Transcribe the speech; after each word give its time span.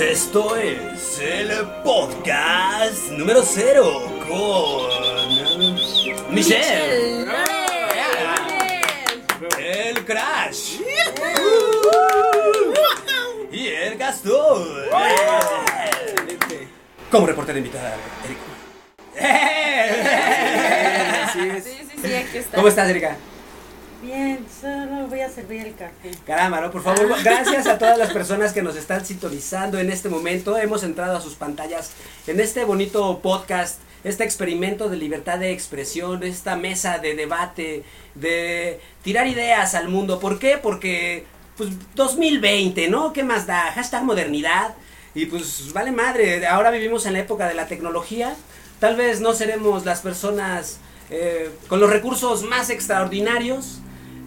Esto 0.00 0.56
es 0.56 1.20
el 1.20 1.50
podcast 1.84 3.10
número 3.10 3.42
cero 3.42 4.02
con 4.26 4.88
Michelle, 6.34 7.26
el 9.58 10.04
Crash 10.06 10.80
y 13.52 13.66
el 13.66 13.98
Gastón. 13.98 14.66
Como 17.10 17.26
reportero 17.26 17.58
invitada, 17.58 17.94
Erika. 18.24 18.40
Sí, 21.32 21.50
sí, 21.62 21.76
sí, 22.02 22.14
aquí 22.14 22.38
está. 22.38 22.56
¿Cómo 22.56 22.68
estás, 22.68 22.88
Erika? 22.88 23.18
Bien, 24.02 24.44
solo 24.60 25.06
voy 25.06 25.20
a 25.20 25.30
servir 25.30 25.64
el 25.64 25.74
café. 25.76 26.10
Caramba, 26.26 26.60
¿no? 26.60 26.72
Por 26.72 26.82
favor, 26.82 27.06
gracias 27.22 27.68
a 27.68 27.78
todas 27.78 27.96
las 27.96 28.12
personas 28.12 28.52
que 28.52 28.60
nos 28.60 28.74
están 28.74 29.06
sintonizando 29.06 29.78
en 29.78 29.92
este 29.92 30.08
momento. 30.08 30.58
Hemos 30.58 30.82
entrado 30.82 31.16
a 31.16 31.20
sus 31.20 31.34
pantallas 31.36 31.92
en 32.26 32.40
este 32.40 32.64
bonito 32.64 33.20
podcast, 33.20 33.78
este 34.02 34.24
experimento 34.24 34.88
de 34.88 34.96
libertad 34.96 35.38
de 35.38 35.52
expresión, 35.52 36.24
esta 36.24 36.56
mesa 36.56 36.98
de 36.98 37.14
debate, 37.14 37.84
de 38.16 38.80
tirar 39.02 39.28
ideas 39.28 39.76
al 39.76 39.88
mundo. 39.88 40.18
¿Por 40.18 40.40
qué? 40.40 40.58
Porque, 40.60 41.24
pues, 41.56 41.70
2020, 41.94 42.88
¿no? 42.88 43.12
¿Qué 43.12 43.22
más 43.22 43.46
da? 43.46 43.70
Hashtag 43.70 44.02
modernidad. 44.02 44.74
Y 45.14 45.26
pues, 45.26 45.72
vale 45.72 45.92
madre, 45.92 46.44
ahora 46.48 46.72
vivimos 46.72 47.06
en 47.06 47.12
la 47.12 47.20
época 47.20 47.46
de 47.46 47.54
la 47.54 47.68
tecnología. 47.68 48.34
Tal 48.80 48.96
vez 48.96 49.20
no 49.20 49.32
seremos 49.32 49.84
las 49.84 50.00
personas 50.00 50.80
eh, 51.08 51.52
con 51.68 51.78
los 51.78 51.88
recursos 51.88 52.42
más 52.42 52.68
extraordinarios. 52.68 53.78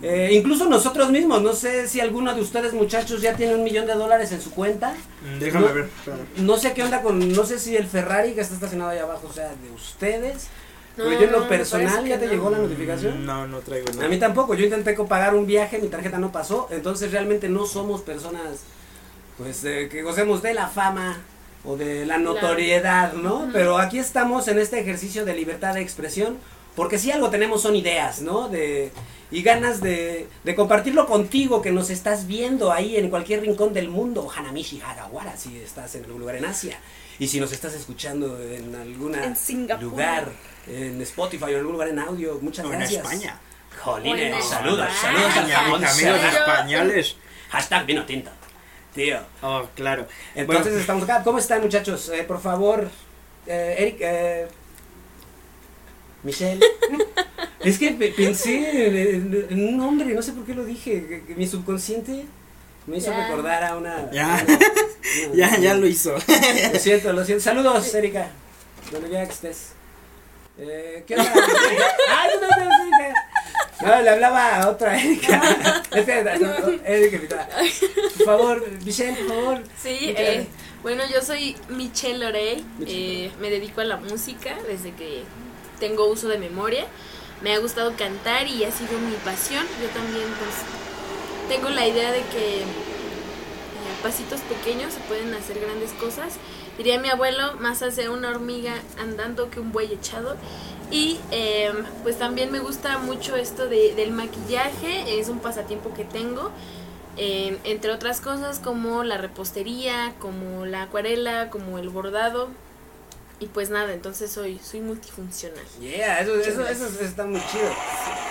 Eh, 0.02 0.30
incluso 0.34 0.66
nosotros 0.70 1.09
mismos, 1.09 1.41
no 1.41 1.54
sé 1.54 1.88
si 1.88 1.99
alguno 2.02 2.34
de 2.35 2.41
ustedes 2.41 2.73
muchachos 2.73 3.22
ya 3.22 3.35
tiene 3.35 3.55
un 3.55 3.63
millón 3.63 3.88
de 3.88 3.94
dólares 3.94 4.31
en 4.31 4.41
su 4.41 4.52
cuenta. 4.52 4.94
Mm, 5.23 5.40
Déjame 5.40 5.68
No- 5.68 5.73
ver. 5.73 5.84
espérame. 5.85 6.21
No 6.38 6.58
sé 6.58 6.73
qué 6.73 6.84
onda 6.84 7.02
con, 7.02 7.31
no 7.31 7.46
sé 7.46 7.60
si 7.60 7.76
el 7.76 7.88
Ferrari 7.88 8.34
que 8.34 8.41
está 8.41 8.54
estacionado 8.55 8.91
ahí 8.91 8.99
abajo 8.99 9.32
sea 9.34 9.49
de 9.49 9.71
ustedes. 9.73 10.48
No, 10.98 11.04
pero 11.05 11.20
yo 11.20 11.26
en 11.26 11.32
no, 11.34 11.40
lo 11.40 11.48
personal, 11.49 12.05
¿ya 12.07 12.18
te 12.20 12.26
no. 12.27 12.32
llegó 12.32 12.49
la 12.49 12.57
notificación? 12.60 13.26
No, 13.26 13.46
no 13.48 13.60
traigo 13.60 13.88
A 13.91 13.96
nada. 13.96 14.07
mí 14.07 14.18
tampoco, 14.18 14.54
yo 14.54 14.63
intenté 14.66 14.93
pagar 14.93 15.35
un 15.35 15.46
viaje, 15.46 15.77
mi 15.79 15.90
tarjeta 15.90 16.18
no 16.20 16.32
pasó, 16.32 16.68
entonces 16.71 17.12
realmente 17.12 17.49
no 17.49 17.66
somos 17.66 18.01
personas 18.01 18.62
pues 19.38 19.66
eh, 19.66 19.90
que 19.91 20.04
gocemos 20.04 20.41
de 20.41 20.54
la 20.54 20.68
fama 20.68 21.18
o 21.66 21.76
de 21.76 22.05
la 22.05 22.18
notoriedad, 22.18 23.12
¿no? 23.13 23.49
Pero 23.51 23.77
aquí 23.77 23.99
estamos 23.99 24.48
en 24.48 24.57
este 24.60 24.79
ejercicio 24.79 25.26
de 25.26 25.34
libertad 25.34 25.73
de 25.73 25.82
expresión, 25.82 26.38
porque 26.76 26.98
si 26.99 27.12
algo 27.12 27.29
tenemos 27.29 27.62
son 27.62 27.76
ideas, 27.76 28.21
¿no? 28.21 28.49
De, 28.49 28.91
y 29.31 29.41
ganas 29.41 29.81
de, 29.81 30.27
de 30.43 30.55
compartirlo 30.55 31.07
contigo 31.07 31.62
que 31.62 31.71
nos 31.71 31.90
estás 31.90 32.27
viendo 32.27 32.71
ahí 32.71 32.98
en 32.98 33.09
cualquier 33.09 33.41
rincón 33.41 33.73
del 33.73 33.90
mundo, 33.90 34.29
Hanamichi, 34.34 34.82
Hagawara, 34.82 35.35
si 35.37 35.57
estás 35.57 35.95
en 35.95 36.04
algún 36.05 36.21
lugar 36.21 36.35
en 36.35 36.45
Asia. 36.45 36.77
Y 37.17 37.27
si 37.27 37.40
nos 37.40 37.51
estás 37.54 37.73
escuchando 37.73 38.41
en 38.41 38.76
algún 38.76 39.15
En 39.15 39.35
lugar, 39.82 40.29
en 40.67 41.01
Spotify 41.01 41.45
o 41.45 41.49
en 41.49 41.55
algún 41.57 41.71
lugar 41.73 41.87
en 41.87 41.99
audio, 41.99 42.37
muchas 42.41 42.65
O 42.65 42.71
en 42.73 42.79
gracias. 42.79 43.04
España. 43.04 43.39
Jolines, 43.82 44.34
O 44.34 44.37
en 44.37 44.43
saludos, 44.43 44.87
saludos 45.01 45.23
al 45.26 45.29
España, 45.29 45.55
jamón 45.60 45.82
mis 45.82 45.89
amigos 45.91 46.20
españoles. 46.34 47.15
Hashtag 47.49 47.85
vino 47.85 48.05
tinto. 48.05 48.32
Tío. 48.93 49.20
Oh, 49.41 49.63
claro. 49.76 50.07
Entonces 50.35 50.63
Bueno, 50.65 50.79
estamos 50.79 51.04
acá. 51.04 51.23
¿Cómo 51.23 51.37
están 51.37 51.62
muchachos? 51.62 52.10
Eh, 52.10 52.23
por 52.23 52.39
favor, 52.41 52.89
eh, 53.48 53.76
Eric, 53.77 53.98
eh, 53.99 54.48
Michelle. 56.26 56.59
es 57.62 57.79
que 57.79 57.91
pe- 57.91 58.09
pensé 58.12 58.87
en, 59.15 59.48
en 59.49 59.68
un 59.70 59.77
nombre, 59.77 60.13
no 60.13 60.21
sé 60.21 60.34
por 60.34 60.45
qué 60.45 60.54
lo 60.54 60.65
dije. 60.65 61.05
que- 61.07 61.23
que 61.26 61.35
mi 61.35 61.48
subconsciente 61.48 62.26
me 62.87 62.98
hizo 62.98 63.12
Ya. 63.12 63.27
recordar 63.27 63.63
a 63.63 63.77
una. 63.77 64.12
Ya. 64.12 64.45
una- 65.31 65.35
ya, 65.35 65.57
ya 65.57 65.73
lo 65.75 65.88
hizo. 65.88 66.13
Lo 66.73 66.79
siento, 66.79 67.13
lo 67.13 67.23
siento. 67.23 67.44
Saludos, 67.44 67.94
Erika. 67.95 68.29
Donde 68.91 69.07
quiera 69.09 69.25
que 69.25 69.31
estés. 69.34 69.69
Eh, 70.57 71.03
¿Qué 71.07 71.16
onda? 71.16 71.31
¡Ay, 72.09 72.29
no, 72.41 72.47
no, 72.47 72.66
no, 72.66 72.83
Erika! 72.83 73.13
No, 73.81 74.01
le 74.01 74.09
hablaba 74.09 74.55
a 74.61 74.69
otra 74.69 74.97
Erika. 75.01 75.38
No, 75.91 76.00
no, 76.00 76.85
Erika, 76.85 77.16
invitada. 77.17 77.50
Por 78.17 78.25
favor, 78.25 78.66
Michelle, 78.85 79.16
por 79.25 79.35
favor. 79.35 79.63
Sí, 79.81 79.97
eh, 80.17 80.47
bueno, 80.81 81.03
yo 81.13 81.21
soy 81.21 81.55
Michelle 81.69 82.19
Lorey, 82.19 82.63
Michelle. 82.79 83.25
eh, 83.25 83.31
me 83.41 83.50
dedico 83.50 83.81
a 83.81 83.85
la 83.85 83.97
música 83.97 84.55
desde 84.67 84.91
que 84.94 85.23
tengo 85.80 86.08
uso 86.08 86.28
de 86.28 86.38
memoria. 86.38 86.86
Me 87.41 87.53
ha 87.53 87.59
gustado 87.59 87.94
cantar 87.97 88.47
y 88.47 88.63
ha 88.63 88.72
sido 88.72 88.97
mi 89.00 89.16
pasión. 89.24 89.66
Yo 89.81 89.88
también 89.90 90.25
pues 90.40 90.56
tengo 91.50 91.69
la 91.69 91.88
idea 91.88 92.12
de 92.12 92.22
que 92.22 92.62
eh, 92.62 92.66
pasitos 94.02 94.40
pequeños 94.41 94.94
se 94.94 95.00
pueden 95.02 95.34
hacer 95.34 95.59
grandes 95.59 95.91
cosas. 95.94 96.38
Diría 96.78 97.00
mi 97.00 97.09
abuelo, 97.09 97.56
más 97.59 97.81
hace 97.81 98.09
una 98.09 98.30
hormiga 98.30 98.74
andando 99.00 99.50
que 99.50 99.59
un 99.59 99.72
buey 99.72 99.94
echado. 99.94 100.36
Y 100.91 101.19
eh, 101.31 101.72
pues 102.03 102.19
también 102.19 102.52
me 102.52 102.59
gusta 102.59 103.00
mucho 103.00 103.36
esto 103.36 103.68
de, 103.68 103.96
del 103.96 104.12
maquillaje, 104.12 105.19
es 105.19 105.30
un 105.30 105.40
pasatiempo 105.40 105.94
que 105.94 106.03
tengo. 106.03 106.52
Eh, 107.18 107.57
entre 107.63 107.92
otras 107.92 108.19
cosas 108.19 108.59
como 108.59 109.03
la 109.03 109.18
repostería, 109.18 110.13
como 110.19 110.66
la 110.66 110.84
acuarela, 110.84 111.50
como 111.50 111.80
el 111.80 111.90
bordado. 111.90 112.50
Y 113.40 113.47
pues 113.47 113.69
nada, 113.69 113.94
entonces 113.94 114.31
soy, 114.31 114.59
soy 114.63 114.79
multifuncional. 114.79 115.66
Yeah, 115.81 116.22
eso, 116.22 116.40
eso, 116.40 116.66
eso 116.68 116.88
está 117.01 117.25
muy 117.25 117.41
chido. 117.51 117.69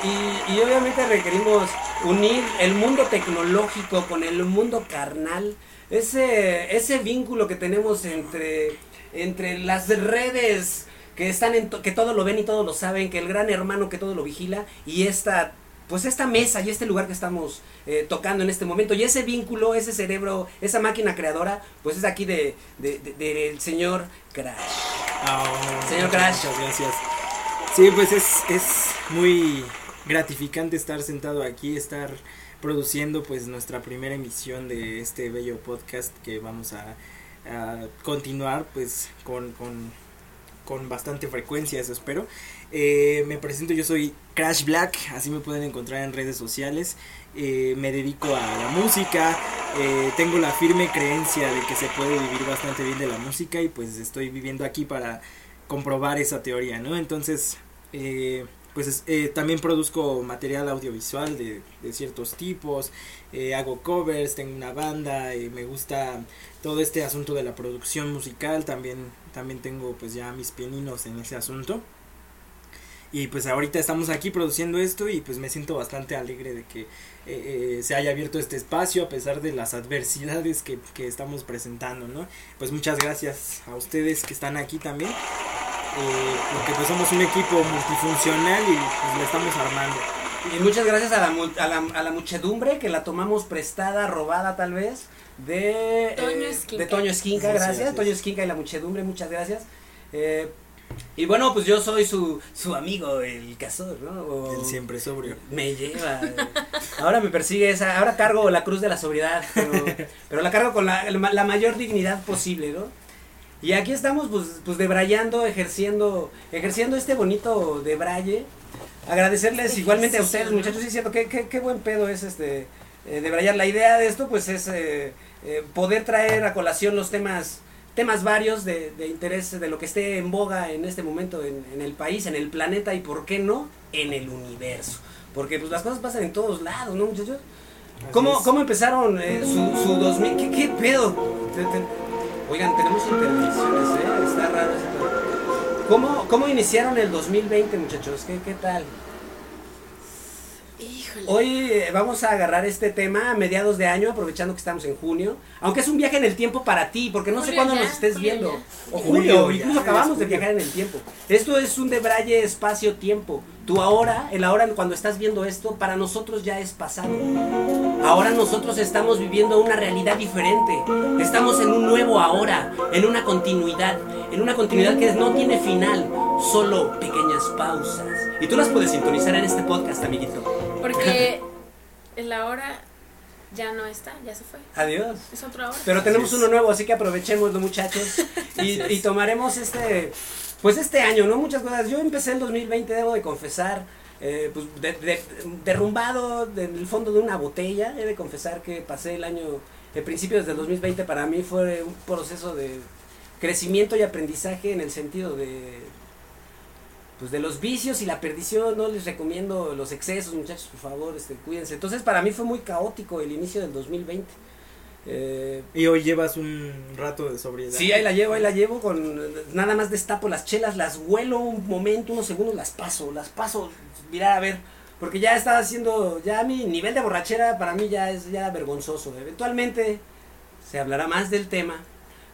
Y, 0.02 0.52
y 0.54 0.60
obviamente 0.60 1.06
requerimos 1.06 1.68
unir 2.04 2.42
el 2.58 2.74
mundo 2.74 3.06
tecnológico 3.08 4.06
con 4.06 4.22
el 4.24 4.42
mundo 4.44 4.86
carnal. 4.88 5.56
Ese, 5.90 6.74
ese 6.74 6.98
vínculo 7.00 7.46
que 7.46 7.54
tenemos 7.54 8.06
entre, 8.06 8.78
entre 9.12 9.58
las 9.58 9.88
redes 9.88 10.86
que 11.16 11.28
están 11.28 11.54
en 11.54 11.68
to- 11.68 11.82
que 11.82 11.92
todo 11.92 12.14
lo 12.14 12.24
ven 12.24 12.38
y 12.38 12.42
todo 12.44 12.64
lo 12.64 12.72
saben, 12.72 13.10
que 13.10 13.18
el 13.18 13.28
gran 13.28 13.50
hermano 13.50 13.90
que 13.90 13.98
todo 13.98 14.14
lo 14.14 14.24
vigila, 14.24 14.64
y 14.86 15.06
esta 15.06 15.52
pues 15.88 16.04
esta 16.04 16.26
mesa 16.26 16.60
y 16.62 16.70
este 16.70 16.86
lugar 16.86 17.06
que 17.06 17.12
estamos 17.12 17.60
eh, 17.86 18.06
tocando 18.08 18.42
en 18.44 18.50
este 18.50 18.64
momento 18.64 18.94
y 18.94 19.02
ese 19.02 19.22
vínculo, 19.22 19.74
ese 19.74 19.92
cerebro, 19.92 20.48
esa 20.60 20.80
máquina 20.80 21.14
creadora, 21.14 21.62
pues 21.82 21.96
es 21.98 22.04
aquí 22.04 22.24
de, 22.24 22.54
de- 22.78 22.98
de- 22.98 23.12
del 23.14 23.60
señor 23.60 24.06
Crash. 24.32 24.56
Oh, 25.28 25.88
Señor 25.88 26.10
Crash. 26.10 26.36
Muchas 26.44 26.58
gracias. 26.58 26.94
Sí, 27.76 27.90
pues 27.94 28.12
es, 28.12 28.24
es 28.48 28.62
muy 29.10 29.64
gratificante 30.06 30.76
estar 30.76 31.02
sentado 31.02 31.42
aquí, 31.42 31.76
estar 31.76 32.10
produciendo 32.60 33.22
pues 33.22 33.46
nuestra 33.46 33.82
primera 33.82 34.14
emisión 34.14 34.68
de 34.68 35.00
este 35.00 35.28
bello 35.28 35.58
podcast 35.58 36.16
que 36.24 36.38
vamos 36.38 36.72
a, 36.72 36.94
a 37.50 37.86
continuar 38.02 38.64
pues 38.72 39.08
con, 39.24 39.52
con, 39.52 39.92
con 40.64 40.88
bastante 40.88 41.28
frecuencia, 41.28 41.80
eso 41.80 41.92
espero. 41.92 42.26
Eh, 42.72 43.24
me 43.26 43.38
presento, 43.38 43.72
yo 43.74 43.84
soy 43.84 44.14
Crash 44.34 44.64
Black, 44.64 44.96
así 45.14 45.30
me 45.30 45.40
pueden 45.40 45.62
encontrar 45.62 46.02
en 46.02 46.12
redes 46.12 46.36
sociales. 46.36 46.96
Eh, 47.36 47.74
me 47.76 47.92
dedico 47.92 48.34
a 48.34 48.56
la 48.56 48.68
música, 48.68 49.36
eh, 49.78 50.12
tengo 50.16 50.38
la 50.38 50.50
firme 50.52 50.88
creencia 50.92 51.52
de 51.52 51.60
que 51.66 51.74
se 51.74 51.86
puede 51.88 52.18
vivir 52.18 52.44
bastante 52.46 52.82
bien 52.84 52.98
de 52.98 53.06
la 53.08 53.18
música 53.18 53.60
y 53.60 53.68
pues 53.68 53.96
estoy 53.98 54.30
viviendo 54.30 54.64
aquí 54.64 54.84
para 54.84 55.20
comprobar 55.66 56.18
esa 56.18 56.42
teoría, 56.42 56.78
¿no? 56.78 56.96
Entonces, 56.96 57.56
eh, 57.92 58.46
pues 58.74 58.86
es- 58.88 59.04
eh, 59.06 59.28
también 59.34 59.60
produzco 59.60 60.22
material 60.22 60.68
audiovisual 60.68 61.38
de, 61.38 61.62
de 61.82 61.92
ciertos 61.92 62.34
tipos, 62.36 62.90
eh, 63.32 63.54
hago 63.54 63.80
covers, 63.82 64.34
tengo 64.34 64.54
una 64.54 64.72
banda, 64.72 65.34
eh, 65.34 65.50
me 65.50 65.64
gusta 65.64 66.24
todo 66.62 66.80
este 66.80 67.04
asunto 67.04 67.34
de 67.34 67.42
la 67.44 67.54
producción 67.54 68.12
musical, 68.12 68.64
también, 68.64 69.10
también 69.34 69.60
tengo 69.60 69.96
pues 69.98 70.14
ya 70.14 70.32
mis 70.32 70.50
pianinos 70.50 71.04
en 71.06 71.18
ese 71.18 71.36
asunto. 71.36 71.82
Y 73.12 73.28
pues 73.28 73.46
ahorita 73.46 73.78
estamos 73.78 74.08
aquí 74.08 74.30
produciendo 74.30 74.78
esto 74.78 75.08
y 75.08 75.20
pues 75.20 75.38
me 75.38 75.48
siento 75.48 75.76
bastante 75.76 76.16
alegre 76.16 76.52
de 76.52 76.64
que 76.64 76.80
eh, 76.80 76.86
eh, 77.26 77.80
se 77.84 77.94
haya 77.94 78.10
abierto 78.10 78.40
este 78.40 78.56
espacio 78.56 79.04
a 79.04 79.08
pesar 79.08 79.40
de 79.40 79.52
las 79.52 79.72
adversidades 79.72 80.62
que, 80.62 80.80
que 80.94 81.06
estamos 81.06 81.44
presentando, 81.44 82.08
¿no? 82.08 82.26
Pues 82.58 82.72
muchas 82.72 82.98
gracias 82.98 83.62
a 83.68 83.76
ustedes 83.76 84.24
que 84.24 84.34
están 84.34 84.56
aquí 84.56 84.78
también, 84.78 85.10
eh, 85.10 86.36
porque 86.54 86.72
pues 86.72 86.88
somos 86.88 87.12
un 87.12 87.20
equipo 87.20 87.62
multifuncional 87.62 88.62
y 88.62 88.76
pues 88.76 89.18
lo 89.18 89.22
estamos 89.22 89.56
armando. 89.56 89.96
Y 90.56 90.60
muchas 90.60 90.84
gracias 90.84 91.12
a 91.12 91.18
la, 91.18 91.28
a 91.58 91.68
la, 91.68 91.84
a 91.94 92.02
la 92.02 92.10
muchedumbre 92.10 92.80
que 92.80 92.88
la 92.88 93.04
tomamos 93.04 93.44
prestada, 93.44 94.08
robada 94.08 94.56
tal 94.56 94.72
vez, 94.72 95.06
de 95.38 96.14
Toño 96.16 96.28
eh, 96.30 96.50
Esquinca. 96.50 96.84
de 96.84 96.90
Toño 96.90 97.10
Esquinca, 97.10 97.46
Sí, 97.52 97.58
sí, 97.58 97.64
gracias. 97.64 97.94
Toño 97.94 98.08
es. 98.10 98.16
Esquinca 98.18 98.44
y 98.44 98.46
la 98.46 98.54
muchedumbre, 98.54 99.02
muchas 99.02 99.30
gracias. 99.30 99.62
Eh, 100.12 100.48
y 101.16 101.26
bueno, 101.26 101.52
pues 101.54 101.66
yo 101.66 101.80
soy 101.80 102.04
su, 102.04 102.40
su 102.54 102.74
amigo, 102.74 103.20
el 103.20 103.56
casor, 103.56 103.98
¿no? 104.00 104.22
O- 104.22 104.60
El 104.60 104.64
siempre 104.64 105.00
sobrio. 105.00 105.36
Me 105.50 105.74
lleva. 105.74 106.20
eh. 106.22 106.34
Ahora 107.00 107.20
me 107.20 107.30
persigue 107.30 107.70
esa. 107.70 107.98
Ahora 107.98 108.16
cargo 108.16 108.48
la 108.50 108.62
cruz 108.64 108.80
de 108.80 108.88
la 108.88 108.96
sobriedad, 108.96 109.44
pero, 109.54 109.72
pero 110.28 110.42
la 110.42 110.50
cargo 110.50 110.72
con 110.72 110.86
la, 110.86 111.10
la 111.10 111.44
mayor 111.44 111.76
dignidad 111.76 112.22
posible, 112.24 112.72
¿no? 112.72 112.86
Y 113.62 113.72
aquí 113.72 113.92
estamos, 113.92 114.28
pues, 114.30 114.60
pues 114.64 114.76
debrayando, 114.78 115.46
ejerciendo, 115.46 116.30
ejerciendo 116.52 116.96
este 116.96 117.14
bonito 117.14 117.80
debraye. 117.82 118.44
Agradecerles 119.08 119.66
Este 119.70 119.80
igualmente 119.80 120.18
a 120.18 120.22
ustedes, 120.22 120.50
muchachos, 120.52 120.80
sí 120.80 120.86
es 120.86 120.92
cierto, 120.92 121.10
qué, 121.10 121.26
qué, 121.26 121.48
qué 121.48 121.60
buen 121.60 121.78
pedo 121.80 122.08
es 122.08 122.22
este 122.22 122.66
eh, 123.06 123.20
debrayar. 123.20 123.56
La 123.56 123.66
idea 123.66 123.98
de 123.98 124.06
esto 124.06 124.28
pues 124.28 124.48
es 124.48 124.68
eh, 124.68 125.12
eh, 125.44 125.62
poder 125.74 126.04
traer 126.04 126.44
a 126.44 126.54
colación 126.54 126.96
los 126.96 127.10
temas 127.10 127.60
temas 127.94 128.24
varios 128.24 128.64
de, 128.64 128.90
de 128.98 129.06
interés 129.06 129.52
de 129.60 129.68
lo 129.68 129.78
que 129.78 129.84
esté 129.86 130.18
en 130.18 130.32
boga 130.32 130.72
en 130.72 130.84
este 130.84 131.04
momento 131.04 131.44
en, 131.44 131.64
en 131.72 131.80
el 131.80 131.92
país, 131.92 132.26
en 132.26 132.34
el 132.34 132.48
planeta 132.50 132.92
y 132.92 132.98
por 133.00 133.24
qué 133.24 133.38
no 133.38 133.68
en 133.92 134.12
el 134.12 134.28
universo. 134.28 134.98
Porque 135.32 135.60
pues 135.60 135.70
las 135.70 135.82
cosas 135.82 136.00
pasan 136.00 136.24
en 136.24 136.32
todos 136.32 136.60
lados, 136.62 136.96
¿no 136.96 137.06
muchachos? 137.06 137.38
¿Cómo. 138.10 138.42
¿Cómo 138.42 138.60
empezaron 138.60 139.20
eh, 139.20 139.42
su, 139.44 139.80
su 139.84 139.94
2000? 139.94 140.36
¿Qué, 140.36 140.50
qué 140.50 140.68
pedo? 140.70 141.12
Te- 141.54 141.62
te- 141.62 141.84
Oigan, 142.50 142.76
tenemos 142.76 143.02
intervenciones, 143.06 143.88
¿eh? 143.90 144.24
Está 144.28 144.48
raro. 144.50 144.72
¿Cómo, 145.88 146.26
¿Cómo 146.28 146.48
iniciaron 146.48 146.98
el 146.98 147.10
2020, 147.12 147.76
muchachos? 147.78 148.24
¿Qué, 148.26 148.38
qué 148.44 148.54
tal? 148.54 148.82
Híjole. 150.84 151.24
Hoy 151.26 151.70
eh, 151.70 151.90
vamos 151.92 152.22
a 152.24 152.30
agarrar 152.30 152.66
este 152.66 152.90
tema 152.90 153.30
a 153.30 153.34
mediados 153.34 153.78
de 153.78 153.86
año, 153.86 154.10
aprovechando 154.10 154.54
que 154.54 154.58
estamos 154.58 154.84
en 154.84 154.96
junio. 154.96 155.36
Aunque 155.60 155.80
es 155.80 155.88
un 155.88 155.96
viaje 155.96 156.16
en 156.16 156.24
el 156.24 156.36
tiempo 156.36 156.64
para 156.64 156.90
ti, 156.90 157.10
porque 157.12 157.32
no 157.32 157.40
sé 157.40 157.46
Julio 157.46 157.56
cuándo 157.56 157.74
ya, 157.74 157.80
nos 157.82 157.92
estés 157.92 158.14
julio 158.14 158.30
viendo. 158.30 158.52
ya. 158.52 158.96
O 158.96 158.98
Julio, 158.98 159.42
julio, 159.44 159.50
incluso 159.50 159.74
ya 159.74 159.80
acabamos 159.82 160.18
de 160.18 160.24
viajar 160.26 160.50
en 160.50 160.60
el 160.60 160.70
tiempo. 160.70 160.98
Esto 161.28 161.58
es 161.58 161.78
un 161.78 161.88
debraye 161.90 162.42
espacio-tiempo. 162.42 163.42
Tu 163.66 163.80
ahora, 163.80 164.28
el 164.30 164.44
ahora 164.44 164.68
cuando 164.68 164.94
estás 164.94 165.18
viendo 165.18 165.44
esto, 165.46 165.76
para 165.76 165.96
nosotros 165.96 166.44
ya 166.44 166.60
es 166.60 166.72
pasado. 166.72 167.08
Ahora 168.04 168.30
nosotros 168.30 168.76
estamos 168.76 169.18
viviendo 169.18 169.58
una 169.58 169.76
realidad 169.76 170.16
diferente. 170.16 170.72
Estamos 171.18 171.58
en 171.60 171.72
un 171.72 171.86
nuevo 171.86 172.20
ahora, 172.20 172.74
en 172.92 173.06
una 173.06 173.24
continuidad, 173.24 173.98
en 174.30 174.42
una 174.42 174.54
continuidad 174.54 174.98
que 174.98 175.12
no 175.12 175.32
tiene 175.32 175.58
final, 175.60 176.10
solo 176.52 177.00
pequeñas 177.00 177.42
pausas. 177.56 178.06
Y 178.40 178.46
tú 178.46 178.56
las 178.56 178.68
puedes 178.68 178.90
sintonizar 178.90 179.34
en 179.34 179.44
este 179.44 179.62
podcast, 179.62 180.04
amiguito. 180.04 180.73
Porque 180.92 181.40
el 182.16 182.32
ahora 182.32 182.80
ya 183.54 183.72
no 183.72 183.86
está, 183.86 184.12
ya 184.24 184.34
se 184.34 184.44
fue. 184.44 184.58
Adiós. 184.74 185.16
Es 185.32 185.42
otro 185.44 185.64
ahora. 185.66 185.78
Pero 185.84 186.02
tenemos 186.02 186.32
uno 186.32 186.48
nuevo, 186.48 186.70
así 186.70 186.84
que 186.84 186.92
aprovechémoslo, 186.92 187.60
muchachos. 187.60 188.20
Y, 188.56 188.80
y 188.82 189.00
tomaremos 189.00 189.56
este, 189.56 190.12
pues 190.62 190.76
este 190.78 191.00
año, 191.00 191.26
¿no? 191.26 191.36
Muchas 191.38 191.62
cosas. 191.62 191.88
Yo 191.90 191.98
empecé 191.98 192.32
el 192.32 192.38
2020, 192.38 192.94
debo 192.94 193.12
de 193.14 193.20
confesar, 193.20 193.84
eh, 194.20 194.48
pues 194.54 194.66
de- 194.80 194.92
de- 194.92 195.22
derrumbado 195.64 196.44
en 196.56 196.78
el 196.78 196.86
fondo 196.86 197.12
de 197.12 197.18
una 197.18 197.36
botella. 197.36 197.94
He 197.98 198.04
de 198.06 198.14
confesar 198.14 198.62
que 198.62 198.80
pasé 198.80 199.16
el 199.16 199.24
año, 199.24 199.42
el 199.94 200.02
principio 200.04 200.38
desde 200.38 200.52
el 200.52 200.56
2020 200.58 201.02
para 201.04 201.26
mí 201.26 201.42
fue 201.42 201.82
un 201.82 201.94
proceso 202.06 202.54
de 202.54 202.78
crecimiento 203.40 203.96
y 203.96 204.02
aprendizaje 204.02 204.72
en 204.72 204.80
el 204.80 204.90
sentido 204.92 205.34
de 205.34 205.80
pues 207.24 207.32
de 207.32 207.40
los 207.40 207.58
vicios 207.58 208.02
y 208.02 208.04
la 208.04 208.20
perdición, 208.20 208.76
no 208.76 208.86
les 208.86 209.06
recomiendo 209.06 209.74
los 209.74 209.92
excesos, 209.92 210.34
muchachos, 210.34 210.68
por 210.70 210.90
favor, 210.90 211.16
este, 211.16 211.32
cuídense. 211.36 211.72
Entonces, 211.72 212.02
para 212.02 212.20
mí 212.20 212.32
fue 212.32 212.44
muy 212.44 212.58
caótico 212.58 213.22
el 213.22 213.32
inicio 213.32 213.62
del 213.62 213.72
2020. 213.72 214.26
Eh, 215.06 215.62
Y 215.72 215.86
hoy 215.86 216.02
llevas 216.02 216.36
un 216.36 216.70
rato 216.98 217.30
de 217.32 217.38
sobriedad. 217.38 217.72
Sí, 217.72 217.92
ahí 217.92 218.02
la 218.02 218.12
llevo, 218.12 218.34
ahí 218.34 218.42
la 218.42 218.50
llevo 218.50 218.78
con 218.80 219.22
nada 219.54 219.74
más 219.74 219.90
destapo 219.90 220.28
las 220.28 220.44
chelas, 220.44 220.76
las 220.76 221.00
huelo 221.06 221.38
un 221.38 221.66
momento, 221.66 222.12
unos 222.12 222.26
segundos, 222.26 222.54
las 222.54 222.72
paso, 222.72 223.10
las 223.10 223.30
paso, 223.30 223.70
mirar 224.12 224.36
a 224.36 224.40
ver, 224.40 224.58
porque 225.00 225.18
ya 225.18 225.34
estaba 225.34 225.56
haciendo, 225.56 226.20
ya 226.26 226.44
mi 226.44 226.64
nivel 226.66 226.92
de 226.92 227.00
borrachera 227.00 227.56
para 227.56 227.74
mí 227.74 227.88
ya 227.88 228.10
es 228.10 228.30
ya 228.30 228.50
vergonzoso. 228.50 229.14
Eventualmente 229.18 229.98
se 230.70 230.78
hablará 230.78 231.06
más 231.08 231.30
del 231.30 231.48
tema, 231.48 231.82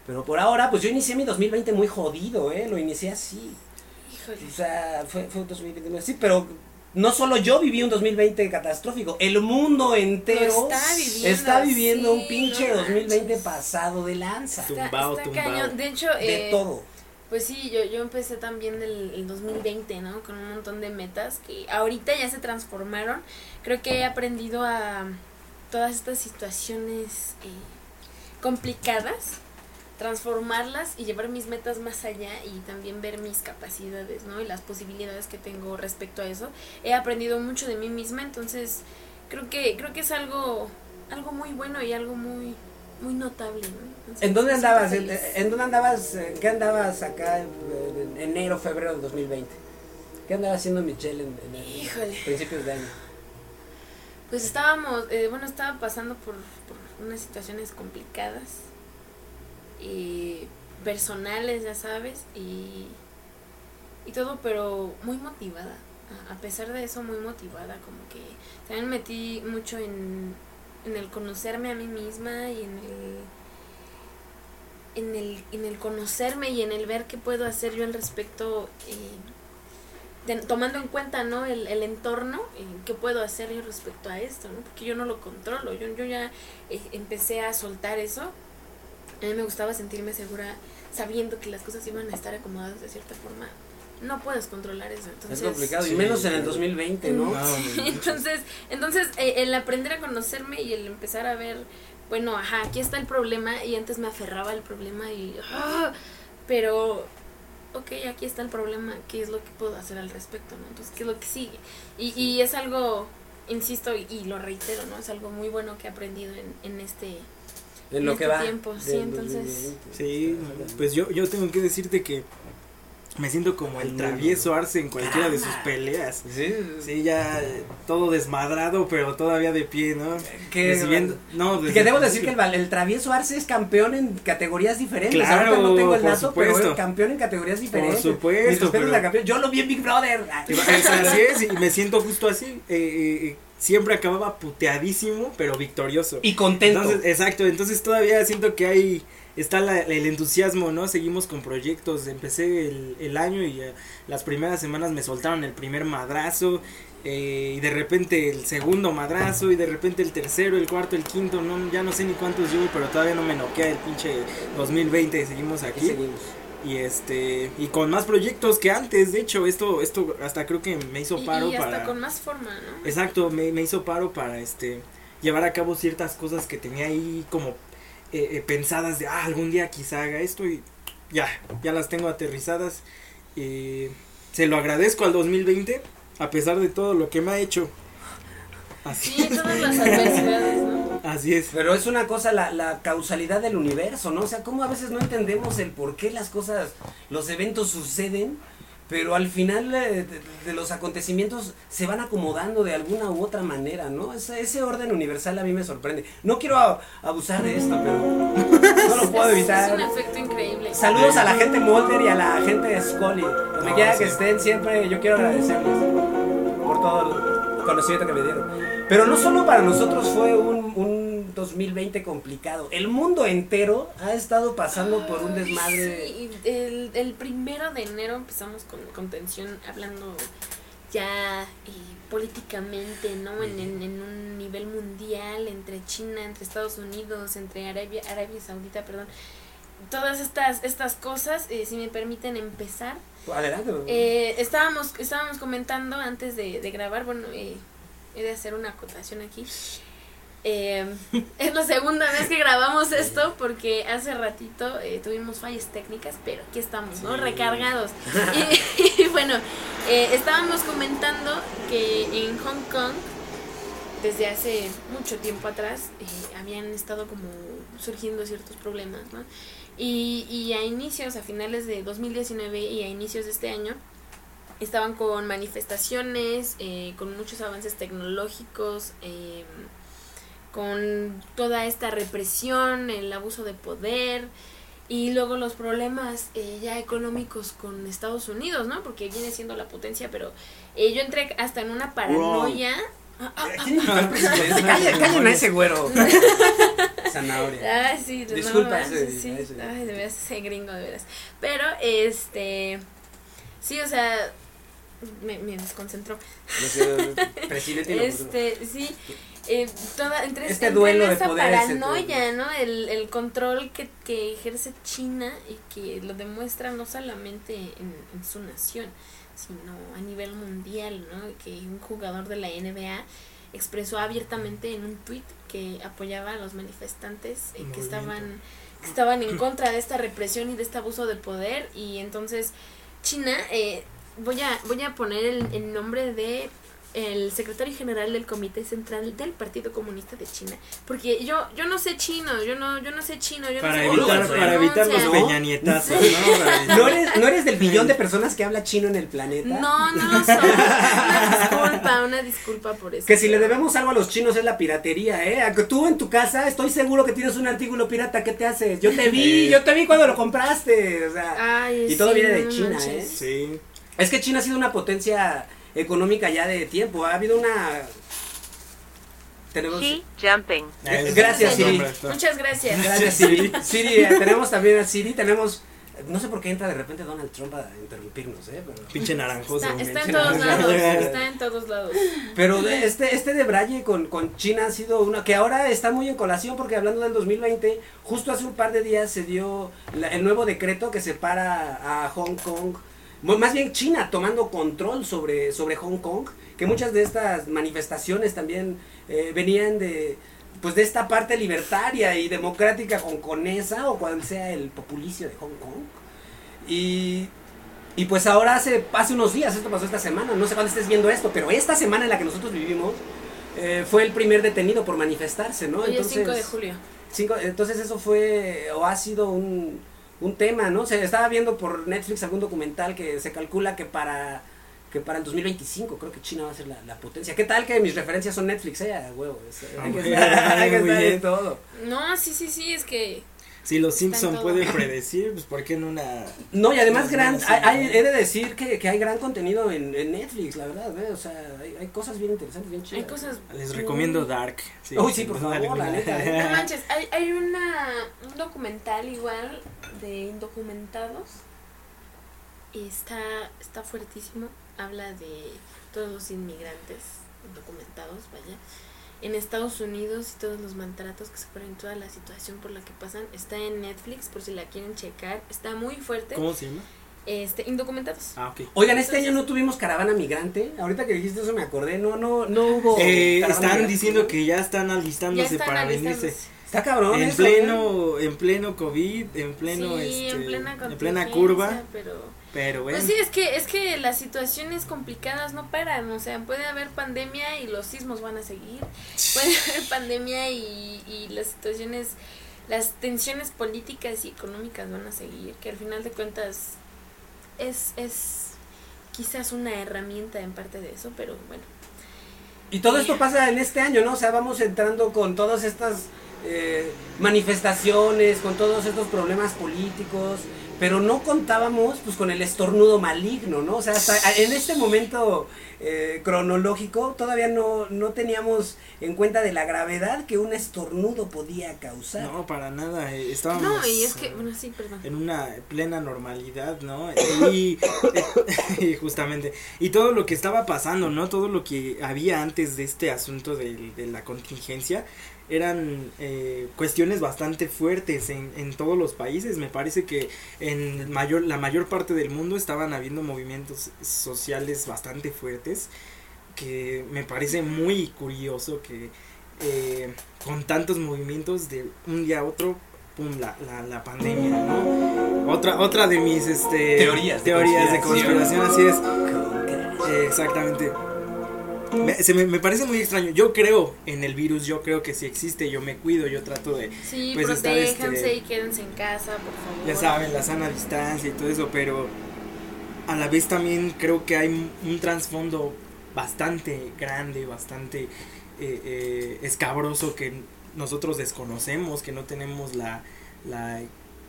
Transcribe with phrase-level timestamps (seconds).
[0.05, 3.55] pero por ahora pues yo inicié mi 2020 muy jodido, eh, lo inicié así.
[4.33, 6.47] O sea, fue, fue un 2020 muy así, pero
[6.95, 12.27] no solo yo viví un 2020 catastrófico, el mundo entero está viviendo, está viviendo un
[12.27, 13.43] pinche no 2020 manches.
[13.43, 14.63] pasado de lanza.
[14.63, 15.77] Está, Tumbao, está cañón.
[15.77, 16.83] De hecho, De eh, todo.
[17.29, 20.21] Pues sí, yo, yo empecé también el, el 2020, ¿no?
[20.23, 23.23] Con un montón de metas que ahorita ya se transformaron.
[23.63, 25.07] Creo que he aprendido a
[25.71, 29.39] todas estas situaciones eh, complicadas,
[30.01, 34.41] transformarlas y llevar mis metas más allá y también ver mis capacidades, ¿no?
[34.41, 36.49] Y las posibilidades que tengo respecto a eso.
[36.83, 38.79] He aprendido mucho de mí misma, entonces
[39.29, 40.69] creo que creo que es algo
[41.11, 42.55] algo muy bueno y algo muy
[43.03, 43.91] muy notable, ¿no?
[44.01, 44.93] Entonces, ¿En dónde andabas?
[44.93, 46.15] ¿En, dónde andabas?
[46.15, 47.49] ¿En qué andabas acá en,
[48.17, 49.51] en enero, febrero del 2020?
[50.27, 52.89] ¿Qué andaba haciendo Michelle en, en principios de año?
[54.31, 58.70] Pues estábamos, eh, bueno, estaba pasando por, por unas situaciones complicadas,
[59.81, 60.47] eh,
[60.85, 62.87] personales, ya sabes, y,
[64.07, 65.77] y todo, pero muy motivada.
[66.31, 68.21] A- pesar de eso, muy motivada, como que
[68.67, 70.35] también metí mucho en,
[70.85, 73.19] en el conocerme a mí misma y en el,
[74.95, 78.69] en el, en el conocerme y en el ver qué puedo hacer yo al respecto.
[78.89, 79.17] eh,
[80.47, 84.49] tomando en cuenta no el, el entorno eh, qué puedo hacer yo respecto a esto
[84.49, 86.31] no porque yo no lo controlo yo, yo ya
[86.69, 88.31] eh, empecé a soltar eso
[89.23, 90.57] a mí me gustaba sentirme segura
[90.95, 93.49] sabiendo que las cosas iban a estar acomodadas de cierta forma
[94.03, 96.53] no puedes controlar eso entonces es complicado, y menos en el claro.
[96.53, 97.33] 2020, ¿no?
[97.35, 98.41] No, Sí, no, entonces
[98.71, 101.59] entonces eh, el aprender a conocerme y el empezar a ver
[102.09, 105.93] bueno ajá aquí está el problema y antes me aferraba al problema y ¡ah!
[106.47, 107.07] pero
[107.75, 110.57] ok, aquí está el problema, ¿qué es lo que puedo hacer al respecto?
[110.57, 110.67] ¿no?
[110.69, 111.59] Entonces, ¿qué es lo que sigue?
[111.99, 113.07] Y, y es algo,
[113.49, 114.99] insisto y, y lo reitero, ¿no?
[114.99, 117.19] Es algo muy bueno que he aprendido en, en este...
[117.93, 118.43] En lo que este va.
[118.43, 119.77] tiempo, sí, entonces- 2020.
[119.97, 120.37] Sí,
[120.77, 122.23] pues yo, yo tengo que decirte que
[123.19, 126.23] me siento como el travieso Arce en cualquiera de sus peleas.
[126.33, 127.43] Sí, Sí, ya
[127.87, 130.17] todo desmadrado, pero todavía de pie, ¿no?
[130.51, 134.15] Que, Recibiendo- no, que debo el decir que el, el travieso Arce es campeón en
[134.25, 135.19] categorías diferentes.
[135.21, 136.71] Claro, Ahorita no tengo el por dato, pero supuesto.
[136.71, 138.01] es campeón en categorías diferentes.
[138.01, 139.25] supuesto, pero- al campeón.
[139.25, 140.25] Yo lo vi en Big Brother.
[140.31, 142.47] Así es, y me siento justo así.
[142.47, 146.19] eh, eh, eh, siempre acababa puteadísimo, pero victorioso.
[146.23, 146.81] Y contento.
[146.83, 149.03] Entonces, exacto, entonces todavía siento que hay,
[149.37, 150.89] está la- el entusiasmo, ¿no?
[150.89, 153.73] Seguimos con proyectos, empecé el, el año y eh,
[154.09, 156.61] las primeras semanas me soltaron el primer madrazo,
[157.05, 161.05] eh, y de repente el segundo madrazo, y de repente el tercero, el cuarto, el
[161.05, 164.11] quinto, no, ya no sé ni cuántos llevo, pero todavía no me noquea el pinche
[164.57, 165.87] 2020, seguimos Aquí aquí.
[165.89, 166.21] seguimos.
[166.65, 170.77] Y este, y con más proyectos que antes, de hecho, esto, esto hasta creo que
[170.77, 171.85] me hizo Y, paro y hasta para...
[171.85, 172.87] con más forma, ¿no?
[172.87, 174.81] Exacto, me, me hizo paro para este
[175.23, 177.51] llevar a cabo ciertas cosas que tenía ahí como
[178.13, 180.63] eh, eh, pensadas de ah, algún día quizá haga esto y
[181.11, 181.29] ya,
[181.63, 182.83] ya las tengo aterrizadas.
[183.37, 183.91] Eh,
[184.33, 185.83] se lo agradezco al 2020,
[186.19, 187.71] a pesar de todo lo que me ha hecho.
[188.85, 190.80] Así, Sí, todas las adversidades, ¿no?
[191.05, 191.51] Así es.
[191.53, 194.23] Pero es una cosa la, la causalidad del universo, ¿no?
[194.23, 196.71] O sea, cómo a veces no entendemos el por qué las cosas,
[197.11, 198.39] los eventos suceden,
[198.89, 203.41] pero al final eh, de, de los acontecimientos se van acomodando de alguna u otra
[203.43, 204.13] manera, ¿no?
[204.13, 206.05] Ese, ese orden universal a mí me sorprende.
[206.25, 209.69] No quiero a- abusar de esto, pero no lo puedo Es- evitar.
[209.71, 210.75] Es un efecto increíble.
[210.75, 213.23] Saludos a la gente Mulder y a la gente de Scully.
[213.23, 213.99] Donde No, quiera sí.
[214.01, 215.79] que estén, siempre yo quiero agradecerles
[216.65, 218.80] por todo el conocimiento que me dieron.
[218.91, 222.69] Pero no solo para nosotros fue un, un 2020 complicado.
[222.73, 226.09] El mundo entero ha estado pasando por un desmadre.
[226.09, 230.15] Sí, el, el primero de enero empezamos con, con tensión hablando
[230.93, 231.47] ya eh,
[232.11, 233.43] políticamente, ¿no?
[233.45, 238.85] En, en, en un nivel mundial, entre China, entre Estados Unidos, entre Arabia, Arabia Saudita,
[238.85, 239.07] perdón.
[239.89, 242.97] Todas estas, estas cosas, eh, si me permiten empezar,
[243.33, 243.71] Adelante.
[243.87, 247.57] eh, estábamos, estábamos comentando antes de, de grabar, bueno, eh,
[248.15, 249.45] he de hacer una acotación aquí.
[250.43, 250.87] Eh,
[251.39, 256.43] es la segunda vez que grabamos esto porque hace ratito eh, tuvimos fallas técnicas, pero
[256.49, 257.17] aquí estamos, ¿no?
[257.17, 257.91] Recargados.
[258.79, 259.35] y, y bueno,
[259.89, 261.31] eh, estábamos comentando
[261.69, 262.95] que en Hong Kong,
[264.03, 265.91] desde hace mucho tiempo atrás,
[266.39, 267.29] habían estado como
[267.79, 269.25] surgiendo ciertos problemas, ¿no?
[269.77, 273.75] Y, y a inicios, a finales de 2019 y a inicios de este año,
[274.61, 279.45] estaban con manifestaciones, eh, con muchos avances tecnológicos, eh,
[280.53, 284.29] con toda esta represión, el abuso de poder
[284.89, 288.83] y luego los problemas eh, ya económicos con Estados Unidos, ¿no?
[288.83, 290.33] Porque viene siendo la potencia, pero
[290.75, 292.75] eh, yo entré hasta en una paranoia.
[293.21, 294.11] Ah, ah, ah.
[294.67, 295.91] Callen, callen a ese güero.
[297.13, 297.89] Zanahoria.
[297.91, 299.37] Ay, sí, no Disculpa manches, ese- sí.
[299.39, 301.05] ese- Ay, de veras, ese gringo, de veras.
[301.41, 302.81] Pero, este.
[303.61, 304.33] Sí, o sea.
[305.23, 306.19] Me, me desconcentró.
[307.51, 308.89] Este, sí.
[309.49, 312.51] Eh, toda, entre, Este entre duelo de esa paranoia, ¿no?
[312.51, 318.25] El, el control que, que ejerce China y que lo demuestra no solamente en, en
[318.25, 318.87] su nación,
[319.35, 321.23] sino a nivel mundial, ¿no?
[321.43, 323.05] Que un jugador de la NBA
[323.53, 328.41] expresó abiertamente en un tweet que apoyaba a los manifestantes eh, que estaban
[328.81, 332.53] que estaban en contra de esta represión y de este abuso de poder y entonces
[333.03, 333.83] China eh,
[334.19, 336.51] voy a voy a poner el, el nombre de
[336.93, 341.79] el secretario general del Comité Central del Partido Comunista de China, porque yo yo no
[341.79, 344.55] sé chino, yo no yo no sé chino, yo Para no sé evitar, se para
[344.55, 345.05] evitar los.
[345.05, 345.13] ¿no?
[345.13, 346.77] peñanietazos, ¿no?
[346.77, 349.49] ¿No eres, ¿No eres del billón de personas que habla chino en el planeta?
[349.49, 350.37] No, no lo soy.
[350.37, 353.07] Una disculpa, una disculpa por eso.
[353.07, 355.55] Que si le debemos algo a los chinos es la piratería, ¿eh?
[355.69, 358.81] Tú en tu casa estoy seguro que tienes un artículo pirata, ¿qué te haces?
[358.81, 361.65] Yo te vi, yo te vi cuando lo compraste, o sea.
[361.67, 362.89] Ay, y todo sí, viene de China, manches.
[362.89, 363.17] ¿eh?
[363.17, 363.61] Sí.
[364.01, 367.83] Es que China ha sido una potencia económica ya de tiempo, ha habido una...
[369.53, 369.83] Tenemos...
[369.83, 370.65] He jumping.
[371.15, 371.55] Gracias.
[371.55, 371.83] Siri.
[372.05, 372.83] Muchas gracias.
[372.83, 373.53] Gracias, Siri.
[373.63, 375.63] Siri, tenemos también a Siri, tenemos...
[376.09, 378.63] No sé por qué entra de repente Donald Trump a interrumpirnos, ¿eh?
[378.65, 378.89] Pero...
[378.89, 379.67] Pinche naranjoso.
[379.79, 381.93] Está, en todos lados, está en todos lados.
[382.35, 385.91] Pero de este, este de Braille con, con China ha sido una que ahora está
[385.91, 389.71] muy en colación porque hablando del 2020, justo hace un par de días se dio
[389.95, 392.77] la- el nuevo decreto que separa a Hong Kong,
[393.23, 398.79] más bien China tomando control sobre, sobre Hong Kong, que muchas de estas manifestaciones también
[399.09, 400.17] eh, venían de
[400.63, 405.55] pues de esta parte libertaria y democrática hongkonesa o cual sea el populicio de Hong
[405.61, 405.85] Kong.
[406.69, 407.29] Y
[407.97, 410.87] y pues ahora hace, hace unos días, esto pasó esta semana, no sé cuándo estés
[410.89, 412.93] viendo esto, pero esta semana en la que nosotros vivimos
[413.59, 415.81] eh, fue el primer detenido por manifestarse, ¿no?
[415.81, 416.75] Hoy es 5 de julio.
[417.11, 419.81] cinco- entonces eso fue o ha sido un,
[420.21, 420.87] un tema, ¿no?
[420.87, 424.43] Se estaba viendo por Netflix algún documental que se calcula que para
[424.93, 427.37] que para el 2025 creo que China va a ser la, la potencia.
[427.37, 428.81] ¿Qué tal que mis referencias son Netflix?
[428.81, 431.21] Eh, huevo, es- hay que Muy estar, hay que bien, muy estar en bien.
[431.21, 431.59] todo.
[431.85, 433.23] No, sí, sí, sí, es que
[433.63, 437.41] Si los Simpson pueden predecir, pues ¿por qué en una No, y además gran, hay,
[437.41, 440.97] sí, hay- he de decir que, que hay gran contenido en, en Netflix, la verdad,
[440.99, 441.11] ¿eh?
[441.13, 443.05] o sea, hay, hay cosas bien interesantes, bien chidas.
[443.05, 443.39] hay cosas.
[443.55, 444.57] les recomiendo Dark?
[444.97, 447.89] Uy, sí, por favor, la neta, No manches, hay, hay una,
[448.25, 449.61] un documental igual
[450.01, 451.29] de indocumentados.
[452.73, 453.21] Y está,
[453.61, 454.47] está fuertísimo.
[454.79, 455.51] Habla de
[455.93, 456.99] todos los inmigrantes
[457.49, 458.57] indocumentados, vaya.
[459.23, 462.93] En Estados Unidos y todos los maltratos que sufren, toda la situación por la que
[462.99, 463.23] pasan.
[463.35, 465.43] Está en Netflix por si la quieren checar.
[465.51, 466.35] Está muy fuerte.
[466.37, 466.81] ¿Cómo se llama?
[467.27, 468.33] Este, indocumentados.
[468.37, 468.69] Ah, ok.
[468.73, 472.17] Oigan, este Entonces- año no tuvimos caravana migrante, ahorita que dijiste eso me acordé, no,
[472.17, 473.87] no, no hubo Eh, están migrante.
[473.89, 476.35] diciendo que ya están alistándose Ya están para venirse.
[476.65, 477.21] Está cabrón.
[477.21, 477.45] en eso, ¿eh?
[477.57, 482.13] pleno, en pleno COVID, en pleno, sí, este, en plena, en plena curva, Pero,
[482.53, 482.99] pero bueno.
[482.99, 486.11] pues sí, es que, es que las situaciones complicadas no paran.
[486.11, 488.81] O sea, puede haber pandemia y los sismos van a seguir.
[489.35, 492.09] Puede haber pandemia y, y las situaciones,
[492.69, 495.55] las tensiones políticas y económicas van a seguir.
[495.55, 496.75] Que al final de cuentas
[497.59, 498.51] es, es
[499.13, 501.63] quizás una herramienta en parte de eso, pero bueno.
[502.71, 504.13] Y todo esto pasa en este año, ¿no?
[504.13, 506.05] O sea, vamos entrando con todas estas
[506.45, 510.41] eh, manifestaciones, con todos estos problemas políticos,
[510.81, 513.77] pero no contábamos pues con el estornudo maligno, ¿no?
[513.77, 515.47] O sea, hasta en este momento
[515.79, 521.79] eh, cronológico todavía no, no teníamos en cuenta de la gravedad que un estornudo podía
[521.79, 522.23] causar.
[522.33, 525.01] No, para nada, eh, estábamos No, y es que, eh, bueno, sí, perdón.
[525.05, 527.13] en una plena normalidad, ¿no?
[527.53, 527.79] Y,
[528.79, 531.29] y justamente, y todo lo que estaba pasando, ¿no?
[531.29, 535.05] Todo lo que había antes de este asunto de, de la contingencia
[535.51, 539.59] eran eh, cuestiones bastante fuertes en, en todos los países.
[539.59, 540.29] Me parece que
[540.61, 545.89] en mayor, la mayor parte del mundo estaban habiendo movimientos sociales bastante fuertes
[546.57, 549.11] que me parece muy curioso que
[549.63, 550.13] eh,
[550.45, 552.77] con tantos movimientos de un día a otro
[553.17, 558.01] pum la, la, la pandemia no otra otra de mis este Teorías de teorías de
[558.01, 558.61] conspiración.
[558.61, 560.91] conspiración así es Eh, exactamente
[561.93, 565.15] me, se me, me parece muy extraño yo creo en el virus yo creo que
[565.15, 568.93] si existe yo me cuido yo trato de Sí, pues, protéjanse este, y quédense en
[568.93, 569.87] casa, por favor.
[569.87, 572.09] ya saben, la sana distancia y todo eso, pero
[573.07, 575.75] a la vez también creo que hay un un trasfondo
[576.15, 578.09] bastante grande, bastante eh,
[578.85, 580.43] eh, escabroso que
[580.77, 583.03] nosotros desconocemos, que no tenemos la,
[583.45, 583.81] la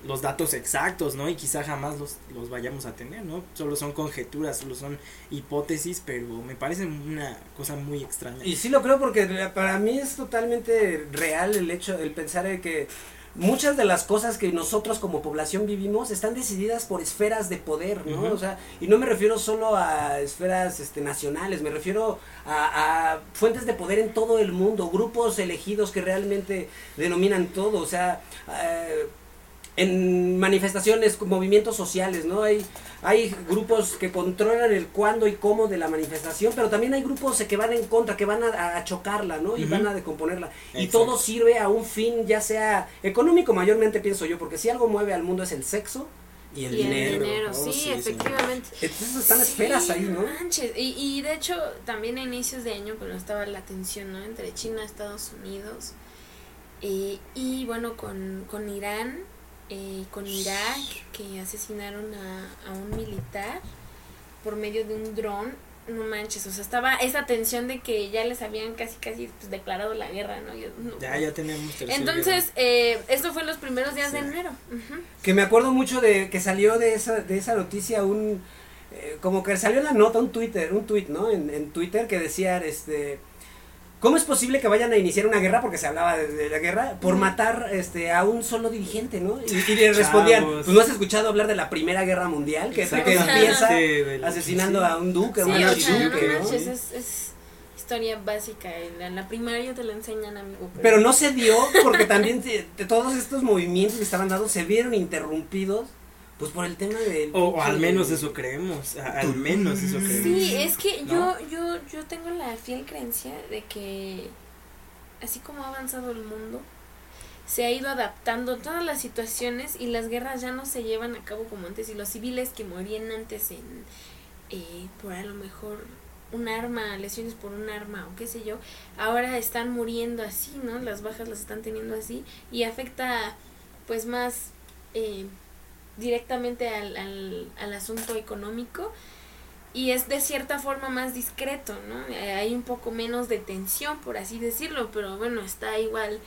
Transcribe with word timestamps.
los 0.05 0.21
datos 0.21 0.53
exactos, 0.53 1.15
¿no? 1.15 1.29
Y 1.29 1.35
quizá 1.35 1.63
jamás 1.63 1.99
los, 1.99 2.17
los 2.33 2.49
vayamos 2.49 2.85
a 2.85 2.93
tener, 2.93 3.23
¿no? 3.23 3.43
Solo 3.53 3.75
son 3.75 3.91
conjeturas, 3.91 4.57
solo 4.57 4.75
son 4.75 4.97
hipótesis, 5.29 6.01
pero 6.05 6.27
me 6.41 6.55
parece 6.55 6.85
una 6.85 7.37
cosa 7.55 7.75
muy 7.75 8.03
extraña. 8.03 8.43
Y 8.43 8.55
sí 8.55 8.69
lo 8.69 8.81
creo 8.81 8.99
porque 8.99 9.27
para 9.53 9.79
mí 9.79 9.99
es 9.99 10.15
totalmente 10.15 11.07
real 11.11 11.55
el 11.55 11.69
hecho, 11.69 11.97
el 11.99 12.11
pensar 12.11 12.45
en 12.45 12.61
que 12.61 12.87
muchas 13.35 13.77
de 13.77 13.85
las 13.85 14.03
cosas 14.03 14.37
que 14.37 14.51
nosotros 14.51 14.99
como 14.99 15.21
población 15.21 15.65
vivimos 15.65 16.11
están 16.11 16.33
decididas 16.33 16.85
por 16.85 17.01
esferas 17.01 17.49
de 17.49 17.57
poder, 17.57 18.05
¿no? 18.05 18.23
O 18.23 18.37
sea, 18.37 18.59
y 18.79 18.87
no 18.87 18.97
me 18.97 19.05
refiero 19.05 19.37
solo 19.37 19.75
a 19.75 20.19
esferas 20.19 20.79
este, 20.79 21.01
nacionales, 21.01 21.61
me 21.61 21.69
refiero 21.69 22.19
a, 22.45 23.13
a 23.13 23.19
fuentes 23.33 23.65
de 23.65 23.73
poder 23.73 23.99
en 23.99 24.13
todo 24.13 24.39
el 24.39 24.51
mundo, 24.51 24.89
grupos 24.89 25.39
elegidos 25.39 25.91
que 25.91 26.01
realmente 26.01 26.69
denominan 26.97 27.47
todo, 27.47 27.79
o 27.79 27.85
sea, 27.85 28.21
eh, 28.63 29.07
en 29.77 30.37
manifestaciones, 30.37 31.19
movimientos 31.21 31.75
sociales, 31.77 32.25
¿no? 32.25 32.43
Hay, 32.43 32.63
hay 33.01 33.33
grupos 33.49 33.93
que 33.93 34.11
controlan 34.11 34.71
el 34.73 34.87
cuándo 34.87 35.27
y 35.27 35.33
cómo 35.33 35.67
de 35.67 35.77
la 35.77 35.87
manifestación, 35.87 36.51
pero 36.55 36.69
también 36.69 36.93
hay 36.93 37.01
grupos 37.01 37.41
que 37.43 37.57
van 37.57 37.71
en 37.73 37.85
contra, 37.87 38.17
que 38.17 38.25
van 38.25 38.43
a, 38.43 38.77
a 38.77 38.83
chocarla, 38.83 39.37
¿no? 39.37 39.55
Y 39.57 39.63
van 39.65 39.87
a 39.87 39.93
decomponerla. 39.93 40.51
Y 40.73 40.87
todo 40.87 41.17
sirve 41.17 41.57
a 41.57 41.69
un 41.69 41.85
fin, 41.85 42.27
ya 42.27 42.41
sea 42.41 42.89
económico 43.01 43.53
mayormente, 43.53 44.01
pienso 44.01 44.25
yo, 44.25 44.37
porque 44.37 44.57
si 44.57 44.69
algo 44.69 44.87
mueve 44.87 45.13
al 45.13 45.23
mundo 45.23 45.43
es 45.43 45.51
el 45.53 45.63
sexo 45.63 46.07
y 46.53 46.65
el 46.65 46.73
y 46.73 46.83
dinero. 46.83 47.13
el 47.15 47.21
dinero, 47.23 47.51
Oh, 47.51 47.53
sí, 47.53 47.71
sí, 47.71 47.79
sí. 47.79 47.91
efectivamente. 47.93 48.67
Entonces 48.81 49.15
están 49.15 49.37
Sí, 49.37 49.43
esferas 49.43 49.89
ahí, 49.89 50.01
¿no? 50.01 50.21
manches. 50.23 50.73
Y, 50.77 50.95
y 50.97 51.21
de 51.21 51.33
hecho, 51.33 51.55
también 51.85 52.17
a 52.17 52.21
inicios 52.23 52.65
de 52.65 52.73
año, 52.73 52.95
cuando 52.97 53.15
estaba 53.15 53.45
la 53.45 53.61
tensión 53.61 54.11
¿no? 54.11 54.21
entre 54.21 54.53
China 54.53 54.83
Estados 54.83 55.31
Unidos, 55.41 55.93
eh, 56.81 57.19
y 57.35 57.65
bueno, 57.65 57.95
con, 57.95 58.45
con 58.51 58.67
Irán, 58.69 59.19
eh, 59.71 60.03
con 60.11 60.27
Irak, 60.27 60.77
que 61.11 61.39
asesinaron 61.39 62.13
a, 62.13 62.69
a 62.69 62.73
un 62.73 62.95
militar 62.95 63.61
por 64.43 64.55
medio 64.55 64.85
de 64.85 64.93
un 64.95 65.15
dron. 65.15 65.53
No 65.87 66.03
manches, 66.03 66.45
o 66.45 66.51
sea, 66.51 66.61
estaba 66.61 66.95
esa 66.97 67.25
tensión 67.25 67.67
de 67.67 67.79
que 67.79 68.11
ya 68.11 68.23
les 68.23 68.43
habían 68.43 68.75
casi, 68.75 68.95
casi 68.97 69.27
pues, 69.39 69.49
declarado 69.49 69.95
la 69.95 70.11
guerra, 70.11 70.39
¿no? 70.41 70.53
Yo, 70.53 70.67
no 70.77 70.99
Ya, 70.99 71.17
ya 71.17 71.33
tenemos 71.33 71.73
tercera 71.73 71.95
Entonces, 71.95 72.51
eh, 72.55 72.99
esto 73.07 73.33
fue 73.33 73.41
en 73.41 73.47
los 73.47 73.57
primeros 73.57 73.95
días 73.95 74.11
Sí. 74.11 74.17
de 74.17 74.19
enero. 74.19 74.51
Que 75.23 75.33
me 75.33 75.41
acuerdo 75.41 75.71
mucho 75.73 75.99
de 75.99 76.29
que 76.29 76.39
salió 76.39 76.77
de 76.77 76.93
esa, 76.93 77.21
de 77.21 77.37
esa 77.37 77.55
noticia 77.55 78.03
un... 78.03 78.41
eh, 78.93 79.17
como 79.21 79.41
que 79.43 79.57
salió 79.57 79.81
la 79.81 79.91
nota, 79.93 80.19
un 80.19 80.31
Twitter, 80.31 80.71
un 80.71 80.85
tweet, 80.85 81.07
¿no? 81.09 81.31
En, 81.31 81.49
en 81.49 81.71
Twitter 81.71 82.07
que 82.07 82.19
decía, 82.19 82.57
este... 82.59 83.19
¿Cómo 84.01 84.17
es 84.17 84.23
posible 84.23 84.59
que 84.59 84.67
vayan 84.67 84.91
a 84.91 84.97
iniciar 84.97 85.27
una 85.27 85.37
guerra, 85.37 85.61
porque 85.61 85.77
se 85.77 85.85
hablaba 85.85 86.17
de, 86.17 86.27
de 86.27 86.49
la 86.49 86.57
guerra, 86.57 86.97
por 86.99 87.15
matar 87.15 87.69
este, 87.71 88.11
a 88.11 88.23
un 88.23 88.43
solo 88.43 88.71
dirigente, 88.71 89.21
¿no? 89.21 89.39
Y, 89.45 89.71
y 89.71 89.75
le 89.75 89.93
respondían, 89.93 90.41
Chavos. 90.43 90.65
pues 90.65 90.75
no 90.75 90.81
has 90.81 90.89
escuchado 90.89 91.29
hablar 91.29 91.45
de 91.45 91.55
la 91.55 91.69
Primera 91.69 92.03
Guerra 92.03 92.27
Mundial, 92.27 92.71
que, 92.71 92.87
que 92.87 93.13
empieza 93.13 93.69
asesinando 94.27 94.79
sí. 94.79 94.85
a 94.89 94.97
un 94.97 95.13
duque, 95.13 95.41
a 95.41 95.45
Sí, 95.45 95.51
un 95.51 95.63
archiduque, 95.63 96.27
¿no? 96.27 96.39
manches, 96.39 96.67
es, 96.67 96.91
es 96.93 97.31
historia 97.77 98.19
básica. 98.25 98.69
En 98.75 99.15
la, 99.15 99.27
primaria 99.27 99.73
te 99.75 99.83
la 99.83 99.93
enseñan, 99.93 100.35
amigo. 100.35 100.69
Pero 100.81 100.99
no 100.99 101.13
se 101.13 101.31
dio 101.31 101.55
porque 101.83 102.05
también 102.05 102.41
de 102.41 102.85
todos 102.87 103.15
estos 103.15 103.43
movimientos 103.43 103.97
que 103.97 104.03
estaban 104.03 104.29
dados 104.29 104.51
se 104.51 104.63
vieron 104.63 104.93
interrumpidos 104.95 105.87
pues 106.41 106.51
por 106.53 106.65
el 106.65 106.75
tema 106.75 106.99
del 106.99 107.29
O, 107.33 107.49
o 107.49 107.61
al 107.61 107.79
menos 107.79 108.09
eso 108.09 108.33
creemos, 108.33 108.97
al 108.97 109.35
menos 109.35 109.81
eso 109.81 109.97
creemos. 109.99 110.23
Sí, 110.23 110.55
es 110.55 110.75
que 110.75 111.03
¿No? 111.03 111.39
yo, 111.39 111.47
yo, 111.49 111.79
yo 111.93 112.05
tengo 112.05 112.31
la 112.31 112.57
fiel 112.57 112.83
creencia 112.85 113.31
de 113.51 113.63
que 113.63 114.27
así 115.21 115.39
como 115.39 115.63
ha 115.63 115.67
avanzado 115.67 116.09
el 116.09 116.23
mundo, 116.23 116.61
se 117.45 117.63
ha 117.65 117.71
ido 117.71 117.89
adaptando 117.89 118.57
todas 118.57 118.83
las 118.83 118.99
situaciones 118.99 119.75
y 119.79 119.85
las 119.85 120.07
guerras 120.07 120.41
ya 120.41 120.51
no 120.51 120.65
se 120.65 120.83
llevan 120.83 121.15
a 121.15 121.23
cabo 121.23 121.43
como 121.43 121.67
antes 121.67 121.89
y 121.89 121.93
los 121.93 122.09
civiles 122.09 122.49
que 122.49 122.63
morían 122.63 123.11
antes 123.11 123.51
en 123.51 123.85
eh, 124.49 124.87
por 125.01 125.13
a 125.13 125.23
lo 125.23 125.35
mejor 125.35 125.85
un 126.31 126.47
arma, 126.47 126.97
lesiones 126.97 127.35
por 127.35 127.51
un 127.51 127.69
arma 127.69 128.07
o 128.11 128.15
qué 128.15 128.25
sé 128.25 128.43
yo, 128.43 128.57
ahora 128.97 129.37
están 129.37 129.69
muriendo 129.69 130.23
así, 130.23 130.59
¿no? 130.63 130.79
Las 130.79 131.03
bajas 131.03 131.27
las 131.27 131.41
están 131.41 131.61
teniendo 131.61 131.95
así 131.95 132.23
y 132.51 132.63
afecta 132.63 133.35
pues 133.85 134.07
más 134.07 134.51
eh, 134.93 135.25
directamente 136.01 136.67
al, 136.67 136.97
al, 136.97 137.47
al 137.57 137.73
asunto 137.73 138.15
económico 138.15 138.91
y 139.73 139.91
es 139.91 140.09
de 140.09 140.19
cierta 140.19 140.59
forma 140.59 140.89
más 140.89 141.13
discreto, 141.13 141.73
¿no? 141.87 142.13
Eh, 142.13 142.33
Hay 142.33 142.53
un 142.53 142.63
poco 142.63 142.91
menos 142.91 143.29
de 143.29 143.37
tensión, 143.37 143.97
por 143.99 144.17
así 144.17 144.37
decirlo, 144.37 144.89
pero 144.91 145.17
bueno, 145.17 145.39
está 145.41 145.79
igual 145.79 146.19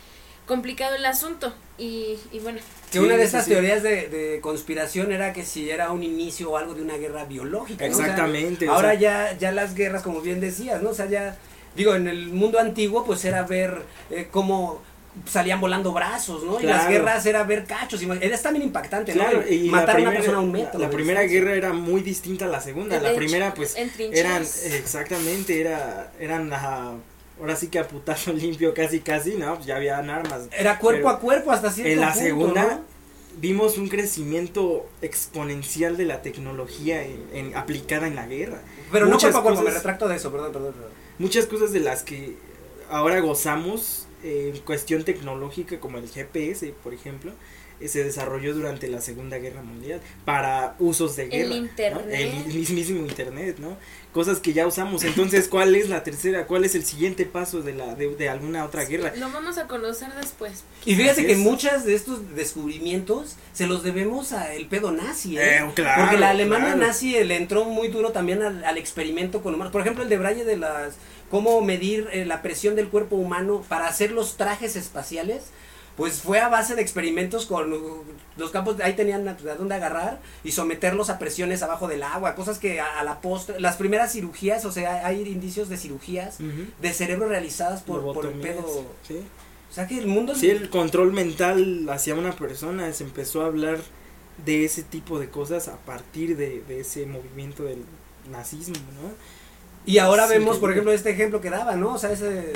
complicado 0.46 0.94
el 0.94 1.04
asunto 1.06 1.54
y, 1.78 2.16
y 2.32 2.38
bueno, 2.38 2.60
Que 2.92 3.00
una 3.00 3.16
de 3.16 3.26
sí. 3.28 3.36
teorías 3.50 3.82
de, 3.82 4.08
de 4.08 4.40
conspiración 4.40 5.10
era 5.12 5.32
que 5.34 5.44
si 5.44 5.68
era 5.70 5.90
un 5.90 6.02
inicio 6.02 6.50
o 6.52 6.56
algo 6.56 6.74
de 6.74 6.82
una 6.82 6.96
guerra 6.96 7.24
biológica. 7.24 7.86
¿no? 7.86 7.92
O 7.92 7.96
sea, 7.96 8.04
Exactamente. 8.06 8.68
ahora 8.68 8.94
ya, 8.94 9.36
ya 9.38 9.52
las 9.52 9.74
guerras, 9.74 10.02
como 10.02 10.20
bien 10.22 10.40
decías, 10.40 10.82
¿no? 10.82 10.90
O 10.90 10.94
sea, 10.94 11.06
ya, 11.06 11.36
digo, 11.76 11.94
en 11.94 12.08
el 12.08 12.28
mundo 12.28 12.58
antiguo, 12.58 13.04
pues 13.04 13.24
era 13.24 13.42
ver 13.44 13.82
eh, 14.10 14.28
cómo 14.30 14.82
salían 15.26 15.60
volando 15.60 15.92
brazos, 15.92 16.42
¿no? 16.44 16.60
Y 16.60 16.64
las 16.64 16.88
guerras 16.88 17.24
era 17.26 17.44
ver 17.44 17.64
cachos. 17.64 18.00
Era 18.20 18.38
también 18.38 18.64
impactante, 18.66 19.14
¿no? 19.14 19.24
Y 19.48 19.68
Matar 19.68 19.96
a 19.98 20.02
una 20.02 20.10
persona 20.12 20.38
a 20.38 20.40
un 20.40 20.52
metro. 20.52 20.78
la 20.80 20.90
primera 20.90 21.20
distancia. 21.20 21.40
guerra 21.40 21.56
era 21.56 21.72
muy 21.72 22.02
distinta 22.02 22.44
a 22.46 22.48
la 22.48 22.60
segunda. 22.60 23.00
La 23.00 23.14
primera, 23.14 23.54
pues, 23.54 23.76
en 23.76 23.90
eran, 24.12 24.42
exactamente, 24.42 25.60
era, 25.60 26.12
eran, 26.18 26.52
ahora 26.52 27.56
sí 27.56 27.68
que 27.68 27.78
a 27.78 27.86
putazo 27.88 28.32
limpio 28.34 28.74
casi 28.74 29.00
casi, 29.00 29.34
¿no? 29.34 29.54
Pues 29.54 29.66
ya 29.66 29.76
habían 29.76 30.10
armas. 30.10 30.42
Era 30.56 30.78
cuerpo 30.78 31.04
Pero 31.04 31.08
a 31.16 31.20
cuerpo 31.20 31.52
hasta 31.52 31.70
cierto 31.70 31.92
En 31.92 32.00
la 32.00 32.08
punto, 32.08 32.24
segunda 32.24 32.62
¿no? 32.62 32.80
vimos 33.40 33.78
un 33.78 33.88
crecimiento 33.88 34.88
exponencial 35.02 35.96
de 35.96 36.04
la 36.04 36.22
tecnología 36.22 37.02
en, 37.02 37.24
en- 37.32 37.56
aplicada 37.56 38.06
en 38.06 38.14
la 38.16 38.26
guerra. 38.26 38.60
Pero 38.92 39.06
no 39.06 39.18
cuerpo 39.18 39.38
a 39.38 39.42
cuerpo, 39.42 39.62
me 39.62 39.70
retracto 39.70 40.08
de 40.08 40.16
eso, 40.16 40.30
perdón, 40.30 40.52
perdón. 40.52 40.72
perdón. 40.72 40.90
Muchas 41.18 41.46
cosas 41.46 41.72
de 41.72 41.80
las 41.80 42.02
que 42.02 42.36
ahora 42.90 43.20
gozamos 43.20 44.06
en 44.24 44.58
cuestión 44.60 45.04
tecnológica 45.04 45.78
como 45.78 45.98
el 45.98 46.08
GPS, 46.08 46.72
por 46.82 46.94
ejemplo, 46.94 47.32
eh, 47.80 47.88
se 47.88 48.04
desarrolló 48.04 48.54
durante 48.54 48.88
la 48.88 49.00
Segunda 49.00 49.36
Guerra 49.38 49.62
Mundial 49.62 50.00
para 50.24 50.76
usos 50.78 51.16
de 51.16 51.26
guerra. 51.28 51.48
¿no? 51.50 51.56
internet. 51.56 52.06
El 52.10 52.54
mismísimo 52.54 53.00
internet, 53.00 53.56
¿no? 53.58 53.76
Cosas 54.12 54.38
que 54.38 54.52
ya 54.52 54.64
usamos. 54.64 55.02
Entonces, 55.02 55.48
¿cuál 55.48 55.74
es 55.74 55.88
la 55.88 56.04
tercera? 56.04 56.46
¿Cuál 56.46 56.64
es 56.64 56.76
el 56.76 56.84
siguiente 56.84 57.26
paso 57.26 57.62
de 57.62 57.74
la 57.74 57.96
de, 57.96 58.14
de 58.14 58.28
alguna 58.28 58.64
otra 58.64 58.84
guerra? 58.84 59.12
Lo 59.16 59.28
vamos 59.28 59.58
a 59.58 59.66
conocer 59.66 60.08
después. 60.14 60.62
Y 60.86 60.94
fíjate 60.94 61.26
que 61.26 61.34
muchas 61.36 61.84
de 61.84 61.94
estos 61.94 62.34
descubrimientos 62.36 63.34
se 63.52 63.66
los 63.66 63.82
debemos 63.82 64.32
al 64.32 64.66
pedo 64.68 64.92
nazi, 64.92 65.36
¿eh? 65.36 65.58
Eh, 65.58 65.70
claro, 65.74 66.02
Porque 66.02 66.18
la 66.18 66.30
Alemania 66.30 66.74
claro. 66.74 66.86
nazi 66.86 67.22
le 67.24 67.36
entró 67.36 67.64
muy 67.64 67.88
duro 67.88 68.12
también 68.12 68.40
al, 68.42 68.64
al 68.64 68.78
experimento 68.78 69.42
con 69.42 69.52
humanos. 69.52 69.72
Por 69.72 69.80
ejemplo, 69.80 70.04
el 70.04 70.08
de 70.08 70.16
Braille 70.16 70.44
de 70.44 70.56
las 70.58 70.94
cómo 71.34 71.60
medir 71.62 72.08
eh, 72.12 72.24
la 72.24 72.42
presión 72.42 72.76
del 72.76 72.88
cuerpo 72.90 73.16
humano 73.16 73.64
para 73.68 73.88
hacer 73.88 74.12
los 74.12 74.36
trajes 74.36 74.76
espaciales. 74.76 75.46
Pues 75.96 76.20
fue 76.20 76.38
a 76.38 76.48
base 76.48 76.76
de 76.76 76.82
experimentos 76.82 77.46
con 77.46 77.72
uh, 77.72 78.04
los 78.36 78.52
campos, 78.52 78.76
ahí 78.80 78.92
tenían 78.94 79.26
a, 79.26 79.32
a 79.32 79.54
dónde 79.56 79.74
agarrar 79.74 80.20
y 80.44 80.52
someterlos 80.52 81.10
a 81.10 81.18
presiones 81.18 81.64
abajo 81.64 81.88
del 81.88 82.04
agua, 82.04 82.36
cosas 82.36 82.60
que 82.60 82.80
a, 82.80 83.00
a 83.00 83.04
la 83.04 83.20
postre, 83.20 83.58
las 83.58 83.74
primeras 83.74 84.12
cirugías, 84.12 84.64
o 84.64 84.70
sea, 84.70 85.04
hay 85.04 85.22
indicios 85.22 85.68
de 85.68 85.76
cirugías 85.76 86.38
de 86.38 86.92
cerebro 86.92 87.28
realizadas 87.28 87.82
por, 87.82 88.02
por 88.14 88.26
el 88.26 88.34
pedo. 88.34 88.64
sí. 89.06 89.18
O 89.70 89.74
sea 89.74 89.88
que 89.88 89.98
el 89.98 90.06
mundo 90.06 90.36
Sí, 90.36 90.50
el 90.50 90.70
control 90.70 91.12
mental 91.12 91.88
hacia 91.90 92.14
una 92.14 92.30
persona, 92.30 92.92
se 92.92 93.02
empezó 93.02 93.42
a 93.42 93.46
hablar 93.46 93.78
de 94.46 94.64
ese 94.64 94.84
tipo 94.84 95.18
de 95.18 95.30
cosas 95.30 95.66
a 95.66 95.78
partir 95.78 96.36
de, 96.36 96.62
de 96.68 96.78
ese 96.78 97.06
movimiento 97.06 97.64
del 97.64 97.82
nazismo, 98.30 98.76
¿no? 99.02 99.43
Y 99.86 99.98
ahora 99.98 100.26
Sí, 100.26 100.34
vemos, 100.34 100.58
por 100.58 100.70
ejemplo, 100.70 100.92
este 100.92 101.10
ejemplo 101.10 101.40
que 101.40 101.50
daba, 101.50 101.76
¿no? 101.76 101.94
O 101.94 101.98
sea, 101.98 102.10
ese, 102.12 102.52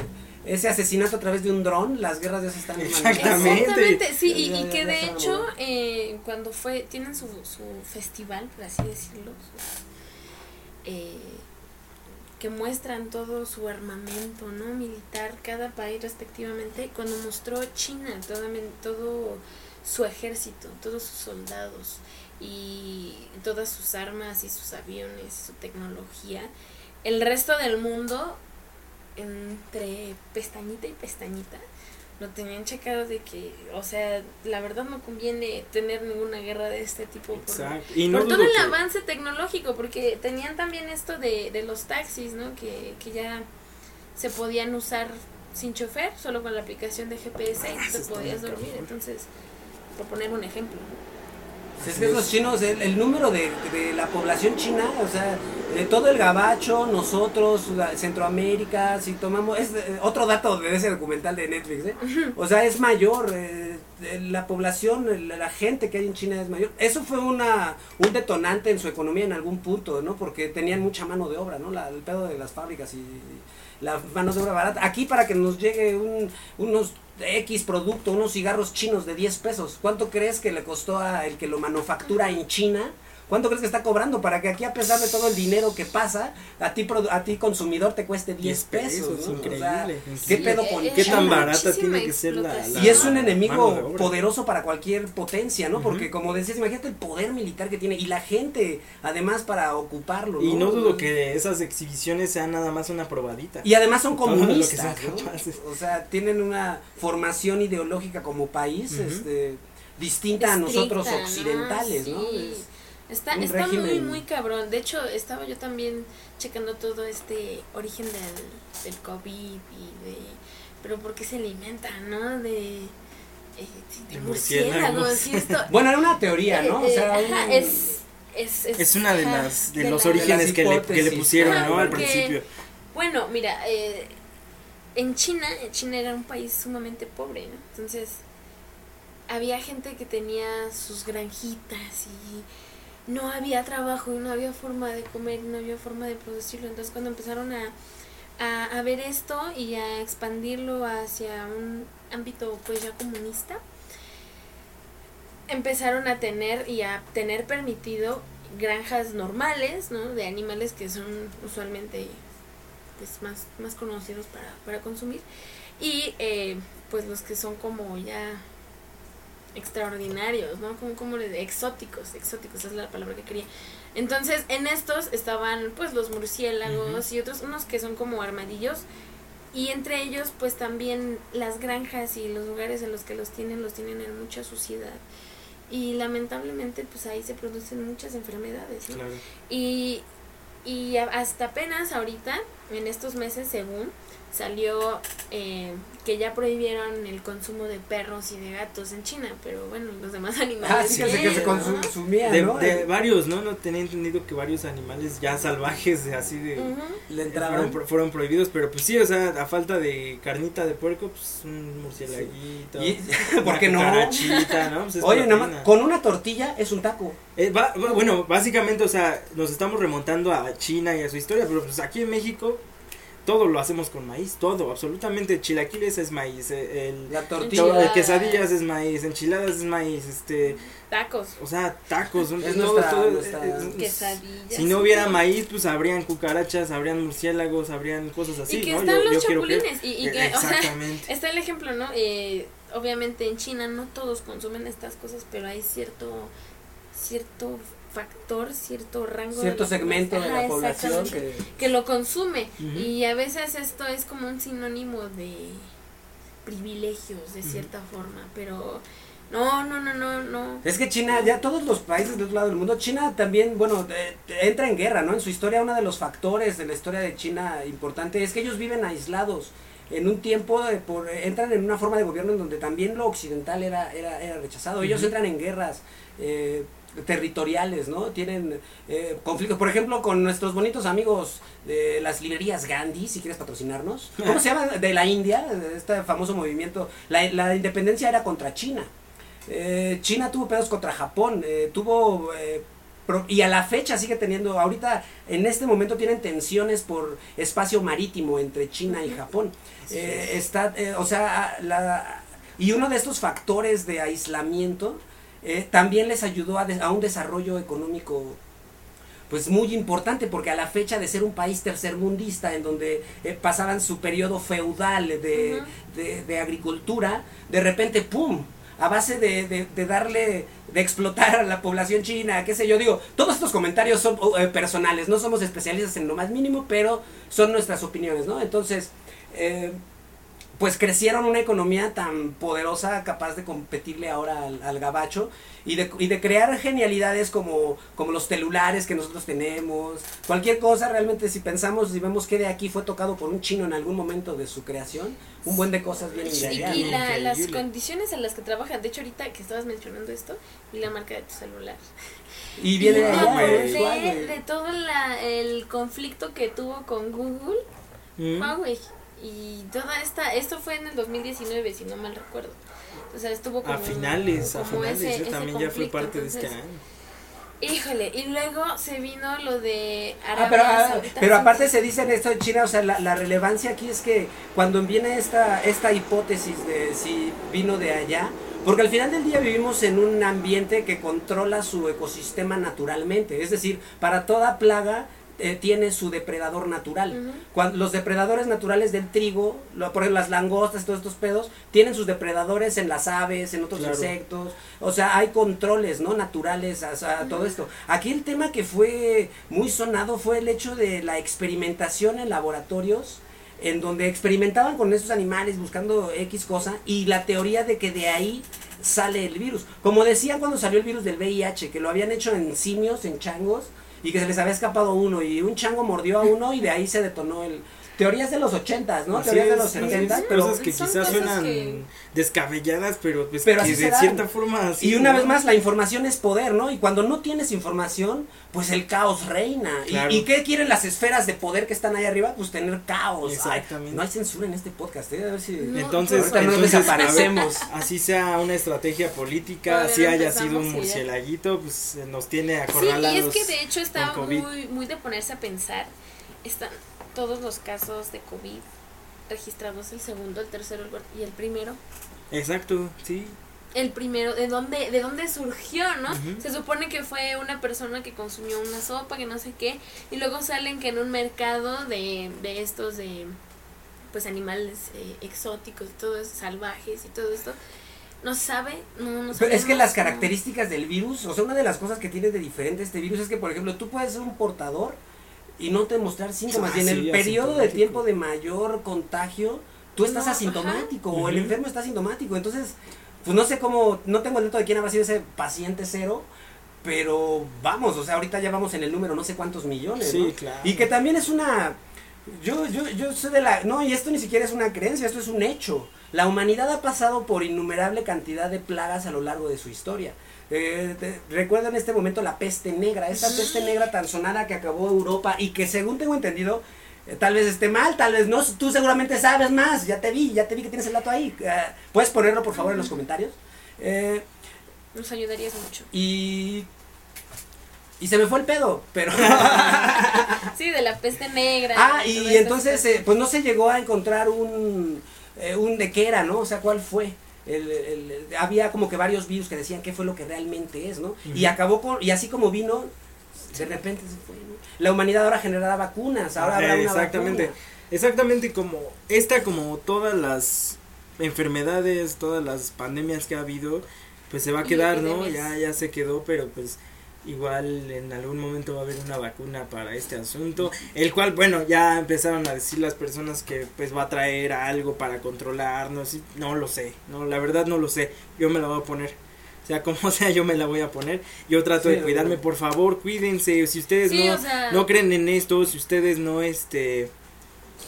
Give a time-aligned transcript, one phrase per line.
[0.46, 3.60] ese asesinato a través de un dron, las guerras ya se están Exactamente.
[3.62, 8.64] Exactamente, sí, y, y que de hecho, eh, cuando fue, tienen su, su festival, por
[8.64, 11.18] así decirlo, su- eh,
[12.38, 14.66] que muestran todo su armamento, ¿no?
[14.74, 18.40] Militar, cada país respectivamente, cuando mostró China, todo,
[18.82, 19.36] todo
[19.84, 21.96] su ejército, todos sus soldados
[22.40, 26.42] y todas sus armas y sus aviones, su tecnología,
[27.04, 28.36] el resto del mundo,
[29.16, 31.58] entre pestañita y pestañita,
[32.20, 36.80] lo tenían checado de que, o sea, la verdad no conviene tener ninguna guerra de
[36.82, 37.80] este tipo por.
[37.94, 42.32] Y no todo el que- avance tecnológico, porque tenían también esto de, de los taxis,
[42.32, 42.54] ¿no?
[42.56, 43.42] Que, que ya
[44.16, 45.08] se podían usar
[45.54, 48.72] sin chofer, solo con la aplicación de GPS y Ah, eso te podías dormir.
[48.78, 49.22] Entonces,
[49.96, 50.78] por poner un ejemplo.
[51.86, 55.38] Es que esos chinos, el, el número de, de la población china, o sea,
[55.74, 61.36] de todo el gabacho, nosotros, Centroamérica, si tomamos, es eh, otro dato de ese documental
[61.36, 61.94] de Netflix, ¿eh?
[62.36, 66.48] O sea, es mayor, eh, eh, la población, la gente que hay en China es
[66.48, 66.70] mayor.
[66.78, 70.16] Eso fue una un detonante en su economía en algún punto, ¿no?
[70.16, 71.70] Porque tenían mucha mano de obra, ¿no?
[71.70, 73.02] La- el pedo de las fábricas y
[73.80, 74.84] la mano de obra barata.
[74.84, 79.78] Aquí para que nos llegue un, unos X producto, unos cigarros chinos de 10 pesos,
[79.80, 82.92] ¿cuánto crees que le costó a el que lo manufactura en China?
[83.28, 85.84] ¿Cuánto crees que está cobrando para que aquí, a pesar de todo el dinero que
[85.84, 89.08] pasa, a ti, a ti consumidor te cueste 10 10 pesos?
[89.08, 89.34] pesos, ¿no?
[89.34, 90.02] increíble, O sea, increíble.
[90.26, 92.66] ¿Qué Sí, pedo con eh, ¿Qué tan barata tiene que ser la-.
[92.82, 95.82] Y es un enemigo poderoso para cualquier potencia, ¿no?
[95.82, 100.42] Porque como decías, imagínate el poder militar que tiene y la gente, además, para ocuparlo.
[100.42, 103.60] Y no dudo que esas exhibiciones sean nada más una probadita.
[103.62, 105.70] Y además son comunistas, ¿no?
[105.70, 109.56] O sea, tienen una formación ideológica como país, este,
[110.00, 111.16] distinta a nosotros ¿no?
[111.18, 112.22] occidentales, ¿no?
[112.30, 112.52] Sí.
[112.52, 112.77] Es-
[113.08, 114.06] Está, un está muy, régimen.
[114.06, 114.70] muy cabrón.
[114.70, 116.04] De hecho, estaba yo también
[116.38, 120.16] checando todo este origen del, del COVID y de...
[120.82, 122.38] Pero ¿por qué se alimentan, no?
[122.40, 122.76] De...
[122.78, 122.86] eh,
[124.10, 125.08] de De murciélagos.
[125.08, 125.26] murciélagos.
[125.26, 125.58] y esto...
[125.70, 126.80] Bueno, era una teoría, ¿no?
[126.82, 127.98] O Eh, sea, ajá, un- es,
[128.36, 130.82] es, Es una de ajá, las de de los la- orígenes de las que le,
[131.02, 131.78] que le pusieron, Ajá, ¿no?
[131.78, 132.42] Al porque- principio.
[132.94, 134.06] Bueno, mira, eh,
[134.96, 137.54] en China, China era un país sumamente pobre, ¿no?
[137.72, 138.10] Entonces,
[139.28, 142.42] había gente que tenía sus granjitas y
[143.08, 146.68] no había trabajo y no había forma de comer no había forma de producirlo.
[146.68, 147.72] Entonces, cuando empezaron a,
[148.38, 153.58] a, a ver esto y a expandirlo hacia un ámbito pues ya comunista,
[155.48, 158.22] empezaron a tener y a tener permitido
[158.58, 160.00] granjas normales, ¿no?
[160.14, 162.06] De animales que son usualmente
[162.98, 165.20] pues más, más conocidos para, para consumir
[165.80, 166.56] y eh,
[166.90, 168.40] pues los que son como ya
[169.58, 170.76] extraordinarios, ¿no?
[170.76, 173.44] Como, como les exóticos, exóticos es la palabra que quería.
[173.94, 178.78] Entonces, en estos estaban pues los murciélagos y otros unos que son como armadillos
[179.54, 183.62] y entre ellos pues también las granjas y los lugares en los que los tienen
[183.62, 184.92] los tienen en mucha suciedad
[185.70, 188.96] y lamentablemente pues ahí se producen muchas enfermedades, ¿no?
[188.96, 189.10] Claro.
[189.50, 190.02] Y,
[190.64, 192.38] y hasta apenas ahorita,
[192.70, 193.90] en estos meses, según,
[194.32, 195.72] salió eh,
[196.04, 200.10] que ya prohibieron el consumo de perros y de gatos en China, pero bueno, los
[200.10, 200.70] demás animales.
[200.74, 201.74] Ah, sí, que se, que se bien, ¿no?
[201.82, 202.54] consumía, De, ¿no?
[202.58, 203.42] de varios, ¿no?
[203.42, 206.58] No tenía entendido que varios animales ya salvajes, de- así de...
[206.60, 206.68] Ujú.
[207.10, 207.70] Le Fueron, entraban.
[207.70, 211.40] pro- fueron prohibidos, pero pues sí, o sea, a falta de carnita de puerco, pues
[211.44, 212.82] un murcielaguito.
[212.82, 213.00] Y-
[213.34, 213.82] una ¿Por qué no?
[213.82, 214.04] ¿no?
[214.06, 215.36] Pues es Oye, nada proteína.
[215.56, 217.12] más, con una tortilla es un taco.
[217.36, 221.16] Eh, va- va- bueno, básicamente, o sea, nos estamos remontando a China y a su
[221.18, 222.58] historia, pero pues aquí en México
[223.28, 225.38] todo lo hacemos con maíz, todo, absolutamente.
[225.38, 227.92] Chilaquiles es maíz, eh, el, La tortilla.
[227.92, 230.56] Quesadillas es maíz, enchiladas es maíz, este,
[230.88, 233.40] Tacos, o sea, tacos, Es todo, nuestra- todo, nuestra-
[233.76, 234.54] quesadillas.
[234.54, 238.78] Si no hubiera maíz, pues habrían cucarachas, habrían murciélagos, habrían cosas así, y que ¿no?
[238.80, 239.84] están Yo- los yo chapulines.
[239.84, 241.12] Y, y que, o sea, Exactamente.
[241.12, 241.88] está el ejemplo, ¿no?
[241.94, 246.28] Eh, obviamente en China no todos consumen estas cosas, pero hay cierto
[246.98, 247.58] cierto
[247.98, 251.34] factor, cierto rango de Cierto la segmento de Ajá, la población que...
[251.58, 255.48] que lo consume y a veces esto es como un sinónimo de
[256.44, 258.80] privilegios de cierta forma, pero
[259.32, 260.60] no, no, no, no, no.
[260.64, 263.86] Es que China, ya todos los países del otro lado del mundo, China también, bueno,
[263.90, 265.12] eh, entra en guerra, ¿no?
[265.12, 268.40] En su historia, uno de los factores de la historia de China importante es que
[268.40, 269.50] ellos viven aislados.
[269.90, 272.96] En un tiempo, de por, eh, entran en una forma de gobierno en donde también
[272.96, 274.82] lo occidental era, era, era rechazado.
[274.82, 275.82] Ellos entran en guerras
[276.18, 276.64] eh,
[277.06, 278.06] territoriales, ¿no?
[278.06, 283.38] Tienen eh, conflictos, por ejemplo, con nuestros bonitos amigos de las librerías Gandhi, si quieres
[283.38, 284.10] patrocinarnos.
[284.18, 284.66] ¿Cómo se llama?
[284.66, 286.88] De la India, este famoso movimiento.
[287.08, 288.84] La, la independencia era contra China.
[289.48, 292.30] Eh, China tuvo pedos contra Japón, eh, tuvo
[293.28, 298.38] y a la fecha sigue teniendo, ahorita en este momento tienen tensiones por espacio marítimo
[298.38, 299.50] entre China y Japón.
[299.90, 302.22] Eh, está, eh, o sea, la,
[302.58, 304.98] y uno de estos factores de aislamiento
[305.42, 308.36] eh, también les ayudó a, de- a un desarrollo económico
[309.30, 313.38] pues muy importante porque a la fecha de ser un país tercermundista en donde eh,
[313.40, 315.62] pasaban su periodo feudal de,
[315.96, 318.44] de- de agricultura, de repente, ¡pum!
[318.78, 322.78] A base de, de- de darle, de explotar a la población china, qué sé yo,
[322.78, 327.02] digo, todos estos comentarios son eh, personales, no somos especialistas en lo más mínimo, pero
[327.28, 328.40] son nuestras opiniones, ¿no?
[328.40, 328.90] Entonces,
[329.34, 329.72] eh,
[330.58, 335.30] pues crecieron una economía tan poderosa, capaz de competirle ahora al, al gabacho
[335.64, 340.88] y de, y de crear genialidades como, como los celulares que nosotros tenemos, cualquier cosa
[340.88, 343.94] realmente si pensamos, si vemos que de aquí fue tocado por un chino en algún
[343.94, 346.74] momento de su creación, un buen de cosas vienen de Y, allá.
[346.74, 346.90] y ¿no?
[346.90, 350.36] la- las condiciones en las que trabajan, de hecho ahorita que estabas mencionando esto,
[350.72, 351.76] y la marca de tu celular.
[352.62, 353.46] Y viene de allá,
[354.12, 354.26] ¿eh?
[354.26, 357.58] De todo la- el conflicto que tuvo con Google,
[358.16, 358.40] Mm.
[358.40, 358.76] Huawei.
[359.22, 362.50] Y toda esta, esto fue en el 2019, si no mal recuerdo.
[363.14, 363.74] O sea, estuvo como...
[363.74, 366.62] A finales, a finales, ese- yo ese también ya fui parte de este año.
[367.60, 371.20] Híjole, y luego se vino lo de Ah, Arabia pero, ah, Saudita.
[371.20, 374.00] pero aparte se dice en esto de China, o sea, la, la relevancia aquí es
[374.00, 378.30] que cuando viene esta, esta hipótesis de si vino de allá,
[378.64, 383.50] porque al final del día vivimos en un ambiente que controla su ecosistema naturalmente, es
[383.50, 385.06] decir, para toda plaga
[385.40, 387.32] eh, tiene su depredador natural.
[387.54, 391.94] Cuando, los depredadores naturales del trigo, lo- por ejemplo las langostas, todos estos pedos, tienen
[391.94, 393.94] sus depredadores en las aves, en otros Claro.
[393.94, 396.14] insectos, o sea, hay controles, ¿no?
[396.14, 397.68] Naturales a, a todo esto.
[397.86, 403.18] Aquí el tema que fue muy sonado fue el hecho de la experimentación en laboratorios,
[403.62, 408.08] en donde experimentaban con esos animales buscando X cosa, y la teoría de que de
[408.08, 408.42] ahí
[408.82, 409.66] sale el virus.
[409.82, 413.18] Como decían cuando salió el virus del VIH, que lo habían hecho en simios, en
[413.18, 413.64] changos,
[414.02, 416.70] y que se les había escapado uno, y un chango mordió a uno y de
[416.70, 417.60] ahí se detonó el...
[417.98, 419.18] Teorías de los ochentas, ¿no?
[419.18, 420.42] Así Teorías de los setentas, pero...
[420.44, 421.82] cosas que quizás cosas suenan que-
[422.14, 424.00] descabelladas, pero, pues, Pero que así se de dan.
[424.00, 425.18] cierta forma así, Y una ¿no?
[425.18, 426.70] vez más, la información es poder, ¿no?
[426.70, 429.70] Y cuando no tienes información, pues el caos reina.
[429.86, 430.10] Y- Claro.
[430.14, 432.34] ¿Y, qué quieren las esferas de poder que están ahí arriba?
[432.36, 433.30] Pues tener caos.
[433.30, 433.96] Ay, Exactamente.
[433.96, 435.24] no hay censura en este podcast, ¿eh?
[435.28, 435.52] A ver si...
[435.52, 437.62] No, Entonces, Ahorita no entonces, desaparecemos.
[437.62, 442.54] a ver, así sea una estrategia política, así haya sido un murcielaguito, pues nos tiene
[442.56, 443.12] Sí, acorralados.
[443.14, 445.86] y es que de hecho está muy, muy de ponerse a pensar.
[446.44, 446.68] Están
[447.18, 448.60] todos los casos de COVID
[449.28, 451.74] registrados, el segundo, el tercero el y el primero.
[452.30, 453.26] Exacto, sí.
[453.74, 456.10] El primero, ¿de dónde, de dónde surgió, no?
[456.40, 459.80] Se supone que fue una persona que consumió una sopa, que no sé qué,
[460.12, 463.26] y luego salen que en un mercado de, de estos de
[464.12, 467.52] pues animales eh, exóticos, y todo eso, salvajes y todo esto,
[468.22, 471.64] no sabe, no, no Pero es que las características del virus, o sea, una de
[471.64, 474.20] las cosas que tiene de diferente este virus es que, por ejemplo, tú puedes ser
[474.20, 474.94] un portador
[475.58, 476.72] y no te mostrar síntomas.
[476.74, 479.60] Ah, y en el sí, periodo de tiempo de mayor contagio,
[479.94, 482.36] tú estás No, asintomático o el enfermo está asintomático.
[482.36, 482.74] Entonces,
[483.24, 486.22] pues no sé cómo, no tengo el dato de quién habrá sido ese paciente cero,
[486.84, 490.10] pero vamos, o sea, ahorita ya vamos en el número no sé cuántos millones.
[490.10, 490.32] Sí, ¿no?
[490.32, 490.60] claro.
[490.64, 491.74] Y que también es una...
[492.42, 493.64] Yo, yo, yo soy de la...
[493.64, 495.88] No, y esto ni siquiera es una creencia, esto es un hecho.
[496.12, 500.12] La humanidad ha pasado por innumerable cantidad de plagas a lo largo de su historia.
[500.50, 504.54] Eh, te- recuerdo en este momento la peste negra, esta peste negra tan sonada que
[504.54, 506.62] acabó Europa y que según tengo entendido,
[507.06, 510.32] eh, tal vez esté mal, tal vez no, tú seguramente sabes más, ya te vi,
[510.32, 511.34] ya te vi que tienes el dato ahí.
[511.40, 511.50] Eh,
[511.92, 513.30] ¿Puedes ponerlo por favor en los comentarios?
[513.78, 514.22] Eh,
[514.94, 515.84] Nos ayudarías mucho.
[515.92, 516.64] y
[518.00, 519.12] Y se me fue el pedo, pero...
[520.56, 521.74] Sí, de la peste negra.
[521.76, 525.02] ah, y esa entonces, pues no se llegó a encontrar un,
[525.40, 526.38] eh, un de qué era, ¿no?
[526.40, 527.12] O sea, ¿cuál fue?
[527.48, 530.98] El, el- había como que varios virus que decían qué fue lo que realmente es,
[531.00, 531.16] ¿no?
[531.34, 532.84] Y acabó con, y así como vino,
[533.58, 534.54] de repente se fue, ¿no?
[534.78, 537.46] La humanidad ahora generará vacunas, ahora habrá Eh, una exactamente.
[537.46, 537.60] vacuna.
[537.90, 540.76] Exactamente como esta, como todas las
[541.18, 543.82] enfermedades, todas las pandemias que ha habido,
[544.30, 545.26] pues se va a quedar, ¿no?
[545.28, 546.78] Ya, ya se quedó, pero pues
[547.28, 551.66] igual en algún momento va a haber una vacuna para este asunto, el cual, bueno,
[551.68, 556.22] ya empezaron a decir las personas que pues va a traer algo para controlarnos, y
[556.36, 559.10] no lo sé, no, la verdad no lo sé, yo me la voy a poner.
[559.64, 561.20] O sea, como sea, yo me la voy a poner.
[561.50, 563.66] Yo trato Sí, de cuidarme, por favor, cuídense.
[563.66, 567.10] Si ustedes Sí, no, o sea- no creen en esto, si ustedes no, este,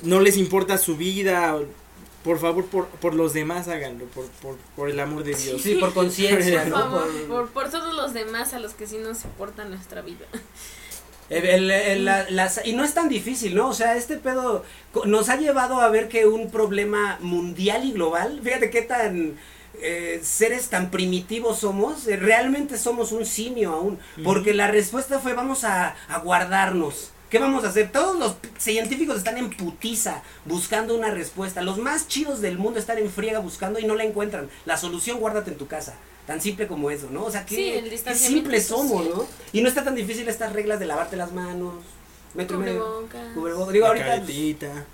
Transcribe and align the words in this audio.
no 0.02 0.20
les 0.20 0.36
importa 0.36 0.76
su 0.76 0.96
vida, 0.98 1.58
por 2.24 2.38
favor, 2.38 2.66
por, 2.66 2.86
por 2.88 3.14
los 3.14 3.32
demás 3.32 3.68
háganlo, 3.68 4.04
por, 4.06 4.26
por, 4.42 4.56
por 4.76 4.90
el 4.90 5.00
amor 5.00 5.24
de 5.24 5.34
Dios. 5.34 5.60
Sí, 5.62 5.76
por 5.76 5.92
conciencia, 5.94 6.64
Por 6.64 6.90
Por- 6.90 7.26
por, 7.28 7.48
por 7.50 7.70
todos 7.70 7.94
los 7.94 8.12
demás 8.12 8.52
a 8.54 8.58
los 8.58 8.74
que 8.74 8.86
sí 8.86 8.98
nos 8.98 9.24
importa 9.24 9.64
nuestra 9.64 10.02
vida. 10.02 10.26
El- 11.28 11.46
el- 11.46 11.70
el- 11.70 12.04
la- 12.04 12.28
las- 12.30 12.60
y 12.66 12.72
no 12.72 12.82
es 12.84 12.92
tan 12.92 13.08
difícil, 13.08 13.54
¿no? 13.54 13.68
O 13.68 13.72
sea, 13.74 13.96
este 13.96 14.16
pedo 14.16 14.64
nos 15.04 15.28
ha 15.28 15.36
llevado 15.36 15.80
a 15.80 15.88
ver 15.88 16.08
que 16.08 16.26
un 16.26 16.50
problema 16.50 17.18
mundial 17.20 17.84
y 17.84 17.92
global, 17.92 18.40
fíjate 18.42 18.68
qué 18.70 18.82
tan 18.82 19.36
eh, 19.82 20.20
seres 20.24 20.68
tan 20.68 20.90
primitivos 20.90 21.60
somos, 21.60 22.06
eh, 22.08 22.16
realmente 22.16 22.76
somos 22.76 23.12
un 23.12 23.24
simio 23.24 23.72
aún, 23.72 23.98
porque 24.24 24.52
la 24.52 24.66
respuesta 24.66 25.20
fue 25.20 25.32
vamos 25.34 25.62
a, 25.64 25.94
a 26.08 26.18
guardarnos. 26.18 27.12
¿Qué 27.30 27.38
vamos 27.38 27.64
a 27.64 27.68
hacer? 27.68 27.92
Todos 27.92 28.18
los 28.18 28.34
científicos 28.58 29.16
están 29.18 29.38
en 29.38 29.50
putiza 29.50 30.22
buscando 30.46 30.96
una 30.96 31.10
respuesta. 31.12 31.62
Los 31.62 31.78
más 31.78 32.08
chidos 32.08 32.40
del 32.40 32.58
mundo 32.58 32.80
están 32.80 32.98
en 32.98 33.08
friega 33.08 33.38
buscando 33.38 33.78
y 33.78 33.84
no 33.84 33.94
la 33.94 34.02
encuentran. 34.04 34.50
La 34.66 34.76
solución 34.76 35.20
guárdate 35.20 35.52
en 35.52 35.56
tu 35.56 35.68
casa. 35.68 35.94
Tan 36.26 36.40
simple 36.40 36.66
como 36.66 36.90
eso, 36.90 37.08
¿no? 37.10 37.24
O 37.24 37.30
sea, 37.30 37.46
Sí, 37.48 37.54
qué, 37.56 37.78
el 37.78 37.84
qué 37.84 37.90
distanciamiento 37.90 38.50
simples 38.50 38.66
somos. 38.66 39.04
¿no? 39.06 39.26
Y 39.52 39.62
no 39.62 39.68
está 39.68 39.84
tan 39.84 39.94
difícil 39.94 40.28
estas 40.28 40.52
reglas 40.52 40.80
de 40.80 40.86
lavarte 40.86 41.16
las 41.16 41.32
manos. 41.32 41.74
metro 42.34 42.58
Cubrebocas. 42.58 43.32
cubrebocas. 43.34 43.72
Digo, 43.72 43.86
ahorita 43.86 44.06
caretita, 44.06 44.84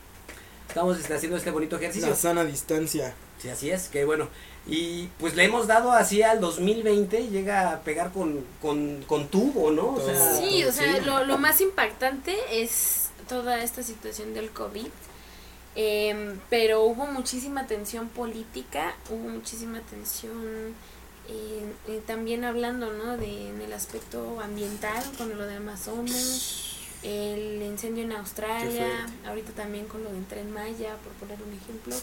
estamos 0.68 0.98
haciendo 1.10 1.38
este 1.38 1.50
bonito 1.50 1.76
ejercicio. 1.76 2.08
la 2.10 2.16
sana 2.16 2.44
distancia. 2.44 3.14
Sí, 3.40 3.48
así 3.48 3.70
es, 3.70 3.88
que 3.88 4.04
bueno. 4.04 4.28
Y 4.68 5.08
pues 5.20 5.34
le 5.36 5.44
hemos 5.44 5.66
dado 5.68 5.92
así 5.92 6.22
al 6.22 6.40
2020, 6.40 7.28
llega 7.28 7.70
a 7.72 7.80
pegar 7.82 8.12
con, 8.12 8.44
con, 8.60 9.02
con 9.06 9.28
tubo, 9.28 9.70
¿no? 9.70 9.94
O 9.94 10.00
sea, 10.00 10.14
Todo. 10.18 10.38
Sí, 10.40 10.64
o 10.64 10.72
sea, 10.72 10.96
Sí. 10.96 11.02
lo, 11.04 11.24
lo 11.24 11.38
más 11.38 11.60
impactante 11.60 12.36
es 12.50 13.10
toda 13.28 13.62
esta 13.62 13.82
situación 13.82 14.34
del 14.34 14.50
COVID. 14.50 14.88
Em, 15.78 16.40
pero 16.48 16.82
hubo 16.84 17.06
muchísima 17.06 17.66
tensión 17.66 18.08
política, 18.08 18.94
hubo 19.10 19.28
muchísima 19.28 19.80
tensión 19.82 20.74
eh, 21.28 21.66
eh, 21.88 22.00
también 22.06 22.44
hablando, 22.44 22.92
¿no? 22.92 23.16
De, 23.18 23.50
en 23.50 23.60
el 23.60 23.72
aspecto 23.72 24.40
ambiental, 24.40 25.04
con 25.18 25.36
lo 25.36 25.44
de 25.44 25.56
Amazonas, 25.56 26.76
el 27.02 27.62
incendio 27.62 28.04
en 28.04 28.12
Australia, 28.12 29.06
ahorita 29.26 29.52
también 29.52 29.86
con 29.86 30.02
lo 30.02 30.10
del 30.10 30.24
Tren 30.24 30.50
Maya, 30.50 30.96
por 31.04 31.12
poner 31.14 31.38
un 31.46 31.52
ejemplo. 31.52 31.94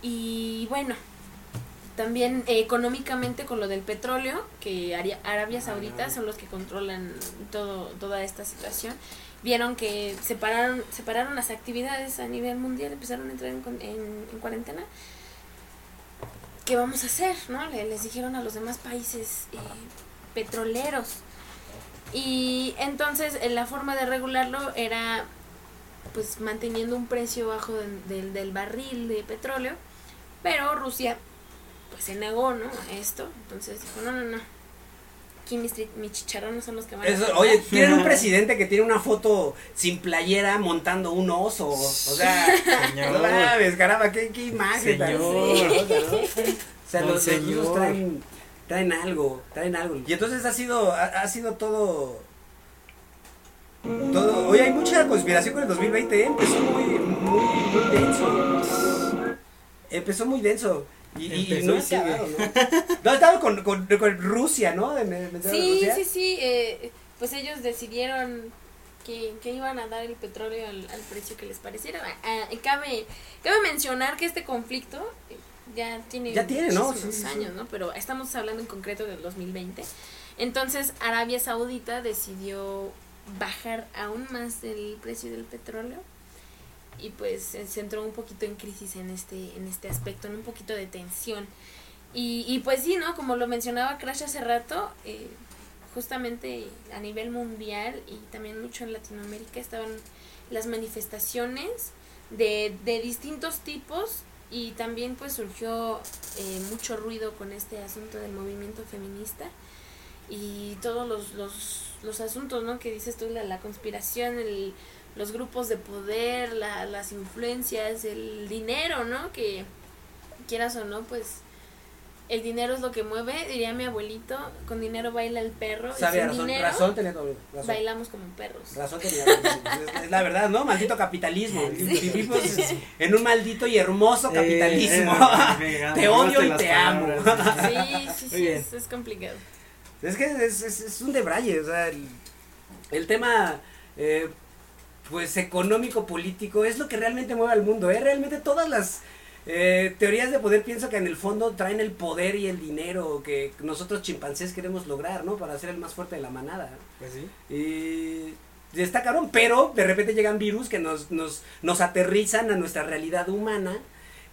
Y 0.00 0.66
bueno, 0.70 0.94
también 1.96 2.42
eh, 2.46 2.58
económicamente 2.60 3.44
con 3.44 3.60
lo 3.60 3.68
del 3.68 3.80
petróleo, 3.80 4.44
que 4.60 4.96
Arabia 4.96 5.60
Saudita 5.60 6.10
son 6.10 6.26
los 6.26 6.36
que 6.36 6.46
controlan 6.46 7.12
todo, 7.52 7.86
toda 8.00 8.22
esta 8.22 8.44
situación. 8.44 8.94
Vieron 9.42 9.76
que 9.76 10.16
separaron, 10.22 10.82
separaron 10.90 11.34
las 11.36 11.50
actividades 11.50 12.18
a 12.18 12.26
nivel 12.26 12.56
mundial, 12.56 12.92
empezaron 12.92 13.28
a 13.28 13.32
entrar 13.32 13.50
en, 13.50 13.62
en- 13.80 14.26
en 14.32 14.38
cuarentena. 14.40 14.82
¿Qué 16.64 16.76
vamos 16.76 17.02
a 17.02 17.06
hacer? 17.06 17.36
¿no? 17.48 17.64
Le- 17.70 17.84
les 17.84 18.02
dijeron 18.02 18.36
a 18.36 18.42
los 18.42 18.54
demás 18.54 18.78
países 18.78 19.46
eh, 19.52 19.56
petroleros. 20.34 21.16
Y 22.12 22.74
entonces 22.78 23.36
eh, 23.42 23.50
la 23.50 23.66
forma 23.66 23.96
de 23.96 24.06
regularlo 24.06 24.72
era 24.74 25.24
pues 26.14 26.40
manteniendo 26.40 26.96
un 26.96 27.06
precio 27.06 27.48
bajo 27.48 27.72
del- 27.74 28.08
del- 28.08 28.32
del 28.32 28.50
barril 28.52 29.08
de 29.08 29.22
petróleo. 29.24 29.72
Pero 30.42 30.74
Rusia 30.76 31.18
pues 31.94 32.04
se 32.04 32.14
negó, 32.16 32.52
¿no? 32.52 32.66
A 32.66 32.92
esto. 32.98 33.28
Entonces 33.44 33.80
dijo, 33.80 34.00
no, 34.04 34.12
no, 34.12 34.24
no. 34.36 34.38
Aquí 35.44 35.58
mis, 35.58 35.74
mis 35.96 36.10
chicharrones 36.12 36.64
son 36.64 36.76
los 36.76 36.86
que 36.86 36.96
van 36.96 37.04
a 37.04 37.08
Eso, 37.08 37.20
mandar". 37.20 37.36
oye, 37.38 37.58
tienen 37.70 37.92
un 37.94 38.02
presidente 38.04 38.56
que 38.56 38.64
tiene 38.66 38.82
una 38.84 38.98
foto 38.98 39.54
sin 39.74 39.98
playera 39.98 40.58
montando 40.58 41.12
un 41.12 41.30
oso. 41.30 41.68
O 41.68 41.76
sea, 41.76 42.46
Señor. 42.90 43.12
no 43.12 43.18
mames, 43.18 43.76
caramba, 43.76 44.10
qué, 44.10 44.28
qué 44.30 44.46
imagen 44.46 44.98
tan 44.98 45.08
Señor. 45.08 45.22
¿no? 45.22 46.18
O 46.22 46.88
sea, 46.88 47.02
los, 47.02 47.24
traen, 47.74 48.22
traen 48.68 48.92
algo, 48.92 49.42
traen 49.52 49.76
algo. 49.76 50.00
Y 50.06 50.12
entonces 50.14 50.44
ha 50.46 50.52
sido, 50.52 50.92
ha, 50.92 51.04
ha 51.04 51.28
sido 51.28 51.54
todo. 51.54 52.20
Todo. 54.14 54.48
Oye, 54.48 54.62
hay 54.62 54.72
mucha 54.72 55.06
conspiración 55.06 55.52
con 55.52 55.62
el 55.64 55.68
2020, 55.68 56.20
¿eh? 56.22 56.24
empezó 56.24 56.58
muy, 56.58 56.84
muy, 56.84 57.40
muy 57.40 57.90
denso. 57.90 59.34
Empezó 59.90 60.24
muy 60.26 60.40
denso. 60.40 60.86
Y, 61.18 61.26
y- 61.54 61.62
no 61.62 61.76
ha 61.76 61.78
acabado, 61.80 62.26
¿no? 62.26 62.38
No, 63.04 63.10
ha 63.10 63.14
estado 63.14 63.40
con, 63.40 63.62
con, 63.62 63.86
con 63.86 64.18
Rusia, 64.20 64.74
¿no? 64.74 64.94
De- 64.94 65.04
de- 65.04 65.30
de 65.30 65.50
Sí, 65.50 65.72
Rusia. 65.74 65.94
sí, 65.94 66.04
sí. 66.04 66.36
eh, 66.40 66.90
pues 67.18 67.32
ellos 67.32 67.62
decidieron 67.62 68.52
que, 69.06 69.34
que 69.42 69.50
iban 69.52 69.78
a 69.78 69.86
dar 69.86 70.04
el 70.04 70.14
petróleo 70.14 70.66
al, 70.68 70.88
al 70.90 71.00
precio 71.10 71.36
que 71.36 71.46
les 71.46 71.58
pareciera. 71.58 72.00
Ah, 72.24 72.44
y 72.50 72.56
cabe, 72.56 73.06
cabe 73.42 73.60
mencionar 73.62 74.16
que 74.16 74.24
este 74.24 74.44
conflicto 74.44 74.98
eh, 75.30 75.36
ya 75.76 76.00
tiene, 76.10 76.32
Ya 76.32 76.46
tiene, 76.46 76.72
¿no? 76.72 76.92
sí, 76.94 77.12
sí. 77.12 77.24
años, 77.26 77.52
¿no? 77.54 77.66
Pero 77.66 77.92
estamos 77.92 78.34
hablando 78.34 78.60
en 78.62 78.66
concreto 78.66 79.04
del 79.04 79.22
2020. 79.22 79.84
Entonces 80.38 80.94
Arabia 81.00 81.38
Saudita 81.38 82.02
decidió 82.02 82.90
bajar 83.38 83.86
aún 83.94 84.26
más 84.30 84.64
el 84.64 84.98
precio 85.00 85.30
del 85.30 85.44
petróleo 85.44 85.98
y 86.98 87.10
pues 87.10 87.42
se 87.42 87.80
entró 87.80 88.04
un 88.04 88.12
poquito 88.12 88.44
en 88.46 88.54
crisis 88.54 88.96
en 88.96 89.10
este 89.10 89.56
en 89.56 89.66
este 89.68 89.88
aspecto, 89.88 90.28
en 90.28 90.36
un 90.36 90.42
poquito 90.42 90.74
de 90.74 90.86
tensión. 90.86 91.46
Y, 92.14 92.44
y 92.46 92.60
pues 92.60 92.84
sí, 92.84 92.96
¿no? 92.96 93.16
Como 93.16 93.36
lo 93.36 93.48
mencionaba 93.48 93.98
Crash 93.98 94.22
hace 94.22 94.40
rato, 94.40 94.90
eh, 95.04 95.28
justamente 95.94 96.68
a 96.92 97.00
nivel 97.00 97.30
mundial 97.30 98.00
y 98.06 98.16
también 98.30 98.60
mucho 98.62 98.84
en 98.84 98.92
Latinoamérica 98.92 99.60
estaban 99.60 99.90
las 100.50 100.66
manifestaciones 100.66 101.92
de, 102.30 102.76
de 102.84 103.00
distintos 103.00 103.58
tipos 103.60 104.22
y 104.50 104.72
también 104.72 105.16
pues 105.16 105.32
surgió 105.32 106.00
eh, 106.38 106.60
mucho 106.70 106.96
ruido 106.96 107.32
con 107.34 107.52
este 107.52 107.78
asunto 107.78 108.18
del 108.18 108.32
movimiento 108.32 108.82
feminista 108.84 109.46
y 110.28 110.76
todos 110.82 111.08
los, 111.08 111.34
los, 111.34 111.82
los 112.02 112.20
asuntos, 112.20 112.62
¿no? 112.64 112.78
Que 112.78 112.92
dices 112.92 113.16
tú, 113.16 113.28
la, 113.28 113.44
la 113.44 113.58
conspiración, 113.58 114.38
el, 114.38 114.72
los 115.16 115.32
grupos 115.32 115.68
de 115.68 115.76
poder, 115.76 116.52
la, 116.54 116.86
las 116.86 117.12
influencias, 117.12 118.04
el 118.04 118.48
dinero, 118.48 119.04
¿no? 119.04 119.32
Que 119.32 119.64
quieras 120.48 120.76
o 120.76 120.84
no, 120.84 121.02
pues 121.02 121.38
el 122.30 122.42
dinero 122.42 122.72
es 122.74 122.80
lo 122.80 122.90
que 122.90 123.02
mueve, 123.02 123.34
diría 123.48 123.74
mi 123.74 123.84
abuelito, 123.84 124.36
con 124.66 124.80
dinero 124.80 125.12
baila 125.12 125.40
el 125.40 125.50
perro, 125.50 125.90
y 125.94 126.00
Sabe, 126.00 126.20
sin 126.20 126.28
razón, 126.28 126.46
dinero 126.46 126.64
razón 126.64 126.94
tenía 126.94 127.12
razón. 127.12 127.36
bailamos 127.66 128.08
como 128.08 128.24
perros. 128.36 128.74
Razón 128.74 128.98
tenía, 129.00 129.24
es, 129.24 130.04
es 130.04 130.10
la 130.10 130.22
verdad, 130.22 130.48
¿no? 130.48 130.64
Maldito 130.64 130.96
capitalismo. 130.96 131.68
Vivimos 131.68 132.38
en 132.98 133.14
un 133.14 133.22
maldito 133.22 133.66
y 133.66 133.76
hermoso 133.76 134.32
capitalismo. 134.32 135.12
Eh, 135.60 135.82
eh, 135.82 135.92
te 135.94 136.08
odio 136.08 136.42
y 136.42 136.50
te 136.56 136.72
amo. 136.72 137.08
Sí, 137.68 138.08
sí, 138.16 138.28
sí, 138.30 138.48
es, 138.48 138.72
es 138.72 138.88
complicado. 138.88 139.36
Es 140.00 140.16
que 140.16 140.24
es, 140.24 140.62
es, 140.62 140.80
es 140.80 141.00
un 141.02 141.12
debraye, 141.12 141.60
o 141.60 141.64
sea, 141.64 141.88
el, 141.88 142.06
el 142.90 143.06
tema, 143.06 143.60
eh, 143.98 144.28
pues, 145.10 145.36
económico-político 145.36 146.64
es 146.64 146.78
lo 146.78 146.88
que 146.88 146.96
realmente 146.96 147.34
mueve 147.34 147.52
al 147.52 147.62
mundo, 147.62 147.90
¿eh? 147.90 148.00
Realmente 148.00 148.38
todas 148.38 148.68
las 148.68 149.02
eh, 149.46 149.94
teorías 149.98 150.30
de 150.30 150.38
poder 150.38 150.62
pienso 150.62 150.88
que 150.88 150.96
en 150.96 151.06
el 151.06 151.16
fondo 151.16 151.52
traen 151.52 151.80
el 151.80 151.92
poder 151.92 152.34
y 152.34 152.46
el 152.46 152.58
dinero 152.58 153.22
que 153.22 153.52
nosotros 153.60 154.02
chimpancés 154.02 154.52
queremos 154.52 154.86
lograr, 154.86 155.24
¿no? 155.24 155.36
Para 155.36 155.58
ser 155.58 155.70
el 155.70 155.78
más 155.78 155.94
fuerte 155.94 156.16
de 156.16 156.22
la 156.22 156.30
manada. 156.30 156.70
Pues 156.98 157.12
sí. 157.12 158.34
Y 158.74 158.80
está 158.80 159.02
cabrón, 159.02 159.30
pero 159.30 159.72
de 159.74 159.84
repente 159.84 160.14
llegan 160.14 160.38
virus 160.38 160.68
que 160.68 160.78
nos, 160.78 161.10
nos, 161.10 161.42
nos 161.62 161.80
aterrizan 161.80 162.50
a 162.50 162.56
nuestra 162.56 162.82
realidad 162.82 163.28
humana 163.28 163.76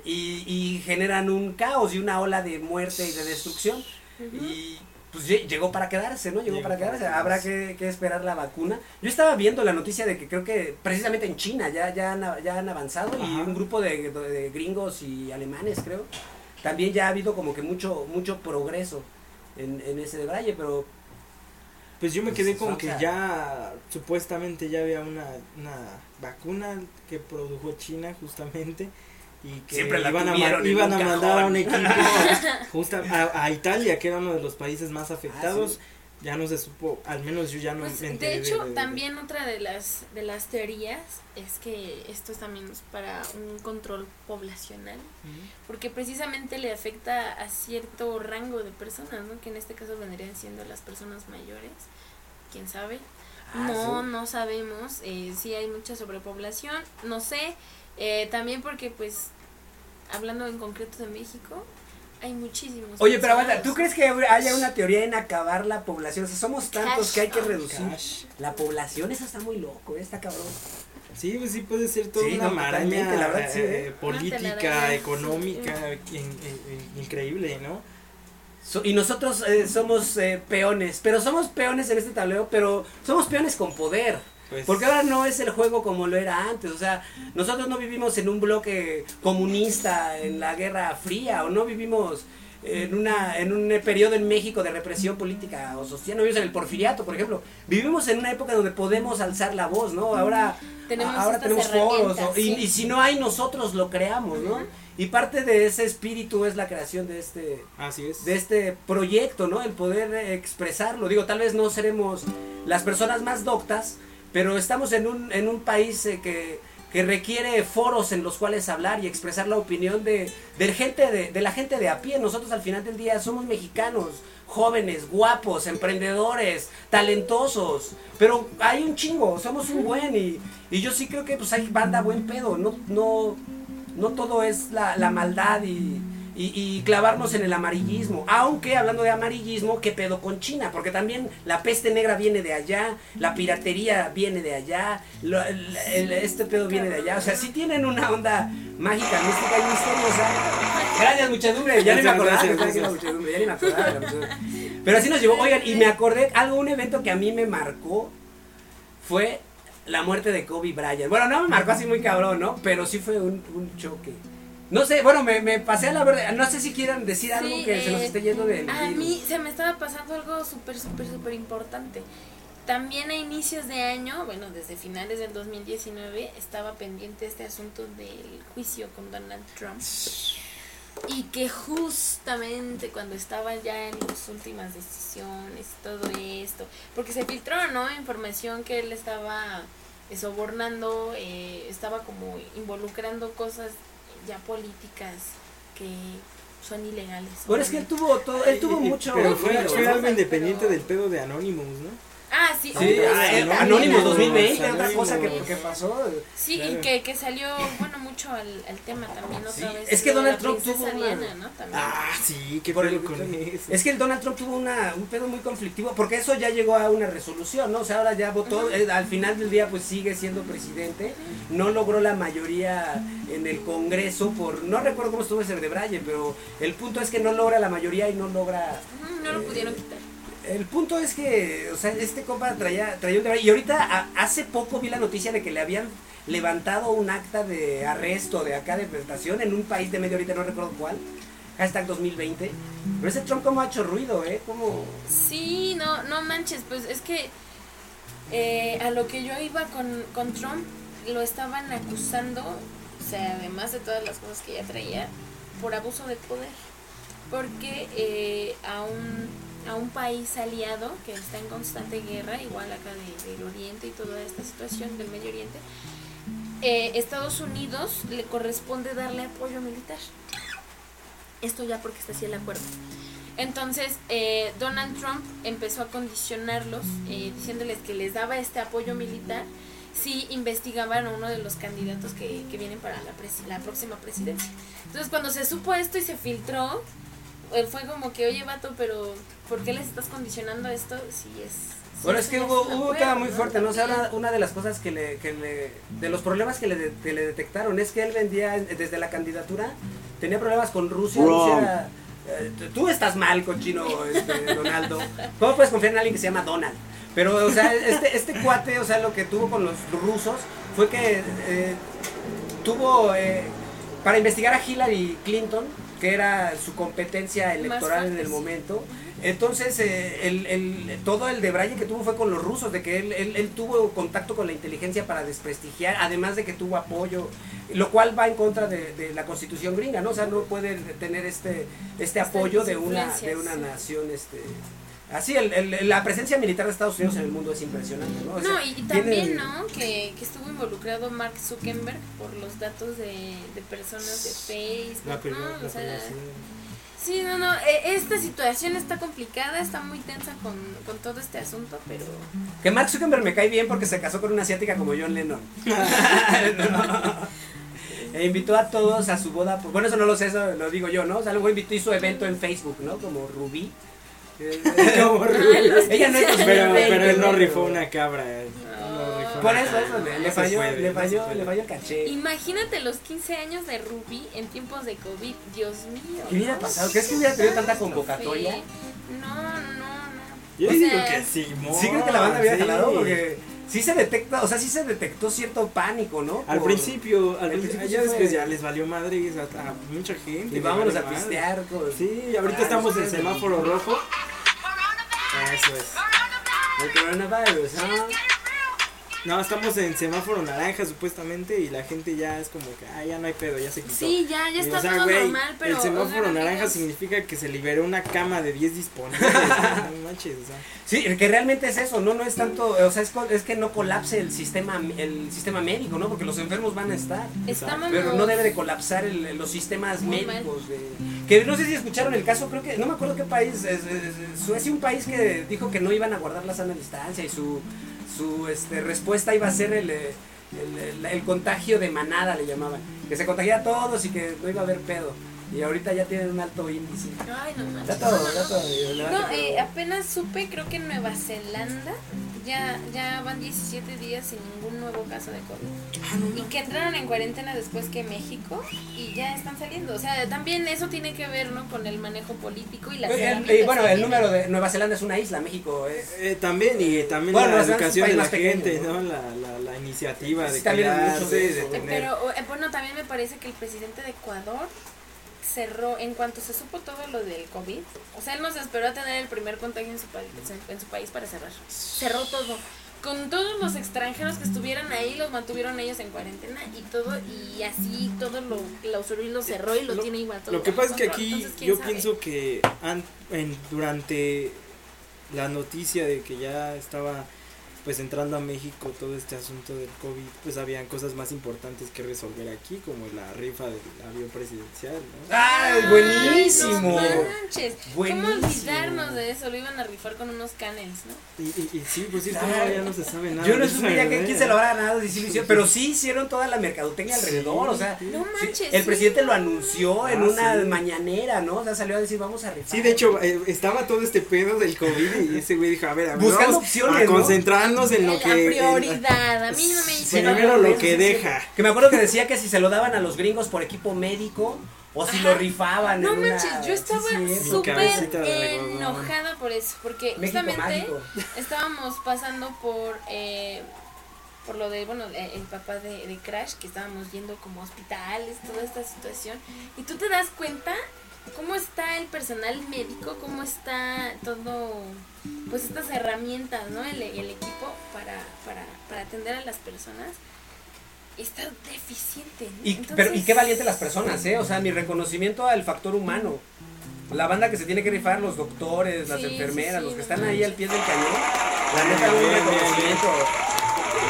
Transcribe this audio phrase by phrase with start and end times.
[0.06, 3.84] y, y generan un caos y una ola de muerte y de destrucción.
[4.20, 4.78] Y
[5.12, 6.42] pues lle- llegó para quedarse, ¿no?
[6.42, 7.06] Llegó, Llegó para quedarse.
[7.08, 8.80] Habrá que, que esperar la vacuna.
[9.02, 12.44] Yo estaba viendo la noticia de que creo que precisamente en China ya, ya, han,
[12.44, 16.06] ya han avanzado y un grupo de, de- gringos y alemanes, creo.
[16.64, 19.04] También ya ha habido como que mucho, mucho progreso
[19.58, 20.86] en, en ese Braille, pero
[22.00, 25.26] Pues yo me quedé Pues, con o que ya supuestamente ya había una,
[25.58, 25.76] una
[26.22, 28.90] vacuna que produjo China justamente
[29.44, 31.78] y que Siempre la iban a, ma- iban a mandar a un equipo
[32.72, 35.74] justa a, a Italia que era uno de los países más afectados.
[35.74, 35.80] sí.
[36.24, 38.36] Ya no se supo, al menos yo ya no Pues, me de enteré.
[38.38, 41.00] hecho, también otra de las de las teorías
[41.36, 45.42] es que esto también es para un control poblacional, Ujú.
[45.66, 49.42] porque precisamente le afecta a cierto rango de personas, ¿no?
[49.42, 51.72] Que en este caso vendrían siendo las personas mayores,
[52.52, 53.00] quién sabe.
[53.56, 54.08] Ah, no, sí.
[54.12, 55.00] no sabemos.
[55.04, 56.76] Eh, sí hay mucha sobrepoblación.
[57.02, 57.56] No sé.
[58.04, 59.28] Eh, también porque, pues,
[60.12, 61.64] hablando en concreto de México,
[62.22, 63.00] hay muchísimos.
[63.00, 63.62] Oye, pero aguanta.
[63.62, 66.26] ¿tú crees que haya una teoría en acabar la población?
[66.26, 67.48] O sea, somos tantos Cash que hay que out.
[67.48, 68.24] reducir Cash.
[68.40, 69.12] la población.
[69.12, 70.02] Eso está muy loco, ¿eh?
[70.02, 70.42] está cabrón.
[71.18, 73.88] Sí, pues sí puede ser toda Sí, una no, maraña totalmente, la verdad, sí, eh,
[73.88, 73.92] ¿eh?
[74.00, 77.82] política, económica, in- in- increíble, ¿no?
[78.64, 83.28] So- y nosotros eh, somos eh, peones, pero somos peones en este tablero, pero somos
[83.28, 84.20] peones con poder.
[84.52, 87.78] Pues, Porque ahora no es el juego como lo era antes, o sea, nosotros no
[87.80, 92.26] vivimos en un bloque comunista en la Guerra Fría, o no vivimos
[92.64, 96.48] en una en un periodo en México de represión política o social, no vivimos en
[96.48, 97.42] el porfiriato, por ejemplo.
[97.68, 100.16] Vivimos en una época donde podemos alzar la voz, ¿no?
[100.16, 100.56] Ahora
[100.88, 102.56] Tenemos ahora tenemos foros, o- y, sí.
[102.60, 104.56] y si no hay nosotros lo creamos, ¿no?
[104.58, 104.66] Ujú.
[104.98, 108.26] Y parte de ese espíritu es la creación de este Así es.
[108.26, 109.64] de este proyecto, ¿no?
[109.64, 111.08] El poder expresarlo.
[111.08, 112.24] Digo, tal vez no seremos
[112.68, 113.98] las personas más doctas,
[114.34, 116.60] pero estamos en un, en un país eh, que,
[116.92, 121.32] que requiere foros en los cuales hablar y expresar la opinión de, de, gente de,
[121.32, 122.20] de la gente de a pie.
[122.20, 124.08] Nosotros al final del día somos mexicanos,
[124.48, 131.08] jóvenes, guapos, emprendedores, talentosos, pero hay un chingo, somos un buen y, y yo sí
[131.08, 133.38] creo que pues hay banda buen pedo, no, no,
[133.96, 136.02] no todo es la, la maldad y,
[136.42, 138.26] y- y clavarnos en el amarillismo.
[138.28, 140.70] Aunque hablando de amarillismo, ¿qué pedo con China?
[140.72, 145.78] Porque también la peste negra viene de allá, la piratería viene de allá, lo- el-
[145.94, 147.18] el- este pedo viene de allá.
[147.18, 150.30] O sea, sí tienen una onda mágica, mística y misteriosa.
[151.00, 151.84] Gracias, muchedumbre.
[151.84, 153.58] Ya ni me acordaba de la.
[154.86, 155.36] Pero así nos llevó.
[155.40, 158.12] Oigan, y me acordé, algo, un evento que a mí me marcó
[159.08, 159.40] fue
[159.86, 161.10] la muerte de Kobe Bryant.
[161.10, 162.56] Bueno, no me marcó así muy cabrón, ¿no?
[162.64, 164.12] Pero sí fue un, un choque.
[164.72, 166.32] No sé, bueno, me, me pasé a la verdad.
[166.32, 168.90] No sé si quieran decir algo Sí, que se nos eh, esté yendo del A
[168.90, 172.02] mí se me estaba pasando algo súper, súper, súper importante.
[172.66, 178.40] También a inicios de año, bueno, desde finales del 2019, estaba pendiente este asunto del
[178.54, 179.82] juicio con Donald Trump.
[181.10, 186.66] Y que justamente cuando estaban ya en las últimas decisiones y todo esto,
[186.96, 187.92] porque se filtró, ¿no?
[187.92, 189.64] Información que él estaba
[190.10, 193.72] eh, sobornando, eh, estaba como involucrando cosas
[194.28, 195.16] ya políticas
[195.78, 195.90] que
[196.68, 197.30] son ilegales.
[197.48, 199.14] Bueno, es que él tuvo todo, él tuvo mucho.
[199.16, 202.11] Pero fue, fue algo independiente Pero- del pedo de Anonymous, ¿no?
[202.34, 206.10] Ah, sí, Sí, otra- ah, el Anónimos 2020, otra cosa que, que pasó.
[206.34, 206.72] Sí, Claro.
[206.72, 209.92] y que, que salió, bueno, mucho al, al tema también otra Sí, vez.
[209.92, 211.50] es que Donald Trump tuvo una- Diana, ¿no?
[211.50, 211.80] También.
[211.84, 213.64] Ah, sí, qué Por pedo el- con eso.
[213.68, 216.76] Es que el Donald Trump tuvo una, un pedo muy conflictivo, porque eso ya llegó
[216.78, 217.80] a una resolución, ¿no?
[217.80, 221.14] O sea, ahora ya votó, eh, al final del día pues sigue siendo presidente,
[221.50, 226.02] no logró la mayoría en el Congreso por, no recuerdo cómo estuvo ese de Bryan,
[226.06, 228.80] pero el punto es que no logra la mayoría y no logra...
[229.22, 229.98] No lo eh, pudieron quitar.
[230.48, 234.80] El punto es que, o sea, este compa traía, traía un y ahorita hace poco
[234.80, 235.88] vi la noticia de que le habían
[236.28, 240.36] levantado un acta de arresto de acá de presentación en un país de Medio Oriente,
[240.36, 240.98] no recuerdo cuál,
[241.58, 242.52] hashtag 2020,
[243.00, 244.42] pero ese Trump como ha hecho ruido, ¿eh?
[244.46, 244.84] Como...
[245.08, 247.30] Sí, no, no manches, pues es que
[248.32, 250.66] eh, a lo que yo iba con, con Trump,
[251.08, 255.08] lo estaban acusando, o sea, además de todas las cosas que ya traía,
[255.62, 256.50] por abuso de poder.
[257.30, 259.30] Porque eh, a, un,
[259.70, 263.92] a un país aliado que está en constante guerra, igual acá de- del Oriente y
[263.92, 265.60] toda esta situación del Medio Oriente,
[266.62, 269.98] eh, Estados Unidos le corresponde darle apoyo militar.
[271.42, 272.62] Esto ya porque está así el acuerdo.
[273.38, 279.44] Entonces, eh, Donald Trump empezó a condicionarlos, eh, diciéndoles que les daba este apoyo militar
[279.94, 283.12] si investigaban a uno de los candidatos que, que vienen para la,
[283.48, 284.50] la próxima presidencia.
[284.88, 286.84] Entonces, cuando se supo esto y se filtró,
[287.70, 289.14] fue como que, oye, vato, pero
[289.50, 291.52] ¿por qué les estás condicionando esto si es...
[291.52, 293.70] si Bueno, es que hubo, un hubo un tema muy fuerte, ¿no?
[293.70, 296.68] O sea, una, una de las cosas que le, que le, de los problemas que
[296.68, 299.72] le, de- que le detectaron es que él vendía desde la candidatura,
[300.20, 301.22] tenía problemas con Rusia.
[301.24, 301.90] Rusia
[302.30, 305.00] eh, tú estás mal, cochino este, Donaldo.
[305.40, 306.74] ¿Cómo puedes confiar en alguien que se llama Donald?
[307.14, 310.36] Pero, o sea, este, este cuate, o sea, lo que tuvo con los rusos
[310.76, 311.76] fue que eh,
[312.64, 313.44] tuvo, eh,
[314.04, 315.66] para investigar a Hillary Clinton,
[316.02, 318.84] que era su competencia electoral en el momento,
[319.24, 322.98] entonces eh, el, el- todo el debraye que tuvo fue con los rusos, de que
[322.98, 327.30] él, él- él tuvo contacto con la inteligencia para desprestigiar, además de que tuvo apoyo,
[327.74, 330.10] lo cual va en contra de, de la constitución gringa, ¿no?
[330.10, 331.68] O sea, no puede tener este,
[332.00, 334.42] este apoyo de una, de una nación, este...
[335.14, 338.36] Así, el- el- la presencia militar de Estados Unidos en el mundo es impresionante, ¿no?
[338.36, 339.68] O sea, No, y, también, ¿no?
[339.68, 345.20] Que, que estuvo involucrado Mark Zuckerberg por los datos de, de personas de Facebook, La
[345.20, 345.68] primera, ¿no?
[345.68, 346.00] O sea,
[347.04, 347.22] sí.
[347.24, 350.54] no, no, e- esta situación está complicada, está muy tensa con,
[350.86, 352.06] con todo este asunto, pero...
[352.64, 355.42] Que Mark Zuckerberg me cae bien porque se casó con una asiática como John Lennon.
[358.14, 359.58] E invitó a todos a su boda.
[359.60, 361.20] pues, Bueno, eso no lo sé, eso lo digo yo, ¿no?
[361.20, 362.98] O sea, luego invitó y su evento en Facebook, ¿no?
[362.98, 363.72] Como Rubí.
[365.90, 368.24] Ella no es quince Pero, pero él no rifó una cabra.
[368.26, 372.08] no Por eso, eso, le, le falló, puede, le falló, le falló el caché.
[372.08, 376.24] Imagínate los 15 años de Ruby en tiempos de COVID, Dios mío.
[376.30, 376.92] ¿Qué hubiera pasado?
[376.92, 378.56] ¿Crees que hubiera tenido tanta convocatoria?
[379.20, 379.92] No, no, no.
[380.58, 381.48] Yo O digo sea, que sí,
[381.80, 382.60] ¿Sí crees que la banda había sí.
[382.62, 382.94] jalado?
[382.94, 383.38] Porque
[383.72, 386.44] sí se detecta, o sea, sí se detectó cierto pánico, ¿no?
[386.48, 390.58] Al Por- principio, al principio, ya después les valió madre a, a mucha gente.
[390.58, 391.64] Y vámonos a pistear.
[391.70, 391.92] Con...
[391.98, 393.98] Sí, ahorita Ah, estamos en semáforo rojo.
[395.54, 395.94] Eso es.
[396.84, 398.08] El coronavirus, ¿ah?
[399.24, 403.20] No, estamos en semáforo naranja supuestamente y la gente ya es como que, ah, ya
[403.20, 403.94] no hay pedo, ya se quitó.
[403.94, 405.76] Sí, ya, ya Y, está o sea, todo güey, normal, pero...
[405.76, 409.22] el semáforo naranja significa que se liberó una cama de 10 disponibles.
[409.32, 410.56] no manches, o sea.
[410.88, 413.56] Sí, que realmente es eso, no no es tanto, o sea, es, co- es que
[413.56, 416.10] no colapse el sistema el sistema médico, ¿no?
[416.10, 417.28] Porque los enfermos van a estar.
[417.46, 417.90] Estamos...
[417.92, 420.68] Pero no debe de colapsar el- los sistemas Muy médicos.
[420.68, 420.80] De,
[421.28, 423.66] que no sé si escucharon el caso, creo que, no me acuerdo qué país, es-
[423.66, 427.24] es- es- Suecia, un país que dijo que no iban a guardar la sana distancia
[427.24, 427.62] y su,
[428.18, 430.14] su este, respuesta iba a ser el, eh,
[430.62, 432.82] el, el- el contagio de manada, le llamaban.
[433.10, 435.14] Que se contagia a todos y que no iba a haber pedo.
[435.54, 437.10] Y ahorita ya tienen un alto índice.
[437.20, 437.96] Ay, no manches.
[437.96, 438.48] Está todo, No, está no.
[438.50, 439.12] todo.
[439.12, 441.94] No, eh, apenas supe, creo que en Nueva Zelanda
[442.46, 446.38] ya, ya van 17 días sin ningún nuevo caso de COVID.
[446.38, 448.64] Y que entraron en cuarentena después que México
[448.96, 449.94] y ya están saliendo.
[449.96, 451.68] O sea, también eso tiene que ver, ¿no?
[451.70, 454.96] Con el manejo político y las Eh, eh, bueno, que el número de Nueva Zelanda
[454.96, 456.12] es una isla, México es...
[456.20, 459.02] Eh, también y también Bueno, la educación de la más pequeño, gente, ¿no?
[459.02, 459.10] ¿no?
[459.10, 461.60] La, la, la iniciativa Sí, de cuidarse, de de, eso.
[461.60, 461.90] Eh, tener...
[461.90, 464.68] Pero eh, bueno, también me parece que el presidente de Ecuador
[465.44, 467.80] cerró, en cuanto se supo todo lo del COVID,
[468.18, 470.28] o sea, él no se esperó a tener el primer contagio en su, país,
[470.70, 471.52] en su país para cerrar.
[471.70, 472.58] Cerró todo.
[473.02, 477.64] Con todos los extranjeros que estuvieran ahí, los mantuvieron ellos en cuarentena y todo, y
[477.64, 480.52] así todo lo clausuró y lo cerró y lo, Lo- tiene igual todo.
[480.58, 481.90] Lo que pasa es que aquí Entonces, ¿quién yo sabe?
[481.92, 484.52] pienso que an- en, durante
[485.34, 487.26] la noticia de que ya estaba
[487.84, 492.04] pues entrando a México todo este asunto del COVID, pues habían cosas más importantes que
[492.04, 495.36] resolver aquí, como la rifa del avión presidencial, ¿no?
[495.36, 496.80] ¡Ay, Ay, buenísimo!
[496.82, 497.74] no manches.
[497.96, 498.30] Buenísimo.
[498.32, 499.50] ¿Cómo olvidarnos de eso?
[499.50, 501.44] Lo iban a rifar con unos canels, ¿no?
[501.44, 503.48] Y, y, y sí, por cierto, no, ya no se sabe nada.
[503.48, 505.02] Yo no ya que- quién se lo habrá ganado,
[505.48, 508.74] pero sí hicieron toda la mercadotecnia alrededor, o sea, No sí, manches.
[508.74, 508.86] el sí.
[508.86, 510.68] presidente lo anunció en Ah, una sí.
[510.68, 511.58] mañanera, ¿no?
[511.58, 512.70] O sea, salió a decir, vamos a rifar.
[512.70, 515.94] Sí, de hecho, eh, estaba todo este pedo del COVID y ese güey dijo, a
[515.94, 517.12] ver, a ver, Buscando vamos opciones, a ¿no?
[517.76, 518.32] Concentrarnos en lo La que...
[518.46, 519.44] en- prioridad.
[519.48, 521.42] A mí no me dice Primero lo que deja.
[521.56, 523.94] Que me acuerdo que decía que si se lo daban a los gringos por equipo
[523.94, 524.58] médico
[524.94, 526.02] o si lo rifaban.
[526.02, 527.02] No en una- manches, yo estaba
[527.50, 527.80] súper
[528.20, 531.00] enojada por eso, porque México justamente mágico.
[531.38, 533.62] estábamos pasando por eh,
[534.46, 538.38] por lo de, bueno, eh, el papá de, de Crash, que estábamos yendo como hospitales,
[538.46, 539.38] toda esta situación,
[539.78, 540.74] y tú te das cuenta
[541.36, 544.74] cómo está el personal médico, cómo está todo,
[545.50, 546.84] pues estas herramientas, ¿no?
[546.84, 550.08] El, el equipo para, para, para atender a las personas.
[551.18, 552.46] Está deficiente.
[552.50, 552.58] ¿no?
[552.64, 554.38] Y, Entonces- pero, y qué valiente las personas, ¿eh?
[554.38, 556.40] O sea, mi reconocimiento al factor humano.
[557.12, 559.98] La banda que se tiene que rifar, los doctores, las Sí, enfermeras, sí, los que
[559.98, 561.22] no están ahí al pie del cañón.
[561.76, 563.08] La neta, un reconocimiento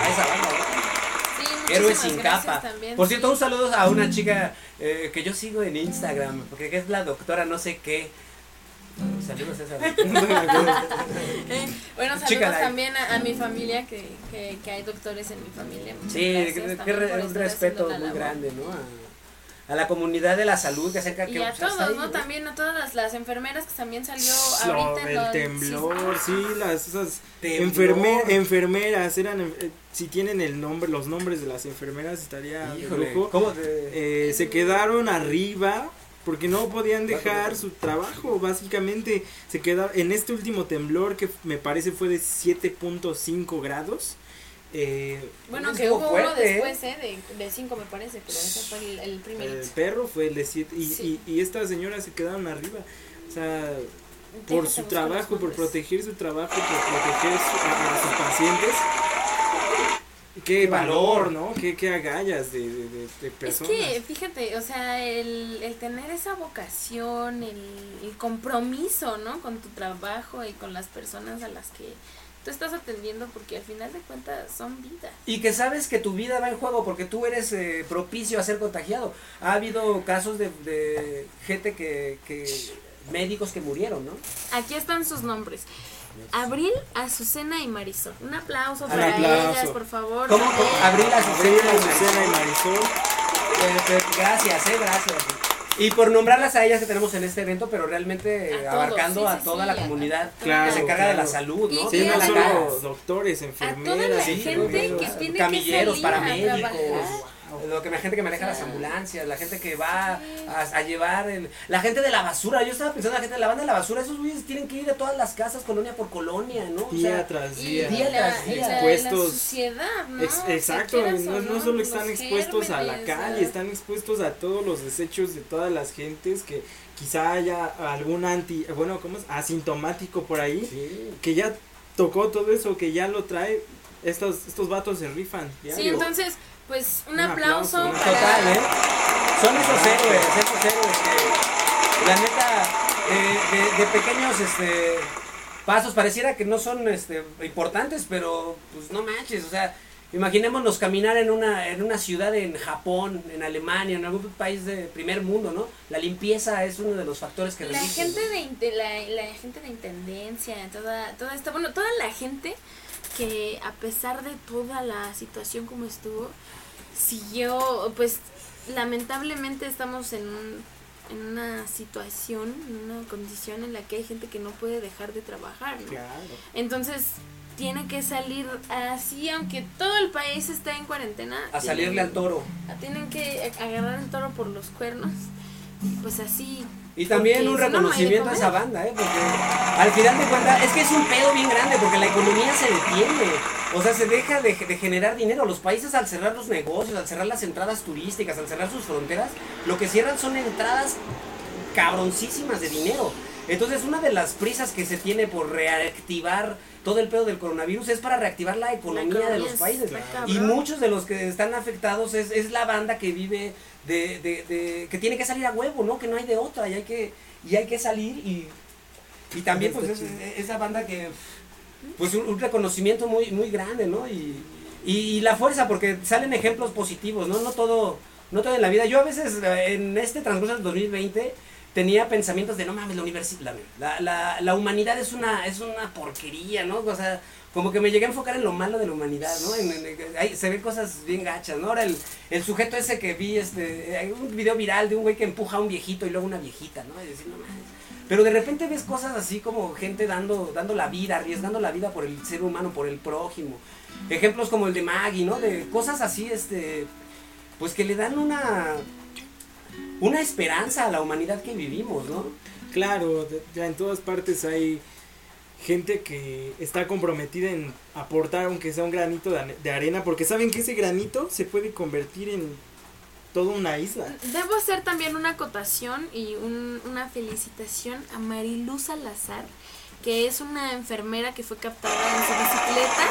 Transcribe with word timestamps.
a 0.03 0.09
esa 0.09 0.28
banda, 0.28 0.49
muchísimas 1.80 1.99
sin 2.13 2.22
capa. 2.22 2.61
también, 2.61 2.95
Por 2.95 3.07
sí. 3.07 3.09
cierto, 3.11 3.32
un 3.32 3.38
saludo 3.38 3.74
a 3.74 3.89
una 3.89 4.09
chica 4.09 4.53
eh, 4.80 5.09
que 5.13 5.24
yo 5.24 5.34
sigo 5.34 5.63
en 5.63 5.78
Instagram, 5.78 6.41
porque 6.49 6.76
es 6.76 6.89
la 6.89 7.03
doctora 7.03 7.45
no 7.45 7.57
sé 7.57 7.78
qué. 7.78 8.09
Saludos 9.26 9.57
a 9.59 9.63
esa. 9.63 9.78
Bueno, 11.95 12.17
saludos 12.19 12.43
ahí. 12.55 12.61
también 12.63 12.95
a, 12.97 13.15
a 13.15 13.19
mi 13.19 13.34
familia, 13.34 13.86
que, 13.88 14.05
que, 14.32 14.57
que 14.63 14.72
hay 14.72 14.84
doctores 14.84 15.30
en 15.32 15.41
mi 15.43 15.49
familia. 15.49 15.93
Muchas 15.95 16.13
Sí, 16.13 16.19
que, 16.86 16.93
re- 16.93 17.24
un 17.24 17.34
respeto 17.34 17.84
muy 17.89 17.93
labor. 17.99 18.13
grande, 18.15 18.51
¿no? 18.51 18.72
A, 18.72 18.76
a 19.72 19.76
la 19.76 19.88
comunidad 19.88 20.36
de 20.38 20.43
la 20.45 20.57
salud 20.57 20.91
que 20.91 20.99
acerca 20.99 21.26
que 21.26 21.32
Y 21.32 21.38
a 21.41 21.53
pues, 21.53 21.59
todos, 21.59 21.80
ahí, 21.80 21.95
¿no? 21.95 22.11
También 22.11 22.45
a 22.47 22.53
todas 22.55 22.76
las, 22.78 22.93
las 22.93 23.13
enfermeras 23.13 23.65
que 23.65 23.74
también 23.76 24.03
salió 24.03 24.34
ahorita. 24.63 24.99
en 25.01 25.05
del 25.07 25.15
lo 25.15 25.24
del 25.24 25.32
temblor, 25.32 26.17
sí, 26.26 26.34
las 26.57 26.88
esas 26.88 27.22
enfermeras 27.41 29.17
eran 29.17 29.41
eh, 29.41 29.72
si 29.91 30.07
tienen 30.07 30.41
el 30.41 30.59
nombre, 30.59 30.89
los 30.89 31.07
nombres 31.07 31.41
de 31.41 31.47
las 31.47 31.65
enfermeras 31.65 32.22
estaría 32.22 32.74
de 32.74 32.80
Híjole, 32.82 33.13
lujo. 33.13 33.30
¿cómo 33.30 33.51
te- 33.51 34.30
Eh, 34.30 34.34
se 34.34 34.49
quedaron 34.49 35.09
arriba 35.09 35.89
porque 36.26 36.47
no 36.47 36.69
podían 36.69 37.07
dejar 37.07 37.55
su 37.55 37.72
trabajo, 37.72 38.39
básicamente 38.39 39.24
se 39.49 39.59
quedaron 39.59 39.91
en 39.99 40.11
este 40.11 40.34
último 40.34 40.65
temblor 40.65 41.15
que 41.17 41.30
me 41.43 41.57
parece 41.57 41.91
fue 41.91 42.09
de 42.09 42.19
7.5 42.19 43.61
grados. 43.61 44.17
Eh, 44.74 45.19
Bueno, 45.49 45.74
que 45.74 45.89
hubo 45.89 45.97
uno 45.97 46.09
fuerte, 46.09 46.49
¿eh? 46.49 46.53
después, 46.53 46.84
¿eh? 46.84 46.97
De, 47.38 47.43
de 47.43 47.51
cinco 47.51 47.76
me 47.76 47.84
parece, 47.86 48.22
pero 48.26 48.38
ese 48.39 48.59
fue 48.61 48.78
el, 48.80 48.99
el 48.99 49.19
primerito. 49.19 49.59
el 49.61 49.67
perro 49.69 50.07
fue 50.07 50.28
el 50.28 50.36
de 50.36 50.45
7 50.45 50.76
y, 50.76 50.86
Sí. 50.86 51.19
y, 51.28 51.32
y 51.34 51.41
estas 51.41 51.67
señoras 51.69 52.05
se 52.05 52.13
quedaron 52.13 52.47
arriba. 52.47 52.80
O 53.30 53.32
sea, 53.34 53.69
por 54.47 54.69
su 54.69 54.84
trabajo, 54.84 55.38
por 55.38 55.51
proteger 55.53 56.03
su 56.03 56.13
trabajo, 56.13 56.53
por 56.55 56.63
proteger 56.63 57.38
su- 57.38 57.67
a, 57.67 57.95
a 57.95 58.01
sus 58.01 58.11
pacientes. 58.17 58.76
Qué 60.45 60.61
Qué 60.61 60.67
valor, 60.67 61.26
valor. 61.26 61.32
¿no? 61.34 61.53
Qué, 61.53 61.76
qué 61.76 61.93
agallas 61.93 62.53
de, 62.53 62.59
de, 62.61 62.67
de- 62.89 63.07
de 63.22 63.28
Es 63.28 63.34
personas. 63.38 63.72
que, 63.74 64.01
fíjate, 64.01 64.55
o 64.57 64.61
sea, 64.61 65.03
el, 65.05 65.61
el 65.61 65.76
tener 65.76 66.09
esa 66.09 66.36
vocación, 66.36 67.43
el, 67.43 67.61
el 68.03 68.17
compromiso, 68.17 69.17
¿no? 69.17 69.41
Con 69.41 69.57
tu 69.57 69.67
trabajo 69.69 70.45
y 70.45 70.53
con 70.53 70.72
las 70.72 70.88
personas 70.88 71.43
a 71.43 71.49
las 71.49 71.67
que 71.72 71.93
tú 72.44 72.52
estás 72.52 72.74
atendiendo, 72.74 73.28
porque 73.34 73.58
al 73.58 73.64
final 73.64 73.92
de 73.94 74.00
cuentas 74.00 74.52
son 74.56 74.82
vidas. 74.82 75.12
Y 75.26 75.42
que 75.42 75.54
sabes 75.54 75.88
que 75.88 76.00
tu 76.00 76.14
vida 76.14 76.39
va 76.39 76.50
en 76.50 76.58
juego 76.58 76.84
porque 76.84 77.06
tú 77.06 77.26
eres 77.26 77.52
eh, 77.54 77.86
propicio 77.88 78.39
a 78.39 78.44
ser 78.44 78.60
contagiado. 78.60 79.14
Ha 79.42 79.54
habido 79.54 80.04
casos 80.04 80.38
de, 80.38 80.50
de 80.64 81.28
gente 81.46 81.74
que, 81.76 82.20
que 82.28 82.46
médicos 83.12 83.52
que 83.52 83.62
murieron, 83.62 84.06
¿no? 84.06 84.14
Aquí 84.54 84.74
están 84.76 85.06
sus 85.06 85.22
nombres. 85.24 85.62
Abril, 86.34 86.72
Azucena 86.94 87.60
y 87.64 87.68
Marisol. 87.68 88.14
Un 88.22 88.34
aplauso 88.34 88.84
Un 88.86 88.89
para 88.92 89.14
aplauso. 89.14 89.50
ellas, 89.52 89.70
por 89.70 89.86
favor. 89.86 90.28
¿Cómo? 90.28 90.44
Abril, 90.84 91.08
Azucena 91.14 91.56
y 91.56 91.68
Abril, 91.70 91.89
Azucena 91.89 92.26
y 92.26 92.30
Marisol. 92.30 92.86
Eh, 93.64 94.02
gracias, 94.18 94.68
eh, 94.68 94.78
gracias. 94.80 95.51
Y 95.80 95.89
por 95.91 96.11
nombrarlas 96.11 96.55
a 96.55 96.65
ellas 96.65 96.80
que 96.80 96.86
tenemos 96.86 97.13
en 97.13 97.24
este 97.24 97.41
evento, 97.41 97.69
pero 97.69 97.88
realmente 97.88 98.53
A 98.53 98.57
todos, 98.57 98.74
abarcando 98.74 99.22
sí, 99.22 99.28
a 99.28 99.39
toda 99.39 99.63
sí, 99.63 99.67
la 99.67 99.74
a- 99.74 99.76
comunidad 99.88 100.22
a- 100.39 100.43
Claro, 100.43 100.65
que 100.69 100.78
se 100.78 100.84
encarga 100.84 101.03
de 101.07 101.13
la 101.13 101.24
claro. 101.24 101.30
salud, 101.32 101.72
¿no? 101.72 101.89
Sí, 101.89 101.99
no 102.05 102.17
la 102.17 102.26
solo 102.26 102.80
doctores, 102.82 103.41
A 103.41 103.45
enfermeras. 103.45 103.95
toda 103.97 104.07
la 104.09 104.22
sí, 104.24 104.36
gente 104.41 104.97
que 104.99 105.07
tiene 105.17 105.38
camilleros, 105.38 105.95
que 105.95 106.01
salir 106.01 106.05
a 106.05 106.19
paramédicos, 106.22 106.72
trabajar. 106.72 107.30
Lo 107.70 107.82
que 107.82 107.89
la 107.89 107.97
gente 107.97 108.16
que 108.16 108.24
maneja 108.24 108.45
las 108.47 108.62
ambulancias, 108.62 109.28
la 109.28 109.38
gente 109.38 109.60
que 109.60 109.76
va 109.76 110.20
a, 110.47 110.62
a 110.62 110.82
llevar 110.82 111.30
el, 111.30 111.49
la 111.68 111.80
gente 111.82 112.02
de 112.02 112.10
la 112.10 112.22
basura, 112.22 112.64
yo 112.64 112.72
estaba 112.72 112.93
pensando 112.93 113.16
la 113.18 113.22
gente 113.22 113.36
de 113.36 113.39
la 113.41 113.47
banda 113.47 113.62
de 113.64 113.68
la 113.68 113.74
basura, 113.74 114.02
esos 114.02 114.18
güeyes 114.18 114.45
tienen 114.45 114.68
que 114.68 114.78
ir 114.78 114.89
a 114.89 114.93
todas 114.93 115.18
las 115.18 115.34
casas 115.34 115.64
colonia 115.64 115.95
por 115.95 116.10
colonia, 116.10 116.70
¿no? 116.70 116.86
O 116.88 116.91
Día 116.91 117.10
sea, 117.18 117.28
tras 117.28 117.56
día. 117.58 117.89
Día 117.89 118.10
tras 118.10 118.45
día. 118.45 118.74
Expuestos. 118.74 119.20
la 119.26 119.32
suciedad, 119.32 120.08
¿no? 120.10 120.24
Ex- 120.24 120.43
exacto, 120.47 121.02
no, 121.12 121.62
solo 121.62 121.82
están 121.82 122.08
los 122.08 122.20
expuestos 122.20 122.70
a 122.70 122.84
la 122.84 123.04
calle, 123.04 123.41
están 123.43 123.68
expuestos 123.68 124.20
a 124.22 124.34
todos 124.34 124.66
los 124.66 124.84
desechos 124.84 125.36
de 125.36 125.41
todas 125.41 125.72
las 125.72 125.91
gentes 125.93 126.43
que 126.43 126.64
quizá 126.97 127.32
haya 127.32 127.66
algún 127.66 128.26
anti, 128.26 128.66
bueno, 128.76 128.99
¿cómo 128.99 129.18
es? 129.18 129.24
Asintomático 129.28 130.24
por 130.24 130.39
ahí, 130.39 130.68
sí. 130.70 131.12
que 131.22 131.34
ya 131.34 131.54
tocó 131.97 132.28
todo 132.30 132.52
eso, 132.52 132.78
que 132.78 132.91
ya 132.91 133.08
lo 133.08 133.24
trae, 133.26 133.62
estos, 134.04 134.47
estos 134.47 134.70
vatos 134.70 134.99
se 134.99 135.08
rifan. 135.10 135.52
Sí, 135.64 135.88
entonces, 135.89 136.36
pues 136.72 137.03
un, 137.07 137.15
Un 137.15 137.19
aplauso, 137.19 137.91
para... 137.91 137.97
Total, 137.97 138.47
¿eh? 138.47 138.61
Son 139.41 139.57
esos 139.57 139.86
héroes, 139.86 140.26
esos 140.39 140.65
héroes 140.65 140.97
que, 141.03 142.07
la 142.07 142.15
neta, 142.15 142.63
eh, 143.11 143.39
de, 143.51 143.84
de 143.84 143.91
pequeños 143.91 144.39
este, 144.39 144.95
pasos, 145.65 145.93
pareciera 145.93 146.38
que 146.38 146.45
no 146.45 146.59
son 146.59 146.88
este, 146.88 147.26
importantes, 147.43 148.05
pero 148.07 148.55
pues 148.74 148.89
no 148.89 149.03
manches, 149.03 149.43
o 149.43 149.49
sea, 149.49 149.76
imaginémonos 150.13 150.78
caminar 150.78 151.17
en 151.17 151.30
una, 151.30 151.67
en 151.67 151.84
una 151.84 151.97
ciudad 151.97 152.34
en 152.36 152.55
Japón, 152.55 153.22
en 153.34 153.43
Alemania, 153.43 153.97
en 153.97 154.05
algún 154.05 154.30
país 154.32 154.63
de 154.63 154.84
primer 154.86 155.24
mundo, 155.24 155.51
¿no? 155.51 155.67
La 155.89 155.97
limpieza 155.97 156.63
es 156.63 156.80
uno 156.80 156.95
de 156.95 157.03
los 157.03 157.19
factores 157.19 157.55
que 157.55 157.65
La 157.65 157.80
reducen, 157.80 158.13
gente 158.15 158.65
de 158.65 158.76
la, 158.78 158.99
la 159.09 159.34
gente 159.34 159.59
de 159.59 159.67
intendencia, 159.67 160.55
toda, 160.72 161.11
toda 161.17 161.36
esta, 161.36 161.51
bueno, 161.51 161.74
toda 161.74 161.88
la 161.99 162.13
gente 162.13 162.55
que 163.17 163.59
a 163.63 163.74
pesar 163.74 164.24
de 164.24 164.32
toda 164.47 164.82
la 164.82 165.13
situación 165.13 165.65
como 165.65 165.86
estuvo, 165.86 166.30
siguió, 166.98 167.94
pues 167.96 168.20
lamentablemente 168.76 169.66
estamos 169.66 170.14
en, 170.14 170.28
un- 170.28 170.64
en 171.10 171.26
una 171.26 171.68
situación, 171.68 172.54
en 172.68 172.89
una 172.92 173.08
condición 173.10 173.64
en 173.64 173.74
la 173.74 173.82
que 173.82 173.98
hay 173.98 174.04
gente 174.04 174.28
que 174.28 174.39
no 174.39 174.52
puede 174.52 174.80
dejar 174.82 175.14
de 175.14 175.22
trabajar, 175.22 175.80
¿no? 175.82 175.88
Claro. 175.88 176.10
Entonces 176.54 177.06
tiene 177.58 177.86
que 177.88 178.02
salir 178.02 178.48
así, 178.70 179.30
aunque 179.30 179.66
todo 179.78 179.98
el 179.98 180.10
país 180.12 180.50
está 180.50 180.78
en 180.78 180.86
cuarentena. 180.86 181.38
A 181.52 181.60
tienen- 181.60 181.66
salirle 181.66 182.02
al 182.02 182.12
toro. 182.12 182.44
Tienen 182.80 183.10
que 183.10 183.52
agarrar 183.60 184.00
el 184.00 184.10
toro 184.10 184.30
por 184.32 184.48
los 184.48 184.68
cuernos. 184.68 185.12
y 185.84 185.96
Pues 186.02 186.20
así. 186.20 186.66
Y 186.96 187.06
también 187.06 187.38
porque 187.38 187.50
un 187.50 187.54
no, 187.60 187.68
reconocimiento 187.68 188.30
a 188.30 188.34
esa 188.34 188.50
banda, 188.50 188.86
¿eh? 188.86 188.94
Porque 188.96 189.82
al 189.82 189.92
final 189.92 190.18
de 190.18 190.26
cuentas, 190.26 190.64
es 190.64 190.72
que 190.72 190.82
es 190.82 190.92
un 190.92 191.06
pedo 191.06 191.34
bien 191.34 191.50
grande, 191.50 191.78
porque 191.80 191.98
la 191.98 192.06
economía 192.08 192.54
se 192.54 192.66
detiene. 192.66 193.32
O 193.74 193.82
sea, 193.82 193.94
se 193.94 194.06
deja 194.06 194.42
de, 194.42 194.54
de 194.56 194.78
generar 194.78 195.16
dinero. 195.16 195.46
Los 195.46 195.60
países 195.60 195.96
al 195.96 196.08
cerrar 196.08 196.36
los 196.36 196.48
negocios, 196.50 196.98
al 196.98 197.08
cerrar 197.08 197.26
las 197.28 197.44
entradas 197.44 197.80
turísticas, 197.82 198.38
al 198.38 198.48
cerrar 198.48 198.70
sus 198.70 198.84
fronteras, 198.84 199.30
lo 199.66 199.78
que 199.78 199.88
cierran 199.88 200.18
son 200.20 200.36
entradas 200.36 200.96
cabroncísimas 201.76 202.60
de 202.60 202.70
dinero. 202.70 203.12
Entonces, 203.48 203.84
una 203.84 204.00
de 204.02 204.14
las 204.14 204.34
prisas 204.34 204.72
que 204.72 204.86
se 204.86 204.98
tiene 204.98 205.28
por 205.28 205.52
reactivar 205.52 206.58
todo 206.84 207.00
el 207.00 207.08
pedo 207.10 207.26
del 207.26 207.38
coronavirus 207.39 207.89
es 207.89 208.00
para 208.00 208.18
reactivar 208.18 208.58
la 208.58 208.74
economía, 208.74 209.30
de 209.30 209.39
los 209.39 209.54
es- 209.54 209.60
países. 209.60 209.92
Y 210.28 210.39
muchos 210.39 210.80
de 210.80 210.88
los 210.89 211.06
que 211.06 211.28
están 211.28 211.54
afectados 211.54 212.14
es, 212.14 212.32
es 212.32 212.52
la 212.52 212.66
banda 212.66 212.98
que 212.98 213.12
vive 213.12 213.54
de, 213.88 214.19
de, 214.19 214.43
de- 214.47 214.88
que 214.89 214.97
tiene 214.97 215.17
que 215.17 215.25
salir 215.25 215.45
a 215.45 215.51
huevo, 215.51 215.84
¿no? 215.84 215.99
Que 215.99 216.07
no 216.07 216.17
hay 216.17 216.25
de 216.25 216.38
otra 216.38 216.67
y 216.69 216.73
hay 216.75 216.84
que, 216.84 217.13
y 217.49 217.55
hay 217.55 217.67
que 217.67 217.79
salir 217.79 218.17
y, 218.17 218.47
y 219.36 219.41
también 219.41 219.73
pues 219.73 219.89
es, 219.89 220.01
es- 220.01 220.39
esa 220.39 220.57
banda 220.57 220.86
que 220.86 221.09
pues 221.97 222.13
un, 222.13 222.27
un 222.27 222.39
reconocimiento 222.39 223.07
muy, 223.07 223.32
muy 223.32 223.49
grande, 223.49 223.88
¿no? 223.88 224.07
Y, 224.07 224.36
y, 224.86 224.97
y 224.97 225.21
la 225.21 225.36
fuerza, 225.36 225.67
porque 225.67 225.97
salen 226.03 226.34
ejemplos 226.34 226.71
positivos, 226.71 227.27
¿no? 227.27 227.41
No 227.41 227.51
todo, 227.51 227.99
no 228.32 228.41
todo 228.41 228.55
en 228.55 228.61
la 228.61 228.69
vida. 228.69 228.86
Yo 228.86 228.99
a 228.99 229.03
veces 229.03 229.39
eh, 229.43 229.73
en 229.73 229.97
este 229.97 230.21
transcurso 230.21 230.55
del 230.55 230.63
2020 230.63 231.34
tenía 231.73 232.09
pensamientos 232.09 232.57
de 232.57 232.65
no 232.65 232.73
mames, 232.73 232.95
la 232.97 233.03
universidad, 233.03 233.53
la, 233.79 233.99
la, 234.01 234.41
la 234.41 234.55
humanidad 234.55 234.99
es 234.99 235.13
una, 235.13 235.45
es 235.45 235.59
una 235.61 235.93
porquería, 235.93 236.65
¿no? 236.65 236.79
O 236.79 236.95
sea, 236.95 237.21
como 237.54 237.72
que 237.72 237.82
me 237.82 237.91
llegué 237.91 238.06
a 238.06 238.10
enfocar 238.10 238.36
en 238.36 238.43
lo 238.43 238.54
malo 238.54 238.80
de 238.80 238.88
la 238.88 238.93
humanidad, 238.93 239.34
¿no? 239.41 239.49
Se 240.36 240.49
ven 240.49 240.62
cosas 240.62 240.99
bien 241.06 241.24
gachas, 241.24 241.58
¿no? 241.58 241.68
Ahora 241.68 241.84
el, 241.84 241.97
el 242.30 242.43
sujeto 242.43 242.78
ese 242.78 242.97
que 242.97 243.14
vi, 243.14 243.38
este, 243.38 243.97
hay 243.97 244.12
un 244.12 244.36
video 244.36 244.56
viral 244.56 244.89
de 244.89 244.95
un 244.95 245.04
güey 245.04 245.18
que 245.18 245.26
empuja 245.26 245.58
a 245.58 245.60
un 245.60 245.68
viejito 245.68 246.06
y 246.06 246.12
luego 246.12 246.26
una 246.26 246.38
viejita, 246.38 246.84
¿no? 246.86 247.04
Y 247.04 247.08
decir, 247.08 247.28
no 247.28 247.38
mames. 247.38 247.64
Pero 248.08 248.24
de 248.24 248.32
repente 248.32 248.68
ves 248.68 248.84
cosas 248.84 249.16
así 249.16 249.39
como 249.39 249.74
gente 249.74 250.08
dando, 250.08 250.52
dando 250.54 250.76
la 250.76 250.88
vida, 250.88 251.18
arriesgando 251.18 251.60
la 251.60 251.72
vida 251.72 251.91
por 251.91 252.06
el 252.06 252.26
ser 252.26 252.41
humano, 252.41 252.72
por 252.72 252.88
el 252.88 252.97
prójimo. 252.97 253.58
Ejemplos 254.10 254.49
como 254.49 254.68
el 254.68 254.74
de 254.74 254.82
Maggie, 254.82 255.26
¿no? 255.26 255.39
De 255.39 255.68
cosas 255.70 256.02
así, 256.02 256.30
este, 256.32 256.88
pues 257.60 257.74
que 257.74 257.84
le 257.84 257.95
dan 257.95 258.18
una, 258.18 258.76
una 259.99 260.22
esperanza 260.22 260.86
a 260.86 260.91
la 260.91 261.02
humanidad 261.02 261.41
que 261.41 261.54
vivimos, 261.54 262.06
¿no? 262.10 262.26
Claro, 262.74 263.28
ya 263.54 263.66
en 263.66 263.76
todas 263.76 263.99
partes 263.99 264.45
hay 264.45 264.82
gente 265.66 266.01
que 266.01 266.53
está 266.59 266.88
comprometida 266.88 267.49
en 267.51 267.74
aportar 267.95 268.45
aunque 268.45 268.74
sea 268.74 268.84
un 268.84 268.91
granito 268.91 269.30
de, 269.30 269.72
arena 269.72 270.03
porque 270.03 270.26
saben 270.26 270.49
que 270.51 270.59
ese 270.62 270.74
granito 270.74 271.30
se 271.32 271.45
puede 271.45 271.72
convertir 271.72 272.30
en 272.30 272.55
toda 273.34 273.53
una 273.53 273.78
isla. 273.78 274.05
Debo 274.34 274.55
hacer 274.55 274.84
también 274.84 275.16
una 275.16 275.30
acotación 275.30 276.07
y 276.14 276.36
un- 276.36 276.82
una 276.86 277.07
felicitación 277.09 278.03
a 278.14 278.20
Marilu 278.20 278.78
Salazar, 278.80 279.45
que 280.03 280.28
es 280.28 280.41
una 280.41 280.74
enfermera 280.74 281.34
que 281.34 281.43
fue 281.43 281.57
captada 281.57 281.93
en 281.95 282.24
su 282.26 282.34
bicicleta 282.34 283.07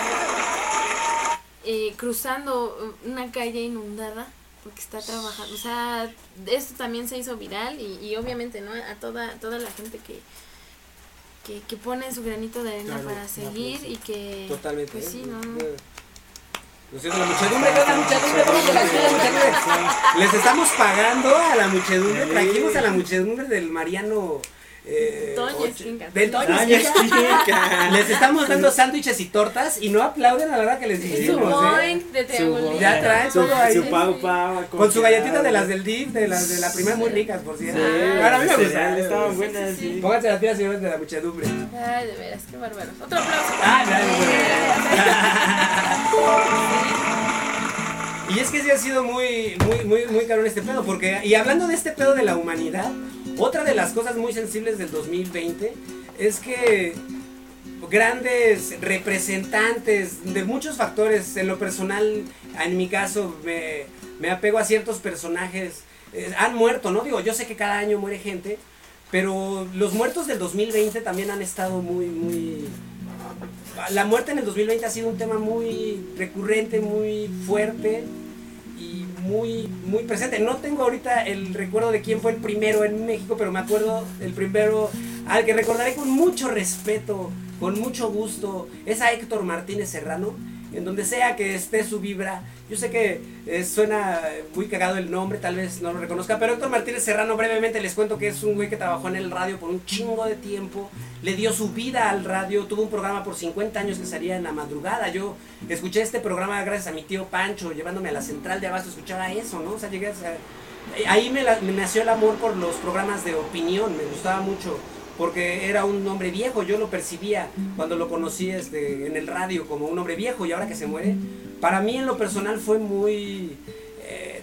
eh, 1.64 1.94
cruzando 1.96 2.96
una 3.04 3.30
calle 3.30 3.60
inundada 3.62 4.26
porque 4.64 4.80
está 4.80 5.00
trabajando. 5.00 5.54
O 5.54 5.58
sea, 5.58 6.12
esto 6.46 6.74
también 6.76 7.08
se 7.08 7.16
hizo 7.18 7.36
viral 7.36 7.80
y, 7.80 7.98
y 8.06 8.16
obviamente, 8.16 8.60
¿no? 8.60 8.72
A 8.72 8.94
toda, 8.96 9.34
toda 9.40 9.58
la 9.58 9.70
gente 9.70 9.98
que, 9.98 10.20
que, 11.50 11.62
que 11.66 11.76
pone 11.76 12.12
su 12.12 12.22
granito 12.22 12.62
de 12.62 12.70
arena 12.70 12.94
Claro, 12.94 13.08
para 13.08 13.28
seguir 13.28 13.80
y 13.84 13.96
que... 13.96 14.46
Totalmente. 14.48 14.92
Pues 14.92 15.06
¿eh? 15.06 15.10
sí, 15.10 15.22
no, 15.26 15.40
no. 15.40 15.58
Lo 16.92 16.98
siento, 16.98 17.18
la 17.18 17.26
muchedumbre, 17.26 17.72
la 17.72 17.96
muchedumbre, 17.96 18.42
vamos 18.46 18.68
a 18.68 18.72
la 18.72 18.82
muchedumbre. 18.82 20.18
Les 20.18 20.34
estamos 20.34 20.68
pagando 20.70 21.36
a 21.36 21.56
la 21.56 21.68
muchedumbre, 21.68 22.26
trajimos 22.26 22.76
a 22.76 22.80
la 22.80 22.90
muchedumbre 22.90 23.44
del 23.46 23.70
Mariano. 23.70 24.42
Eh, 24.86 25.34
Toño 25.36 25.56
Toño. 26.30 26.56
Les 27.92 28.10
estamos 28.10 28.48
dando 28.48 28.70
sándwiches 28.70 29.20
y 29.20 29.26
tortas 29.26 29.80
y 29.80 29.90
no 29.90 30.02
aplauden 30.02 30.50
a 30.50 30.56
la 30.56 30.62
hora 30.62 30.78
que 30.78 30.86
les 30.86 31.00
Su 31.00 31.06
dijimos, 31.06 31.54
¿eh? 31.82 32.02
Ya 32.80 33.00
trae 33.00 33.30
todo 33.30 33.54
ahí. 33.54 33.74
Su 33.74 33.84
pau 33.90 34.18
pau. 34.20 34.66
Con 34.70 34.90
su 34.90 35.02
galletita 35.02 35.42
de 35.42 35.52
las 35.52 35.68
del 35.68 35.84
DIF, 35.84 36.08
de 36.08 36.28
las 36.28 36.48
de 36.48 36.58
la 36.60 36.72
primera 36.72 36.96
muy 36.96 37.10
ricas, 37.10 37.40
por 37.42 37.58
Sí, 37.58 37.64
cierto. 37.64 37.82
Ahora 37.82 38.36
a 38.36 38.38
mí 38.38 38.46
me 38.46 38.56
gustan. 38.56 38.98
estaban 38.98 39.36
buenas, 39.36 39.70
sí, 39.70 39.76
sí. 39.80 39.92
sí. 39.94 40.00
Pónganse 40.00 40.28
las 40.28 40.38
pilas, 40.40 40.56
señores 40.56 40.80
de 40.80 40.90
la 40.90 40.96
muchedumbre. 40.96 41.46
Ay, 41.46 42.06
de 42.06 42.16
veras, 42.16 42.42
qué 42.50 42.56
bárbaro. 42.56 42.90
Otro 43.04 43.18
aplauso. 43.18 43.52
Ah, 43.62 43.84
ya. 43.86 44.00
Y 48.34 48.38
es 48.38 48.48
que 48.50 48.62
sí 48.62 48.70
ha 48.70 48.78
sido 48.78 49.02
muy, 49.02 49.56
muy, 49.66 49.84
muy, 49.84 50.06
muy 50.06 50.24
caro 50.26 50.44
este 50.46 50.62
pedo, 50.62 50.84
porque, 50.84 51.20
y 51.24 51.34
hablando 51.34 51.66
de 51.66 51.74
este 51.74 51.90
pedo 51.90 52.14
de 52.14 52.22
la 52.22 52.36
humanidad, 52.36 52.88
otra 53.38 53.64
de 53.64 53.74
las 53.74 53.92
cosas 53.92 54.16
muy 54.16 54.32
sensibles 54.32 54.78
del 54.78 54.90
2020 54.90 55.72
es 56.18 56.38
que 56.40 56.94
grandes 57.90 58.80
representantes 58.80 60.32
de 60.32 60.44
muchos 60.44 60.76
factores, 60.76 61.36
en 61.36 61.46
lo 61.46 61.58
personal, 61.58 62.24
en 62.62 62.76
mi 62.76 62.88
caso, 62.88 63.36
me, 63.44 63.86
me 64.18 64.30
apego 64.30 64.58
a 64.58 64.64
ciertos 64.64 64.98
personajes, 64.98 65.82
eh, 66.12 66.32
han 66.38 66.54
muerto, 66.54 66.90
¿no? 66.90 67.02
Digo, 67.02 67.20
yo 67.20 67.34
sé 67.34 67.46
que 67.46 67.56
cada 67.56 67.78
año 67.78 67.98
muere 67.98 68.18
gente, 68.18 68.58
pero 69.10 69.66
los 69.74 69.92
muertos 69.94 70.26
del 70.26 70.38
2020 70.38 71.00
también 71.00 71.30
han 71.30 71.42
estado 71.42 71.80
muy, 71.82 72.06
muy... 72.06 72.68
La 73.90 74.04
muerte 74.04 74.32
en 74.32 74.38
el 74.38 74.44
2020 74.44 74.84
ha 74.84 74.90
sido 74.90 75.08
un 75.08 75.16
tema 75.16 75.38
muy 75.38 76.00
recurrente, 76.16 76.80
muy 76.80 77.30
fuerte 77.46 78.04
muy, 79.22 79.68
muy 79.86 80.04
presente. 80.04 80.38
No 80.38 80.56
tengo 80.56 80.82
ahorita 80.82 81.22
el 81.24 81.54
recuerdo 81.54 81.92
de 81.92 82.00
quién 82.00 82.20
fue 82.20 82.32
el 82.32 82.38
primero 82.38 82.84
en 82.84 83.06
México, 83.06 83.36
pero 83.38 83.52
me 83.52 83.58
acuerdo 83.58 84.04
del 84.18 84.32
primero 84.32 84.90
al 85.26 85.44
que 85.44 85.52
recordaré 85.52 85.94
con 85.94 86.10
mucho 86.10 86.48
respeto, 86.48 87.30
con 87.58 87.78
mucho 87.78 88.10
gusto, 88.10 88.68
es 88.86 89.00
a 89.00 89.12
Héctor 89.12 89.44
Martínez 89.44 89.90
Serrano 89.90 90.34
en 90.72 90.84
donde 90.84 91.04
sea 91.04 91.36
que 91.36 91.54
esté 91.54 91.84
su 91.84 92.00
vibra. 92.00 92.42
Yo 92.68 92.76
sé 92.76 92.90
que 92.90 93.20
eh, 93.46 93.64
suena 93.64 94.20
muy 94.54 94.66
cagado 94.66 94.96
el 94.96 95.10
nombre, 95.10 95.38
tal 95.38 95.56
vez 95.56 95.82
no 95.82 95.92
lo 95.92 96.00
reconozca, 96.00 96.38
pero 96.38 96.54
Héctor 96.54 96.70
Martínez 96.70 97.02
Serrano, 97.02 97.36
brevemente 97.36 97.80
les 97.80 97.94
cuento 97.94 98.18
que 98.18 98.28
es 98.28 98.42
un 98.42 98.54
güey 98.54 98.68
que 98.68 98.76
trabajó 98.76 99.08
en 99.08 99.16
el 99.16 99.30
radio 99.30 99.58
por 99.58 99.70
un 99.70 99.84
chingo 99.84 100.24
de 100.26 100.36
tiempo, 100.36 100.90
le 101.22 101.34
dio 101.34 101.52
su 101.52 101.70
vida 101.70 102.10
al 102.10 102.24
radio, 102.24 102.64
tuvo 102.64 102.82
un 102.82 102.90
programa 102.90 103.24
por 103.24 103.34
50 103.34 103.80
años 103.80 103.98
que 103.98 104.06
salía 104.06 104.36
en 104.36 104.44
la 104.44 104.52
madrugada. 104.52 105.08
Yo 105.08 105.36
escuché 105.68 106.02
este 106.02 106.20
programa 106.20 106.62
gracias 106.62 106.86
a 106.88 106.92
mi 106.92 107.02
tío 107.02 107.26
Pancho, 107.26 107.72
llevándome 107.72 108.10
a 108.10 108.12
la 108.12 108.22
central 108.22 108.60
de 108.60 108.68
abasto, 108.68 108.90
escuchaba 108.90 109.32
eso, 109.32 109.60
¿no? 109.60 109.72
O 109.72 109.78
sea, 109.78 109.90
llegué 109.90 110.08
a... 110.08 110.12
Ahí 111.06 111.30
me, 111.30 111.42
me 111.60 111.72
nació 111.72 112.02
el 112.02 112.08
amor 112.08 112.36
por 112.36 112.56
los 112.56 112.74
programas 112.76 113.24
de 113.24 113.34
opinión, 113.34 113.96
me 113.96 114.04
gustaba 114.04 114.40
mucho 114.40 114.78
porque 115.20 115.68
era 115.68 115.84
un 115.84 116.08
hombre 116.08 116.30
viejo, 116.30 116.62
yo 116.62 116.78
lo 116.78 116.88
percibía 116.88 117.50
cuando 117.76 117.94
lo 117.94 118.08
conocí 118.08 118.48
este, 118.48 119.06
en 119.06 119.18
el 119.18 119.26
radio 119.26 119.68
como 119.68 119.84
un 119.84 119.98
hombre 119.98 120.16
viejo 120.16 120.46
y 120.46 120.52
ahora 120.52 120.66
que 120.66 120.74
se 120.74 120.86
muere, 120.86 121.14
para 121.60 121.82
mí 121.82 121.98
en 121.98 122.06
lo 122.06 122.16
personal 122.16 122.58
fue 122.58 122.78
muy 122.78 123.58
eh, 124.02 124.40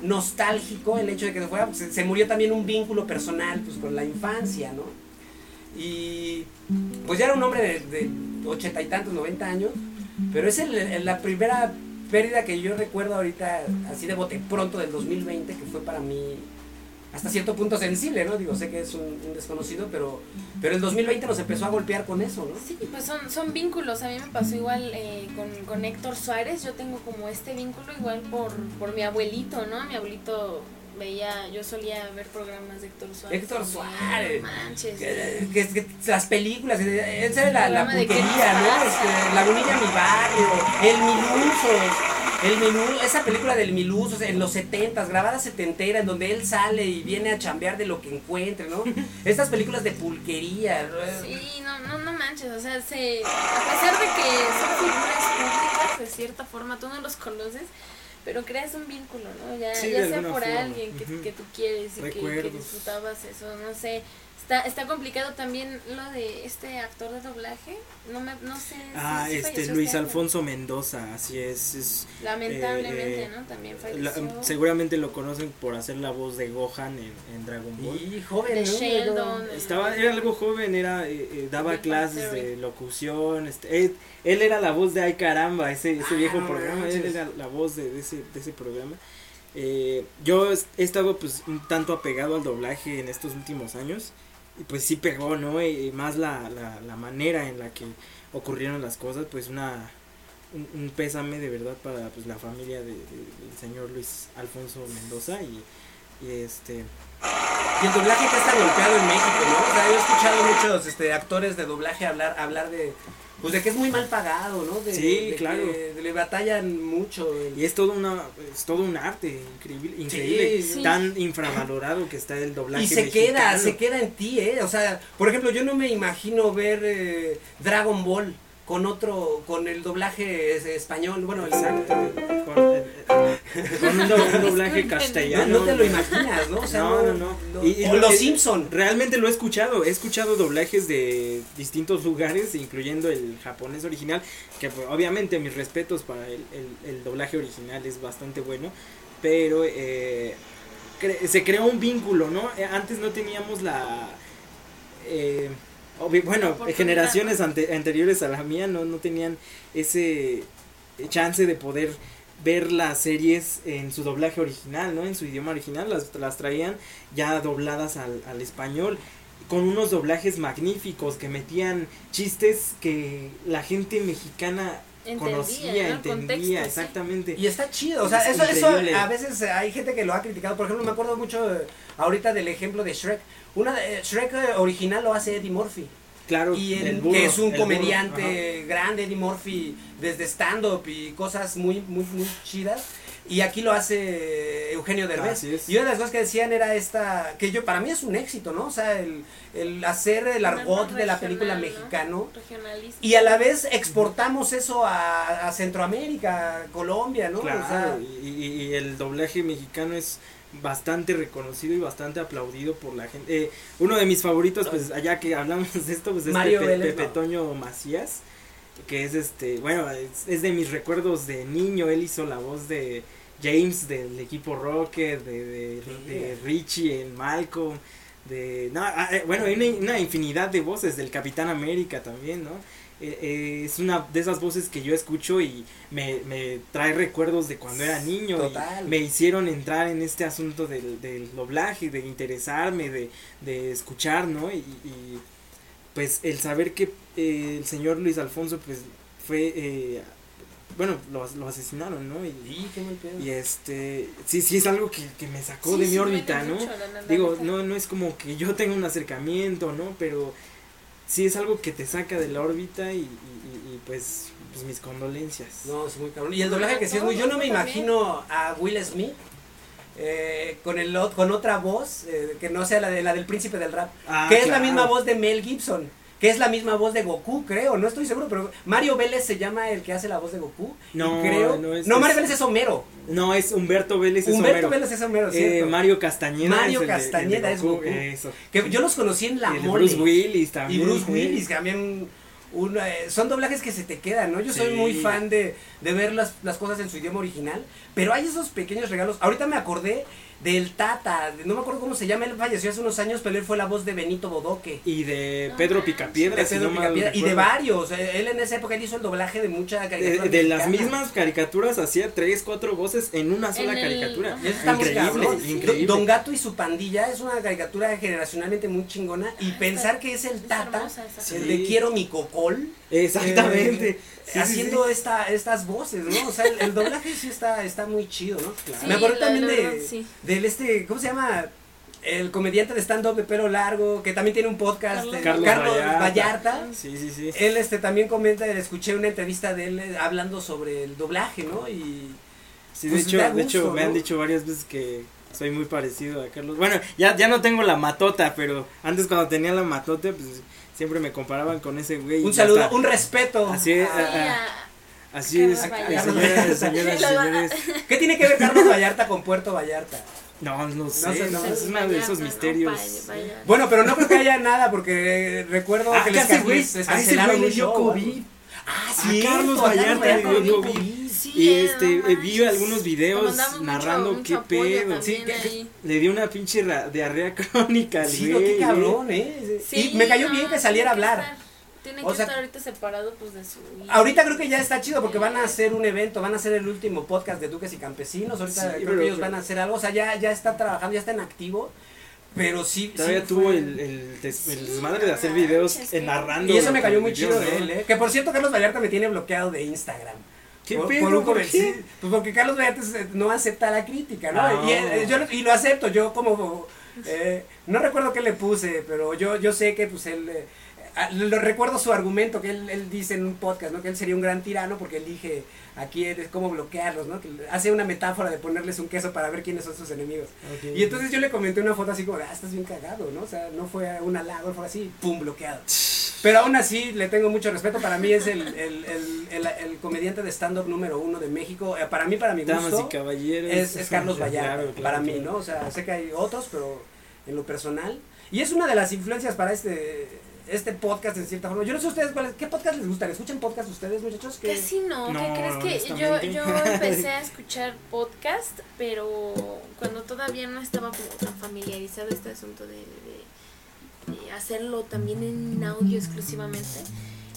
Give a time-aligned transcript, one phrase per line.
[0.00, 3.94] nostálgico el hecho de que se fuera, se, murió también un vínculo personal pues, con
[3.94, 4.84] la infancia, ¿no?
[5.78, 6.44] Y
[7.06, 8.08] pues ya era un hombre de
[8.46, 9.72] ochenta y tantos, noventa años,
[10.32, 10.58] pero es
[11.04, 11.70] la primera
[12.10, 16.38] pérdida que yo recuerdo ahorita, así de bote pronto del 2020, que fue para mí
[17.14, 18.36] hasta cierto punto sensible, ¿no?
[18.36, 20.20] Digo, sé que es un, desconocido, pero,
[20.60, 22.58] pero el 2020 nos empezó a golpear con eso, ¿no?
[22.66, 24.02] Sí, pues son, son vínculos.
[24.02, 26.64] A mí me pasó igual eh, con, con Héctor Suárez.
[26.64, 29.84] Yo tengo como este vínculo igual por, por mi abuelito, ¿no?
[29.84, 30.62] Mi abuelito
[30.98, 33.42] veía, yo solía ver programas de Héctor Suárez.
[33.42, 34.42] Héctor Suárez.
[34.42, 34.98] manches.
[34.98, 38.84] Que, las películas, esa era la, la putería, ¿no?
[38.84, 40.48] Este, la Bonilla Mi Barrio,
[40.82, 42.23] El Miluso.
[42.44, 46.84] El menú, esa película del Miluz, en los 70 grabada setentera, en donde él sale
[46.84, 48.84] y viene a chambear de lo que encuentre, ¿no?
[49.24, 50.90] Estas películas de pulquería.
[51.22, 54.28] Sí, no, no, no manches, o sea, se, a pesar de que
[54.60, 57.62] son figuras públicas, de cierta forma, tú no los conoces,
[58.26, 59.56] pero creas un vínculo, ¿no?
[59.56, 63.74] Ya, ya sea por alguien que, que, tú quieres y que, que, disfrutabas eso, no
[63.74, 64.02] sé.
[64.44, 67.78] Está, está complicado también lo de este actor de doblaje.
[68.12, 68.76] No, me, no sé.
[68.94, 71.74] Ah, este Luis este Alfonso Mendoza, así es.
[71.74, 73.42] es Lamentablemente, eh, ¿no?
[73.46, 74.42] También falleció.
[74.42, 77.96] seguramente lo conocen por hacer la voz de Gohan en, en Dragon Ball.
[77.96, 79.48] Y joven, de Sheldon.
[79.56, 83.46] Estaba, era algo joven, era eh, eh daba clases de locución.
[83.46, 86.86] Este, él, él, era la voz de Ay Caramba, ese, ese ah, viejo programa.
[86.86, 88.94] Él era la voz de, de, ese, de ese programa.
[89.54, 94.12] Eh, yo he estado pues un tanto apegado al doblaje en estos últimos años
[94.68, 95.60] pues sí pegó, ¿no?
[95.62, 97.86] Y, más la, la, la, manera en la que
[98.32, 99.90] ocurrieron las cosas, pues una
[100.52, 105.62] un, pésame de verdad para pues la familia de, del señor Luis Alfonso Mendoza y,
[106.24, 106.84] y este
[107.82, 109.70] y el doblaje que está golpeado en México, ¿no?
[109.70, 112.92] O sea, yo he escuchado muchos este, actores de doblaje hablar, hablar de,
[113.44, 114.80] pues de que es muy mal pagado, ¿no?
[114.80, 115.70] De, sí, claro.
[115.70, 117.28] Que le batallan mucho.
[117.54, 118.22] Y es todo una
[118.54, 122.84] es todo un arte increíble, increíble, tan infravalorado que está el doblaje.
[122.84, 124.60] Y se queda, se queda en ti, eh.
[124.62, 128.34] O sea, por ejemplo, yo no me imagino ver eh, Dragon Ball
[128.64, 131.94] con otro, con el doblaje español, bueno, exacto,
[132.46, 134.08] con, un,
[134.42, 135.58] doblaje castellano.
[135.58, 136.60] No, te lo imaginas, ¿no?
[136.60, 137.64] O sea, no, no, no.
[137.64, 138.68] Y, Los Simpson.
[138.70, 144.22] Realmente lo he escuchado, he escuchado doblajes de distintos lugares, incluyendo el japonés original,
[144.58, 146.40] que pues, obviamente mis respetos para el,
[146.86, 148.72] el, doblaje original es bastante bueno,
[149.20, 150.34] pero eh,
[151.26, 152.50] se creó un vínculo, ¿no?
[152.56, 154.08] Eh, antes no teníamos la...
[155.06, 155.50] Eh,
[155.98, 159.38] bueno, generaciones anteriores a la mía no, no tenían
[159.74, 160.42] ese
[161.08, 161.94] chance de poder
[162.44, 165.04] ver las series en su doblaje original, ¿no?
[165.06, 166.76] En su idioma original, las, las traían
[167.14, 168.98] ya dobladas al, al español
[169.48, 174.80] con unos doblajes magníficos que metían chistes que la gente mexicana
[175.18, 177.34] conocía, entendía, exactamente.
[177.38, 180.56] Y está chido, o sea, eso, eso a veces hay gente que lo ha criticado,
[180.56, 183.20] por ejemplo, me acuerdo mucho eh, ahorita del ejemplo de Shrek.
[183.54, 185.86] Una de, Shrek eh, original lo hace Eddie Murphy.
[186.26, 192.04] Claro, y que es un comediante grande, Eddie Murphy, desde stand-up y cosas muy, muy,
[192.04, 192.86] muy chidas.
[193.26, 195.44] Y aquí lo hace Eugenio Derbez.
[195.68, 198.16] Y una de las cosas que decían era esta, que yo para mí es un
[198.16, 198.66] éxito, ¿no?
[198.66, 202.28] O sea, el, el hacer el argot de la película mexicano.
[203.00, 207.40] Y a la vez exportamos eso a, a Centroamérica, Colombia, ¿no?
[207.40, 210.18] Claro, y, y, el doblaje mexicano es
[210.62, 213.44] bastante reconocido y bastante aplaudido por la gente.
[213.44, 217.06] Eh, uno de mis favoritos, pues allá que hablamos de esto, pues es Mario Pepe,
[217.06, 218.20] Toño Macías,
[218.86, 223.02] que es este, bueno, es, de mis recuerdos de niño, él hizo la voz de
[223.42, 227.78] James del equipo Rocket, de, de, de Richie en Malcolm,
[228.28, 228.70] de...
[228.72, 232.52] No, ah, eh, bueno, hay una, una infinidad de voces del Capitán América también, ¿no?
[233.00, 237.48] Eh, eh, es una de esas voces que yo escucho y me, me trae recuerdos
[237.48, 238.84] de cuando era niño Total.
[238.86, 243.10] y me hicieron entrar en este asunto del, del doblaje, de interesarme, de,
[243.40, 244.50] de escuchar, ¿no?
[244.50, 245.20] Y, y,
[245.94, 248.80] pues el saber que eh, el señor Luis Alfonso pues
[249.26, 250.02] fue, eh,
[250.76, 252.24] bueno, lo, lo asesinaron, ¿no?
[252.26, 253.20] Y, Sí, qué mal pedo.
[253.20, 256.42] y este, sí, sí es algo que, que me sacó Sí, de mi sí, órbita,
[256.42, 256.54] ¿no?
[256.54, 259.94] mucho, la- la- la Digo, no, no es como que yo tenga un acercamiento, ¿no?
[259.98, 260.34] Pero
[261.06, 264.64] sí es algo que te saca de la órbita y, y, y- y, pues, pues
[264.66, 265.48] mis condolencias.
[265.66, 266.34] No, es muy cabrón.
[266.34, 267.16] Y el doblaje que sí es muy.
[267.16, 269.12] Yo no me imagino a Will Smith
[269.96, 273.58] eh, con el con otra voz eh, que no sea la de la del príncipe
[273.58, 273.90] del rap.
[274.08, 275.88] Ah, que es la misma voz de Mel Gibson.
[276.20, 277.76] Que es la misma voz de Goku, creo.
[277.76, 280.74] No estoy seguro, pero Mario Vélez se llama el que hace la voz de Goku.
[280.94, 281.58] y No, creo.
[281.58, 282.84] no es- no, Mario es- Vélez es Homero.
[283.08, 284.70] No, es Humberto Vélez, es Humberto Homero.
[284.70, 285.64] Vélez es Homero, Eh.
[285.68, 286.48] Mario Castañeda.
[286.48, 287.82] Mario es de- de Castañeda es Goku.
[287.84, 288.32] Eso.
[288.52, 289.84] Que yo los conocí en la Y mole.
[289.84, 290.82] Bruce Willis Y también.
[290.84, 291.12] Bruce ¿eh?
[291.12, 292.08] Willis, que también
[292.54, 294.40] un, eh, son doblajes que se te quedan, ¿no?
[294.40, 298.12] Yo soy muy fan de, de ver las, las cosas en su idioma original, pero
[298.12, 299.18] hay esos pequeños regalos.
[299.20, 300.04] Ahorita me acordé
[300.42, 303.38] del Tata, de- no me acuerdo cómo se llama, él falleció hace unos años, pero
[303.38, 304.80] él fue la voz de Benito Bodoque.
[304.84, 305.94] Y de Pedro manches.
[305.94, 306.36] Picapiedra.
[306.36, 307.90] De si Pedro no mal Picapiedra, y de varios.
[307.92, 310.28] Él en esa época él hizo el doblaje de mucha De, caricatura.
[310.30, 314.38] de las mismas caricaturas hacía tres, cuatro voces en una sola En el- caricatura.
[314.42, 315.86] Y eso está muy Increíble, increíble.
[315.86, 319.32] Don Gato y su pandilla es una caricatura generacionalmente muy chingona.
[319.40, 321.38] Y pensar que es el Es Tata, hermosa el Sí.
[321.38, 322.68] de Quiero mi cocol.
[322.90, 323.88] Exactamente.
[323.90, 324.92] Eh, Sí, haciendo sí.
[324.92, 326.28] Esta, estas voces, ¿no?
[326.28, 328.54] O sea, el, el doblaje sí está, está muy chido, ¿no?
[328.64, 330.06] Sí, Me acuerdo también de, verdad, sí.
[330.22, 331.44] del este, ¿cómo se llama?
[332.02, 335.44] El comediante de stand-up de pelo largo, que también tiene un podcast, Carlos- eh, Carlos
[335.76, 335.98] Vallarta.
[336.00, 336.66] Vallarta.
[336.74, 337.30] Sí, sí, sí.
[337.38, 341.68] Él este también comenta, escuché una entrevista de él eh, hablando sobre el doblaje, ¿no?
[341.68, 342.08] Y
[342.72, 346.22] Sí, de Pues hecho, de hecho me han dicho varias veces que soy muy parecido
[346.22, 346.56] a Carlos.
[346.56, 350.40] Bueno, ya, ya no tengo la matota, pero antes cuando tenía la matota, pues
[350.76, 352.22] siempre me comparaban con ese güey.
[352.24, 353.50] un saludo, hasta- un respeto.
[353.52, 353.88] Así ah,
[355.12, 357.52] a- Así Carlos es, señoras, señoras, señores.
[357.88, 360.00] ¿Qué tiene que ver Carlos Vallarta con Puerto Vallarta?
[360.40, 362.24] No, no sé, sé, no, no es uno de esos ¿no?
[362.24, 362.72] misterios.
[363.06, 363.42] Vaya, vaya.
[363.46, 366.76] Bueno, pero no creo que haya nada porque recuerdo Ah, que les, can- güey, les
[366.76, 367.68] a ese cancelaron un show.
[367.78, 367.92] ¿no?
[367.92, 368.22] COVID.
[368.66, 369.22] Ah, A sí.
[369.22, 371.10] Carlos Vallarta dio COVID.
[371.10, 375.02] Sí, Y este, no eh, vi algunos videos mucho- narrando mucho qué apoyo pedo.
[375.02, 375.66] Sí, que-.
[375.82, 378.44] Le dio una pinche diarrea crónica al Sí, güey.
[378.44, 378.58] qué ¿eh?
[378.60, 379.60] cabrón, ¿eh?
[379.66, 381.20] Sí, y me cayó no, bien que saliera a hablar.
[381.20, 381.44] estar-
[381.82, 383.92] tiene O que sea, estar ahorita separado pues de su vida.
[383.92, 386.54] Ahorita creo que ya está chido porque van a hacer un evento, van a hacer
[386.54, 388.40] el último podcast de Duques y Campesinos.
[388.40, 390.94] Ahorita Sí, creo que ellos van a hacer algo, o sea, ya, ya está trabajando,
[390.94, 391.70] ya está en activo.
[392.36, 392.88] Pero sí.
[392.96, 396.52] Todavía sí tuvo fue- el, el, des- el desmadre de hacer videos eh, qué- narrando.
[396.52, 397.84] Y eso me cayó muy chido de él, ¿eh?
[397.86, 400.16] Que por cierto, Carlos Vallarta me tiene bloqueado de Instagram.
[400.66, 401.00] ¿Qué por, pedo?
[401.04, 401.82] por un ¿Por qué?
[402.00, 404.40] pues porque Carlos Vallarta es- no acepta la crítica, ¿no?
[404.40, 404.64] Ah.
[404.66, 406.66] Y, él- yo, lo- y lo acepto, yo como...
[407.06, 410.28] eh, no recuerdo qué le puse, pero yo, yo sé que pues él...
[410.28, 410.44] eh,
[410.96, 413.82] ah, lo recuerdo su argumento que él, él dice en un podcast, ¿no?
[413.82, 415.42] Que él sería un gran tirano porque elige
[415.76, 417.20] a quién, cómo bloquearlos, ¿no?
[417.20, 420.28] Que hace una metáfora de ponerles un queso para ver quiénes son sus enemigos.
[420.74, 423.22] Y entonces yo le comenté una foto así como, ah, estás bien cagado, ¿no?
[423.22, 425.60] O sea, no fue un halago, fue así, pum, bloqueado.
[426.22, 427.80] Pero aún así le tengo mucho respeto.
[427.80, 431.76] Para mí es el, el, el, el, el comediante de stand-up número uno de México.
[431.76, 433.50] Eh, para mí, para mi Damas y gusto, caballeros.
[433.52, 434.54] es, es Carlos Vallarta.
[434.54, 435.20] Claro, claro, para mí.
[435.20, 435.36] ¿no?
[435.36, 436.80] O sea, sé que hay otros, pero
[437.26, 438.00] en lo personal.
[438.30, 440.08] Y es una de las influencias para este
[440.46, 441.64] este podcast en cierta forma.
[441.64, 443.10] Yo no sé ustedes cuáles, ¿qué podcast les gustan?
[443.10, 444.38] ¿Escuchan podcast ustedes, muchachos?
[444.40, 449.34] ¿Qué- Casi no, No, ¿qué crees que yo, yo empecé a escuchar podcast, pero
[449.78, 453.24] cuando todavía no estaba como tan familiarizado este asunto de, de-
[454.06, 456.80] de hacerlo también en audio exclusivamente,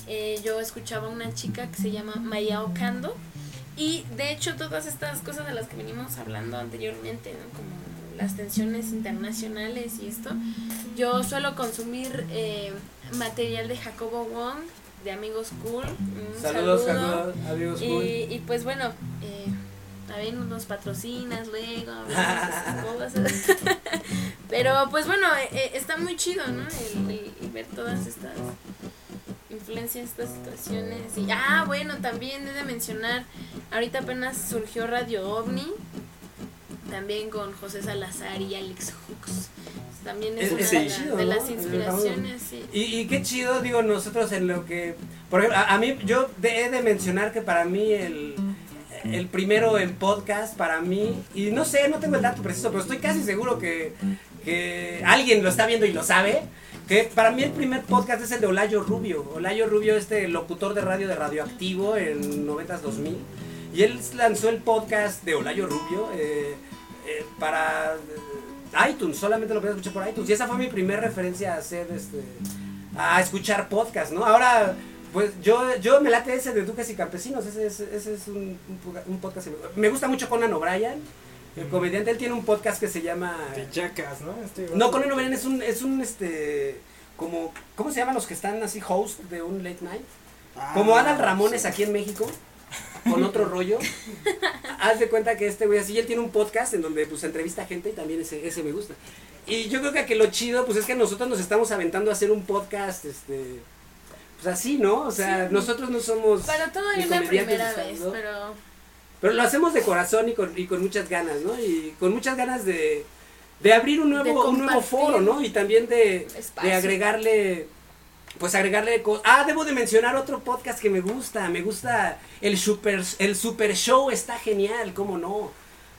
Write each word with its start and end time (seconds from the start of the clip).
eh, 0.07 0.39
yo 0.43 0.59
escuchaba 0.59 1.07
a 1.07 1.09
una 1.09 1.33
chica 1.33 1.71
que 1.71 1.77
se 1.81 1.91
llama 1.91 2.15
Maya 2.17 2.61
Ocando 2.63 3.15
y 3.77 4.03
de 4.17 4.31
hecho 4.33 4.55
todas 4.57 4.85
estas 4.85 5.19
cosas 5.19 5.47
de 5.47 5.53
las 5.53 5.67
que 5.69 5.77
venimos 5.77 6.17
hablando 6.17 6.57
anteriormente, 6.57 7.31
¿no? 7.31 7.57
como 7.57 7.69
las 8.17 8.35
tensiones 8.35 8.87
internacionales 8.91 9.93
y 10.01 10.07
esto, 10.07 10.31
yo 10.97 11.23
suelo 11.23 11.55
consumir 11.55 12.25
eh, 12.31 12.73
material 13.13 13.67
de 13.67 13.77
Jacobo 13.77 14.25
Wong, 14.25 14.57
de 15.03 15.11
Amigos 15.11 15.49
Cool. 15.63 15.83
un 15.85 16.41
Saludos, 16.41 16.83
saludo. 16.85 17.33
saludos, 17.33 17.35
amigos. 17.51 17.81
Y, 17.81 17.87
cool. 17.87 18.03
y 18.05 18.43
pues 18.45 18.63
bueno, 18.63 18.91
eh, 19.21 19.45
también 20.07 20.49
nos 20.49 20.65
patrocinas 20.65 21.47
luego, 21.47 21.91
esas 22.09 22.85
cosas. 22.85 23.13
Pero 24.49 24.73
pues 24.89 25.05
bueno, 25.07 25.27
eh, 25.35 25.49
eh, 25.51 25.71
está 25.75 25.97
muy 25.97 26.15
chido, 26.15 26.45
¿no? 26.47 26.61
El, 26.67 27.11
el- 27.11 27.31
el 27.41 27.49
ver 27.51 27.65
todas 27.67 28.05
estas 28.07 28.31
influencias, 29.49 30.05
estas 30.09 30.29
situaciones. 30.31 31.17
Y, 31.17 31.27
ah, 31.31 31.63
bueno, 31.67 31.97
también 31.97 32.47
he 32.47 32.53
de 32.53 32.63
mencionar, 32.63 33.25
ahorita 33.71 33.99
apenas 33.99 34.37
surgió 34.49 34.87
Radio 34.87 35.29
OVNI, 35.29 35.67
también 36.89 37.29
con 37.29 37.53
José 37.53 37.81
Salazar 37.83 38.41
y 38.41 38.55
Alex 38.55 38.93
Hooks. 38.93 39.49
También 40.03 40.37
es, 40.37 40.45
Es- 40.45 40.51
una 40.51 40.61
es 40.61 40.71
de, 40.71 40.79
la- 40.79 40.87
chido, 40.95 41.17
de 41.17 41.25
¿no? 41.25 41.33
las 41.35 41.49
inspiraciones, 41.49 42.41
sí. 42.49 42.63
Y, 42.73 42.81
y 42.99 43.07
qué 43.07 43.21
chido, 43.21 43.61
digo, 43.61 43.81
nosotros 43.81 44.31
en 44.31 44.47
lo 44.47 44.65
que. 44.65 44.95
Por 45.29 45.41
ejemplo, 45.41 45.57
a, 45.59 45.73
a 45.73 45.77
mí, 45.77 45.97
yo 46.05 46.29
de- 46.37 46.65
he 46.65 46.69
de 46.69 46.81
mencionar 46.81 47.33
que 47.33 47.41
para 47.41 47.65
mí 47.65 47.91
el, 47.93 48.35
el 49.03 49.27
primero 49.27 49.77
en 49.77 49.93
podcast, 49.95 50.55
para 50.57 50.81
mí, 50.81 51.15
y 51.35 51.51
no 51.51 51.65
sé, 51.65 51.87
no 51.89 51.97
tengo 51.99 52.15
el 52.15 52.21
dato 52.21 52.41
preciso, 52.41 52.69
pero 52.69 52.81
estoy 52.81 52.97
casi 52.97 53.23
seguro 53.23 53.59
que, 53.59 53.93
que 54.45 55.01
alguien 55.05 55.43
lo 55.43 55.49
está 55.49 55.65
viendo 55.65 55.85
y 55.85 55.93
lo 55.93 56.03
sabe. 56.03 56.41
Que 56.87 57.03
para 57.03 57.31
mí 57.31 57.43
el 57.43 57.51
primer 57.51 57.81
podcast 57.83 58.23
es 58.23 58.31
el 58.31 58.39
de 58.39 58.47
Olayo 58.47 58.81
Rubio. 58.81 59.29
Olayo 59.35 59.67
Rubio, 59.67 59.97
este 59.97 60.25
locutor 60.29 60.73
de 60.73 60.79
radio 60.79 61.09
de 61.09 61.15
Radioactivo 61.15 61.97
en 61.97 62.47
90s 62.47 62.79
2000. 62.79 63.17
Y 63.73 63.83
él 63.83 63.99
lanzó 64.15 64.47
el 64.47 64.57
podcast 64.59 65.21
de 65.25 65.35
Olayo 65.35 65.67
Rubio 65.67 66.09
eh, 66.15 66.55
eh, 67.05 67.25
para 67.39 67.97
iTunes, 68.89 69.17
solamente 69.17 69.53
lo 69.53 69.59
podía 69.59 69.71
escuchar 69.75 69.93
por 69.93 70.07
iTunes. 70.07 70.29
Y 70.29 70.33
esa 70.33 70.47
fue 70.47 70.57
mi 70.57 70.67
primera 70.67 71.01
referencia 71.01 71.53
a 71.53 71.57
hacer 71.57 71.87
este 71.95 72.21
a 72.97 73.21
escuchar 73.21 73.69
podcast, 73.69 74.11
¿no? 74.11 74.25
Ahora, 74.25 74.75
pues 75.13 75.31
yo, 75.41 75.75
yo 75.77 76.01
me 76.01 76.09
late 76.09 76.33
ese 76.33 76.53
de 76.53 76.63
Duques 76.63 76.89
y 76.89 76.95
Campesinos, 76.95 77.45
ese, 77.45 77.67
es- 77.67 77.79
ese 77.79 78.13
es 78.15 78.27
un, 78.27 78.57
un 79.07 79.19
podcast. 79.19 79.47
me- 79.75 79.89
gusta 79.89 80.07
mucho 80.07 80.27
Conan 80.29 80.51
O'Brien, 80.53 81.01
el 81.55 81.67
comediante, 81.69 82.11
él 82.11 82.17
tiene 82.17 82.33
un 82.33 82.43
podcast 82.45 82.79
que 82.79 82.87
se 82.87 83.01
llama... 83.01 83.35
De 83.55 83.67
Jackass, 83.71 84.21
¿no? 84.21 84.33
Este 84.43 84.69
No, 84.75 84.91
Conan 84.91 85.11
O'Brien 85.11 85.33
es 85.33 85.45
un, 85.45 85.61
es 85.61 85.81
un, 85.81 86.01
este, 86.01 86.79
como, 87.15 87.53
¿cómo 87.75 87.91
se 87.91 87.99
llaman 87.99 88.15
los 88.15 88.25
que 88.27 88.33
están 88.33 88.61
así 88.63 88.81
host 88.87 89.19
de 89.29 89.41
un 89.41 89.63
late 89.63 89.79
night? 89.81 90.01
Ah, 90.55 90.71
Como 90.73 90.97
Adal 90.97 91.19
Ramones 91.19 91.65
aquí 91.65 91.83
en 91.83 91.93
México, 91.93 92.25
con 93.09 93.23
otro 93.23 93.45
rollo. 93.45 93.77
Haz 94.79 94.99
de 94.99 95.09
cuenta 95.09 95.37
que 95.37 95.47
este 95.47 95.65
güey 95.67 95.79
así, 95.79 95.97
él 95.97 96.05
tiene 96.05 96.21
un 96.21 96.29
podcast 96.31 96.73
en 96.73 96.81
donde 96.81 97.05
pues 97.05 97.23
entrevista 97.23 97.63
a 97.63 97.65
gente 97.65 97.89
y 97.89 97.93
también 97.93 98.21
ese, 98.21 98.45
ese 98.47 98.63
me 98.63 98.71
gusta. 98.71 98.93
Y 99.45 99.69
yo 99.69 99.79
creo 99.79 99.93
que, 99.93 100.05
que 100.05 100.15
lo 100.15 100.27
chido 100.27 100.65
pues 100.65 100.77
es 100.77 100.85
que 100.85 100.95
nosotros 100.95 101.29
nos 101.29 101.39
estamos 101.39 101.71
aventando 101.71 102.09
a 102.11 102.13
hacer 102.13 102.31
un 102.31 102.45
podcast, 102.45 103.05
este, 103.05 103.59
pues 104.41 104.53
así, 104.53 104.77
¿no? 104.77 105.01
O 105.07 105.11
sea, 105.11 105.47
Sí. 105.47 105.53
nosotros 105.53 105.89
no 105.89 105.99
somos... 105.99 106.41
Para 106.41 106.71
todo 106.71 106.83
una 106.83 107.03
comediantes 107.05 107.29
primera 107.29 107.73
vez, 107.73 107.99
pero 108.11 108.53
Pero 109.21 109.33
lo 109.33 109.41
hacemos 109.41 109.73
de 109.73 109.81
corazón 109.81 110.29
y 110.29 110.33
con, 110.33 110.51
y 110.57 110.65
con 110.67 110.81
muchas 110.81 111.07
ganas, 111.09 111.41
¿no? 111.41 111.57
Y 111.59 111.95
con 111.99 112.13
muchas 112.13 112.35
ganas 112.37 112.65
de, 112.65 113.05
de 113.61 113.73
abrir 113.73 114.01
un 114.01 114.09
nuevo, 114.11 114.49
un 114.49 114.59
nuevo 114.59 114.81
foro, 114.81 115.21
¿no? 115.21 115.41
Y 115.41 115.49
también 115.49 115.87
de, 115.87 116.27
de 116.61 116.73
agregarle, 116.73 117.67
pues 118.39 118.55
agregarle 118.55 119.01
cosas. 119.01 119.23
Ah, 119.25 119.43
debo 119.45 119.65
de 119.65 119.73
mencionar 119.73 120.15
otro 120.15 120.39
podcast 120.39 120.79
que 120.79 120.89
me 120.89 121.01
gusta, 121.01 121.47
me 121.49 121.61
gusta 121.61 122.19
el 122.41 122.57
Super, 122.57 123.03
el 123.19 123.35
super 123.35 123.75
Show, 123.75 124.09
está 124.11 124.37
genial, 124.39 124.93
¿cómo 124.93 125.17
no? 125.17 125.51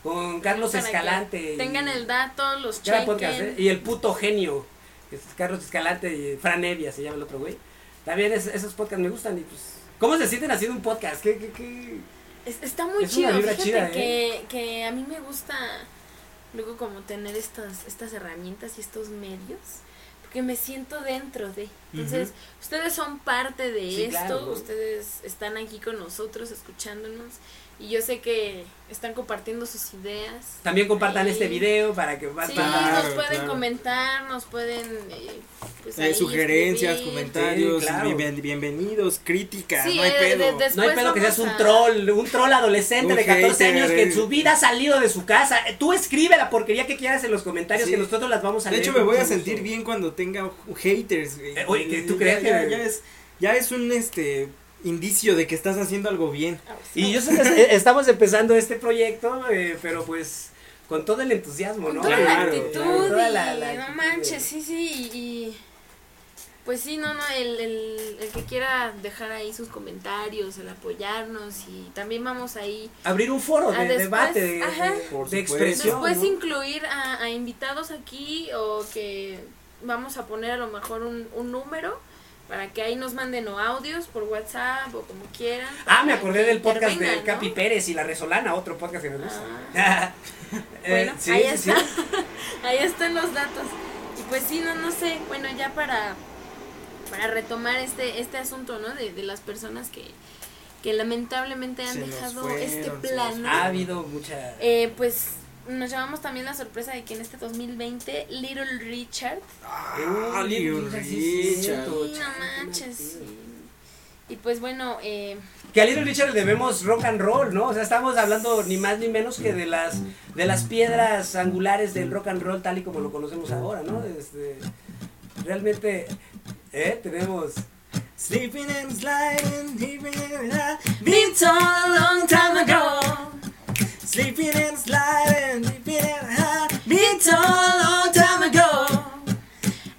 Con 0.02 0.40
Carlos 0.40 0.72
para 0.72 0.84
Escalante. 0.84 1.54
y- 1.54 1.56
Tengan 1.56 1.88
el 1.88 2.06
dato, 2.06 2.58
los 2.60 2.82
Gran 2.82 3.00
chequen. 3.00 3.06
podcast, 3.06 3.40
¿eh? 3.40 3.54
Y 3.58 3.68
el 3.68 3.80
puto 3.80 4.14
genio, 4.14 4.64
que 5.10 5.16
es 5.16 5.22
Carlos 5.36 5.64
Escalante 5.64 6.14
y 6.14 6.36
Fran 6.36 6.64
Evia 6.64 6.92
se 6.92 7.02
llama 7.02 7.16
el 7.16 7.22
otro 7.24 7.38
güey. 7.38 7.56
También 8.04 8.32
es- 8.32 8.46
esos 8.46 8.74
podcasts 8.74 9.02
me 9.02 9.10
gustan 9.10 9.36
y 9.38 9.42
pues... 9.42 9.60
¿Cómo 9.98 10.16
se 10.16 10.28
sienten 10.28 10.50
haciendo 10.52 10.76
un 10.76 10.82
podcast? 10.82 11.20
¿Qué, 11.22 11.36
qué, 11.38 11.50
qué? 11.50 11.96
Es- 12.46 12.62
está 12.62 12.86
muy 12.86 13.04
Es 13.04 13.10
chido, 13.10 13.32
fíjate 13.40 13.62
chida, 13.62 13.88
¿eh? 13.88 13.92
que, 13.92 14.44
que 14.48 14.84
a 14.84 14.92
mí 14.92 15.04
me 15.08 15.18
gusta 15.20 15.54
luego 16.54 16.76
como 16.76 17.00
tener 17.00 17.36
estas, 17.36 17.84
estas 17.86 18.12
herramientas 18.12 18.78
y 18.78 18.80
estos 18.80 19.08
medios, 19.08 19.58
porque 20.28 20.42
me 20.42 20.56
siento 20.56 21.00
dentro 21.00 21.50
de. 21.54 21.70
Entonces, 21.94 22.34
ustedes 22.60 22.92
son 22.92 23.18
parte 23.18 23.72
de 23.72 23.80
Sí, 23.80 24.04
esto, 24.04 24.52
ustedes 24.52 25.20
están 25.24 25.56
aquí 25.56 25.78
con 25.78 25.98
nosotros 25.98 26.50
escuchándonos 26.50 27.32
y 27.80 27.88
yo 27.90 28.02
sé 28.02 28.20
que 28.20 28.64
están 28.90 29.12
compartiendo 29.14 29.66
sus 29.66 29.92
ideas. 29.94 30.56
También 30.62 30.88
compartan 30.88 31.26
Ahí. 31.26 31.32
este 31.32 31.46
video 31.46 31.92
para 31.92 32.18
que 32.18 32.26
más 32.28 32.48
Sí, 32.48 32.54
Claro, 32.54 33.02
nos 33.04 33.14
pueden 33.14 33.30
claro. 33.32 33.48
comentar, 33.48 34.28
nos 34.28 34.44
pueden 34.46 34.86
eh, 35.10 35.40
pues, 35.82 35.98
Eh, 35.98 36.14
sugerencias, 36.14 36.94
escribir. 36.94 37.14
comentarios, 37.14 37.82
Sí, 37.82 37.86
claro. 37.88 38.16
bien- 38.16 38.40
bienvenidos, 38.40 39.20
críticas, 39.22 39.84
Sí, 39.84 39.96
no 39.96 40.02
hay 40.02 40.10
eh, 40.10 40.14
pedo. 40.18 40.38
de- 40.46 40.52
No 40.52 40.58
Después 40.58 40.88
hay 40.88 40.94
pedo 40.96 41.14
que 41.14 41.20
seas 41.20 41.38
un 41.38 41.48
a- 41.50 41.56
troll, 41.58 42.10
un 42.10 42.26
troll 42.26 42.52
adolescente 42.52 43.12
Un 43.12 43.16
de 43.18 43.24
14 43.26 43.64
hater, 43.66 43.76
años 43.82 43.90
que 43.92 44.02
en 44.02 44.08
eh. 44.08 44.12
su 44.12 44.26
vida 44.26 44.52
ha 44.52 44.56
salido 44.56 44.98
de 45.00 45.08
su 45.10 45.24
casa. 45.26 45.58
Eh, 45.68 45.76
Tú 45.78 45.92
escribe 45.92 46.36
la 46.36 46.48
porquería 46.50 46.86
que 46.86 46.96
quieras 46.96 47.22
en 47.24 47.30
los 47.30 47.42
comentarios 47.42 47.86
Sí. 47.88 47.94
que 47.94 48.00
nosotros 48.00 48.28
las 48.30 48.42
vamos 48.42 48.66
a 48.66 48.70
De 48.70 48.76
leer. 48.78 48.88
hecho, 48.88 48.98
me 48.98 49.04
voy 49.04 49.18
a 49.18 49.24
sentir 49.26 49.60
bien 49.62 49.84
cuando 49.84 50.14
tenga 50.14 50.50
haters. 50.76 51.38
Eh, 51.38 51.64
oye, 51.68 51.86
¿que 51.88 52.02
tú 52.02 52.14
Ya- 52.14 52.18
crees 52.18 52.42
ya, 52.42 52.64
que- 52.64 52.70
ya 52.70 52.82
es, 52.82 53.02
ya 53.38 53.54
es 53.54 53.70
un 53.70 53.92
este 53.92 54.48
indicio 54.84 55.34
de 55.36 55.46
que 55.46 55.54
estás 55.54 55.76
haciendo 55.78 56.08
algo 56.08 56.30
bien. 56.30 56.60
Y 56.94 57.12
yo 57.12 57.20
sé 57.20 57.34
que 57.34 57.42
es- 57.42 57.72
estamos 57.72 58.06
empezando 58.08 58.54
este 58.54 58.76
proyecto, 58.76 59.42
eh, 59.50 59.78
pero 59.82 60.04
pues 60.04 60.50
con 60.88 61.04
todo 61.04 61.20
el 61.22 61.32
entusiasmo, 61.32 61.88
Con 61.88 61.96
¿no? 61.96 62.02
toda 62.02 62.16
Claro, 62.16 62.34
la 62.34 62.42
actitud 62.58 62.70
claro, 62.80 63.06
toda 63.08 63.28
la- 63.28 63.54
la 63.54 63.88
no 63.88 63.94
manches, 63.94 64.42
sí, 64.42 64.62
sí, 64.62 65.10
y, 65.12 65.56
pues 66.64 66.80
sí, 66.80 66.96
no, 66.98 67.12
no, 67.14 67.20
el, 67.36 67.58
el, 67.60 68.16
el 68.20 68.28
que 68.28 68.44
quiera 68.44 68.92
dejar 69.02 69.32
ahí 69.32 69.52
sus 69.52 69.68
comentarios, 69.68 70.58
el 70.58 70.68
apoyarnos 70.68 71.54
y 71.68 71.90
también 71.94 72.22
vamos 72.24 72.56
ahí 72.56 72.90
Abrir 73.04 73.30
un 73.30 73.40
foro 73.40 73.70
de 73.70 73.76
Ah, 73.76 73.80
después, 73.84 73.98
debate, 74.04 74.40
de, 74.40 74.62
ajá. 74.62 74.92
de- 75.30 75.38
expresión. 75.40 75.88
después 76.02 76.18
¿no? 76.18 76.24
incluir 76.26 76.84
a, 76.86 77.22
a 77.22 77.28
invitados 77.30 77.90
aquí 77.90 78.48
o 78.56 78.84
que 78.92 79.40
vamos 79.82 80.16
a 80.18 80.26
poner 80.26 80.50
a 80.52 80.56
lo 80.56 80.68
mejor 80.68 81.02
un, 81.02 81.26
un 81.34 81.52
número 81.52 82.00
para 82.48 82.72
que 82.72 82.82
ahí 82.82 82.96
nos 82.96 83.12
manden 83.14 83.46
o 83.48 83.58
audios 83.58 84.06
por 84.06 84.22
WhatsApp 84.24 84.94
o 84.94 85.02
como 85.02 85.22
quieran. 85.36 85.68
Ah, 85.86 86.02
me 86.04 86.14
acordé 86.14 86.44
del 86.44 86.60
podcast 86.60 86.98
de. 86.98 87.22
Capi 87.22 87.50
Pérez 87.50 87.88
y 87.88 87.94
La 87.94 88.04
Resolana, 88.04 88.54
otro 88.54 88.78
podcast 88.78 89.04
que 89.04 89.10
me 89.10 89.18
gusta. 89.18 89.42
Eh, 90.82 90.90
Bueno, 90.90 91.12
sí, 91.18 91.30
ahí 91.30 91.44
sí, 91.50 91.64
sí. 91.64 91.70
está. 91.70 91.84
ahí 92.68 92.78
están 92.78 93.14
los 93.14 93.34
datos. 93.34 93.64
Y 94.18 94.22
pues 94.30 94.42
sí, 94.48 94.60
no, 94.60 94.74
no 94.76 94.90
sé. 94.90 95.18
Bueno, 95.28 95.46
ya 95.58 95.74
para, 95.74 96.14
para 97.10 97.26
retomar 97.26 97.76
este, 97.80 98.18
este 98.20 98.38
asunto, 98.38 98.78
¿no? 98.78 98.94
De, 98.94 99.12
de 99.12 99.22
las 99.24 99.40
personas 99.40 99.90
que, 99.90 100.06
que 100.82 100.94
lamentablemente 100.94 101.82
han 101.82 101.92
Se 101.92 102.00
dejado 102.00 102.40
fueron, 102.44 102.62
este 102.62 102.90
plano. 102.92 103.46
Ha 103.46 103.66
habido 103.66 104.04
mucha... 104.04 104.54
Eh, 104.60 104.90
pues 104.96 105.32
nos 105.68 105.90
llevamos 105.90 106.20
también 106.20 106.46
la 106.46 106.54
sorpresa 106.54 106.92
de 106.92 107.04
que 107.04 107.14
en 107.14 107.20
este 107.20 107.36
2020 107.36 108.26
Little 108.30 108.78
Richard 108.78 109.38
Ah, 109.64 109.96
Uy, 110.42 110.48
Little 110.48 110.88
Richard. 110.90 111.86
no 111.88 112.64
manches. 112.64 113.18
Y 114.30 114.36
pues 114.36 114.60
bueno, 114.60 114.98
eh, 115.02 115.36
Que 115.72 115.80
a 115.80 115.84
Little 115.86 116.04
Richard 116.04 116.28
le 116.28 116.40
debemos 116.40 116.84
rock 116.84 117.04
and 117.04 117.20
roll, 117.20 117.54
¿no? 117.54 117.68
O 117.68 117.74
sea, 117.74 117.82
estamos 117.82 118.16
hablando 118.18 118.62
ni 118.64 118.76
más 118.76 118.98
ni 118.98 119.08
menos 119.08 119.38
que 119.38 119.52
de 119.52 119.66
las 119.66 119.96
de 120.34 120.44
las 120.46 120.64
piedras 120.64 121.34
angulares 121.36 121.94
del 121.94 122.10
rock 122.10 122.28
and 122.28 122.42
roll 122.42 122.62
tal 122.62 122.78
y 122.78 122.82
como 122.82 123.00
lo 123.00 123.10
conocemos 123.10 123.50
ahora, 123.52 123.82
¿no? 123.82 124.02
Este, 124.04 124.58
realmente, 125.44 126.06
¿eh? 126.72 127.00
Tenemos... 127.02 127.52
Sleeping 128.16 128.66
and 128.68 128.90
sliding, 128.98 129.78
sleeping 129.78 130.12
and 130.14 130.50
sliding, 130.52 131.04
been 131.04 131.32
a 131.40 131.88
long 132.00 132.26
time 132.26 132.58
ago. 132.58 133.37
Sleeping 134.08 134.48
and 134.56 134.78
sliding, 134.78 135.64
sleeping 135.64 135.96
and 136.00 136.36
sliding, 136.36 136.80
been 136.88 137.18
told 137.20 137.44
a 137.44 137.76
long 137.84 138.10
time 138.12 138.42
ago. 138.42 138.68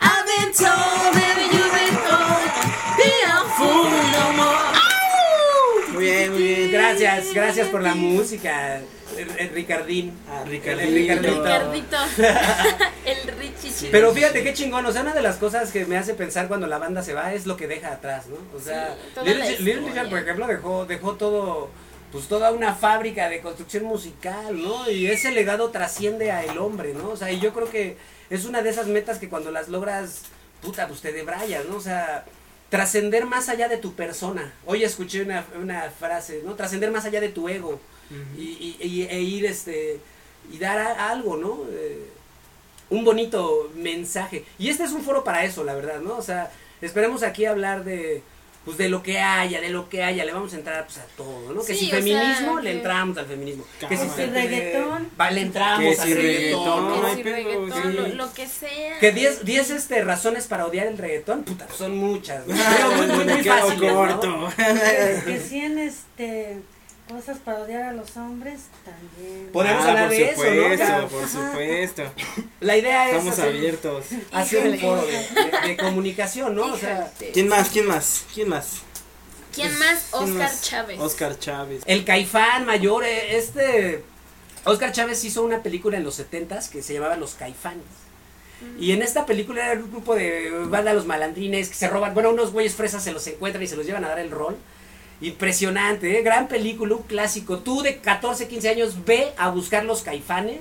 I've 0.01 0.25
been 0.25 0.51
told, 0.51 1.13
baby, 1.13 1.45
you've 1.53 1.73
been 1.77 1.95
told, 2.09 2.49
be 2.97 3.11
a 3.29 3.37
fool 3.53 3.89
no 4.15 4.25
more. 4.33 5.93
Muy 5.93 6.03
bien, 6.05 6.31
muy 6.31 6.41
bien. 6.43 6.71
Gracias, 6.71 7.33
gracias 7.35 7.67
por 7.67 7.81
la 7.83 7.93
música, 7.93 8.81
el, 9.15 9.29
el 9.37 9.49
Ricardín. 9.49 10.17
Ah, 10.27 10.41
El 10.43 10.49
Ricardito. 10.49 11.97
El 13.05 13.17
Richie 13.37 13.89
Pero 13.91 14.11
fíjate 14.11 14.43
qué 14.43 14.53
chingón, 14.55 14.85
o 14.87 14.91
sea, 14.91 15.01
una 15.03 15.13
de 15.13 15.21
las 15.21 15.35
cosas 15.37 15.71
que 15.71 15.85
me 15.85 15.97
hace 15.97 16.15
pensar 16.15 16.47
cuando 16.47 16.65
la 16.65 16.79
banda 16.79 17.03
se 17.03 17.13
va 17.13 17.31
es 17.33 17.45
lo 17.45 17.55
que 17.57 17.67
deja 17.67 17.91
atrás, 17.93 18.25
¿no? 18.27 18.37
O 18.57 18.59
sea, 18.59 18.95
Sí, 19.13 19.21
Little, 19.23 19.59
Little. 19.59 19.89
Richard, 19.89 20.09
por 20.09 20.17
ejemplo, 20.19 20.47
dejó, 20.47 20.85
dejó 20.87 21.13
todo, 21.15 21.69
pues 22.11 22.27
toda 22.27 22.51
una 22.51 22.73
fábrica 22.75 23.29
de 23.29 23.41
construcción 23.41 23.83
musical, 23.85 24.61
¿no? 24.61 24.89
Y 24.89 25.07
ese 25.07 25.31
legado 25.31 25.69
trasciende 25.69 26.31
a 26.31 26.43
el 26.43 26.57
hombre, 26.57 26.93
¿no? 26.93 27.09
O 27.09 27.17
sea, 27.17 27.31
y 27.31 27.39
yo 27.39 27.53
creo 27.53 27.69
que 27.69 27.97
es 28.29 28.45
una 28.45 28.61
de 28.61 28.69
esas 28.69 28.87
metas 28.87 29.19
que 29.19 29.29
cuando 29.29 29.51
las 29.51 29.69
logras, 29.69 30.21
puta, 30.61 30.87
pues 30.87 31.01
te 31.01 31.11
debrayas, 31.11 31.65
¿no? 31.65 31.75
O 31.77 31.81
sea, 31.81 32.25
trascender 32.69 33.25
más 33.25 33.49
allá 33.49 33.67
de 33.67 33.77
tu 33.77 33.93
persona. 33.93 34.53
Hoy 34.65 34.83
escuché 34.83 35.21
una, 35.23 35.45
una 35.61 35.89
frase, 35.91 36.41
¿no? 36.45 36.55
Trascender 36.55 36.91
más 36.91 37.05
allá 37.05 37.19
de 37.21 37.29
tu 37.29 37.47
ego 37.49 37.79
y, 38.37 38.41
y- 38.41 38.77
y- 38.81 39.03
e 39.03 39.21
ir 39.21 39.45
este 39.45 39.99
y 40.51 40.57
dar 40.57 40.79
a- 40.79 41.09
algo, 41.11 41.37
¿no? 41.37 41.59
Eh, 41.71 42.07
un 42.89 43.05
bonito 43.05 43.71
mensaje. 43.75 44.45
Y 44.57 44.69
este 44.69 44.83
es 44.83 44.91
un 44.93 45.03
foro 45.03 45.23
para 45.23 45.45
eso, 45.45 45.63
la 45.63 45.75
verdad, 45.75 45.99
¿no? 45.99 46.15
O 46.17 46.21
sea, 46.23 46.51
esperemos 46.81 47.21
aquí 47.21 47.45
hablar 47.45 47.83
de 47.83 48.23
pues 48.69 48.77
de 48.77 48.87
lo 48.89 49.01
que 49.01 49.19
haya, 49.19 49.59
de 49.61 49.69
lo 49.69 49.89
que 49.89 50.03
haya, 50.03 50.23
le 50.25 50.31
vamos 50.31 50.53
a 50.53 50.57
entrar 50.57 50.85
pues 50.85 50.99
a 50.99 51.05
todo, 51.17 51.53
¿no? 51.53 51.61
Que 51.65 51.73
Sí, 51.73 51.79
si 51.79 51.85
sea, 51.89 51.95
feminismo, 51.97 52.59
le 52.59 52.69
que- 52.71 52.77
entramos 52.77 53.17
al 53.17 53.25
feminismo. 53.25 53.65
Que 53.79 53.97
si 53.97 54.03
Que 54.07 54.09
si 54.09 54.25
reggaetón. 54.27 55.09
va, 55.19 55.31
le 55.31 55.41
entramos 55.41 55.79
Que 55.95 56.01
al 56.01 56.07
si 56.07 56.13
reggaetón, 56.13 56.65
reggaetón, 56.65 56.87
¿no? 56.89 57.01
no 57.01 57.07
hay 57.07 57.15
sí, 57.15 57.23
pedo, 57.23 57.35
reggaetón, 57.35 57.81
sí. 57.83 57.97
lo, 57.97 58.07
lo 58.09 58.33
que 58.33 58.47
sea. 58.47 58.99
Que 58.99 59.11
10 59.11 59.43
10 59.45 59.69
este, 59.71 60.03
razones 60.03 60.45
para 60.45 60.67
odiar 60.67 60.85
el 60.85 60.97
reggaetón, 60.99 61.43
puta, 61.43 61.67
son 61.75 61.97
muchas. 61.97 62.45
¿no? 62.45 62.55
Pero 62.77 62.91
muy, 62.91 63.07
muy, 63.07 63.25
muy. 63.25 63.41
Que, 64.55 65.21
que 65.25 65.39
cien 65.39 65.79
este, 65.79 66.57
cosas 67.09 67.37
para 67.39 67.59
odiar 67.61 67.83
a 67.83 67.91
los 67.93 68.15
hombres 68.17 68.59
también. 68.85 69.49
Podemos 69.51 69.83
Ah, 69.83 69.89
hablar 69.89 70.07
por 70.07 70.17
de 70.17 70.29
eso, 70.29 70.43
¿no? 70.43 70.49
supuesto, 70.61 70.85
Claro. 70.85 71.07
Por 71.07 71.27
supuesto, 71.27 72.03
La 72.61 72.77
idea 72.77 73.09
es 73.09 73.15
Estamos 73.15 73.33
hacer, 73.33 73.47
abiertos. 73.49 74.05
hacer 74.31 74.67
un 74.69 74.79
foro 74.79 75.05
de, 75.05 75.67
de- 75.67 75.77
comunicación, 75.77 76.55
¿no? 76.55 76.73
O 76.73 76.77
sea. 76.77 77.11
¿Quién 77.33 77.47
más? 77.47 77.69
¿Quién 77.69 77.87
más? 77.87 78.23
¿Quién 78.33 78.49
más? 78.49 78.67
¿Quién 79.53 79.67
Pues, 79.67 79.79
más? 79.79 80.05
¿quién 80.11 80.23
Oscar 80.23 80.37
más? 80.37 80.61
Chávez. 80.61 80.99
Oscar 80.99 81.39
Chávez. 81.39 81.81
el 81.85 82.05
caifán 82.05 82.65
mayor, 82.65 83.03
eh, 83.03 83.37
este... 83.37 84.03
Oscar 84.65 84.91
Chávez 84.91 85.23
hizo 85.23 85.41
una 85.43 85.63
película 85.63 85.97
en 85.97 86.03
los 86.03 86.15
70 86.15 86.59
que 86.71 86.83
se 86.83 86.93
llamaba 86.93 87.15
Los 87.15 87.33
Caifanes. 87.35 87.83
Y 88.77 88.91
en 88.91 89.01
esta 89.01 89.25
película 89.25 89.71
era 89.71 89.79
un 89.81 89.89
grupo 89.89 90.15
de 90.15 90.51
banda 90.65 90.93
los 90.93 91.05
malandrines 91.05 91.69
que 91.69 91.75
se 91.75 91.87
roban, 91.87 92.13
bueno, 92.13 92.29
unos 92.31 92.51
güeyes 92.51 92.75
fresas 92.75 93.01
se 93.01 93.13
los 93.13 93.25
encuentran 93.27 93.63
y 93.63 93.67
se 93.67 93.77
los 93.77 93.85
llevan 93.85 94.03
a 94.03 94.09
dar 94.09 94.19
el 94.19 94.31
rol. 94.31 94.57
Impresionante, 95.21 96.17
¿eh? 96.17 96.21
gran 96.23 96.47
película, 96.47 96.95
un 96.95 97.03
clásico. 97.03 97.59
Tú 97.59 97.81
de 97.81 97.97
14, 97.97 98.47
15 98.47 98.69
años 98.69 98.95
ve 99.05 99.33
a 99.37 99.49
buscar 99.49 99.83
los 99.85 100.01
caifanes 100.01 100.59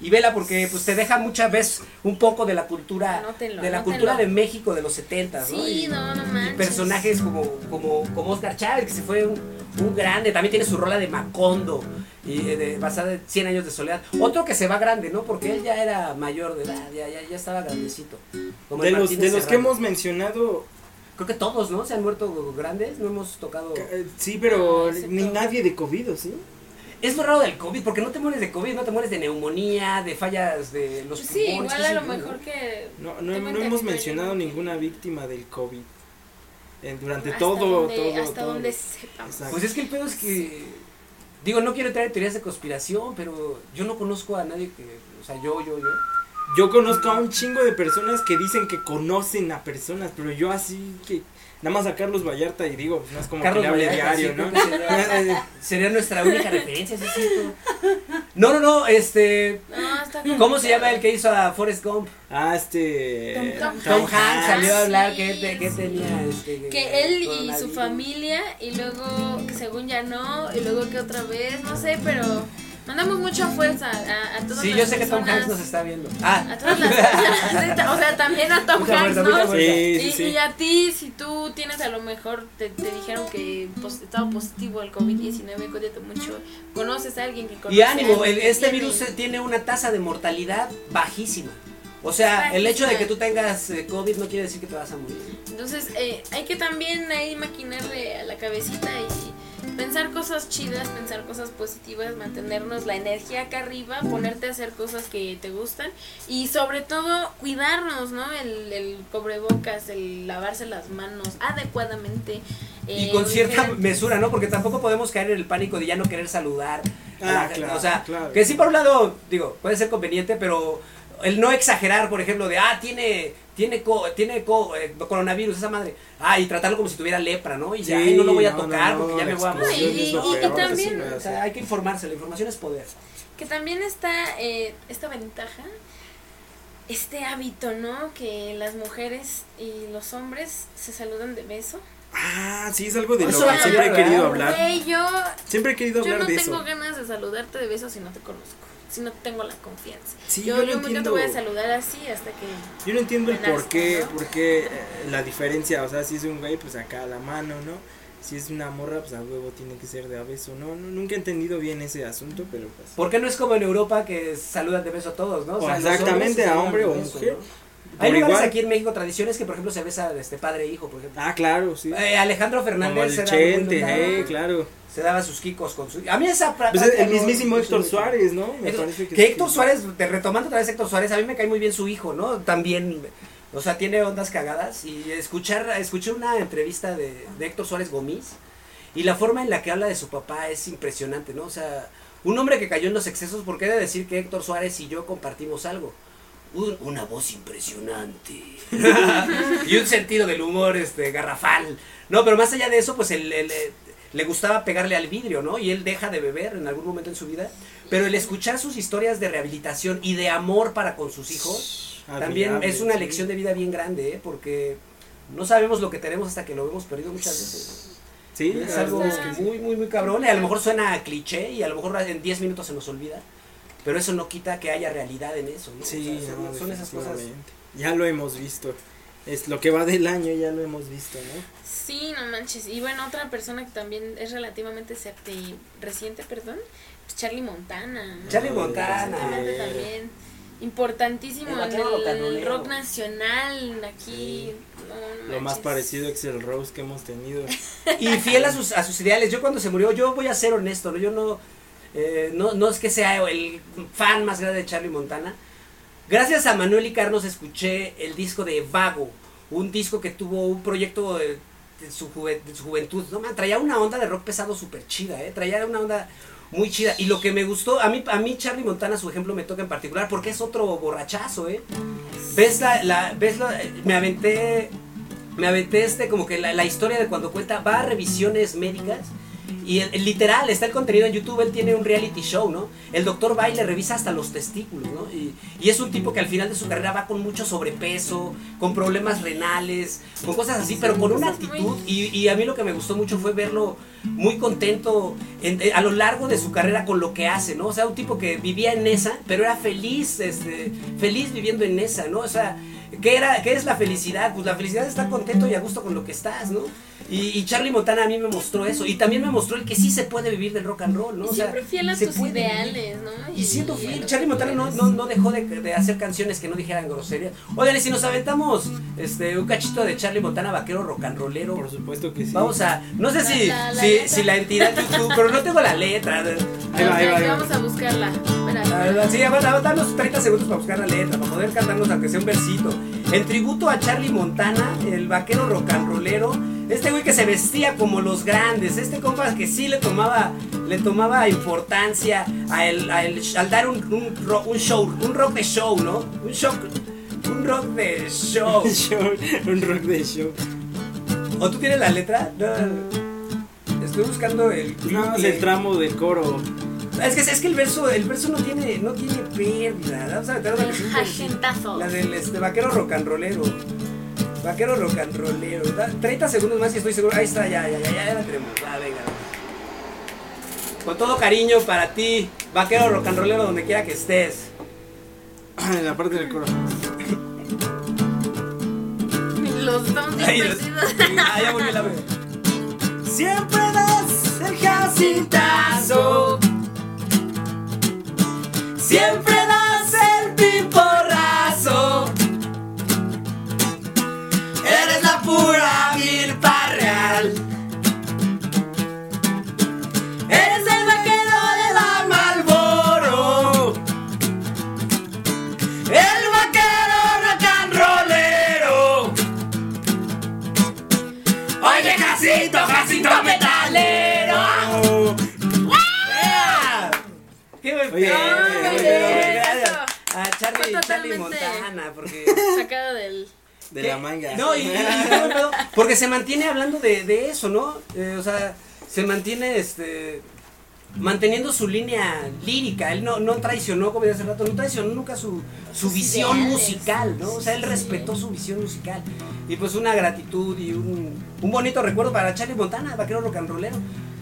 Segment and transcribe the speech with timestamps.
[0.00, 3.70] y vela porque pues te deja muchas veces un poco de la cultura Anótenlo, de
[3.70, 3.98] la anótenlo.
[3.98, 5.46] cultura de México de los 70, ¿no?
[5.46, 9.40] Sí, Y- no, no y personajes como, como, como Oscar Chávez, que se fue un,
[9.78, 11.84] un grande, también tiene su rola de Macondo,
[12.26, 14.00] y, eh, de, basada en 100 años de soledad.
[14.20, 15.22] Otro que se va grande, ¿no?
[15.22, 18.18] Porque él ya era mayor de edad, ya, ya, ya estaba grandecito.
[18.68, 20.66] Como De los, de los que hemos mencionado,
[21.24, 21.84] Creo que todos, ¿no?
[21.86, 23.74] Se han muerto grandes, no hemos tocado...
[23.76, 26.34] eh, sí, pero excepto- ni nadie de COVID, ¿o ¿sí?
[27.00, 29.18] Es lo raro del COVID, porque no te mueres de COVID, no te mueres de
[29.18, 32.88] neumonía, de fallas de los Pues sí, pulmones, igual a lo mejor que.
[32.98, 35.80] No, no, no hemos mencionado ninguna víctima del COVID.
[36.84, 38.52] Eh, durante Hasta todo, donde- todo, Hasta todo.
[38.54, 39.32] donde sepamos.
[39.34, 39.50] Exacto.
[39.52, 40.64] Pues es que el pedo es que.
[41.44, 44.84] Digo, no quiero entrar en teorías de conspiración, pero yo no conozco a nadie que.
[45.20, 45.88] O sea, yo, yo, yo.
[46.56, 50.50] Yo conozco a un chingo de personas que dicen que conocen a personas, pero yo
[50.52, 51.22] así que
[51.62, 53.86] nada más a Carlos Vallarta y digo, pues no es como Carlos que le hable
[53.86, 54.60] Vallarta, diario, sí, ¿no?
[55.10, 57.54] sería, sería nuestra única referencia, ¿sí es cierto?
[58.34, 59.60] No, no, no, este.
[59.70, 62.08] No, está ¿Cómo se llama el que hizo a Forrest Gump?
[62.30, 65.16] ah, este Tom- Tom Tom Hanks salió a hablar sí.
[65.16, 66.68] que, que tenía este.
[66.68, 71.22] Que él y su familia, y luego que según ya no, y luego que otra
[71.22, 72.22] vez, no sé, pero
[72.86, 75.34] mandamos mucha fuerza a, a todas Sí, las yo sé que Tom personas.
[75.36, 76.08] Hanks nos está viendo.
[76.22, 79.46] Ah, A todas las personas, o sea, también a Tom Mucha Hanks, fuerza, ¿no?
[79.46, 79.56] fuerza.
[79.56, 80.22] Sí, sí, y, sí.
[80.24, 84.28] y a ti, si tú tienes a lo mejor, te, te dijeron que pues, estaba
[84.30, 86.38] positivo al COVID-19, cuídate mucho,
[86.74, 89.40] conoces a alguien que conoce Y a ánimo, alguien el- que este tiene- virus tiene
[89.40, 91.50] una tasa de mortalidad bajísima.
[92.04, 94.74] O sea, el hecho de que tú tengas eh, COVID no quiere decir que te
[94.74, 95.16] vas a morir.
[95.48, 99.32] Entonces, eh, hay que también ahí maquinarle a la cabecita y
[99.76, 105.04] pensar cosas chidas, pensar cosas positivas, mantenernos la energía acá arriba, ponerte a hacer cosas
[105.04, 105.90] que te gustan
[106.28, 108.30] y sobre todo cuidarnos, ¿no?
[108.32, 112.40] El, el cubrebocas, el lavarse las manos adecuadamente.
[112.86, 114.30] Y eh, con cierta mesura, ¿no?
[114.30, 116.82] Porque tampoco podemos caer en el pánico de ya no querer saludar.
[117.20, 118.32] la Ah, claro, o sea, claro.
[118.32, 120.80] que sí por un lado, digo, puede ser conveniente, pero
[121.22, 125.68] el no exagerar, por ejemplo, de, ah, tiene, tiene, co- tiene co- eh, coronavirus, esa
[125.68, 125.94] madre.
[126.20, 127.74] Ah, y tratarlo como si tuviera lepra, ¿no?
[127.74, 129.34] Y ya, Sí, "Ay, no lo voy a no, no, tocar no, porque ya me
[129.34, 129.78] voy a morir.
[129.78, 132.86] Y- y- y también- O sea, hay que informarse, la información es poder.
[133.36, 135.64] Que también está eh, esta ventaja,
[136.88, 138.12] este hábito, ¿no?
[138.14, 141.80] Que las mujeres y los hombres se saludan de beso.
[142.14, 144.54] Ah, sí, es algo de lo que siempre he querido hablar.
[144.86, 144.98] Yo,
[145.46, 146.64] Siempre he querido yo hablar no de tengo eso.
[146.64, 150.16] ganas de saludarte de beso si no te conozco, si no tengo la confianza.
[150.28, 151.10] Sí, yo yo, yo, no nunca te entiendo.
[151.12, 152.46] voy a saludar así hasta que...
[152.86, 154.10] Yo no entiendo el por qué, ¿no?
[154.10, 154.68] por qué, eh,
[155.10, 157.72] la diferencia, o sea, si es un güey, pues acá a la mano, ¿no?
[158.20, 160.76] Si es una morra, pues a huevo tiene que ser de a beso, ¿no?
[160.76, 162.90] No, Nunca he entendido bien ese asunto, pero pues...
[162.94, 165.56] ¿Por qué no es como en Europa que saludan de beso a todos, no?
[165.56, 167.36] O exactamente, a hombre o beso, mujer.
[167.38, 167.61] ¿no?
[167.98, 168.48] Hay lugares igual.
[168.48, 171.20] aquí en México, tradiciones que por ejemplo se besa este padre e hijo, por ejemplo.
[171.24, 171.92] Ah, claro, sí.
[171.96, 174.66] Eh, Alejandro Como Fernández el se, daba muy Chente, eh, claro.
[174.92, 176.02] se daba sus kikos con su...
[176.08, 178.54] A mí esa Pues es práctica el mismísimo no Héctor Suárez, ¿no?
[178.60, 179.22] Me Héctor- parece que sí.
[179.22, 181.86] Héctor Suárez, te- retomando otra vez Héctor Suárez, a mí me cae muy bien su
[181.86, 182.38] hijo, ¿no?
[182.38, 183.00] También,
[183.52, 184.84] o sea, tiene ondas cagadas.
[184.84, 188.24] Y escuchar, escuché una entrevista de, de Héctor Suárez Gómez
[188.94, 191.44] y la forma en la que habla de su papá es impresionante, ¿no?
[191.44, 191.88] O sea,
[192.24, 194.88] un hombre que cayó en los excesos, porque he de decir que Héctor Suárez y
[194.88, 195.92] yo compartimos algo.
[196.54, 198.42] Un- una voz impresionante.
[199.66, 201.78] y un sentido del humor este garrafal.
[202.08, 203.72] No, pero más allá de eso, pues él, él, eh,
[204.12, 205.58] le gustaba pegarle al vidrio, ¿no?
[205.58, 207.50] Y él deja de beber en algún momento en su vida.
[207.88, 212.62] Pero el escuchar sus historias de rehabilitación y de amor para con sus hijos, también
[212.62, 213.00] es una sí.
[213.00, 214.20] lección de vida bien grande, ¿eh?
[214.22, 214.76] Porque
[215.34, 217.88] no sabemos lo que tenemos hasta que lo hemos perdido muchas veces.
[218.34, 219.02] Sí, Es algo
[219.40, 220.24] muy, muy, muy cabrón.
[220.24, 222.72] Y a lo mejor suena a cliché y a lo mejor en 10 minutos se
[222.72, 223.20] nos olvida.
[223.84, 225.84] Pero eso no quita que haya realidad en eso, ¿no?
[225.84, 227.18] Sí, O sea, son, no, son esas cosas.
[227.76, 228.74] Ya lo hemos visto.
[229.26, 231.42] Es lo que va del año, ya lo hemos visto, ¿no?
[231.64, 232.66] Sí, no manches.
[232.66, 234.96] Y bueno, otra persona que también es relativamente
[235.80, 236.56] reciente, perdón,
[237.06, 238.04] pues Charlie Montana.
[238.16, 238.28] ¿no?
[238.30, 239.18] Charlie Ah, Montana.
[239.18, 240.10] También.
[240.60, 244.52] Importantísimo El en el, rock nacional aquí.
[244.88, 247.44] no, no Lo más parecido es el Rose que hemos tenido.
[247.98, 249.32] Y fiel a sus, a sus ideales.
[249.32, 250.98] Yo cuando se murió, yo voy a ser honesto, ¿no?
[250.98, 251.40] Yo no,
[251.94, 253.60] eh, no, no es que sea el
[253.92, 255.34] fan más grande de Charlie Montana.
[256.08, 259.10] Gracias a Manuel y Carlos escuché el disco de Vago,
[259.50, 261.38] un disco que tuvo un proyecto de,
[261.90, 263.04] su, juventud.
[263.10, 265.32] No, man, traía una onda de rock pesado súper chida, ¿eh?
[265.34, 266.08] Traía una onda
[266.50, 266.94] muy chida.
[266.98, 269.62] Y lo que me gustó, a mí, a mí Charlie Montana, su ejemplo me toca
[269.62, 271.62] en particular, porque es otro borrachazo, ¿eh?
[272.34, 273.36] Ves la, ves
[273.84, 274.70] me aventé,
[275.36, 279.00] me aventé este, como que la, la historia de cuando cuenta, va a revisiones médicas
[279.66, 282.68] Y el- literal, está el contenido en YouTube, él tiene un reality show, ¿no?
[282.92, 285.06] El doctor va y le revisa hasta los testículos, ¿no?
[285.12, 288.34] Y, y es un tipo que al final de su carrera va con mucho sobrepeso,
[288.58, 291.76] con problemas renales, con cosas así, pero con una actitud.
[291.86, 295.72] Y, y a mí lo que me gustó mucho fue verlo muy contento en- eh,
[295.74, 297.66] a lo largo de su carrera con lo que hace, ¿no?
[297.68, 301.78] O sea, un tipo que vivía en esa, pero era feliz, este, feliz viviendo en
[301.78, 302.18] esa, ¿no?
[302.20, 302.56] O sea,
[303.00, 304.34] ¿qué, era, ¿qué es la felicidad?
[304.34, 306.60] Pues la felicidad es estar contento y a gusto con lo que estás, ¿no?
[307.12, 308.86] Y, y Charlie Montana a mí me mostró eso.
[308.86, 311.26] Y también me mostró el que sí se puede vivir del rock and roll, ¿no?
[311.26, 312.46] Y O sea, siempre fiel a se tus puede vivir.
[312.48, 313.10] ideales, ¿no?
[313.36, 316.48] Y siendo a fiel, Charlie Montana no, no, no dejó de, de hacer canciones que
[316.48, 317.32] no dijeran groserías.
[317.54, 321.54] Oigan, y si nos aventamos este, un cachito de Charlie Montana, vaquero rock and rollero.
[321.54, 322.32] Por supuesto que sí.
[322.32, 323.74] Vamos a, no sé si, La-
[324.06, 326.20] si, la entidad YouTube, pero no tengo la letra.
[326.74, 327.36] Ahí va, ahí va, ahí va.
[327.36, 328.08] Vamos a buscarla.
[328.10, 332.08] Espera, Sí, vamos a darnos 30 segundos para buscar la letra, para poder cantarnos aunque
[332.08, 332.70] sea un versito.
[333.12, 336.32] En tributo a Charlie Montana, el vaquero rollero,
[336.70, 340.32] este güey que se vestía como los grandes, este compa que sí le tomaba,
[340.66, 345.12] le tomaba importancia a el, a el- al dar un, un, ro- un show, un
[345.14, 346.04] rock de show, ¿no?
[346.24, 346.52] Un show,
[347.30, 348.62] un rock de show.
[349.46, 350.30] Un rock de show.
[351.38, 352.32] ¿O tú tienes la letra?
[352.38, 352.46] No,
[353.84, 354.74] estoy buscando el...
[354.90, 356.40] Más el tramo del coro.
[357.00, 360.06] Es que, es que el verso, el verso no tiene, no tiene pérdida.
[360.14, 361.78] Vamos a meter una.
[361.78, 363.42] La del este, vaquero rock and rollero.
[364.44, 365.64] Vaquero rock and rollero.
[365.72, 367.16] Da- 30 segundos más y estoy seguro.
[367.16, 368.48] Ahí está, ya, ya, ya, ya, ya la tenemos.
[368.66, 369.00] Ah, venga.
[370.84, 374.48] Con todo cariño para ti, vaquero rock and rollero, donde quiera que estés.
[375.58, 376.44] En la parte del coro.
[379.60, 380.58] Los estamos perdidos.
[381.18, 382.00] ah, ya volví la vez.
[383.10, 386.38] Siempre das el jacintazo.
[388.82, 389.41] Siempre
[417.90, 418.36] ¡Qué buen Oye, pedo!
[418.36, 420.18] oye, Oye, oye, gracias eso.
[420.18, 422.24] A Charlie, Charlie Montana, porque...
[422.58, 423.28] Sacado del.
[423.70, 423.88] De ¿Qué?
[423.88, 424.36] la manga.
[424.36, 424.70] No, y,
[425.74, 427.78] porque se mantiene hablando de, de eso, ¿no?
[427.94, 428.54] Eh, o sea,
[428.88, 430.20] se mantiene, este...
[430.96, 435.16] Manteniendo su línea lírica, él no, no traicionó, como decía hace rato, no traicionó nunca
[435.16, 435.42] su,
[435.72, 436.52] su visión ideales.
[436.52, 437.32] musical, ¿no?
[437.32, 437.66] O sea, él Sí.
[437.70, 439.02] respetó su visión musical.
[439.48, 443.48] Y pues una gratitud y un, un bonito recuerdo para Charlie Montana, vaquero rock and
[443.48, 443.76] rollero.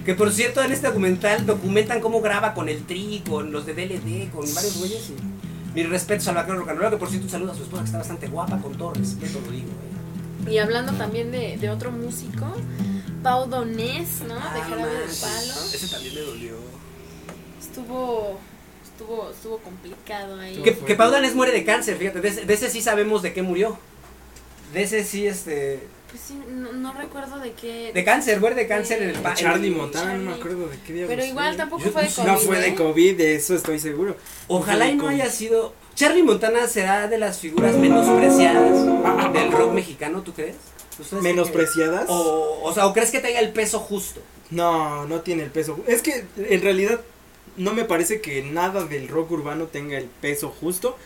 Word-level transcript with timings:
Que 0.05 0.15
por 0.15 0.33
cierto, 0.33 0.63
en 0.63 0.73
este 0.73 0.87
documental 0.89 1.45
documentan 1.47 2.01
cómo 2.01 2.21
graba 2.21 2.55
con 2.55 2.69
el 2.69 2.85
Tri, 2.85 3.23
con 3.29 3.53
los 3.53 3.67
de 3.67 3.75
DLD, 3.75 4.31
con 4.31 4.53
varios 4.55 4.79
güeyes. 4.79 5.11
Y 5.11 5.15
mis 5.75 5.89
respetos 5.89 6.27
al 6.29 6.35
vaquero 6.37 6.65
rollero, 6.65 6.91
que 6.91 6.97
por 6.97 7.09
cierto 7.09 7.27
un 7.27 7.31
saludo 7.31 7.53
a 7.53 7.55
su 7.55 7.63
esposa 7.63 7.83
que 7.83 7.87
está 7.87 7.99
bastante 7.99 8.27
guapa, 8.29 8.59
con 8.61 8.77
todo 8.77 8.95
respeto 8.95 9.41
lo 9.45 9.51
digo, 9.53 9.69
güey. 10.43 10.55
Y 10.55 10.59
hablando 10.59 10.93
también 10.95 11.31
de, 11.31 11.59
de 11.59 11.71
otro 11.71 11.93
músico, 11.93 12.47
Pau 13.23 13.47
Donés, 13.49 14.23
¿no? 14.27 14.35
de 14.35 14.41
Ah, 14.41 14.67
Jarabe 14.69 14.91
del 14.91 15.11
Palo. 15.21 15.55
Ese 15.75 15.89
también 15.89 16.15
me 16.15 16.21
dolió. 16.23 16.55
Estuvo, 17.61 18.39
estuvo, 18.83 19.31
estuvo 19.31 19.59
complicado 19.59 20.41
ahí. 20.41 20.57
Que, 20.63 20.77
que 20.77 20.95
Pau 20.95 21.11
Danés 21.11 21.35
muere 21.35 21.53
de 21.53 21.65
cáncer, 21.65 21.99
fíjate, 21.99 22.21
de 22.21 22.29
ese, 22.29 22.45
de 22.47 22.55
ese 22.55 22.71
sí 22.71 22.81
sabemos 22.81 23.23
de 23.23 23.33
qué 23.35 23.43
murió. 23.43 23.79
De 24.73 24.83
ese 24.83 25.05
sí, 25.05 25.27
este. 25.27 25.87
Pues 26.11 26.23
sí, 26.27 26.41
no, 26.49 26.73
no 26.73 26.93
recuerdo 26.93 27.39
de 27.39 27.53
qué. 27.53 27.93
De 27.95 28.05
cáncer, 28.05 28.41
muere 28.41 28.57
de 28.57 28.67
cáncer 28.67 29.03
en 29.03 29.11
el 29.11 29.17
pa- 29.21 29.35
Charlie 29.35 29.71
Montana, 29.71 30.15
no 30.15 30.31
me 30.31 30.37
acuerdo 30.37 30.69
de 30.69 30.77
qué 30.87 30.93
diablos 30.93 31.15
Pero 31.17 31.25
igual 31.29 31.57
tampoco 31.57 31.85
Yo- 31.85 31.91
fue 31.93 32.03
de 32.03 32.09
COVID. 32.11 32.27
No 32.27 32.37
fue 32.39 32.61
de. 32.61 32.75
COVID, 32.75 33.17
de 33.17 33.35
eso 33.37 33.55
estoy 33.55 33.79
seguro. 33.79 34.17
Ojalá 34.49 34.89
y 34.89 34.97
no 34.97 35.09
haya 35.09 35.31
sido. 35.31 35.73
Charlie 35.95 36.23
Montana 36.23 36.67
será 36.67 37.07
de 37.09 37.19
las 37.19 37.39
figuras 37.39 37.77
menospreciadas 37.77 39.33
del 39.33 39.53
rock 39.53 39.73
mexicano, 39.73 40.23
¿tú 40.23 40.33
crees? 40.33 40.57
¿Ustedes 40.99 41.23
¿Menospreciadas? 41.23 42.07
O, 42.09 42.61
o 42.63 42.75
sea, 42.75 42.87
¿o 42.87 42.93
crees 42.93 43.11
que 43.11 43.21
tenga 43.21 43.41
el 43.41 43.51
peso 43.53 43.79
justo? 43.79 44.21
No, 44.51 45.07
no 45.07 45.21
tiene 45.21 45.43
el 45.45 45.51
peso. 45.51 45.79
Es 45.87 46.03
que 46.03 46.25
en 46.37 46.63
realidad 46.63 47.01
no 47.57 47.73
me 47.73 47.85
parece 47.85 48.21
que 48.21 48.43
nada 48.43 48.85
del 48.85 49.09
rock 49.09 49.31
urbano 49.31 49.67
tenga 49.67 49.97
el 49.99 50.07
peso 50.07 50.49
justo. 50.61 50.97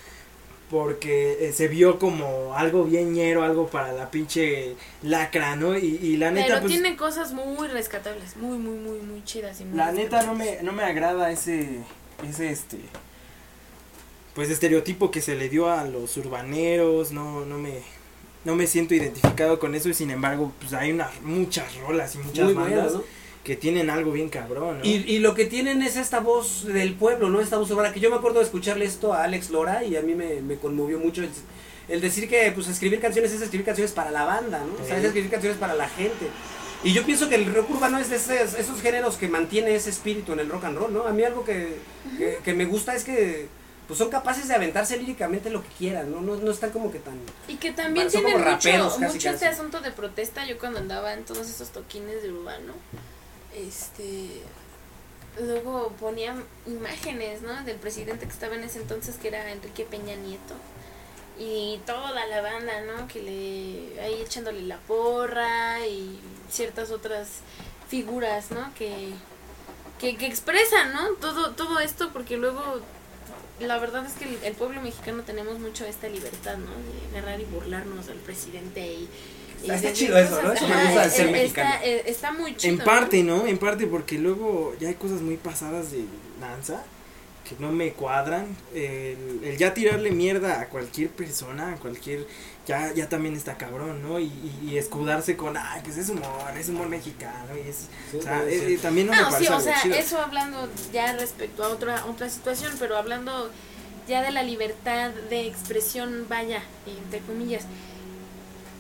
Porque 0.71 1.47
eh, 1.47 1.53
se 1.53 1.69
vio 1.69 1.99
como 1.99 2.55
algo 2.57 2.85
bien 2.85 3.13
ñero, 3.13 3.45
algo 3.45 3.69
para 3.69 3.93
la 3.93 4.11
pinche 4.11 4.75
lacra, 5.03 5.57
¿no? 5.57 5.77
Y, 5.77 5.99
y 6.03 6.17
la 6.17 6.31
neta, 6.31 6.47
Pero 6.47 6.61
pues. 6.63 6.73
tiene 6.73 6.97
cosas 6.97 7.33
muy 7.33 7.69
rescatables, 7.69 8.37
muy, 8.37 8.59
muy, 8.59 8.79
muy, 8.79 8.99
muy 9.01 9.23
chidas. 9.25 9.61
Y 9.61 9.65
muy 9.65 9.77
La 9.77 9.93
neta 9.93 10.23
no 10.23 10.35
me, 10.35 10.63
no 10.63 10.73
me 10.73 10.83
agrada 10.83 11.31
ese, 11.31 11.81
ese 12.29 12.51
este, 12.51 12.79
pues 14.35 14.51
estereotipo 14.51 15.11
que 15.11 15.21
se 15.21 15.37
le 15.37 15.49
dio 15.49 15.71
a 15.71 15.85
los 15.85 16.17
urbaneros, 16.17 17.13
no, 17.13 17.45
no 17.45 17.59
me, 17.59 17.81
no 18.45 18.57
me 18.57 18.67
siento 18.67 18.95
identificado 18.95 19.59
con 19.59 19.75
eso 19.75 19.89
y 19.89 19.95
sin 19.95 20.11
embargo, 20.11 20.53
pues 20.59 20.73
hay 20.73 20.93
unas, 20.93 21.21
muchas 21.23 21.77
rolas 21.77 22.15
y 22.15 22.19
muchas 22.19 22.47
Muy 22.47 22.55
bandas. 22.55 22.95
Que 23.45 23.57
tienen 23.57 23.91
algo 23.91 24.11
bien 24.11 24.31
cabrón, 24.31 24.79
¿no? 24.79 24.85
Y, 24.85 25.05
y 25.07 25.19
lo 25.19 25.35
que 25.35 25.45
tienen 25.45 25.83
es 25.83 25.97
esta 25.97 26.21
voz 26.21 26.65
del 26.65 26.95
pueblo, 26.95 27.29
¿no? 27.29 27.41
Esta 27.41 27.59
voz 27.59 27.71
urbana, 27.71 27.93
que 27.93 28.01
yo 28.01 28.11
me 28.11 28.17
acuerdo 28.17 28.39
de 28.39 28.47
escucharle 28.47 28.87
esto 28.87 29.13
a 29.13 29.25
Alex 29.25 29.51
Lora 29.51 29.85
y 29.85 29.97
a 29.97 30.01
mí 30.01 30.15
me, 30.15 30.41
me 30.41 30.57
conmovió 30.57 30.99
mucho 30.99 31.23
el, 31.23 31.29
el 31.89 32.01
decir 32.01 32.29
que 32.29 32.51
pues 32.53 32.69
escribir 32.69 33.01
canciones 33.01 33.33
es 33.33 33.43
escribir 33.43 33.67
canciones 33.67 33.93
para 33.93 34.11
la 34.11 34.25
banda, 34.25 34.61
¿no? 34.61 34.83
O 34.83 34.87
sea, 34.87 34.99
es 34.99 35.05
escribir 35.05 35.31
canciones 35.31 35.59
para 35.59 35.75
la 35.75 35.89
gente. 35.89 36.27
Y 36.83 36.93
yo 36.93 37.05
pienso 37.05 37.29
que 37.29 37.35
el 37.37 37.55
rock 37.55 37.71
urbano 37.71 37.99
es 37.99 38.11
de 38.11 38.17
esos, 38.17 38.59
esos 38.59 38.81
géneros 38.81 39.17
que 39.17 39.29
mantiene 39.29 39.75
ese 39.75 39.91
espíritu 39.91 40.33
en 40.33 40.41
el 40.41 40.49
rock 40.49 40.65
and 40.65 40.79
roll, 40.79 40.93
¿no? 40.93 41.07
A 41.07 41.13
mí 41.13 41.23
algo 41.23 41.45
que, 41.45 41.77
que, 42.19 42.39
que 42.45 42.55
me 42.55 42.65
gusta 42.65 42.95
es 42.95 43.05
que 43.05 43.47
pues 43.87 43.99
son 43.99 44.09
capaces 44.09 44.49
de 44.49 44.55
aventarse 44.55 44.97
líricamente 44.97 45.51
lo 45.51 45.63
que 45.63 45.69
quieran, 45.79 46.11
¿no? 46.11 46.23
No, 46.23 46.37
no 46.37 46.51
están 46.51 46.71
como 46.71 46.91
que 46.91 46.99
tan... 46.99 47.19
Y 47.49 47.57
que 47.57 47.73
también 47.73 48.09
tienen 48.09 48.33
mucho, 48.33 48.45
raperos 48.45 48.95
casi, 48.95 49.05
mucho 49.05 49.29
este 49.29 49.45
casi. 49.45 49.45
asunto 49.45 49.81
de 49.83 49.91
protesta. 49.91 50.47
Yo 50.47 50.59
cuando 50.59 50.79
andaba 50.79 51.13
en 51.13 51.25
todos 51.25 51.51
esos 51.51 51.69
toquines 51.69 52.23
de 52.23 52.33
urbano, 52.33 52.73
este. 53.55 54.43
Luego 55.41 55.93
ponían 55.99 56.45
imágenes, 56.67 57.43
¿no? 57.43 57.65
Del 57.65 57.77
presidente 57.77 58.27
que 58.27 58.33
estaba 58.33 58.55
en 58.55 58.65
ese 58.65 58.81
entonces, 58.81 59.17
que 59.17 59.29
era 59.29 59.51
Enrique 59.51 59.85
Peña 59.85 60.15
Nieto. 60.15 60.55
Y 61.39 61.81
toda 61.87 62.27
la 62.27 62.41
banda, 62.41 62.83
¿no? 62.83 63.09
Que 63.09 63.21
le. 63.23 64.01
ahí 64.01 64.23
echándole 64.23 64.63
la 64.63 64.79
porra 64.79 65.85
y 65.87 66.21
ciertas 66.51 66.91
otras 66.91 67.41
figuras, 67.89 68.51
¿no? 68.51 68.73
Que. 68.75 69.13
que, 69.99 70.17
que 70.17 70.27
expresan, 70.27 70.93
¿no? 70.93 71.15
Todo, 71.15 71.53
todo 71.53 71.81
esto, 71.81 72.11
porque 72.13 72.37
luego 72.37 72.81
la 73.61 73.79
verdad 73.79 74.05
es 74.05 74.15
que 74.15 74.25
el, 74.25 74.39
el 74.43 74.55
pueblo 74.55 74.81
mexicano 74.81 75.23
tenemos 75.23 75.59
mucho 75.59 75.85
esta 75.85 76.09
libertad, 76.09 76.57
¿no? 76.57 76.71
De 77.13 77.19
agarrar 77.19 77.41
y 77.41 77.45
burlarnos 77.45 78.07
del 78.07 78.19
presidente 78.19 78.87
y 78.87 79.09
Está 79.73 79.89
decir 79.89 79.93
chido 79.93 80.19
eso, 80.19 80.43
¿no? 80.43 80.53
Eso 80.53 80.69
me 80.69 80.85
gusta 80.85 81.03
de 81.05 81.11
ser 81.11 81.29
eh, 81.29 81.33
mexicano. 81.33 81.71
Está, 81.75 81.85
eh, 81.87 82.03
está 82.07 82.33
muy 82.33 82.57
chido. 82.57 82.73
En 82.73 82.79
¿no? 82.79 82.85
parte, 82.85 83.23
¿no? 83.23 83.47
En 83.47 83.59
parte 83.59 83.87
porque 83.87 84.19
luego 84.19 84.75
ya 84.81 84.89
hay 84.89 84.95
cosas 84.95 85.21
muy 85.21 85.37
pasadas 85.37 85.91
de 85.93 86.05
lanza 86.41 86.83
que 87.49 87.57
no 87.59 87.73
me 87.73 87.93
cuadran. 87.93 88.47
El, 88.75 89.41
el 89.45 89.57
ya 89.59 89.75
tirarle 89.75 90.11
mierda 90.11 90.61
a 90.61 90.69
cualquier 90.69 91.11
persona, 91.11 91.73
a 91.75 91.77
cualquier... 91.77 92.27
Ya, 92.67 92.95
ya 92.95 93.11
también 93.11 93.35
está 93.37 93.59
cabrón, 93.59 94.03
¿no? 94.03 94.19
Y, 94.19 94.25
y, 94.25 94.71
y 94.71 94.79
escudarse 94.79 95.37
con, 95.37 95.55
ay, 95.55 95.83
pues 95.85 95.99
es 95.99 96.09
humor, 96.09 96.57
es 96.59 96.71
humor 96.71 96.89
mexicano. 96.89 97.49
Y 97.63 97.69
es, 97.69 97.89
Sí, 98.11 98.17
o 98.17 98.23
sea, 98.23 98.39
puede 98.39 98.55
eh, 98.57 98.59
ser. 98.61 98.71
eh, 98.71 98.79
también 98.79 99.07
no 99.09 99.15
me 99.15 99.23
Ah, 99.23 99.31
sí, 99.37 99.47
parece 99.47 99.53
o 99.53 99.57
algo 99.57 99.61
sea, 99.61 99.83
chido. 99.83 99.95
eso 99.95 100.19
hablando 100.19 100.71
ya 100.91 101.13
respecto 101.15 101.63
a 101.63 101.69
otra 101.69 102.07
otra 102.07 102.31
situación, 102.31 102.73
pero 102.79 102.97
hablando 102.97 103.51
ya 104.09 104.23
de 104.23 104.31
la 104.31 104.43
libertad 104.43 105.11
de 105.29 105.47
expresión, 105.47 106.25
vaya, 106.27 106.63
entre 106.87 107.21
comillas, 107.21 107.65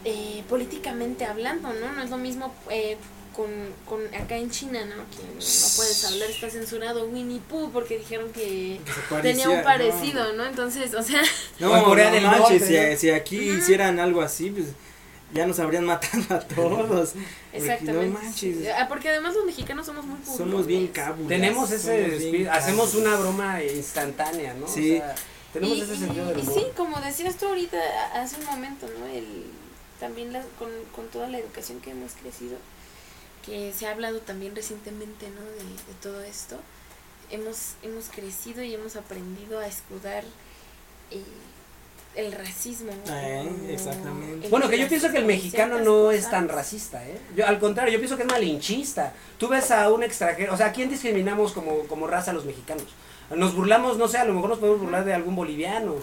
eh, 0.05 0.43
políticamente 0.49 1.25
hablando, 1.25 1.73
¿no? 1.73 1.93
No 1.93 2.03
es 2.03 2.11
lo 2.11 2.19
mismo 2.19 2.55
eh, 2.71 2.97
con, 3.35 3.51
con 3.87 4.03
acá 4.15 4.37
en 4.37 4.51
China, 4.51 4.85
¿no? 4.85 4.97
Que 5.11 5.23
no 5.23 5.41
puedes 5.77 6.05
hablar, 6.05 6.31
está 6.31 6.51
censurado 6.51 7.07
Winnie 7.07 7.41
Pooh 7.49 7.71
porque 7.73 7.99
dijeron 7.99 8.31
que 8.33 8.81
tenía 9.23 9.51
un 9.51 9.63
parecido, 9.63 10.33
¿no? 10.35 10.45
Entonces, 10.47 10.95
o 10.95 11.03
sea, 11.03 11.23
No, 11.59 11.77
en 11.77 11.85
Corea 11.85 12.11
del 12.11 12.25
manches, 12.25 12.61
Norte, 12.61 12.97
si, 12.97 13.01
si 13.01 13.11
aquí 13.11 13.39
hicieran 13.39 13.99
algo 13.99 14.23
así, 14.23 14.51
pues 14.51 14.67
ya 15.33 15.47
nos 15.47 15.59
habrían 15.59 15.85
matado 15.87 16.23
a 16.35 16.41
todos. 16.41 17.11
Porque 17.11 17.27
exactamente. 17.53 18.07
No 18.07 18.21
manches, 18.21 18.57
Ah, 18.79 18.87
porque 18.89 19.09
además 19.11 19.35
los 19.35 19.45
mexicanos 19.45 19.87
somos 19.87 20.05
muy 20.07 20.19
somos 20.25 20.67
bien 20.67 20.87
cábulas. 20.89 21.29
Tenemos 21.29 21.71
ese 21.71 21.83
somos 21.87 21.99
bien 21.99 22.13
espíritu, 22.13 22.51
hacemos 22.51 22.95
una 22.95 23.17
broma 23.17 23.63
instantánea, 23.63 24.55
¿no? 24.55 24.69
Sí. 24.69 24.97
O 24.97 24.99
sea, 24.99 25.15
tenemos 25.53 25.79
y, 25.79 25.81
ese 25.83 25.97
sentido 25.97 26.27
del 26.27 26.39
y 26.39 26.43
humor. 26.43 26.55
sí, 26.55 26.67
como 26.77 27.01
decías 27.01 27.37
tú 27.37 27.47
ahorita 27.47 27.79
hace 28.15 28.39
un 28.41 28.47
momento, 28.47 28.87
¿no? 28.99 29.07
El, 29.07 29.45
también 30.05 30.33
la- 30.33 30.45
con, 30.59 30.69
con 30.95 31.07
toda 31.09 31.29
la 31.29 31.39
educación 31.39 31.81
que 31.81 31.91
hemos 31.93 32.13
crecido, 32.13 32.57
que 33.45 33.73
se 33.73 33.87
ha 33.87 33.93
hablado 33.93 34.19
también 34.21 34.55
recientemente, 34.55 35.29
¿no? 35.31 35.41
De, 35.41 35.65
de 35.65 35.95
todo 36.03 36.21
esto, 36.23 36.57
hemos, 37.31 37.73
hemos 37.83 38.07
crecido 38.11 38.63
y 38.63 38.75
hemos 38.75 38.97
aprendido 38.97 39.59
a 39.61 39.67
escudar 39.67 40.25
eh, 41.11 41.23
el 42.17 42.33
racismo. 42.33 42.93
Eh, 43.09 43.45
como 43.49 43.69
exactamente. 43.71 44.45
el 44.47 44.51
Bueno, 44.51 44.69
que 44.69 44.79
yo 44.79 44.89
pienso 44.89 45.11
que 45.11 45.19
el 45.19 45.25
mexicano 45.25 45.79
no 45.81 46.11
es 46.11 46.29
tan 46.31 46.49
racista, 46.49 47.03
¿eh? 47.09 47.19
Yo, 47.35 47.47
al 47.47 47.59
contrario, 47.59 47.93
yo 47.95 47.99
pienso 47.99 48.17
que 48.17 48.23
es 48.25 48.29
malinchista. 48.29 49.13
Tú 49.39 49.49
ves 49.49 49.71
a 49.71 49.91
un 49.91 50.03
extranjero, 50.03 50.53
o 50.53 50.57
sea, 50.57 50.67
¿a 50.67 50.73
quién 50.73 50.89
discriminamos 50.91 51.53
como, 51.53 51.79
como 51.87 52.07
raza 52.07 52.33
los 52.35 52.45
mexicanos? 52.45 52.87
Nos 53.35 53.55
burlamos, 53.55 53.97
no 53.97 54.07
sé, 54.07 54.19
a 54.19 54.25
lo 54.27 54.35
mejor 54.35 54.51
nos 54.51 54.59
podemos 54.59 54.81
burlar 54.83 55.05
de 55.07 55.15
algún 55.15 55.35
boliviano, 55.35 55.95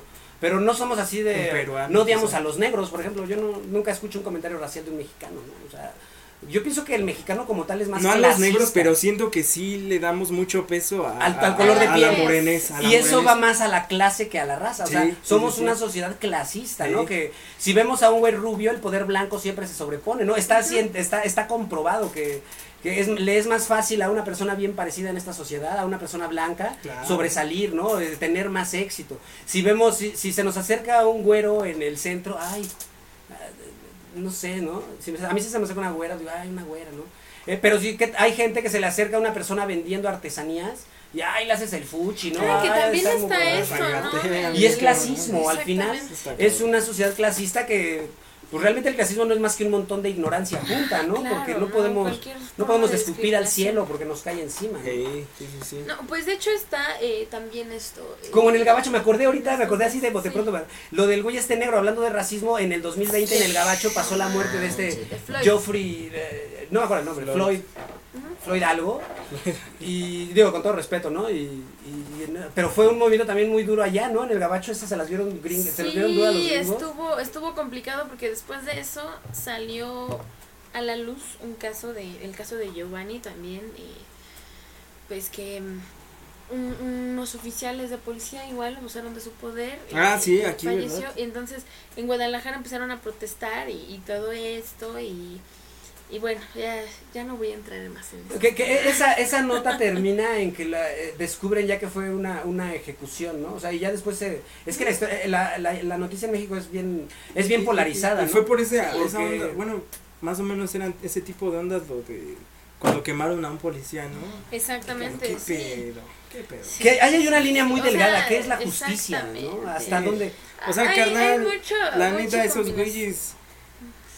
pero 0.41 0.59
no 0.59 0.73
somos 0.73 0.99
así 0.99 1.21
de... 1.21 1.47
Peruano, 1.51 1.87
no 1.93 2.01
odiamos 2.01 2.33
a 2.33 2.41
los 2.41 2.57
negros, 2.57 2.89
por 2.89 2.99
ejemplo, 2.99 3.25
yo 3.25 3.37
no, 3.37 3.61
nunca 3.69 3.91
escucho 3.91 4.17
un 4.19 4.25
comentario 4.25 4.57
racial 4.57 4.83
de 4.83 4.91
un 4.91 4.97
mexicano, 4.97 5.35
¿no? 5.47 5.67
O 5.67 5.71
sea, 5.71 5.93
yo 6.49 6.63
pienso 6.63 6.83
que 6.83 6.95
el 6.95 7.03
mexicano 7.03 7.45
como 7.45 7.65
tal 7.65 7.81
es 7.81 7.87
más 7.87 8.01
No 8.01 8.11
a 8.11 8.15
los 8.17 8.39
negros, 8.39 8.71
pero 8.73 8.95
siento 8.95 9.29
que 9.29 9.43
sí 9.43 9.77
le 9.77 9.99
damos 9.99 10.31
mucho 10.31 10.65
peso 10.65 11.05
a, 11.05 11.19
Al- 11.19 11.39
al 11.39 11.55
color 11.55 11.77
de 11.79 11.85
a 11.85 11.95
la 11.97 12.09
piel. 12.09 12.23
morenés. 12.23 12.71
a 12.71 12.81
la 12.81 12.89
Y 12.89 12.95
eso 12.95 13.23
va 13.23 13.35
más 13.35 13.61
a 13.61 13.67
la 13.67 13.85
clase 13.85 14.27
que 14.27 14.39
a 14.39 14.45
la 14.47 14.57
raza. 14.57 14.85
O 14.85 14.87
Sí, 14.87 14.93
sea, 14.93 15.03
sí, 15.05 15.15
somos 15.21 15.53
sí, 15.53 15.57
sí. 15.59 15.63
una 15.63 15.75
sociedad 15.75 16.15
clasista, 16.19 16.85
Sí. 16.87 16.91
¿no? 16.93 17.05
Que 17.05 17.31
si 17.59 17.73
vemos 17.73 18.01
a 18.01 18.09
un 18.09 18.21
güey 18.21 18.33
rubio, 18.33 18.71
el 18.71 18.77
poder 18.77 19.05
blanco 19.05 19.37
siempre 19.39 19.67
se 19.67 19.75
sobrepone, 19.75 20.25
¿no? 20.25 20.35
Está, 20.35 20.61
está, 20.61 21.21
está 21.21 21.45
comprobado 21.45 22.11
que, 22.11 22.41
que 22.83 22.99
es, 22.99 23.07
le 23.07 23.37
es 23.37 23.47
más 23.47 23.67
fácil 23.67 24.01
a 24.01 24.09
una 24.09 24.23
persona 24.23 24.55
bien 24.55 24.73
parecida 24.73 25.09
en 25.09 25.17
esta 25.17 25.33
sociedad, 25.33 25.77
a 25.77 25.85
una 25.85 25.99
persona 25.99 26.27
blanca, 26.27 26.75
Claro. 26.81 27.07
sobresalir, 27.07 27.73
¿no? 27.73 27.99
Eh, 27.99 28.15
tener 28.17 28.49
más 28.49 28.73
éxito. 28.73 29.19
Si 29.45 29.61
vemos, 29.61 29.97
si, 29.97 30.15
si 30.17 30.33
se 30.33 30.43
nos 30.43 30.57
acerca 30.57 31.05
un 31.07 31.23
güero 31.23 31.63
en 31.65 31.81
el 31.81 31.97
centro, 31.97 32.37
ay, 32.39 32.67
no 34.15 34.29
sé, 34.31 34.57
¿no? 34.57 34.83
Si 34.99 35.11
me- 35.11 35.25
a 35.25 35.31
mí 35.33 35.41
si 35.41 35.49
se 35.49 35.57
me 35.57 35.63
acerca 35.65 35.79
una 35.81 35.91
güera, 35.91 36.17
digo, 36.17 36.29
ay, 36.35 36.49
una 36.49 36.63
güera, 36.63 36.91
¿no? 36.91 37.03
Eh, 37.47 37.57
pero 37.61 37.79
sí 37.79 37.97
que 37.97 38.13
hay 38.17 38.33
gente 38.33 38.61
que 38.61 38.69
se 38.69 38.79
le 38.79 38.85
acerca 38.87 39.17
a 39.17 39.19
una 39.19 39.33
persona 39.33 39.65
vendiendo 39.65 40.07
artesanías 40.09 40.81
y 41.13 41.21
ay, 41.21 41.45
le 41.47 41.53
haces 41.53 41.73
el 41.73 41.83
fuchi, 41.85 42.31
¿no? 42.31 42.39
Ah. 42.43 42.91
Y 44.53 44.65
es 44.65 44.75
clasismo, 44.77 45.49
al 45.49 45.59
final 45.59 45.99
es 46.37 46.61
una 46.61 46.81
sociedad 46.81 47.13
clasista 47.15 47.65
que 47.65 48.07
pues 48.51 48.61
realmente 48.61 48.89
el 48.89 48.95
clasismo 48.95 49.25
no 49.25 49.33
es 49.33 49.39
más 49.39 49.55
que 49.55 49.63
un 49.63 49.71
montón 49.71 50.01
de 50.03 50.09
ignorancia 50.09 50.59
junta, 50.59 51.03
¿no? 51.03 51.15
Claro, 51.15 51.35
porque 51.37 51.55
no 51.55 51.69
podemos 51.69 52.19
no 52.57 52.67
podemos 52.67 52.91
de 52.91 52.97
escupir 52.97 53.35
al 53.35 53.47
cielo 53.47 53.85
porque 53.85 54.05
nos 54.05 54.21
cae 54.21 54.41
encima. 54.41 54.77
¿no? 54.79 54.83
Sí, 54.85 55.25
sí, 55.39 55.47
sí. 55.65 55.83
No, 55.87 55.95
pues 56.07 56.25
de 56.25 56.33
hecho 56.33 56.49
está 56.51 56.83
eh, 57.01 57.27
también 57.31 57.71
esto. 57.71 58.01
eh, 58.23 58.29
Como 58.31 58.49
en 58.49 58.57
el 58.57 58.65
gabacho, 58.65 58.91
me 58.91 58.97
acordé 58.97 59.25
ahorita, 59.25 59.55
me 59.57 59.63
acordé 59.63 59.85
así 59.85 59.99
de 59.99 60.09
bote 60.11 60.29
Sí. 60.29 60.33
pronto, 60.33 60.53
lo 60.91 61.07
del 61.07 61.23
güey 61.23 61.37
este 61.37 61.55
negro, 61.55 61.77
hablando 61.77 62.01
de 62.01 62.09
racismo, 62.09 62.59
en 62.59 62.71
el 62.73 62.81
2020 62.81 63.37
en 63.37 63.43
el 63.43 63.53
gabacho 63.53 63.93
pasó 63.93 64.17
la 64.17 64.27
muerte 64.29 64.59
de 64.59 64.67
este 64.67 64.91
Sí, 64.91 64.97
de 65.09 65.17
Floyd. 65.17 65.49
Joffrey, 65.49 66.09
eh, 66.13 66.67
no 66.71 66.81
me 66.81 66.85
acuerdo 66.85 67.01
el 67.01 67.05
nombre, 67.07 67.33
Floyd. 67.33 67.59
Floyd 68.43 68.63
algo, 68.63 69.01
y 69.79 70.25
digo 70.27 70.51
con 70.51 70.61
todo 70.61 70.73
respeto, 70.73 71.09
¿no? 71.09 71.29
Y, 71.29 71.43
y- 71.43 71.63
pero 72.53 72.69
fue 72.69 72.87
un 72.87 72.97
movimiento 72.97 73.25
también 73.27 73.49
muy 73.49 73.63
duro 73.63 73.83
allá, 73.83 74.09
¿no? 74.09 74.23
En 74.25 74.31
el 74.31 74.39
gabacho 74.39 74.71
esas 74.71 74.89
se 74.89 74.97
las 74.97 75.07
vieron 75.07 75.41
gringos, 75.41 75.69
se 75.73 75.83
las 75.83 75.93
vieron 75.93 76.15
duras 76.15 76.33
los 76.35 76.43
gringos. 76.43 76.71
estuvo, 76.81 77.19
estuvo 77.19 77.55
complicado 77.55 78.07
porque 78.07 78.29
después 78.29 78.65
de 78.65 78.79
eso 78.79 79.01
salió 79.31 80.19
a 80.73 80.81
la 80.81 80.95
luz 80.97 81.21
un 81.41 81.53
caso 81.55 81.93
de, 81.93 82.23
el 82.25 82.35
caso 82.35 82.55
de 82.55 82.71
Giovanni 82.73 83.19
también, 83.19 83.61
eh, 83.77 83.95
pues 85.07 85.29
que 85.29 85.61
un- 86.49 86.75
unos 86.81 87.33
oficiales 87.35 87.89
de 87.89 87.97
policía 87.97 88.47
igual 88.49 88.75
abusaron 88.75 89.13
de 89.13 89.21
su 89.21 89.31
poder. 89.31 89.79
Ah, 89.93 90.15
eh, 90.17 90.21
sí, 90.21 90.41
aquí, 90.41 90.65
falleció. 90.65 90.99
¿verdad? 91.01 91.17
Y 91.17 91.21
entonces 91.21 91.63
en 91.95 92.07
Guadalajara 92.07 92.57
empezaron 92.57 92.91
a 92.91 92.99
protestar 92.99 93.69
y, 93.69 93.73
y 93.73 94.01
todo 94.05 94.31
esto 94.33 94.99
y, 94.99 95.39
y 96.11 96.19
bueno, 96.19 96.41
ya, 96.55 96.83
ya 97.13 97.23
no 97.23 97.37
voy 97.37 97.51
a 97.51 97.55
entrar 97.55 97.79
más 97.89 98.13
en 98.13 98.19
eso. 98.29 98.39
Que, 98.39 98.53
que 98.53 98.89
esa, 98.89 99.13
esa 99.13 99.41
nota 99.41 99.77
termina 99.77 100.37
en 100.39 100.51
que 100.53 100.65
la, 100.65 100.91
eh, 100.91 101.15
descubren 101.17 101.65
ya 101.67 101.79
que 101.79 101.87
fue 101.87 102.09
una, 102.09 102.41
una 102.45 102.73
ejecución, 102.75 103.41
¿no? 103.41 103.53
O 103.53 103.59
sea, 103.59 103.71
y 103.71 103.79
ya 103.79 103.91
después 103.91 104.17
se... 104.17 104.41
Es 104.65 104.77
que 104.77 104.85
la, 104.85 104.91
historia- 104.91 105.27
la, 105.27 105.57
la, 105.57 105.73
la 105.83 105.97
noticia 105.97 106.25
en 106.27 106.33
México 106.33 106.55
es 106.57 106.69
bien, 106.71 107.07
es 107.33 107.47
bien 107.47 107.61
Y- 107.61 107.63
y- 107.63 107.65
polarizada, 107.65 108.23
Y, 108.23 108.25
¿no? 108.25 108.31
fue 108.31 108.45
por 108.45 108.59
ese, 108.59 108.79
esa 109.05 109.19
onda, 109.19 109.47
bueno, 109.55 109.81
más 110.21 110.39
o 110.39 110.43
menos 110.43 110.75
eran 110.75 110.93
ese 111.01 111.21
tipo 111.21 111.49
de 111.49 111.57
ondas 111.59 111.83
lo 111.87 112.01
de 112.03 112.35
cuando 112.79 113.03
quemaron 113.03 113.45
a 113.45 113.51
un 113.51 113.57
policía, 113.59 114.03
¿no? 114.05 114.55
Exactamente. 114.55 115.27
¿Qué 115.27 115.39
sí. 115.39 115.53
pedo? 115.53 116.01
¿Qué 116.31 116.39
pedo? 116.39 116.63
Sí. 116.63 116.81
Que 116.83 116.99
ahí 117.01 117.15
hay 117.15 117.27
una 117.27 117.39
línea 117.39 117.63
muy 117.63 117.79
O 117.79 117.83
delgada, 117.83 118.19
sea, 118.19 118.27
que 118.27 118.37
es 118.39 118.47
la 118.47 118.57
justicia, 118.57 119.23
¿no? 119.33 119.69
Hasta 119.69 120.01
dónde... 120.01 120.31
O 120.67 120.73
sea, 120.73 120.89
Hay- 120.89 120.95
carnal, 120.97 121.31
hay 121.31 121.39
mucho- 121.39 121.75
La 121.95 122.11
neta, 122.11 122.43
esos 122.43 122.71
güeyes 122.73 123.33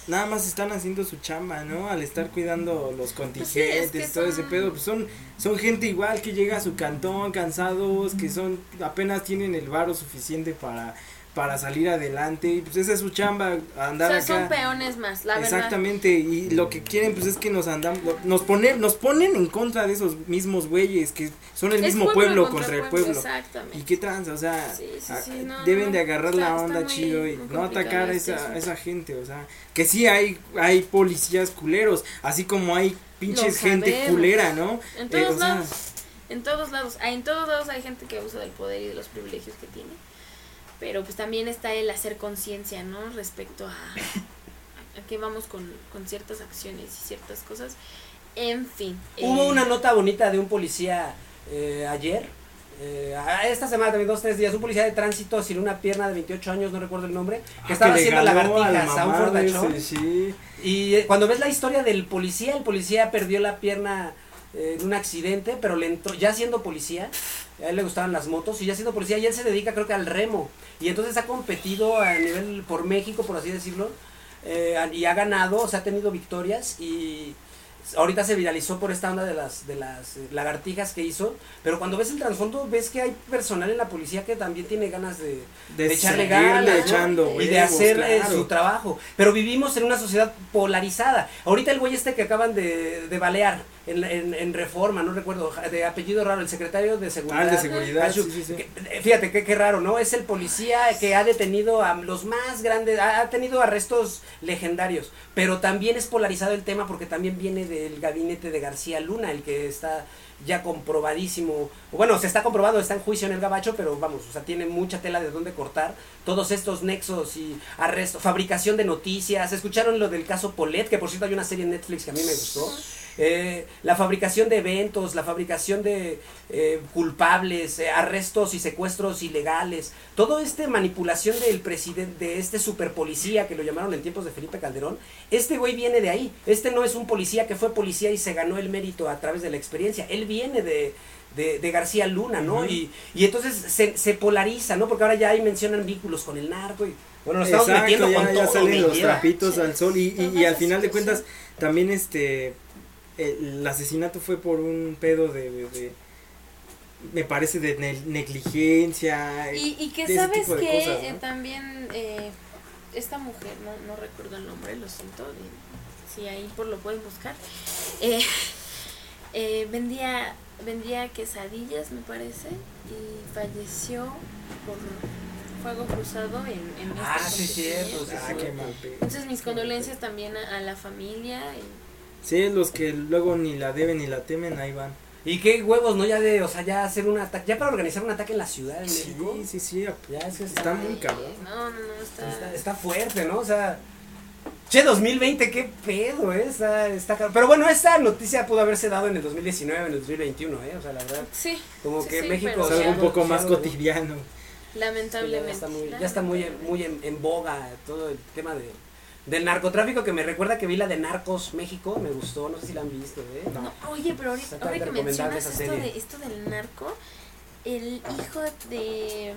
nada 0.08 0.26
más 0.26 0.48
están 0.48 0.72
haciendo 0.72 1.04
su 1.04 1.18
chamba, 1.18 1.64
¿no? 1.64 1.90
Al 1.90 2.02
estar 2.04 2.30
cuidando 2.32 2.94
los 2.98 3.14
contingentes, 3.14 3.92
Pues 3.92 4.08
que 4.08 4.08
todo 4.14 4.26
ese 4.26 4.42
son- 4.42 4.50
pedo, 4.50 4.70
pues 4.72 4.82
son, 4.84 5.08
son 5.38 5.58
gente 5.58 5.88
igual 5.88 6.22
que 6.22 6.34
llega 6.34 6.58
a 6.58 6.62
su 6.62 6.76
cantón 6.76 7.32
cansados, 7.32 8.14
que 8.16 8.30
son, 8.30 8.60
apenas 8.82 9.24
tienen 9.24 9.56
el 9.56 9.70
varo 9.70 9.94
suficiente 9.94 10.54
para, 10.54 10.96
para 11.34 11.58
salir 11.58 11.90
adelante, 11.90 12.48
y 12.48 12.62
pues 12.62 12.78
esa 12.78 12.94
es 12.94 13.00
su 13.00 13.10
chamba, 13.10 13.58
O 13.76 13.82
andar 13.82 14.10
sea, 14.12 14.18
acá. 14.18 14.28
son 14.42 14.50
peones 14.50 14.98
más, 14.98 15.26
la 15.26 15.40
verdad. 15.40 15.52
Exactamente, 15.52 16.10
y 16.10 16.52
lo 16.52 16.70
que 16.70 16.84
quieren 16.84 17.14
pues 17.16 17.26
es 17.26 17.38
que 17.38 17.50
nos 17.50 17.68
andamos, 17.68 18.00
nos 18.24 18.44
ponen, 18.44 18.80
nos 18.80 18.94
ponen 18.94 19.36
en 19.36 19.48
contra 19.48 19.88
de 19.88 19.94
esos 19.94 20.16
mismos 20.28 20.68
güeyes 20.68 21.12
que 21.12 21.32
son 21.56 21.72
el 21.72 21.78
Es 21.84 21.96
mismo 21.96 22.12
pueblo, 22.14 22.50
contra, 22.52 22.76
el 22.76 22.84
pueblo. 22.84 23.14
Exactamente. 23.14 23.78
¿Y 23.80 23.82
qué 23.82 23.98
tranza? 23.98 24.32
O 24.34 24.38
sea, 24.38 24.72
Sí, 24.78 24.86
sí, 25.00 25.12
a- 25.12 25.22
sí, 25.22 25.32
no, 25.44 25.64
deben 25.66 25.86
no, 25.88 25.92
de 25.94 26.00
agarrar 26.02 26.34
está- 26.36 26.50
la 26.50 26.56
onda 26.62 26.86
chido 26.86 27.26
y 27.28 27.36
no 27.50 27.64
atacar 27.64 28.10
a 28.10 28.14
este 28.14 28.34
esa, 28.36 28.52
a 28.52 28.58
esa 28.58 28.76
gente, 28.76 29.16
o 29.16 29.26
sea, 29.26 29.48
que 29.74 29.86
sí 29.86 30.06
hay, 30.06 30.38
hay 30.60 30.82
policías 30.84 31.50
culeros, 31.50 32.06
así 32.22 32.44
como 32.44 32.76
hay 32.76 32.96
pinches 33.20 33.58
gente 33.58 34.06
culera, 34.10 34.54
¿no? 34.54 34.80
En 35.00 35.08
Eh, 35.08 35.10
todos 35.10 35.36
o 35.36 35.40
sea, 35.40 35.48
lados. 35.56 35.70
En 36.30 36.44
todos 36.44 36.72
lados. 36.72 36.98
En 37.04 37.24
todos 37.24 37.48
lados 37.48 37.70
hay 37.70 37.82
gente 37.82 38.06
que 38.06 38.20
usa 38.20 38.40
del 38.40 38.52
poder 38.52 38.82
y 38.84 38.88
de 38.90 38.94
los 38.94 39.08
privilegios 39.08 39.56
que 39.60 39.66
tiene. 39.68 39.90
Pero 40.84 41.04
pues 41.04 41.16
también 41.16 41.48
está 41.48 41.72
el 41.74 41.90
hacer 41.90 42.18
conciencia, 42.18 42.84
¿no? 42.84 43.00
Respecto 43.16 43.66
a, 43.66 43.72
a 43.72 45.08
que 45.08 45.18
vamos 45.18 45.46
con, 45.46 45.72
con 45.94 46.06
ciertas 46.06 46.42
acciones 46.42 46.86
y 46.86 47.08
ciertas 47.08 47.40
cosas. 47.44 47.78
En 48.36 48.66
fin. 48.66 49.00
Hubo 49.22 49.44
eh, 49.44 49.48
una 49.48 49.64
nota 49.64 49.94
bonita 49.94 50.30
de 50.30 50.40
un 50.40 50.50
policía 50.50 51.16
eh, 51.50 51.88
ayer, 51.90 52.28
eh, 52.82 53.16
esta 53.46 53.68
semana 53.68 53.92
también, 53.92 54.08
dos, 54.08 54.22
tres 54.22 54.38
días, 54.38 54.54
un 54.54 54.60
policía 54.60 54.84
de 54.84 54.92
tránsito 54.92 55.42
sin 55.42 55.58
una 55.58 55.80
pierna 55.80 56.08
de 56.10 56.16
28 56.16 56.52
años, 56.52 56.72
no 56.74 56.80
recuerdo 56.82 57.06
el 57.06 57.14
nombre, 57.14 57.42
que 57.66 57.72
ah, 57.72 57.74
estaba 57.74 57.94
haciendo 57.94 58.22
lagartijas 58.22 58.98
a 58.98 59.06
un 59.06 59.38
ese, 59.38 59.80
sí. 59.80 60.36
Y 60.64 60.96
eh, 60.96 61.06
cuando 61.08 61.28
ves 61.28 61.40
la 61.40 61.48
historia 61.48 61.84
del 61.84 62.06
policía, 62.06 62.58
el 62.58 62.64
policía 62.64 63.10
perdió 63.10 63.40
la 63.40 63.58
pierna 63.58 64.14
eh, 64.54 64.78
en 64.80 64.86
un 64.86 64.94
accidente, 64.94 65.58
pero 65.60 65.76
le 65.76 65.88
entró, 65.88 66.14
ya 66.14 66.34
siendo 66.34 66.62
policía, 66.62 67.10
a 67.64 67.69
él 67.69 67.76
le 67.76 67.84
gustaban 67.84 68.11
las 68.11 68.27
motos, 68.27 68.61
y 68.61 68.65
ya 68.65 68.76
siendo 68.76 68.94
policía, 68.94 69.18
y 69.18 69.26
él 69.26 69.34
se 69.34 69.44
dedica 69.44 69.73
creo 69.73 69.88
que 69.88 69.94
al 69.94 70.06
remo. 70.06 70.49
Y 70.80 70.90
entonces 70.90 71.18
ha 71.18 71.26
competido 71.26 71.98
a 71.98 72.14
nivel 72.15 72.64
por 72.68 72.85
México, 72.85 73.23
por 73.23 73.38
así 73.38 73.52
decirlo, 73.52 73.90
eh, 74.45 74.77
y 74.91 75.06
ha 75.06 75.14
ganado, 75.14 75.61
o 75.61 75.68
sea, 75.68 75.80
ha 75.80 75.84
tenido 75.84 76.11
victorias, 76.11 76.80
y, 76.80 77.35
ahorita 77.98 78.23
se 78.23 78.35
viralizó 78.35 78.80
por 78.80 78.91
esta 78.91 79.11
onda 79.11 79.26
de 79.26 79.34
las 79.34 79.68
de 79.68 79.76
las 79.76 80.18
eh, 80.18 80.27
lagartijas 80.31 80.94
que 80.94 81.02
hizo, 81.02 81.35
pero 81.64 81.80
cuando 81.80 81.98
ves 81.98 82.11
el 82.11 82.19
trasfondo 82.19 82.68
ves 82.69 82.90
que 82.90 83.02
hay 83.02 83.15
personal 83.30 83.69
en 83.69 83.77
la 83.77 83.90
policía 83.90 84.26
que 84.26 84.35
también 84.35 84.65
tiene 84.65 84.90
ganas 84.90 85.19
de, 85.19 85.44
De 85.76 85.88
de 85.88 85.94
echarle 85.94 86.27
ganas 86.27 86.65
¿no? 86.65 86.72
echando 86.72 87.41
y 87.41 87.48
de 87.48 87.60
hacer 87.60 87.99
eh, 87.99 88.19
claro. 88.22 88.35
su 88.35 88.45
trabajo. 88.45 88.99
Pero 89.18 89.34
vivimos 89.34 89.76
en 89.77 89.84
una 89.84 89.98
sociedad 89.98 90.34
polarizada. 90.52 91.30
Ahorita 91.45 91.72
el 91.72 91.80
güey 91.80 91.94
este 91.94 92.14
que 92.15 92.23
acaban 92.23 92.56
de, 92.56 93.07
de 93.07 93.19
balear 93.19 93.61
en, 93.86 94.04
en, 94.04 94.34
en 94.34 94.54
Reforma, 94.54 95.04
no 95.04 95.14
recuerdo, 95.14 95.52
de 95.72 95.86
apellido 95.86 96.24
raro, 96.24 96.42
el 96.42 96.50
secretario 96.50 96.98
de 96.98 97.10
seguridad. 97.12 97.40
Ah, 97.42 97.44
el 97.44 97.52
de 97.52 97.58
seguridad, 97.58 98.02
Cacho, 98.08 98.24
sí, 98.24 98.32
sí, 98.32 98.44
sí. 98.46 98.54
que- 98.56 98.70
eh, 98.92 99.02
fíjate 99.02 99.32
qué 99.32 99.44
qué 99.44 99.56
raro, 99.56 99.82
¿no? 99.82 100.00
Es 100.00 100.14
el 100.14 100.24
policía 100.24 100.80
que 101.00 101.16
ha 101.16 101.24
detenido 101.24 101.82
a 101.84 101.94
los 101.96 102.26
más 102.26 102.62
grandes, 102.62 103.00
ha, 103.00 103.22
ha 103.22 103.30
tenido 103.30 103.62
arrestos 103.62 104.22
legendarios, 104.42 105.12
pero 105.34 105.60
también 105.60 105.98
es 105.98 106.08
polarizado 106.08 106.54
el 106.54 106.64
tema 106.64 106.88
porque 106.88 107.06
también 107.06 107.38
viene 107.38 107.66
del 107.66 108.00
gabinete 108.00 108.52
de 108.52 108.60
García 108.60 109.00
Luna, 109.02 109.32
el 109.32 109.42
que 109.44 109.68
está 109.68 110.06
ya 110.46 110.62
comprobadísimo, 110.64 111.70
bueno, 111.92 112.18
se 112.20 112.28
está 112.28 112.44
comprobado, 112.44 112.80
está 112.80 112.96
en 112.96 113.00
juicio 113.02 113.28
en 113.28 113.34
el 113.34 113.40
gabacho, 113.40 113.76
pero 113.76 113.98
vamos, 113.98 114.24
o 114.30 114.32
sea, 114.34 114.42
tiene 114.44 114.66
mucha 114.66 115.02
tela 115.02 115.22
de 115.22 115.32
dónde 115.32 115.52
cortar, 115.54 115.96
todos 116.26 116.52
estos 116.52 116.84
nexos 116.84 117.38
y 117.38 117.58
arrestos, 117.78 118.22
fabricación 118.22 118.78
de 118.78 118.86
noticias, 118.86 119.52
escucharon 119.52 120.00
lo 120.00 120.10
del 120.10 120.26
caso 120.26 120.52
Polet, 120.52 120.90
que 120.90 120.98
por 120.98 121.10
cierto 121.10 121.26
hay 121.26 121.34
una 121.34 121.44
serie 121.44 121.66
en 121.66 121.72
Netflix 121.72 122.06
que 122.06 122.12
a 122.12 122.14
mí 122.14 122.22
me 122.24 122.34
gustó, 122.34 122.72
eh, 123.18 123.68
la 123.84 123.95
fabricación 123.95 124.50
de 124.50 124.58
eventos, 124.58 125.14
la 125.14 125.24
fabricación 125.24 125.84
de 125.84 126.20
eh, 126.50 126.82
culpables, 126.94 127.78
eh, 127.78 127.91
arrestos 127.91 128.56
y 128.56 128.60
secuestros 128.60 129.22
ilegales, 129.22 129.94
todo 130.16 130.40
este 130.40 130.68
manipulación 130.68 131.40
del 131.41 131.60
presidente, 131.60 132.26
de 132.26 132.40
este 132.40 132.58
super 132.58 132.94
policía 132.94 133.48
que 133.48 133.56
lo 133.56 133.62
llamaron 133.62 133.94
en 133.94 134.02
tiempos 134.02 134.26
de 134.26 134.32
Felipe 134.32 134.60
Calderón, 134.60 134.98
este 135.30 135.58
güey 135.58 135.76
viene 135.76 136.02
de 136.02 136.10
ahí, 136.10 136.32
este 136.48 136.72
no 136.72 136.84
es 136.84 136.95
un 136.95 137.06
policía 137.06 137.45
que 137.45 137.56
fue 137.56 137.74
policía 137.74 138.10
y 138.10 138.18
se 138.18 138.34
ganó 138.34 138.58
el 138.58 138.70
mérito 138.70 139.08
a 139.08 139.20
través 139.20 139.44
de 139.44 139.52
la 139.52 139.58
experiencia, 139.58 140.08
él 140.10 140.26
viene 140.26 140.64
de, 140.64 140.95
de, 141.36 141.60
de 141.60 141.72
García 141.72 142.08
Luna, 142.08 142.42
¿no? 142.42 142.66
Y, 142.66 142.90
y 143.16 143.26
entonces 143.26 143.54
se, 143.56 143.98
se 143.98 144.14
polariza, 144.14 144.76
¿no? 144.76 144.88
Porque 144.88 145.04
ahora 145.04 145.16
ya 145.16 145.30
ahí 145.30 145.42
mencionan 145.42 145.86
vínculos 145.86 146.24
con 146.24 146.38
el 146.38 146.50
narco 146.50 146.86
y 146.86 146.94
bueno, 147.26 147.40
nos 147.42 147.50
estamos 147.50 147.68
metiendo 147.70 148.10
ya, 148.10 148.16
con 148.18 148.28
ya 148.36 148.44
todo. 148.44 148.54
salen 148.54 148.82
los 148.82 148.96
lleva. 148.98 149.14
trapitos 149.14 149.58
al 149.58 149.76
sol 149.76 149.96
y, 149.98 150.14
y- 150.36 150.46
al 150.46 150.56
final 150.58 150.82
de 150.82 150.90
cuentas 150.92 151.24
también 151.58 151.90
este 151.92 152.54
el 153.18 153.66
asesinato 153.68 154.20
fue 154.20 154.38
por 154.42 154.60
un 154.60 154.98
pedo 155.00 155.28
de, 155.30 155.50
de- 155.52 155.70
de- 155.70 155.92
me 157.14 157.24
parece 157.24 157.60
de 157.60 157.76
ne- 157.78 158.02
negligencia 158.06 159.54
Y, 159.54 159.76
y 159.80 159.90
que 159.90 160.08
sabes 160.16 160.48
que 160.48 160.54
cosas, 160.56 161.02
¿no? 161.02 161.08
eh, 161.10 161.16
también 161.20 161.88
eh, 161.94 162.32
esta 162.96 163.18
mujer, 163.18 163.52
no, 163.64 163.72
no 163.88 163.96
recuerdo 164.00 164.38
el 164.38 164.48
nombre, 164.48 164.76
lo 164.78 164.88
siento, 164.88 165.26
si 166.14 166.28
ahí 166.28 166.50
por 166.56 166.68
lo 166.68 166.78
pueden 166.78 167.02
buscar, 167.04 167.36
eh, 168.02 168.22
eh, 169.34 169.68
vendía, 169.72 170.36
vendía 170.65 171.07
quesadillas 171.10 171.91
me 171.91 172.02
parece 172.02 172.49
y 172.49 173.34
falleció 173.34 174.03
por 174.65 174.77
fuego 175.61 175.85
cruzado 175.85 176.40
en, 176.45 176.53
en 176.81 176.94
Ah, 177.02 177.15
esta 177.18 177.30
sí, 177.30 177.48
cierto, 177.48 178.06
sí, 178.06 178.11
Ah, 178.19 178.27
sí. 178.30 178.35
qué 178.38 178.52
mal. 178.52 178.73
Entonces 178.84 179.26
mis 179.26 179.41
condolencias 179.41 179.99
también 179.99 180.35
a, 180.38 180.57
a 180.57 180.61
la 180.61 180.76
familia. 180.76 181.40
y- 181.56 182.27
sí 182.27 182.49
los 182.49 182.72
que 182.72 182.94
luego 182.94 183.35
ni 183.38 183.57
la 183.57 183.73
deben 183.73 183.98
ni 183.98 184.07
la 184.07 184.23
temen 184.23 184.57
ahí 184.60 184.72
van 184.72 184.91
Y 185.26 185.40
qué 185.40 185.61
huevos, 185.64 185.95
¿no? 185.95 186.06
Ya 186.06 186.19
de, 186.19 186.41
o 186.41 186.48
sea, 186.49 186.61
ya 186.64 186.84
hacer 186.84 187.07
un 187.07 187.18
ataque, 187.19 187.45
ya 187.48 187.57
para 187.57 187.72
organizar 187.72 188.03
un 188.03 188.11
ataque 188.11 188.34
en 188.34 188.40
la 188.40 188.48
ciudad 188.48 188.80
de 188.80 188.90
sí 188.90 189.10
México. 189.10 189.38
sí 189.45 189.60
sí 189.60 189.85
Ya 190.10 190.19
es 190.19 190.38
que 190.38 190.44
Está 190.44 190.73
muy 190.73 190.95
cabrón. 190.95 191.31
No, 191.44 191.69
no, 191.69 191.80
no, 191.80 191.94
está... 192.02 192.30
Está, 192.30 192.53
está 192.53 192.76
fuerte, 192.76 193.26
¿no? 193.26 193.40
O 193.40 193.45
sea, 193.45 193.80
che, 194.74 194.82
2020, 194.84 195.52
qué 195.52 195.70
pedo, 195.86 196.34
¿eh? 196.34 196.45
Está, 196.50 196.88
está 196.88 197.14
cabrón. 197.16 197.34
Pero 197.34 197.48
bueno, 197.48 197.70
esta 197.70 198.00
noticia 198.00 198.48
pudo 198.48 198.62
haberse 198.62 198.90
dado 198.90 199.08
en 199.08 199.18
el 199.18 199.22
2019, 199.22 199.80
en 199.88 199.94
el 199.94 200.00
2021, 200.00 200.64
¿eh? 200.64 200.76
O 200.78 200.82
sea, 200.82 200.94
la 200.94 201.04
verdad, 201.04 201.24
Sí, 201.32 201.62
como 201.84 202.02
Sí, 202.02 202.10
que 202.10 202.22
sí, 202.24 202.28
México... 202.28 202.66
es 202.68 202.72
algo 202.80 202.90
un 202.91 202.98
poco 203.00 203.24
más 203.26 203.45
cotidiano 203.45 204.16
Sí, 204.16 204.80
ya 204.80 204.86
lamentablemente. 204.88 205.52
está 205.52 205.68
muy, 205.68 205.90
ya 205.91 206.06
está 206.08 206.22
muy, 206.24 206.44
en- 206.44 206.64
muy 206.64 206.84
en, 206.84 207.00
en 207.04 207.22
boga 207.22 207.70
todo 207.86 208.10
el 208.10 208.18
tema 208.34 208.56
de, 208.56 208.68
del 209.28 209.45
narcotráfico 209.45 210.04
que 210.04 210.12
me 210.12 210.24
recuerda 210.24 210.58
que 210.58 210.66
vi 210.66 210.76
la 210.76 210.88
de 210.88 210.98
Narcos 210.98 211.54
México, 211.54 212.00
me 212.00 212.10
gustó, 212.10 212.50
no 212.50 212.60
sé 212.60 212.66
si 212.68 212.74
la 212.74 212.82
han 212.82 212.90
visto, 212.90 213.22
¿eh? 213.22 213.44
No, 213.54 213.72
oye, 213.91 214.16
pero 214.18 214.32
ahorita, 214.32 214.56
Está 214.56 214.66
ahora 214.70 214.84
que 214.84 215.04
mencionas 215.04 215.36
esa 215.38 215.50
esto, 215.50 215.58
serie. 215.76 215.91
de, 215.91 215.98
esto 216.00 216.18
del 216.18 216.50
narco, 216.50 216.91
el 217.64 218.02
hijo 218.20 218.41
de, 218.72 219.34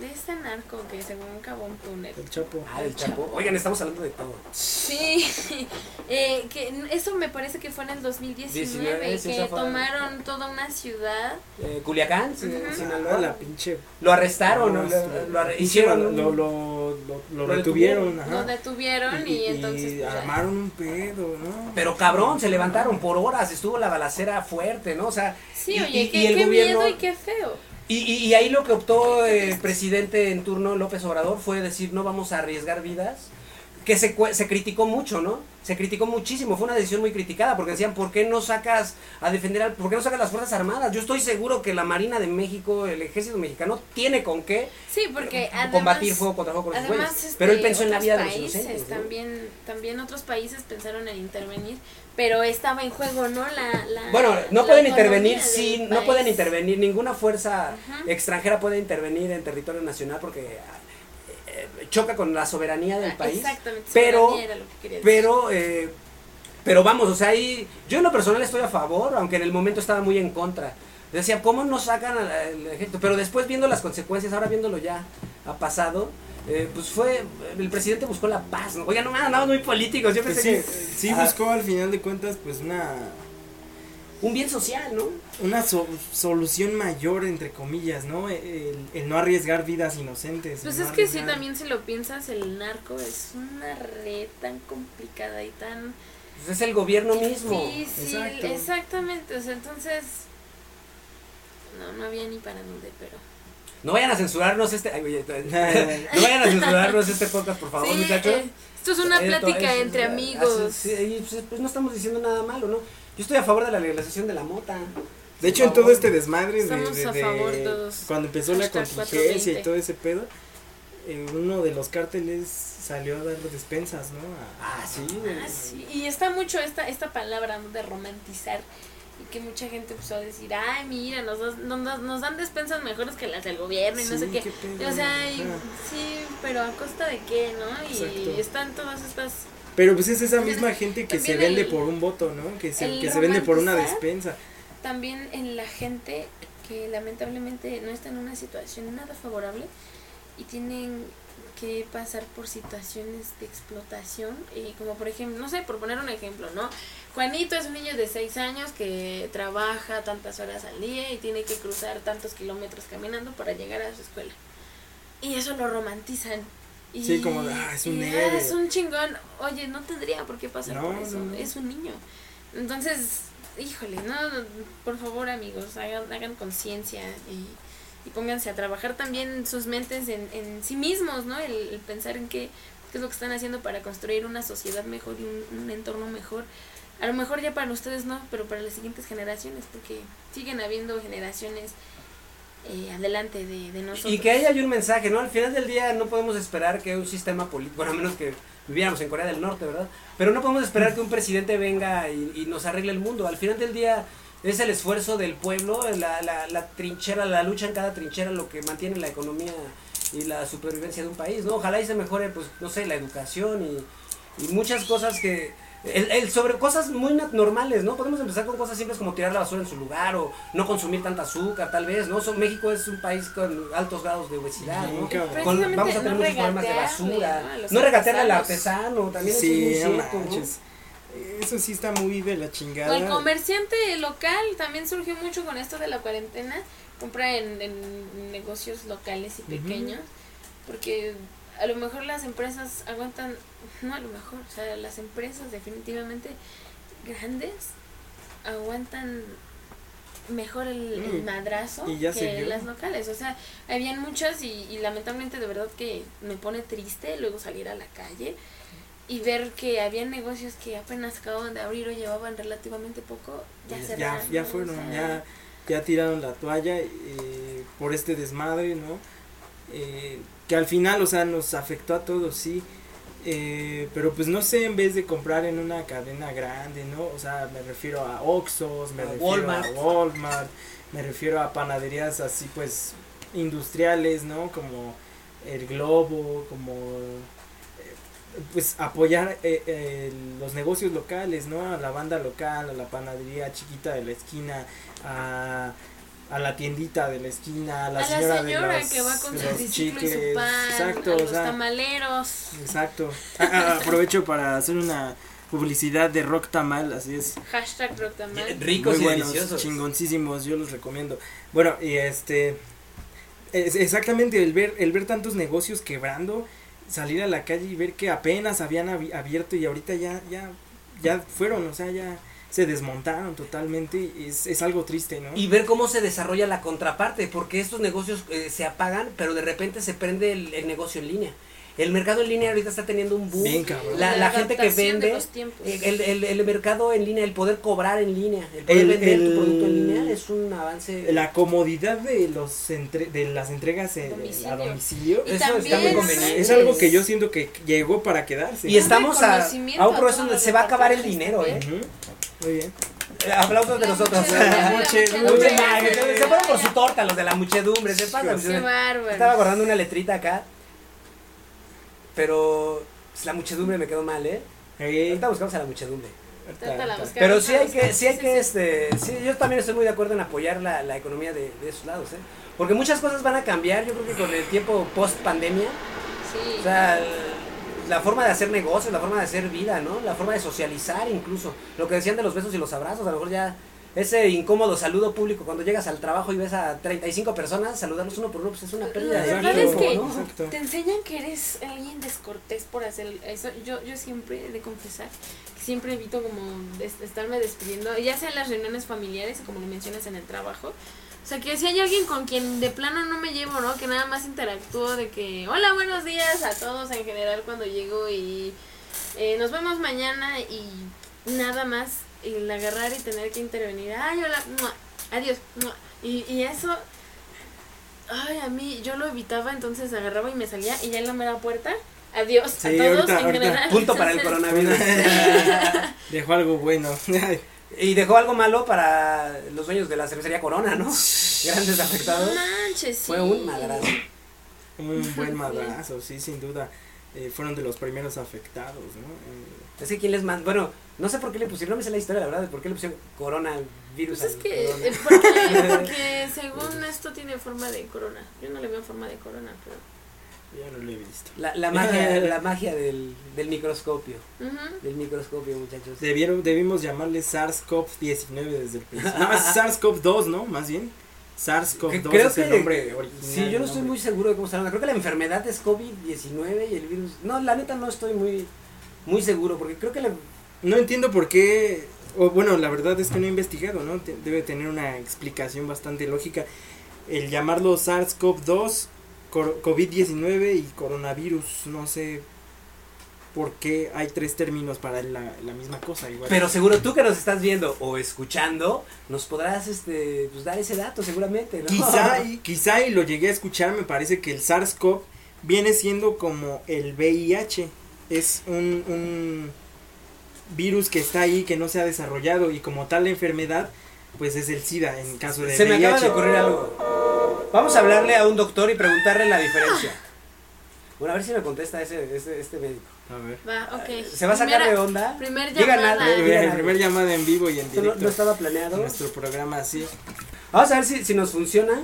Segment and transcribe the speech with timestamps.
[0.00, 2.12] de este narco que según cavó un túnel.
[2.16, 3.30] el chapo Ah, del Chapo.
[3.34, 4.34] Oigan, estamos hablando de todo.
[4.50, 5.24] Sí,
[6.08, 10.48] eh, que eso me parece que fue en el 2019, 19, sí, que tomaron toda
[10.50, 11.34] una ciudad.
[11.62, 12.74] Eh, Culiacán, sí, Ujú.
[12.74, 13.18] Sinaloa.
[13.18, 14.82] La pinche Lo arrestaron, ¿no?
[14.82, 18.42] lo, lo arre- hicieron lo, lo, lo, lo- lo Lo retuvieron Lo ajá.
[18.44, 20.12] detuvieron y, entonces pues, ya.
[20.20, 21.72] armaron un pedo, ¿no?
[21.74, 25.06] Pero cabrón, se levantaron por horas, estuvo la balacera fuerte, ¿no?
[25.08, 27.56] O sea, Sí, y- oye, y- qué, y el qué gobierno- miedo y qué feo.
[27.92, 31.92] Y, y, y ahí lo que optó el presidente en turno, López Obrador, fue decir
[31.92, 33.28] no vamos a arriesgar vidas,
[33.84, 35.40] que se, se criticó mucho, ¿no?
[35.62, 39.30] Se criticó muchísimo, fue una decisión muy criticada, porque decían, ¿por qué no sacas a
[39.30, 40.92] defender, al, por qué no sacas las Fuerzas Armadas?
[40.92, 45.02] Yo estoy seguro que la Marina de México, el ejército mexicano, tiene con qué Sí,
[45.12, 48.00] porque además, combatir fuego contra fuego con esos además este, Pero él pensó en la
[48.00, 48.96] vida de los inocentes, ¿no?
[48.96, 51.76] también, también otros países pensaron en intervenir,
[52.16, 53.40] pero estaba en juego, ¿no?
[53.40, 57.72] La, la Bueno, no la pueden intervenir, sí, no pueden intervenir, ninguna fuerza
[58.06, 60.58] extranjera puede intervenir en territorio nacional porque
[61.46, 63.38] eh, choca con la soberanía del Ah, país.
[63.38, 65.00] Exactamente, pero- era lo que.
[65.02, 65.90] Pero, eh,
[66.64, 69.52] pero vamos, o sea, ahí, yo en lo personal estoy a favor, aunque en el
[69.52, 70.74] momento estaba muy en contra.
[71.12, 72.98] Decía, ¿cómo no sacan al ejército?
[73.00, 75.04] Pero después viendo las consecuencias, ahora viéndolo ya
[75.44, 76.10] ha pasado,
[76.48, 77.24] eh, pues fue,
[77.58, 78.76] el presidente buscó la paz.
[78.76, 78.84] ¿no?
[78.84, 81.62] Oigan, no me andamos muy políticos, yo Pues pensé sí, que sí ah, buscó al
[81.62, 82.94] final de cuentas pues una
[84.22, 85.08] un bien social, ¿no?
[85.40, 88.28] una so- solución mayor entre comillas, ¿no?
[88.28, 90.60] El, el no arriesgar vidas inocentes.
[90.62, 94.28] Pues no es que si arriesgar- también si lo piensas, el narco es una red
[94.40, 95.92] tan complicada y tan
[96.44, 97.66] Pues es el gobierno mismo.
[97.66, 98.16] difícil.
[98.22, 98.46] Exacto.
[98.46, 100.04] Exactamente, o sea, entonces
[101.80, 103.16] no, no había ni para dónde, pero
[103.82, 104.90] No vayan a censurarnos este.
[104.90, 105.24] ay, oye,
[106.14, 108.32] no vayan a censurarnos este podcast, por favor, Sí, muchachos.
[108.34, 108.44] eh,
[108.76, 110.72] esto es una Esto plática es- entre amigos.
[110.74, 112.76] sí, y, pues, pues no estamos diciendo nada malo, ¿no?
[112.78, 114.76] Yo estoy a favor de la legalización de la mota.
[115.40, 118.02] De hecho, en todo este desmadre de, de- de- todos.
[118.06, 119.62] cuando empezó la contingencia y 420.
[119.62, 120.24] todo ese pedo,
[121.08, 124.20] eh, uno de los cárteles salió a dar despensas, ¿no?
[124.20, 125.04] A- Ah, sí.
[125.26, 127.70] Ah, sí, Y está mucho esta, esta palabra ¿no?
[127.70, 128.60] de romantizar
[129.20, 133.14] y que mucha gente empezó a decir, ay, mira, nos, nos, nos dan despensas mejores
[133.16, 134.40] que las del gobierno y no sé qué.
[134.78, 137.88] qué O sea, y- sí, pero a costa de qué, ¿no?
[137.88, 138.40] Y Exacto.
[138.40, 139.32] están todas estas...
[139.76, 142.58] Pero pues es esa misma gente que se vende el- por un voto, ¿no?
[142.58, 144.36] Que se, que se vende por una despensa.
[144.82, 146.26] También en la gente
[146.68, 149.64] que lamentablemente no está en una situación nada favorable
[150.38, 151.04] y tienen
[151.62, 156.08] que pasar por situaciones de explotación, y como por ejemplo, no sé, por poner un
[156.08, 156.68] ejemplo, ¿no?
[157.14, 161.44] Juanito es un niño de 6 años que trabaja tantas horas al día y tiene
[161.44, 164.32] que cruzar tantos kilómetros caminando para llegar a su escuela.
[165.20, 166.40] Y eso lo romantizan.
[166.92, 169.16] Y, Sí, como, ah, es un y, ah, es un chingón.
[169.40, 171.18] Oye, no tendría por qué pasar No, por eso.
[171.18, 171.34] no, no.
[171.36, 171.92] Es un niño.
[172.54, 173.20] Entonces,
[173.58, 174.14] híjole, no,
[174.84, 177.46] por favor amigos, hagan, hagan conciencia y,
[178.04, 181.38] y pónganse a trabajar también sus mentes en, en sí mismos, ¿no?
[181.38, 182.48] El, el pensar en qué,
[182.90, 186.06] qué es lo que están haciendo para construir una sociedad mejor y un, un entorno
[186.06, 186.44] mejor.
[187.00, 190.00] A lo mejor ya para ustedes no, pero para las siguientes generaciones, porque
[190.32, 191.72] siguen habiendo generaciones
[192.68, 194.12] eh, adelante de, de nosotros.
[194.12, 195.18] Y que ahí hay un mensaje, ¿no?
[195.18, 198.34] Al final del día no podemos esperar que un sistema político, bueno, a menos que
[198.68, 199.88] viviéramos en Corea del Norte, ¿verdad?
[200.16, 203.26] Pero no podemos esperar que un presidente venga y, y nos arregle el mundo.
[203.26, 204.04] Al final del día
[204.42, 208.48] es el esfuerzo del pueblo, la, la, la trinchera, la lucha en cada trinchera lo
[208.48, 209.52] que mantiene la economía
[210.12, 211.54] y la supervivencia de un país, ¿no?
[211.56, 215.54] Ojalá y se mejore, pues, no sé, la educación y, y muchas cosas que...
[215.84, 217.96] El, el sobre cosas muy normales, ¿no?
[217.96, 221.02] Podemos empezar con cosas simples como tirar la basura en su lugar o no consumir
[221.02, 222.20] tanta azúcar, tal vez, ¿no?
[222.20, 225.08] So- México es un país con altos grados de obesidad, ¿no?
[225.42, 227.42] Con- vamos a tener no muchos problemas de basura.
[227.42, 227.66] ¿no?
[227.68, 230.46] No regatearle al artesano, también Sí, es muy cierto, ¿no?
[231.40, 232.96] Eso sí está muy de la O chingada.
[232.96, 236.56] el comerciante local también surgió mucho con esto de la cuarentena.
[237.00, 240.00] Compra en, en negocios locales y pequeños.
[240.66, 241.14] Porque
[241.60, 243.36] a lo mejor las empresas aguantan,
[243.82, 246.30] no a lo mejor, o sea, las empresas definitivamente
[247.04, 247.52] grandes
[248.44, 249.22] aguantan
[250.28, 251.24] mejor el, el Mm.
[251.24, 253.08] madrazo que las locales.
[253.08, 253.36] O sea,
[253.68, 257.86] habían muchas y, y lamentablemente de verdad que me pone triste luego salir a la
[257.86, 258.36] calle
[259.12, 263.78] y ver que había negocios que apenas acababan de abrir o llevaban relativamente poco, ya
[263.78, 264.30] ya, cerraron.
[264.30, 264.48] ya ¿no?
[264.48, 265.24] fueron, O sea, ya,
[265.68, 268.98] ya tiraron la toalla eh, por este desmadre, ¿no?
[269.72, 272.62] Eh, que al final, o sea, nos afectó a todos, sí.
[273.24, 277.04] Eh, pero pues no sé, en vez de comprar en una cadena grande, ¿no?
[277.14, 279.66] O sea, me refiero a Oxxos, me A refiero Walmart.
[279.66, 280.50] a Walmart,
[280.92, 282.94] me refiero a panaderías así pues
[283.34, 284.50] industriales, ¿no?
[284.50, 284.94] Como
[285.46, 286.74] el Globo, como
[288.52, 291.72] pues apoyar eh, eh, los negocios locales, ¿no?
[291.72, 294.66] A la banda local, a la panadería chiquita de la esquina,
[295.04, 295.72] a,
[296.30, 299.00] a la tiendita de la esquina, a la a señora, la señora de los, que
[299.02, 300.12] va con de los triciclo y chicles.
[300.28, 302.28] su pan, Exacto, a o los sea, tamaleros.
[302.60, 303.10] exacto.
[303.38, 305.14] Ah, ah, aprovecho para hacer una
[305.50, 307.34] publicidad de Rock Tamal, así es.
[307.50, 308.58] Hashtag Rocktamal.
[308.60, 309.60] Ricos Muy y buenos, deliciosos.
[309.62, 311.18] chingoncísimos, yo los recomiendo.
[311.52, 312.56] Bueno, y este
[313.52, 316.46] es exactamente el ver el ver tantos negocios quebrando,
[316.88, 320.50] salir a la calle y ver que apenas habían abi- abierto y ahorita ya ya
[321.02, 322.16] ya fueron, o sea, ya
[322.50, 325.30] se desmontaron totalmente y es, es algo triste, ¿no?
[325.34, 329.40] Y ver cómo se desarrolla la contraparte, porque estos negocios eh, se apagan, pero de
[329.42, 331.32] repente se prende el, el negocio en línea.
[331.78, 333.44] El mercado en línea ahorita está teniendo un boom.
[333.44, 333.98] Bien, cabrón.
[333.98, 335.16] La, la gente que vende,
[335.64, 339.08] el, el, el mercado en línea, el poder cobrar en línea, el poder El- vender
[339.08, 341.12] el- tu producto en línea es un avance.
[341.12, 344.52] la comodidad de los entre, de las entregas en- Domicilio.
[344.52, 346.40] a domicilio Y Eso está también, muy conveniente.
[346.40, 348.68] es algo que yo siento que llegó para quedarse.
[348.68, 351.58] y estamos a, a un proceso donde se va a acabar el dinero, ¿eh?
[352.42, 352.72] Muy bien.
[353.26, 354.28] Eh, Aplausos de nosotros.
[354.30, 355.50] la Muchedumbre.
[355.50, 358.36] se fueron por su torta los de la muchedumbre, se pasa.
[358.36, 359.10] Qué bárbaro.
[359.10, 360.42] Estaba guardando una letrita acá.
[362.14, 362.82] Pero
[363.12, 364.40] pues, la muchedumbre me quedó mal, ¿eh?
[364.78, 366.08] Hey, Ahorita buscamos a la muchedumbre.
[366.46, 367.12] Ahorita la buscamos.
[367.14, 368.38] Pero sí hay que, sí hay sí, que, sí.
[368.38, 371.68] este, sí, yo también estoy muy de acuerdo en apoyar la, la economía de, de
[371.68, 372.16] esos lados, ¿eh?
[372.58, 375.68] Porque muchas cosas van a cambiar, yo creo que con el tiempo post pandemia,
[376.32, 376.56] Sí.
[376.60, 376.98] o sea,
[377.88, 380.00] la forma de hacer negocios, la forma de hacer vida, ¿no?
[380.00, 381.52] La forma de socializar incluso.
[381.76, 383.56] Lo que decían de los besos y los abrazos, a lo mejor ya
[383.94, 388.30] ese incómodo saludo público cuando llegas al trabajo y ves a 35 personas, saludarlos uno
[388.30, 390.06] por uno, pues es una pérdida La de verdad tiempo, es que ¿no?
[390.08, 390.44] Exacto.
[390.44, 393.48] te enseñan que eres alguien descortés por hacer eso.
[393.66, 395.08] Yo, yo siempre he de confesar
[395.54, 396.40] que siempre evito como
[396.80, 400.68] estarme despidiendo, ya sea en las reuniones familiares, como lo mencionas en el trabajo.
[400.68, 403.76] O sea, que si hay alguien con quien de plano no me llevo, ¿no?
[403.76, 408.08] Que nada más interactúo de que, hola, buenos días a todos en general cuando llego
[408.08, 408.52] y
[409.16, 410.66] eh, nos vemos mañana y
[411.26, 413.92] nada más el agarrar y tener que intervenir.
[413.94, 414.72] Ay, hola, mua,
[415.10, 415.38] adiós.
[415.62, 415.74] mua.
[416.02, 416.68] Y, y eso,
[418.10, 421.12] ay, a mí yo lo evitaba, entonces agarraba y me salía y ya en la
[421.12, 421.72] mera puerta,
[422.14, 423.44] adiós Sí, a todos ahorita- en ahorita.
[423.44, 423.70] general.
[423.70, 424.78] Punto para el coronavirus.
[426.10, 426.90] Dejó algo bueno.
[427.78, 430.84] y dejó algo malo para los dueños de la cervecería Corona, ¿no?
[431.44, 432.34] Grandes afectados.
[432.34, 433.04] Manches, sí.
[433.06, 433.86] Fue un madrazo.
[434.78, 436.70] Un buen madrazo, sí, sin duda.
[437.14, 439.06] Eh, fueron de los primeros afectados, ¿no?
[439.06, 441.82] Eh, Es que quién les mandó, bueno, no sé por qué le pusieron, no me
[441.82, 444.18] sé la historia, la verdad, de por qué le pusieron coronavirus.
[444.18, 444.86] Pues es que, corona.
[444.86, 448.20] eh, porque, porque según esto tiene forma de corona.
[448.42, 449.76] Yo no le veo forma de corona, pero
[450.64, 451.30] Ya no lo he visto.
[451.38, 454.16] La, la magia, la magia del, del microscopio.
[454.82, 455.98] Del microscopio, muchachos.
[456.00, 459.18] Debieron, debimos llamarle SARS-CoV-19 desde el principio.
[459.18, 460.44] No, es SARS-CoV-2, ¿no?
[460.46, 460.90] Más bien.
[460.90, 463.22] Que- SARS-CoV-2 creo es el que- nombre original.
[463.24, 464.68] Sí, yo no estoy muy seguro de cómo se llama.
[464.68, 467.12] Creo que la enfermedad es COVID-19 y el virus.
[467.24, 468.46] No, la neta no estoy muy,
[469.06, 470.10] muy seguro porque creo que la.
[470.62, 471.84] No entiendo por qué,
[472.16, 474.00] o bueno, la verdad es que no he investigado, ¿no?
[474.00, 476.44] Te- Debe tener una explicación bastante lógica.
[477.08, 478.86] El llamarlo SARS-CoV-2,
[479.30, 482.22] cor- COVID-19 y coronavirus, no sé
[483.34, 486.10] por qué hay tres términos para la, la misma cosa.
[486.10, 486.28] Igual.
[486.28, 490.76] Pero seguro tú que nos estás viendo o escuchando, nos podrás este, pues, dar ese
[490.76, 491.66] dato seguramente, ¿no?
[491.66, 495.00] Quizá y, quizá y lo llegué a escuchar, me parece que el SARS-CoV
[495.42, 497.68] viene siendo como el VIH.
[498.10, 499.50] Es un, un
[500.56, 503.70] virus que está ahí, que no se ha desarrollado y como tal la enfermedad,
[504.18, 505.86] pues es el SIDA en caso de Se me VIH.
[505.86, 507.48] acaba de ocurrir algo.
[507.52, 509.92] Vamos a hablarle a un doctor y preguntarle la diferencia.
[510.98, 512.80] Bueno, a ver si me contesta ese, ese- este médico.
[513.10, 513.38] A ver.
[513.48, 514.06] Va, ok.
[514.06, 515.16] ¿Se va a sacar Primera- de onda?
[515.18, 515.94] Primer Diga llamada.
[515.96, 516.54] nada, Eh, diga el nada.
[516.54, 518.00] primer llamada en vivo y en no, directo.
[518.00, 518.76] no estaba planeado.
[518.76, 519.84] Nuestro programa así.
[520.52, 521.80] Vamos a ver si, si nos funciona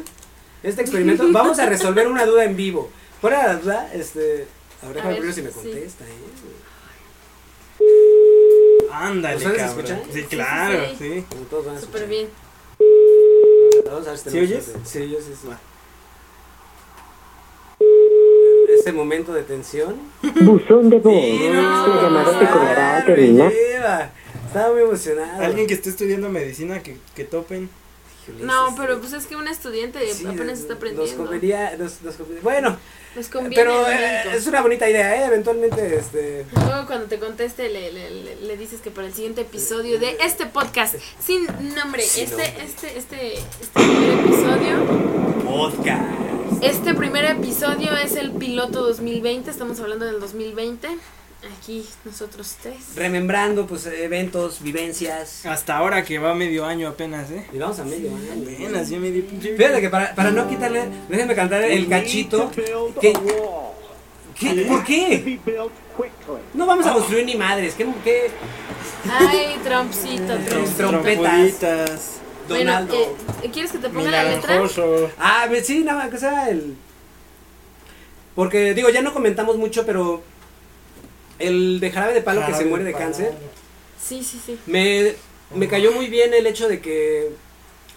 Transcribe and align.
este 0.62 0.82
experimento. 0.82 1.24
Vamos 1.32 1.58
a 1.58 1.66
resolver 1.66 2.06
una 2.06 2.24
duda 2.24 2.44
en 2.44 2.56
vivo. 2.56 2.90
Fuera 3.20 3.46
la 3.48 3.56
duda, 3.56 3.90
este. 3.92 4.46
A 4.82 4.86
ver, 4.86 4.94
déjame 4.94 5.14
ver, 5.14 5.22
primero 5.22 5.34
si 5.34 5.42
me 5.42 5.48
sí. 5.50 5.54
contesta, 5.56 6.04
¿eh? 6.04 6.08
Ándale, 8.90 9.36
¿Ustedes 9.36 9.56
cabrón. 9.58 9.78
escuchan? 9.86 10.02
Sí, 10.12 10.20
Sí, 10.20 10.26
claro, 10.28 10.78
sí, 10.90 10.96
sí. 10.98 11.24
Como 11.28 11.42
todos 11.44 11.66
van 11.66 11.76
a 11.76 11.80
Súper 11.80 12.02
escuchar. 12.02 12.08
bien. 12.08 12.28
Vamos 13.86 14.06
a 14.06 14.10
ver 14.10 14.18
si 14.18 14.30
¿Sí 14.30 14.38
oyes? 14.38 14.72
Sí, 14.84 15.10
yo 15.10 15.18
sí, 15.20 15.32
sí. 15.40 15.48
Este 18.76 18.92
momento 18.92 19.32
de 19.32 19.42
tensión. 19.42 19.96
Buzón 20.40 20.90
de 20.90 20.98
voz. 20.98 21.12
Sí, 21.14 21.48
no, 21.52 21.86
La 21.96 22.02
llamada 22.02 23.04
terminar. 23.04 23.52
lleva. 23.52 24.10
Estaba 24.46 24.72
muy 24.72 24.82
emocionado. 24.82 25.42
Alguien 25.42 25.66
que 25.66 25.74
esté 25.74 25.90
estudiando 25.90 26.28
medicina 26.28 26.82
que, 26.82 26.96
que 27.14 27.24
topen. 27.24 27.68
No, 28.40 28.74
pero 28.76 28.98
pues 29.00 29.12
es 29.12 29.26
que 29.26 29.36
un 29.36 29.48
estudiante 29.48 30.00
sí, 30.12 30.26
apenas 30.26 30.58
está 30.60 30.74
Nos 30.74 30.76
aprendiendo. 30.78 31.16
convenía, 31.24 31.76
nos, 31.76 32.02
nos 32.02 32.14
convenía- 32.16 32.42
Bueno, 32.42 32.76
Les 33.16 33.28
conviene 33.28 33.56
pero 33.56 33.88
eh, 33.88 34.22
es 34.36 34.46
una 34.46 34.60
bonita 34.62 34.88
idea, 34.88 35.16
¿eh? 35.16 35.26
Eventualmente, 35.26 35.96
este. 35.96 36.44
Luego 36.54 36.86
cuando 36.86 37.06
te 37.06 37.18
conteste 37.18 37.68
le, 37.68 37.90
le, 37.92 38.10
le, 38.10 38.36
le 38.36 38.56
dices 38.56 38.80
que 38.80 38.90
para 38.90 39.06
el 39.06 39.14
siguiente 39.14 39.40
episodio 39.42 39.98
de 39.98 40.16
este 40.22 40.46
podcast 40.46 40.94
sin 41.18 41.46
nombre, 41.74 42.02
Sin 42.02 42.24
este, 42.24 42.36
nombre. 42.36 42.64
este, 42.64 42.98
este, 42.98 43.34
este 43.38 43.72
primer 43.74 44.18
episodio, 44.20 45.42
Podcast. 45.44 46.04
este 46.62 46.94
primer 46.94 47.24
episodio 47.24 47.96
es 47.96 48.16
el 48.16 48.32
piloto 48.32 48.82
2020, 48.86 49.50
estamos 49.50 49.80
hablando 49.80 50.04
del 50.04 50.20
2020, 50.20 50.88
aquí 51.56 51.86
nosotros 52.04 52.56
tres. 52.62 52.76
Remembrando, 52.96 53.66
pues, 53.66 53.86
eventos, 53.86 54.60
vivencias. 54.62 55.46
Hasta 55.46 55.76
ahora 55.76 56.04
que 56.04 56.18
va 56.18 56.34
medio 56.34 56.64
año 56.64 56.88
apenas, 56.88 57.30
¿eh? 57.30 57.46
Y 57.52 57.58
vamos 57.58 57.78
a 57.78 57.84
medio 57.84 58.10
año. 58.14 58.42
Apenas, 58.42 58.88
ya 58.88 58.98
medio 58.98 59.24
pinche. 59.26 59.56
Fíjate 59.56 59.80
que 59.80 59.88
para, 59.90 60.14
para 60.14 60.30
no 60.30 60.48
quitarle, 60.48 60.84
déjenme 61.08 61.34
cantar 61.34 61.62
el 61.64 61.88
cachito. 61.88 62.50
Que, 62.50 63.12
¿qué? 64.34 64.64
¿Por 64.68 64.84
qué? 64.84 65.38
No 66.54 66.66
vamos 66.66 66.86
a 66.86 66.92
construir 66.92 67.24
ni 67.24 67.34
madres. 67.36 67.74
¿Qué? 67.74 67.86
qué 68.04 68.30
Ay, 69.10 69.56
Trumpcito, 69.64 70.34
Eh, 70.34 70.44
Trump. 70.48 70.76
trompetas. 70.76 71.58
Trompuditas, 71.58 72.12
Bueno, 72.48 72.64
Donaldo. 72.64 73.16
eh, 73.42 73.50
¿quieres 73.52 73.72
que 73.72 73.78
te 73.78 73.88
ponga 73.88 74.10
la 74.10 74.24
letra? 74.24 74.60
Ah, 75.18 75.46
me- 75.50 75.62
sí, 75.62 75.80
nada, 75.84 76.08
que 76.10 76.18
sea 76.18 76.50
el. 76.50 76.76
Porque, 78.34 78.74
digo, 78.74 78.88
ya 78.90 79.02
no 79.02 79.12
comentamos 79.12 79.56
mucho, 79.56 79.84
pero. 79.86 80.22
El 81.38 81.80
de 81.80 81.90
jarabe 81.90 82.14
de 82.14 82.22
palo 82.22 82.44
que 82.46 82.54
se 82.54 82.64
muere 82.64 82.84
de 82.84 82.92
cáncer. 82.92 83.32
Sí, 84.02 84.22
sí, 84.22 84.40
sí. 84.44 84.58
Me, 84.66 85.14
me 85.54 85.68
cayó 85.68 85.92
muy 85.92 86.08
bien 86.08 86.34
el 86.34 86.46
hecho 86.46 86.68
de 86.68 86.80
que 86.80 87.30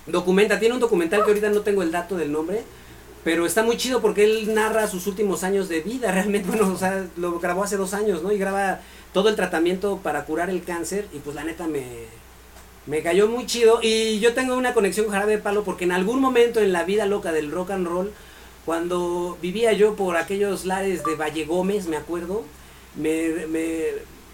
documenta, 0.05 0.59
tiene 0.59 0.75
un 0.75 0.81
documental 0.81 1.23
que 1.23 1.29
ahorita 1.29 1.49
no 1.49 1.61
tengo 1.61 1.83
el 1.83 1.91
dato 1.91 2.17
del 2.17 2.31
nombre, 2.31 2.63
pero 3.23 3.45
está 3.45 3.63
muy 3.63 3.77
chido 3.77 4.01
porque 4.01 4.23
él 4.23 4.53
narra 4.53 4.87
sus 4.87 5.07
últimos 5.07 5.43
años 5.43 5.69
de 5.69 5.81
vida, 5.81 6.11
realmente, 6.11 6.47
bueno, 6.47 6.71
o 6.73 6.77
sea, 6.77 7.05
lo 7.17 7.39
grabó 7.39 7.63
hace 7.63 7.77
dos 7.77 7.93
años, 7.93 8.23
¿no? 8.23 8.31
Y 8.31 8.37
graba 8.37 8.81
todo 9.13 9.29
el 9.29 9.35
tratamiento 9.35 9.97
para 9.97 10.25
curar 10.25 10.49
el 10.49 10.63
cáncer 10.63 11.07
y 11.13 11.19
pues 11.19 11.35
la 11.35 11.43
neta 11.43 11.67
me, 11.67 11.83
me 12.87 13.01
cayó 13.01 13.27
muy 13.27 13.45
chido 13.45 13.79
y 13.81 14.19
yo 14.19 14.33
tengo 14.33 14.55
una 14.55 14.73
conexión 14.73 15.05
con 15.05 15.13
Jarabe 15.13 15.33
de 15.33 15.41
Palo 15.41 15.63
porque 15.63 15.83
en 15.83 15.91
algún 15.91 16.19
momento 16.19 16.61
en 16.61 16.71
la 16.71 16.83
vida 16.83 17.05
loca 17.05 17.31
del 17.31 17.51
rock 17.51 17.71
and 17.71 17.87
roll, 17.87 18.11
cuando 18.65 19.37
vivía 19.41 19.73
yo 19.73 19.95
por 19.95 20.17
aquellos 20.17 20.65
lares 20.65 21.03
de 21.03 21.15
Valle 21.15 21.45
Gómez, 21.45 21.87
me 21.87 21.97
acuerdo, 21.97 22.43
me, 22.95 23.45
me, 23.47 23.83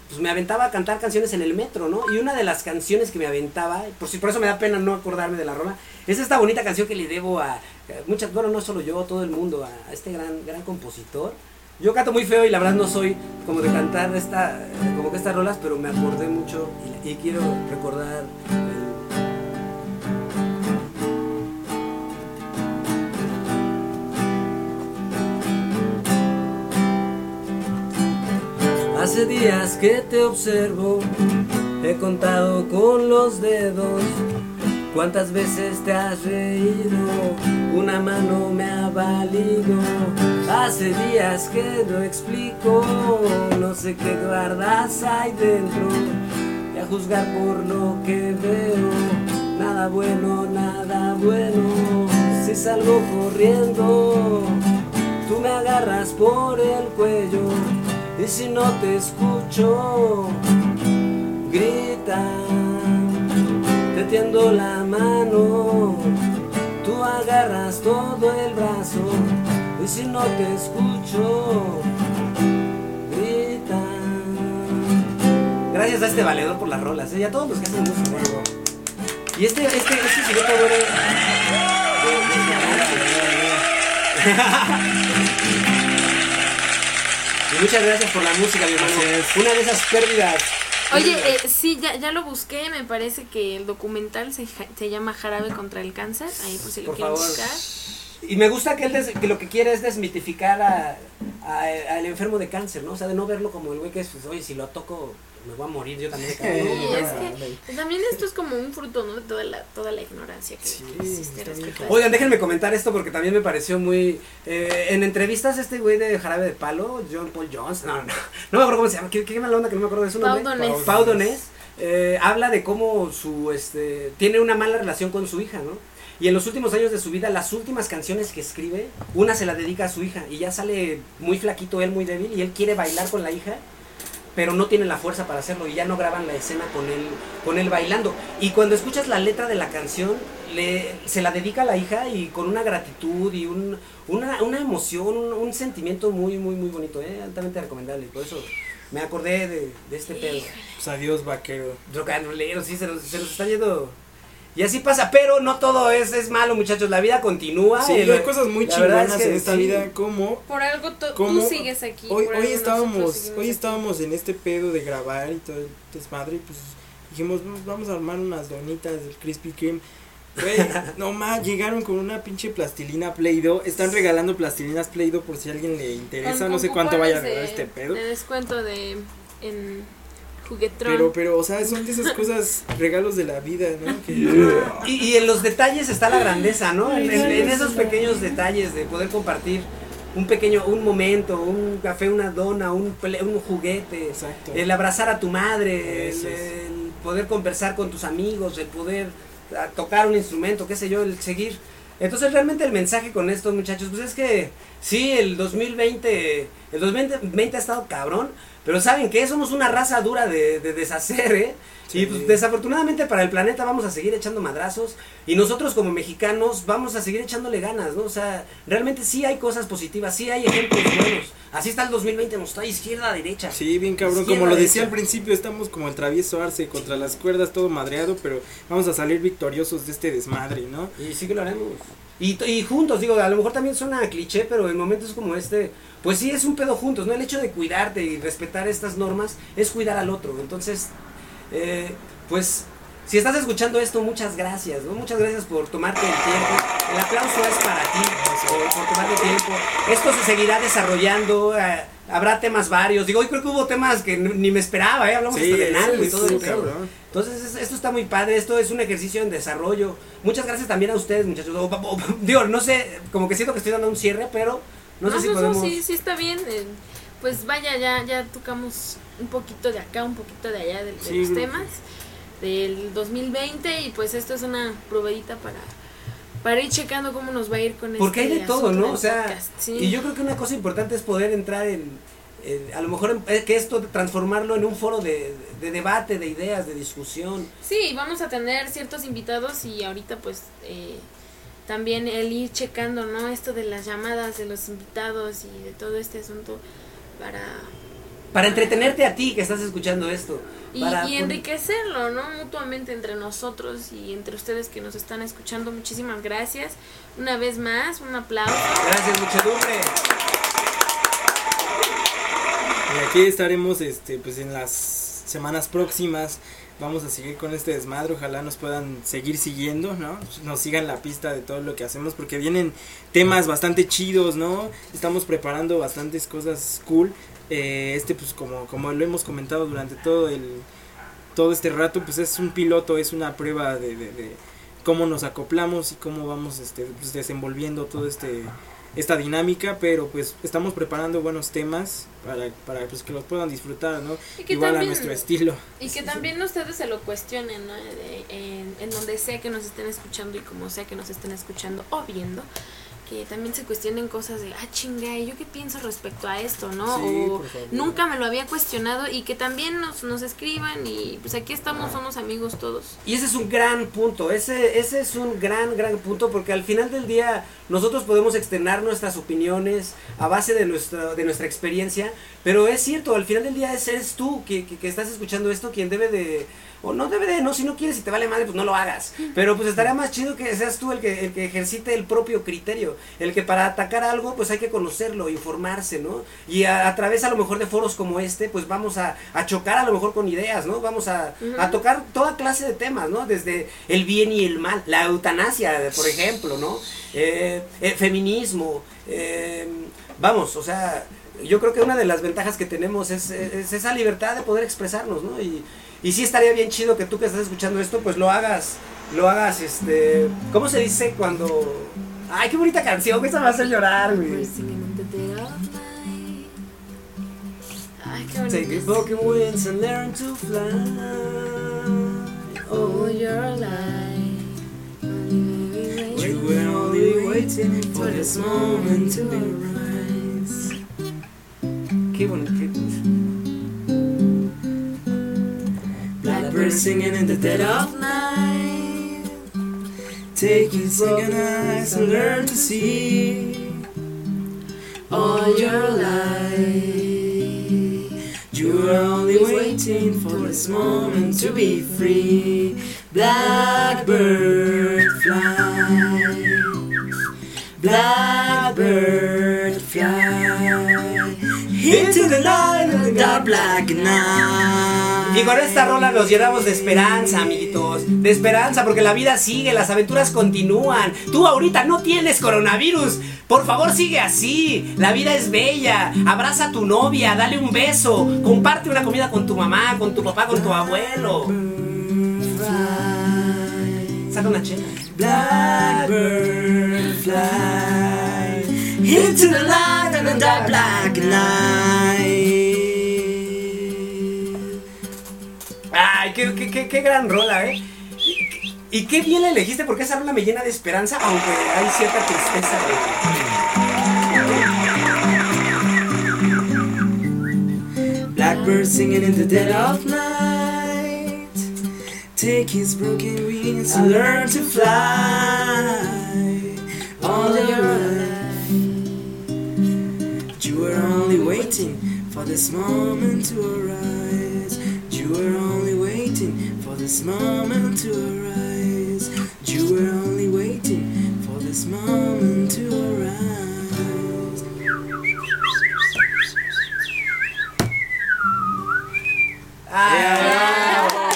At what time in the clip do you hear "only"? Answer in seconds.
426.68-427.26, 448.96-449.42, 520.94-521.40, 525.56-525.87, 530.10-530.46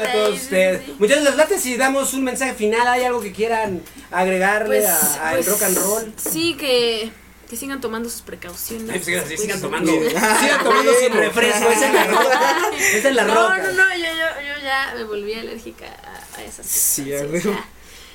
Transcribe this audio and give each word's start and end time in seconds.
A 0.00 0.12
todos 0.12 0.40
ustedes. 0.40 0.86
sí. 0.86 0.96
Muchachos, 0.98 1.24
les 1.24 1.36
late 1.36 1.58
si 1.58 1.76
damos 1.76 2.14
un 2.14 2.24
mensaje 2.24 2.54
final. 2.54 2.88
¿Hay 2.88 3.04
algo 3.04 3.20
que 3.20 3.32
quieran 3.32 3.82
agregarle 4.10 4.78
Pues, 4.78 4.86
a, 4.86 5.28
al 5.28 5.34
pues, 5.36 5.46
rock 5.48 5.62
and 5.64 5.76
roll? 5.76 6.12
Sí, 6.16 6.56
que, 6.58 7.12
que 7.48 7.56
sigan 7.56 7.80
tomando 7.80 8.08
sus 8.10 8.22
precauciones. 8.22 8.90
Ay, 8.90 9.00
pues, 9.00 9.06
sí, 9.06 9.12
Pues, 9.28 9.40
sigan 9.42 9.60
tomando. 9.60 9.90
Sí. 9.92 10.08
Sigan 10.10 10.64
tomando 10.64 10.92
sin 10.94 11.12
refresco. 11.12 11.68
Esa 11.70 11.86
es 11.86 11.92
la 11.94 12.04
roca. 12.06 12.70
Esa 12.78 13.08
es 13.08 13.14
la 13.14 13.24
no, 13.24 13.34
roca. 13.34 13.58
no, 13.58 13.72
no, 13.72 13.96
yo, 13.96 14.04
yo, 14.04 14.42
yo 14.56 14.62
ya 14.62 14.92
me 14.96 15.04
volví 15.04 15.34
alérgica 15.34 15.86
a, 15.86 16.38
a 16.38 16.44
esas 16.44 16.66
Sí, 16.66 17.14
a 17.14 17.22
huevo. 17.22 17.50
ya. 17.52 17.68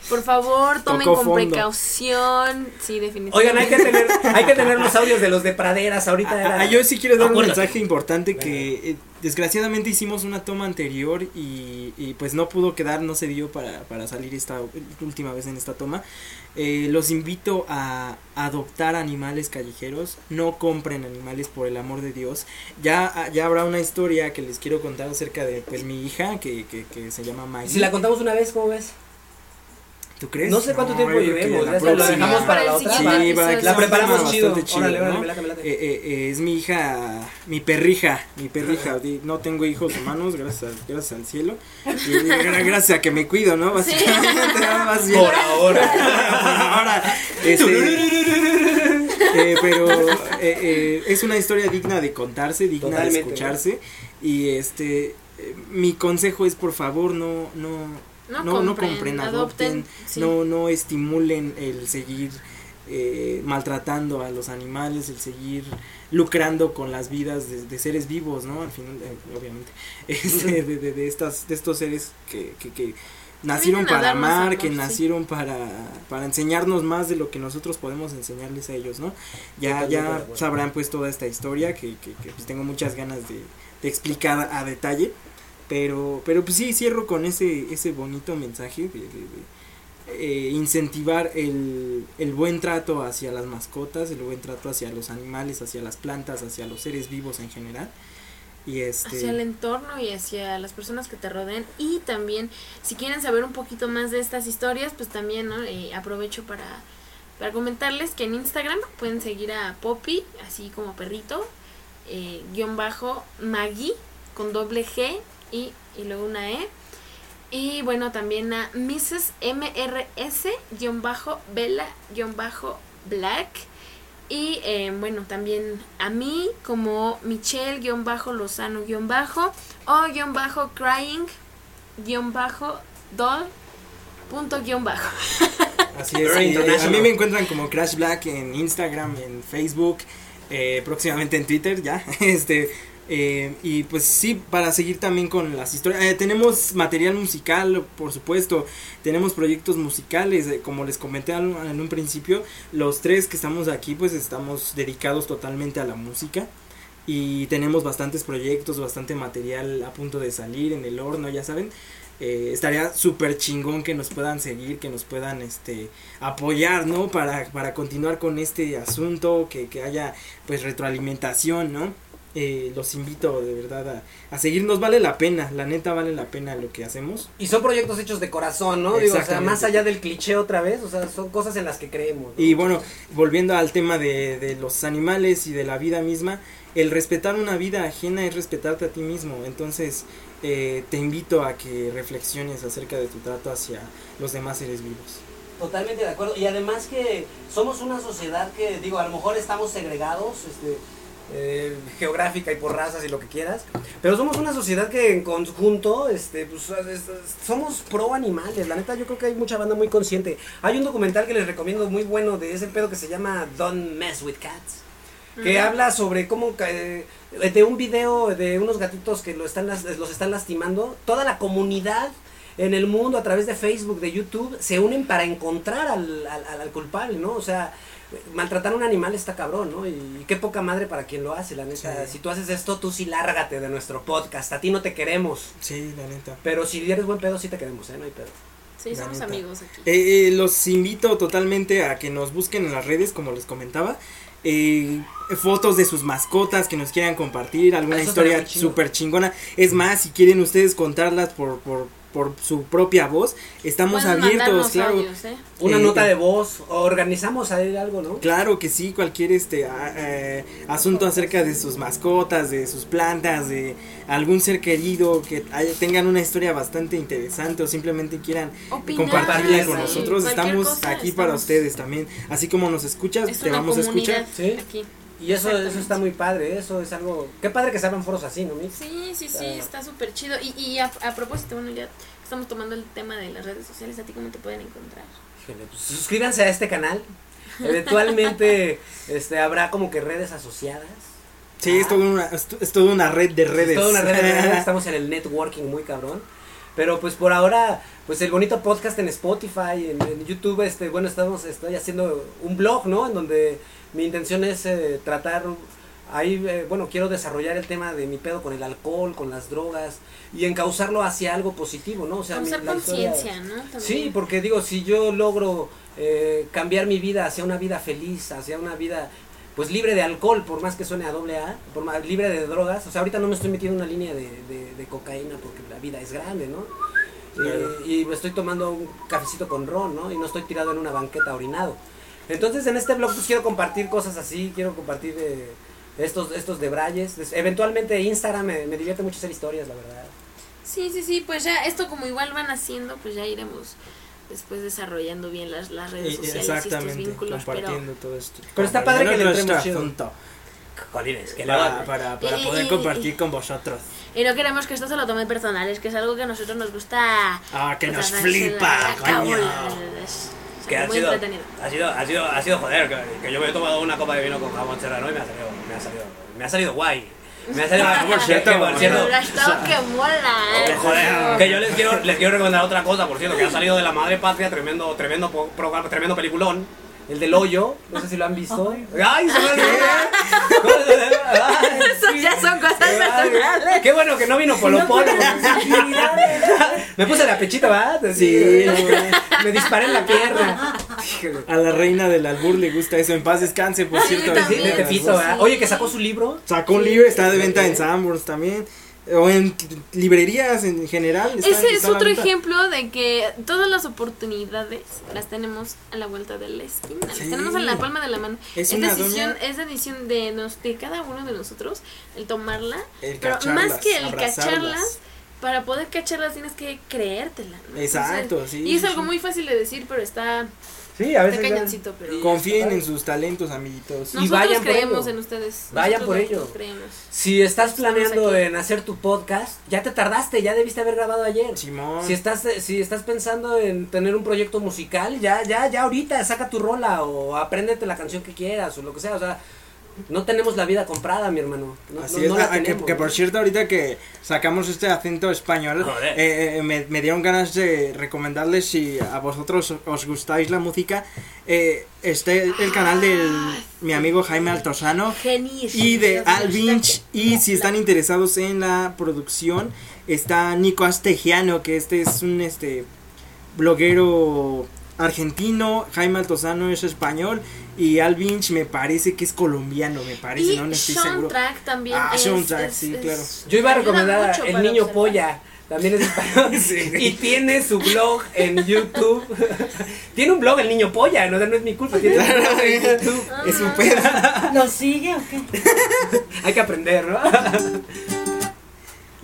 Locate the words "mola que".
369.98-370.72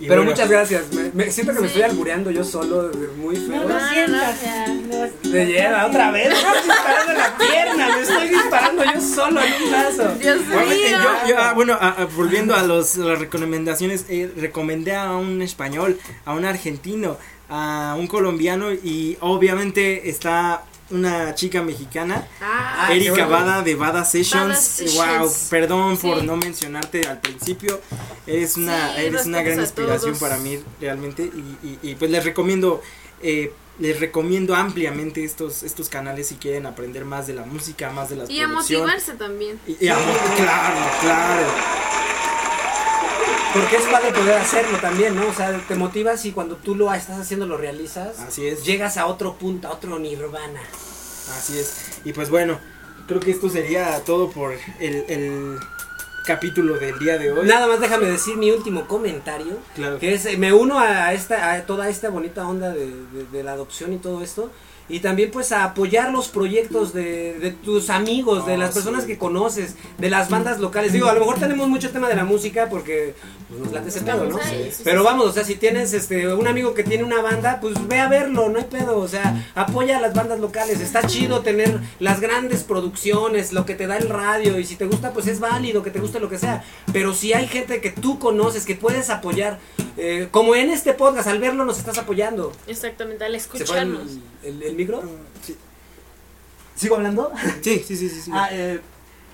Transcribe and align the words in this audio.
Y 0.00 0.06
Pero 0.08 0.22
bueno, 0.22 0.30
muchas 0.30 0.48
gracias. 0.48 0.90
Me, 0.92 1.10
me- 1.12 1.30
siento 1.30 1.52
que 1.52 1.60
me 1.60 1.68
Sí. 1.68 1.74
estoy 1.78 1.90
albureando 1.90 2.30
yo 2.30 2.42
solo, 2.42 2.90
muy 3.18 3.36
No 3.38 3.52
feo. 3.68 3.80
sientas. 3.92 4.36
no, 4.42 4.42
ya. 4.42 4.66
No, 4.68 5.30
Me 5.30 5.46
lleva 5.46 5.86
otra 5.86 6.10
vez. 6.10 6.28
Me 6.30 6.34
estoy 6.34 6.62
disparando 6.64 7.12
la 7.12 7.36
pierna. 7.36 7.88
Me 7.96 8.00
estoy 8.02 8.28
disparando 8.28 8.84
yo 8.84 9.00
solo 9.00 9.40
en 9.42 9.62
un 9.62 9.70
brazo. 9.70 10.14
Dios 10.18 10.38
Bueno, 10.48 10.72
eh, 10.72 10.74
mío. 10.88 10.98
yo, 11.02 11.28
yo, 11.28 11.34
ah, 11.38 11.52
bueno, 11.52 11.76
ah, 11.78 11.94
ah, 11.98 12.06
volviendo 12.16 12.54
a, 12.56 12.62
los, 12.62 12.96
las 12.96 13.18
recomendaciones, 13.18 14.06
eh, 14.08 14.32
recomendé 14.36 14.96
a 14.96 15.12
un 15.16 15.42
español, 15.42 15.98
a 16.24 16.32
un 16.32 16.46
argentino, 16.46 17.18
a 17.50 17.94
un 17.98 18.06
colombiano 18.06 18.72
y 18.72 19.18
obviamente 19.20 20.08
está 20.08 20.62
una 20.90 21.34
chica 21.34 21.62
mexicana, 21.62 22.26
Ah, 22.40 22.86
qué 22.88 22.96
Erika. 22.96 23.26
Bada 23.26 23.62
de 23.62 23.74
Bada 23.74 24.04
Sessions. 24.04 24.48
Bada 24.48 24.54
Sessions. 24.60 25.18
Wow, 25.20 25.32
perdón 25.50 25.96
por 25.98 26.20
Sí. 26.20 26.26
no 26.26 26.36
mencionarte 26.36 27.06
al 27.06 27.20
principio. 27.20 27.80
Eres 28.26 28.56
una, 28.56 28.94
Sí, 28.94 29.02
eres 29.06 29.26
una 29.26 29.42
gran 29.42 29.60
inspiración 29.60 30.12
todos. 30.12 30.18
para 30.18 30.36
mí 30.38 30.58
realmente 30.80 31.22
y, 31.24 31.56
y- 31.66 31.78
y, 31.82 31.94
pues 31.94 32.10
les 32.10 32.24
recomiendo 32.24 32.82
eh, 33.22 33.52
les 33.78 33.98
recomiendo 34.00 34.54
ampliamente 34.54 35.24
estos 35.24 35.62
estos 35.62 35.88
canales 35.88 36.28
si 36.28 36.34
quieren 36.36 36.66
aprender 36.66 37.04
más 37.04 37.26
de 37.26 37.32
la 37.34 37.44
música, 37.46 37.90
más 37.90 38.10
de 38.10 38.16
las 38.16 38.28
y 38.30 38.40
a 38.40 38.48
motivarse 38.48 39.12
también. 39.14 39.58
Y, 39.66 39.84
y 39.84 39.88
a- 39.88 39.96
claro, 40.36 40.76
claro. 41.00 41.46
Porque 43.52 43.76
es 43.76 43.82
padre 43.84 44.12
poder 44.12 44.34
hacerlo 44.36 44.78
también, 44.78 45.16
¿no? 45.16 45.26
O 45.28 45.32
sea, 45.34 45.60
te 45.66 45.74
motivas 45.74 46.24
y 46.24 46.32
cuando 46.32 46.56
tú 46.56 46.74
lo 46.76 46.92
estás 46.94 47.18
haciendo, 47.18 47.46
lo 47.46 47.56
realizas. 47.56 48.18
Así 48.20 48.46
es. 48.46 48.64
Llegas 48.64 48.96
a 48.96 49.06
otro 49.06 49.34
punto, 49.36 49.66
a 49.68 49.72
otro 49.72 49.98
nirvana. 49.98 50.60
Así 51.36 51.58
es. 51.58 52.00
Y 52.04 52.12
pues 52.12 52.30
bueno, 52.30 52.58
creo 53.08 53.18
que 53.20 53.32
esto 53.32 53.48
sería 53.48 54.02
todo 54.04 54.30
por 54.30 54.52
el, 54.78 55.04
el 55.08 55.58
capítulo 56.24 56.78
del 56.78 56.96
día 57.00 57.18
de 57.18 57.32
hoy. 57.32 57.46
Nada 57.46 57.66
más 57.66 57.80
déjame 57.80 58.06
decir 58.06 58.36
mi 58.36 58.52
último 58.52 58.86
comentario. 58.86 59.58
Claro. 59.74 59.98
Que 59.98 60.14
es, 60.14 60.26
eh, 60.26 60.36
me 60.36 60.52
uno 60.52 60.78
a 60.78 61.12
esta, 61.12 61.52
a 61.52 61.66
toda 61.66 61.88
esta 61.88 62.08
bonita 62.08 62.46
onda 62.46 62.70
de, 62.70 62.86
de- 62.86 63.24
de 63.32 63.42
la 63.42 63.52
adopción 63.52 63.92
y 63.92 63.96
todo 63.98 64.22
esto. 64.22 64.50
Y 64.90 65.00
también 65.00 65.30
pues 65.30 65.52
a 65.52 65.64
apoyar 65.64 66.12
los 66.12 66.28
proyectos 66.28 66.92
de, 66.92 67.38
de 67.38 67.50
tus 67.52 67.90
amigos, 67.90 68.46
de 68.46 68.54
Oh, 68.54 68.56
las 68.56 68.74
personas 68.74 69.02
sí. 69.02 69.06
que 69.08 69.18
conoces, 69.18 69.76
de 69.98 70.10
las 70.10 70.28
bandas 70.28 70.60
locales. 70.60 70.92
Digo, 70.92 71.08
a 71.08 71.14
lo 71.14 71.20
mejor 71.20 71.38
tenemos 71.38 71.68
mucho 71.68 71.90
tema 71.90 72.08
de 72.08 72.16
la 72.16 72.24
música 72.24 72.68
porque 72.68 73.14
pues, 73.48 73.60
nos 73.60 73.72
late 73.72 73.88
ese 73.88 74.00
pedo, 74.02 74.26
¿no? 74.26 74.38
Sí, 74.38 74.44
sí, 74.50 74.72
sí, 74.72 74.82
Pero 74.84 75.04
vamos, 75.04 75.26
o 75.26 75.32
sea, 75.32 75.44
si 75.44 75.54
tienes 75.54 75.92
este 75.92 76.32
un 76.34 76.46
amigo 76.46 76.74
que 76.74 76.84
tiene 76.84 77.04
una 77.04 77.22
banda, 77.22 77.58
pues 77.60 77.74
ve 77.88 77.98
a 77.98 78.08
verlo, 78.08 78.48
no 78.48 78.58
hay 78.58 78.64
pedo, 78.64 78.98
o 78.98 79.08
sea, 79.08 79.48
apoya 79.54 79.98
a 79.98 80.00
las 80.00 80.14
bandas 80.14 80.40
locales. 80.40 80.80
Está 80.80 81.06
chido 81.06 81.40
tener 81.40 81.78
las 82.00 82.20
grandes 82.20 82.64
producciones, 82.64 83.52
lo 83.52 83.64
que 83.64 83.74
te 83.74 83.86
da 83.86 83.96
el 83.96 84.08
radio 84.08 84.58
y 84.58 84.64
si 84.64 84.76
te 84.76 84.86
gusta, 84.86 85.12
pues 85.12 85.26
es 85.26 85.40
válido 85.40 85.82
que 85.82 85.90
te 85.90 86.00
guste 86.00 86.20
lo 86.20 86.28
que 86.28 86.38
sea. 86.38 86.64
Pero 86.92 87.14
si 87.14 87.32
hay 87.32 87.46
gente 87.46 87.80
que 87.80 87.90
tú 87.90 88.18
conoces 88.18 88.64
que 88.64 88.74
puedes 88.74 89.10
apoyar, 89.10 89.58
eh, 89.96 90.28
como 90.30 90.54
en 90.54 90.70
este 90.70 90.94
podcast, 90.94 91.28
al 91.28 91.40
verlo 91.40 91.64
nos 91.64 91.78
estás 91.78 91.98
apoyando. 91.98 92.52
Exactamente, 92.66 93.24
al 93.24 93.32
¿Se 93.32 93.48
fue 93.48 93.58
el, 93.58 93.62
escucharnos. 93.62 94.18
Micro? 94.80 95.02
Sí, 95.44 95.56
¿Sigo 96.76 96.96
hablando? 96.96 97.30
sí, 97.62 97.82
sí, 97.86 97.96
sí. 97.96 98.08
sí, 98.08 98.20
sí. 98.22 98.30
Ah, 98.34 98.48
eh, 98.52 98.80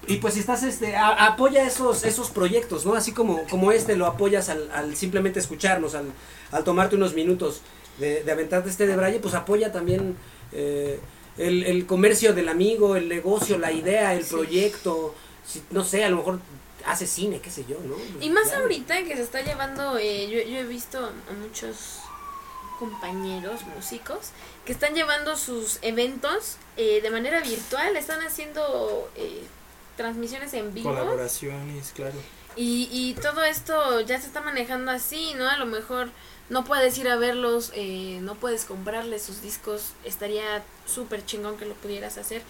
y 0.09 0.17
pues 0.19 0.35
si 0.35 0.41
estás 0.41 0.63
este 0.63 0.95
a- 0.97 1.27
apoya 1.27 1.67
esos 1.67 2.05
esos 2.05 2.31
proyectos 2.31 2.87
no 2.87 2.95
así 2.95 3.11
como 3.13 3.43
como 3.49 3.73
este 3.73 3.97
lo 3.97 4.07
apoyas 4.07 4.49
al, 4.49 4.71
al 4.71 4.95
simplemente 4.97 5.41
escucharnos 5.41 5.95
al, 5.97 6.07
al 6.53 6.63
tomarte 6.63 6.95
unos 6.95 7.15
minutos 7.15 7.61
de, 7.99 8.23
de 8.23 8.31
aventarte 8.33 8.71
este 8.71 8.87
de 8.87 8.95
braille 8.97 9.19
pues 9.19 9.35
apoya 9.35 9.73
también 9.73 10.17
eh, 10.53 11.01
el, 11.39 11.65
el 11.65 11.87
comercio 11.87 12.35
del 12.35 12.49
amigo 12.49 12.95
el 12.95 13.09
negocio 13.09 13.59
la 13.59 13.73
idea 13.73 14.15
el 14.15 14.23
Sí. 14.25 14.31
proyecto 14.31 15.15
si- 15.45 15.63
no 15.73 15.83
sé 15.83 16.05
a 16.05 16.09
lo 16.09 16.19
mejor 16.19 16.39
hace 16.85 17.07
cine 17.09 17.41
qué 17.41 17.51
sé 17.51 17.65
yo 17.69 17.77
no 17.85 17.97
Y 18.25 18.31
más 18.31 18.51
Ya. 18.51 18.59
ahorita 18.59 19.03
que 19.03 19.17
se 19.17 19.23
está 19.23 19.43
llevando, 19.43 19.99
eh, 19.99 20.29
yo, 20.31 20.39
yo 20.49 20.59
he 20.61 20.65
visto 20.67 20.99
a 21.05 21.33
muchos 21.43 21.99
compañeros 22.79 23.63
músicos 23.75 24.31
que 24.65 24.73
están 24.73 24.95
llevando 24.95 25.37
sus 25.37 25.79
eventos 25.83 26.57
eh, 26.77 27.01
de 27.03 27.11
manera 27.11 27.41
virtual, 27.41 27.97
están 27.97 28.21
haciendo 28.23 29.11
eh, 29.17 29.43
transmisiones 29.97 30.53
en 30.55 30.73
vivo 30.75 30.91
Colaboraciones, 30.91 31.93
claro. 31.95 32.17
y, 32.55 32.89
y 32.91 33.15
todo 33.21 33.43
esto 33.45 34.01
ya 34.03 34.21
se 34.21 34.27
está 34.27 34.41
manejando 34.41 34.91
así, 34.91 35.35
¿no? 35.37 35.49
A 35.49 35.57
lo 35.57 35.67
mejor 35.67 36.11
no 36.49 36.65
puedes 36.65 36.97
ir 36.99 37.09
a 37.09 37.17
verlos, 37.17 37.73
eh, 37.75 38.19
no 38.23 38.35
puedes 38.37 38.65
comprarles 38.65 39.23
sus 39.23 39.43
discos, 39.43 39.93
estaría 40.05 40.63
súper 40.87 41.25
chingón 41.25 41.57
que 41.57 41.67
lo 41.67 41.75
pudieras 41.75 42.19
hacer. 42.19 42.43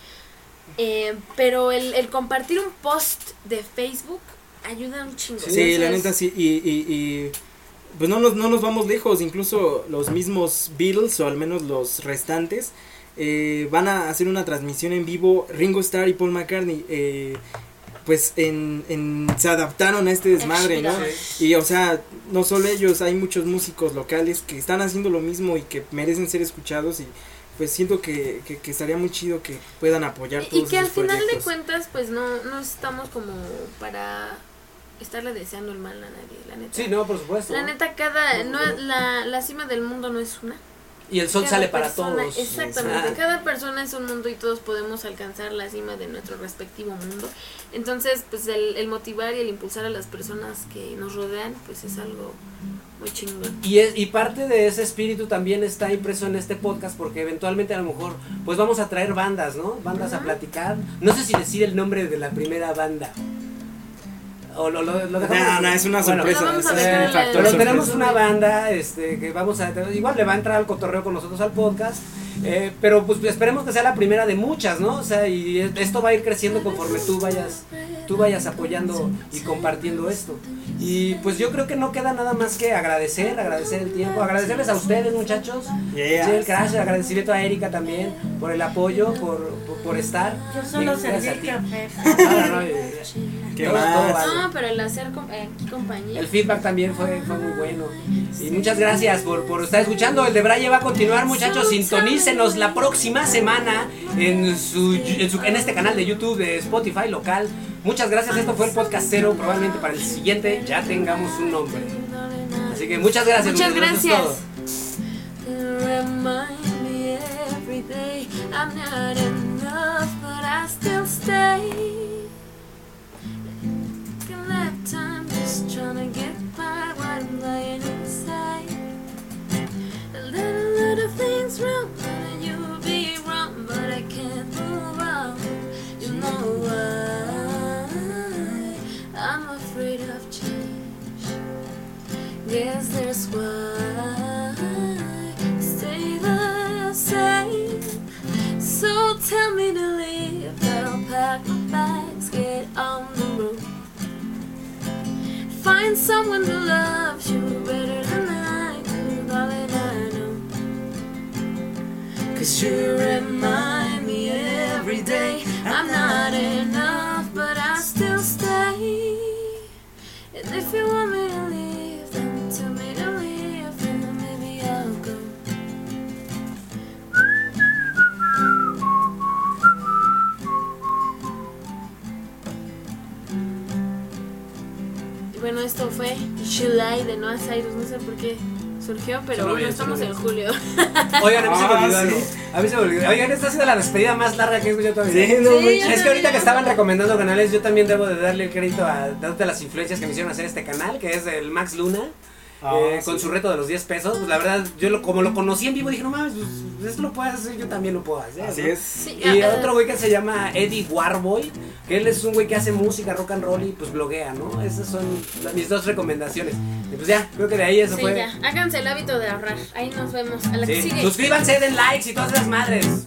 Eh, 0.79 1.15
pero 1.37 1.71
el, 1.71 1.95
el 1.95 2.09
compartir 2.11 2.59
un 2.59 2.73
post 2.83 3.23
de 3.45 3.63
Facebook 3.63 4.21
ayuda 4.65 5.05
un 5.05 5.17
chingo. 5.17 5.41
Sí, 5.41 5.79
la 5.79 5.91
neta 5.91 6.13
sí. 6.13 6.33
Y, 6.37 6.49
y, 6.49 6.87
y, 6.93 7.33
pues 7.99 8.09
no 8.11 8.21
nos, 8.21 8.35
no 8.37 8.49
nos 8.49 8.61
vamos 8.61 8.87
lejos. 8.87 9.21
Incluso 9.21 9.85
los 9.89 10.11
mismos 10.11 10.71
Beatles, 10.79 11.19
o 11.21 11.27
al 11.27 11.37
menos 11.37 11.63
los 11.63 12.05
restantes, 12.05 12.73
eh, 13.17 13.69
van 13.71 13.89
a 13.89 14.11
hacer 14.11 14.29
una 14.29 14.45
transmisión 14.45 14.93
en 14.93 15.05
vivo. 15.07 15.47
Ringo 15.51 15.81
Starr 15.81 16.09
y 16.09 16.13
Paul 16.15 16.33
McCartney, 16.33 16.85
eh, 16.89 17.37
pues 18.05 18.35
en, 18.37 18.85
en- 18.89 19.27
se 19.39 19.49
adaptaron 19.49 20.07
a 20.07 20.13
este 20.13 20.29
desmadre, 20.29 20.81
¿no? 20.83 20.93
Y 21.41 21.55
o 21.57 21.63
sea, 21.63 22.03
no 22.31 22.45
solo 22.45 22.69
ellos, 22.69 23.03
hay 23.03 23.15
muchos 23.15 23.47
músicos 23.47 23.95
locales 23.95 24.43
que 24.47 24.57
están 24.59 24.81
haciendo 24.81 25.11
lo 25.11 25.21
mismo 25.21 25.57
y 25.57 25.63
que 25.63 25.83
merecen 25.91 26.29
ser 26.31 26.41
escuchados 26.43 27.01
y 27.01 27.07
pues 27.59 27.71
siento 27.73 28.01
que, 28.03 28.43
que, 28.47 28.59
que 28.59 28.71
estaría 28.71 28.97
muy 28.99 29.09
chido 29.11 29.43
que 29.43 29.57
puedan 29.81 30.05
apoyar 30.05 30.43
Y- 30.43 30.47
todos 30.51 30.63
Y 30.65 30.67
que 30.71 30.79
al 30.79 30.87
final 30.89 31.19
de 31.33 31.39
cuentas, 31.41 31.89
pues 31.91 32.11
no, 32.11 32.45
no 32.45 32.61
estamos 32.61 33.09
como 33.09 33.33
para 33.81 34.39
estarle 35.01 35.33
deseando 35.35 35.73
el 35.73 35.79
mal 35.79 35.97
a 35.97 36.09
nadie, 36.11 36.39
la 36.49 36.57
neta. 36.57 36.75
sí 36.75 36.89
no 36.89 37.07
por 37.07 37.19
supuesto 37.19 37.53
La 37.53 37.63
neta, 37.63 37.95
cada, 37.95 38.43
No, 38.45 38.59
no, 38.61 38.67
no. 38.67 38.77
la, 38.83 39.27
la 39.27 39.43
cima 39.43 39.67
del 39.67 39.83
mundo 39.83 40.11
no 40.11 40.19
es 40.21 40.39
una. 40.43 40.57
y 41.11 41.21
el 41.21 41.29
sol 41.29 41.45
Cada 41.45 41.57
sale 41.57 41.69
para 41.69 41.87
persona- 41.87 42.23
todos 42.23 42.39
Exactamente, 42.39 43.09
Ah. 43.11 43.15
cada 43.17 43.43
persona 43.45 43.83
es 43.85 43.93
un 43.95 44.07
mundo 44.07 44.29
y 44.29 44.35
todos 44.35 44.59
podemos 44.61 45.05
alcanzar 45.05 45.53
la 45.53 45.69
cima 45.69 45.97
de 45.97 46.09
nuestro 46.09 46.37
respectivo 46.39 46.91
mundo. 46.97 47.29
Entonces, 47.73 48.25
pues 48.31 48.49
el, 48.49 48.77
el 48.77 48.89
motivar 48.89 49.35
y 49.35 49.41
el 49.41 49.49
impulsar 49.49 49.85
a 49.85 49.91
las 49.91 50.07
personas 50.07 50.67
que 50.73 50.97
nos 50.97 51.15
rodean, 51.15 51.55
pues 51.67 51.85
es 51.85 51.99
algo 51.99 52.33
muy 52.99 53.11
chingón. 53.11 53.55
Y, 53.63 53.79
es, 53.81 53.97
y 53.97 54.07
parte 54.07 54.49
de 54.49 54.67
ese 54.67 54.83
espíritu 54.83 55.27
también 55.27 55.63
está 55.63 55.93
impreso 55.93 56.27
en 56.27 56.35
este 56.37 56.57
podcast 56.57 56.97
porque 56.97 57.21
eventualmente 57.21 57.75
a 57.75 57.79
lo 57.79 57.85
mejor 57.93 58.15
pues 58.47 58.57
vamos 58.59 58.79
a 58.81 58.89
traer 58.89 59.13
bandas, 59.15 59.55
¿no? 59.57 59.79
Bandas 59.85 60.13
a 60.15 60.21
platicar. 60.21 60.77
No 61.03 61.15
sé 61.15 61.23
si 61.25 61.35
decir 61.35 61.63
el 61.65 61.77
nombre 61.77 62.07
de 62.07 62.17
la 62.19 62.31
primera 62.31 62.73
banda. 62.73 63.13
O 64.57 64.71
lo, 64.71 64.83
lo, 64.83 65.05
lo 65.07 65.21
dejamos 65.21 65.47
No, 65.47 65.61
no, 65.61 65.69
es 65.69 65.85
una 65.85 66.03
Bueno, 66.03 66.23
sorpresa. 66.23 66.45
Vamos 66.45 66.67
a 66.67 66.71
es 66.71 66.77
dejar 66.77 66.95
un 66.95 67.01
en 67.01 67.05
la- 67.07 67.13
factor 67.13 67.33
Pero 67.33 67.45
sorpresa. 67.51 67.59
tenemos 67.59 67.89
una 67.95 68.13
banda 68.13 68.71
este, 68.71 69.19
que 69.19 69.33
vamos 69.33 69.61
a. 69.61 69.73
Igual 69.93 70.17
le 70.17 70.25
va 70.25 70.33
a 70.33 70.37
entrar 70.37 70.57
al 70.57 70.67
cotorreo 70.67 71.05
con 71.05 71.15
nosotros 71.15 71.41
al 71.41 71.53
podcast. 71.53 71.99
eh, 72.45 72.71
pero 72.83 73.07
pues 73.07 73.23
esperemos 73.25 73.65
que 73.65 73.73
sea 73.73 73.83
la 73.83 73.95
primera 73.95 74.27
de 74.27 74.35
muchas, 74.35 74.79
¿no? 74.79 74.97
O 74.97 75.03
sea, 75.03 75.27
y 75.27 75.59
es- 75.61 75.71
esto 75.77 76.03
va 76.03 76.11
a 76.11 76.15
ir 76.15 76.23
creciendo 76.23 76.63
conforme 76.63 76.99
tú 76.99 77.19
vayas, 77.19 77.63
tú 78.07 78.17
vayas 78.19 78.47
apoyando 78.47 79.11
y 79.33 79.41
compartiendo 79.41 80.11
esto. 80.11 80.39
Y 80.79 81.15
pues 81.17 81.39
yo 81.39 81.51
creo 81.51 81.67
que 81.67 81.77
no 81.77 81.93
queda 81.93 82.13
nada 82.13 82.35
más 82.35 82.59
que 82.59 82.75
agradecer, 82.75 83.41
agradecer 83.41 83.81
el 83.83 83.93
tiempo, 83.95 84.23
agradecerles 84.23 84.69
a 84.69 84.75
ustedes, 84.75 85.15
muchachos. 85.15 85.65
Yeah. 85.95 86.27
Sí, 86.27 86.31
el 86.33 86.45
crash, 86.45 86.77
agradecimiento 86.77 87.33
a 87.33 87.41
Erika 87.43 87.71
también 87.71 88.15
por 88.39 88.53
el 88.53 88.61
apoyo, 88.61 89.15
por, 89.15 89.49
por, 89.67 89.77
por 89.79 89.97
estar. 89.97 90.37
Yo 90.55 90.63
solo 90.69 90.97
serví 90.99 91.29
el 91.29 91.41
café. 91.41 91.89
No, 92.05 92.31
no, 92.49 92.61
no, 92.61 92.67
¿Qué 93.57 93.65
todo- 93.65 93.73
más? 93.75 93.95
todo 93.95 94.13
vale. 94.13 94.46
No, 94.47 94.53
pero 94.53 94.69
el 94.69 94.79
hacer 94.81 95.11
com- 95.13 95.29
eh, 95.31 95.49
aquí 95.55 95.67
compañía. 95.67 96.21
El 96.21 96.29
feedback 96.29 96.63
también 96.63 96.95
fue, 96.95 97.21
fue 97.27 97.37
muy 97.37 97.53
bueno. 97.59 97.85
Y 98.41 98.51
muchas 98.51 98.79
gracias 98.79 99.23
por, 99.23 99.45
por 99.45 99.63
estar 99.65 99.81
escuchando. 99.81 100.25
El 100.25 100.33
de 100.35 100.43
Braille 100.43 100.69
va 100.69 100.77
a 100.77 100.81
continuar, 100.81 101.27
muchachos. 101.27 101.69
Sintonícenos 101.71 102.57
la 102.57 102.73
próxima 102.75 103.27
semana 103.27 103.89
en, 104.17 104.57
su, 104.57 104.95
en, 104.95 105.29
su- 105.31 105.43
en 105.43 105.57
este 105.57 105.75
canal 105.75 105.97
de 105.97 106.07
YouTube 106.07 106.37
de 106.39 106.59
Spotify 106.59 107.09
local. 107.09 107.49
Muchas 107.83 108.09
gracias. 108.11 108.37
Esto 108.37 108.55
fue 108.55 108.67
el 108.67 108.73
podcast 108.73 109.07
cero. 109.11 109.35
Probablemente 109.37 109.79
para 109.79 109.95
el 109.95 110.01
siguiente 110.01 110.63
ya 110.67 110.83
tengamos 110.83 111.33
un 111.41 111.51
nombre. 111.51 111.81
Así 112.73 112.87
que 112.87 112.99
muchas 112.99 113.27
gracias. 113.27 113.53
Muchas 113.55 113.75
gracias. 113.75 114.23
todo. 114.23 114.37
Remind 115.81 116.83
me 116.83 117.15
every 117.57 117.83
day 117.83 118.27
I'm 118.53 118.75
not 118.77 119.17
enough, 119.17 120.09
but 120.23 120.45
I 120.45 120.67
still 120.69 121.05
stay. 121.07 122.16
Time 124.91 125.29
just 125.31 125.75
trying 125.75 125.97
to 125.97 126.07
get 126.17 126.37
by 126.57 126.93
while 126.95 127.19
I'm 127.19 127.41
lying 127.41 127.83
inside. 127.83 128.71
A 130.15 130.21
little, 130.31 130.71
little 130.79 131.11
things 131.11 131.61
wrong, 131.61 131.91
and 132.05 132.45
you'll 132.45 132.79
be 132.79 133.19
wrong, 133.27 133.65
but 133.67 133.91
I 133.91 134.03
can't 134.03 134.47
move 134.55 135.01
on. 135.01 135.41
You 135.99 136.13
know 136.13 136.61
why? 136.63 137.89
I'm 139.17 139.49
afraid 139.49 140.03
of 140.03 140.31
change. 140.31 141.25
Guess 142.49 142.89
that's 142.91 143.27
why 143.35 144.55
stay 145.59 146.19
the 146.19 146.93
same. 146.95 147.83
So 148.61 149.17
tell 149.19 149.51
me 149.53 149.73
to 149.75 149.97
leave, 149.97 150.63
I'll 150.63 151.03
pack 151.11 151.45
my 151.49 151.57
bags, 151.73 152.31
get 152.31 152.69
on 152.77 153.13
the 153.15 153.25
road. 153.43 153.66
Find 155.67 155.99
someone 155.99 156.45
who 156.45 156.59
loves 156.61 157.29
you 157.29 157.41
better 157.67 158.01
than 158.05 158.29
I 158.29 158.81
do, 158.83 159.27
darling, 159.27 159.71
I 159.73 160.11
know. 160.15 160.35
Cause 162.37 162.63
you 162.63 162.97
remind 162.97 164.07
me 164.07 164.31
every 164.31 165.03
day 165.03 165.43
I'm 165.65 165.89
not 165.89 166.35
enough, 166.35 166.96
esto 185.67 185.91
fue 185.91 186.17
July 186.45 187.05
de 187.07 187.17
Noah 187.17 187.39
Cyrus, 187.39 187.75
no 187.75 187.87
sé 187.87 187.99
por 187.99 188.15
qué 188.15 188.37
surgió, 188.85 189.21
pero 189.27 189.43
Solo 189.43 189.55
bueno, 189.55 189.57
bien, 189.57 189.71
estamos 189.71 190.01
en 190.01 190.15
julio. 190.15 190.51
Oigan, 191.23 191.45
a 191.47 191.51
mí 191.51 191.57
se 191.57 191.63
me 191.63 191.75
Ah, 191.75 191.81
olvidó 191.83 191.99
algo. 191.99 192.17
A 192.55 192.61
mí 192.63 192.69
se 192.69 192.77
me 192.77 192.83
olvidó. 192.83 193.09
Oigan, 193.09 193.33
esta 193.33 193.49
ha 193.49 193.51
sido 193.51 193.65
la 193.67 193.77
despedida 193.77 194.15
más 194.15 194.37
larga 194.37 194.61
que 194.61 194.69
he 194.69 194.71
escuchado 194.71 194.95
todavía. 194.95 195.27
Sí, 195.27 195.35
no, 195.41 195.51
Sí, 195.59 195.81
Es 195.81 196.03
que 196.03 196.09
ahorita 196.09 196.31
que 196.31 196.39
estaban 196.39 196.65
recomendando 196.65 197.19
canales, 197.19 197.51
yo 197.51 197.61
también 197.61 197.89
debo 197.89 198.07
de 198.07 198.15
darle 198.17 198.45
el 198.45 198.51
crédito 198.51 198.85
a 198.85 199.09
dándote 199.09 199.45
las 199.45 199.61
influencias 199.63 199.99
que 199.99 200.07
me 200.07 200.13
hicieron 200.13 200.31
hacer 200.31 200.45
este 200.45 200.63
canal, 200.65 200.99
que 200.99 201.11
es 201.11 201.27
el 201.27 201.51
Max 201.51 201.75
Luna, 201.75 202.01
Ah, 202.69 202.79
eh, 202.79 202.99
sí. 203.01 203.05
con 203.05 203.21
su 203.21 203.31
reto 203.31 203.51
de 203.51 203.57
los 203.57 203.69
10 203.69 203.85
pesos. 203.85 204.17
Pues 204.19 204.29
la 204.29 204.39
verdad, 204.39 204.67
yo 204.79 204.91
lo, 204.91 205.03
como 205.03 205.23
lo 205.23 205.33
conocí 205.35 205.67
en 205.69 205.75
vivo, 205.75 205.91
dije, 205.91 206.03
no 206.03 206.11
mames, 206.11 206.33
pues, 206.35 206.91
esto 206.91 207.03
lo 207.03 207.13
puedes 207.13 207.35
hacer, 207.35 207.57
yo 207.57 207.67
también 207.69 207.95
lo 207.95 208.03
puedo 208.05 208.21
hacer. 208.21 208.45
Así 208.45 208.63
¿no? 208.63 208.69
es. 208.69 208.79
Sí, 208.79 209.19
Y 209.25 209.41
ah, 209.43 209.55
otro 209.59 209.73
güey 209.75 209.87
que 209.87 209.97
se 209.97 210.11
llama 210.11 210.51
Eddie 210.55 210.87
Warboy, 210.91 211.51
que 211.89 211.97
él 211.97 212.07
es 212.07 212.23
un 212.25 212.35
güey 212.35 212.47
que 212.47 212.57
hace 212.57 212.73
música, 212.73 213.15
rock 213.15 213.31
and 213.33 213.45
roll 213.45 213.63
y 213.63 213.73
pues 213.73 213.93
bloguea, 213.93 214.35
¿no? 214.35 214.61
Esas 214.63 214.89
son 214.89 215.05
mis 215.55 215.69
dos 215.69 215.85
recomendaciones. 215.87 216.55
Y 216.93 216.97
pues 216.97 217.09
ya, 217.09 217.29
creo 217.37 217.49
que 217.49 217.57
de 217.57 217.65
ahí 217.65 217.81
eso 217.81 217.97
Sí, 217.97 218.03
fue. 218.03 218.15
ya. 218.17 218.33
Háganse 218.43 218.79
el 218.79 218.87
hábito 218.87 219.19
de 219.19 219.29
ahorrar. 219.29 219.57
Ahí 219.75 219.91
nos 219.91 220.13
vemos. 220.13 220.45
A 220.47 220.57
la 220.57 220.67
que 220.67 220.83
Sí. 220.83 220.91
sigue. 220.91 221.03
Suscríbanse, 221.03 221.59
den 221.59 221.75
likes 221.77 222.11
y 222.11 222.15
todas 222.15 222.33
esas 222.33 222.47
madres. 222.47 223.07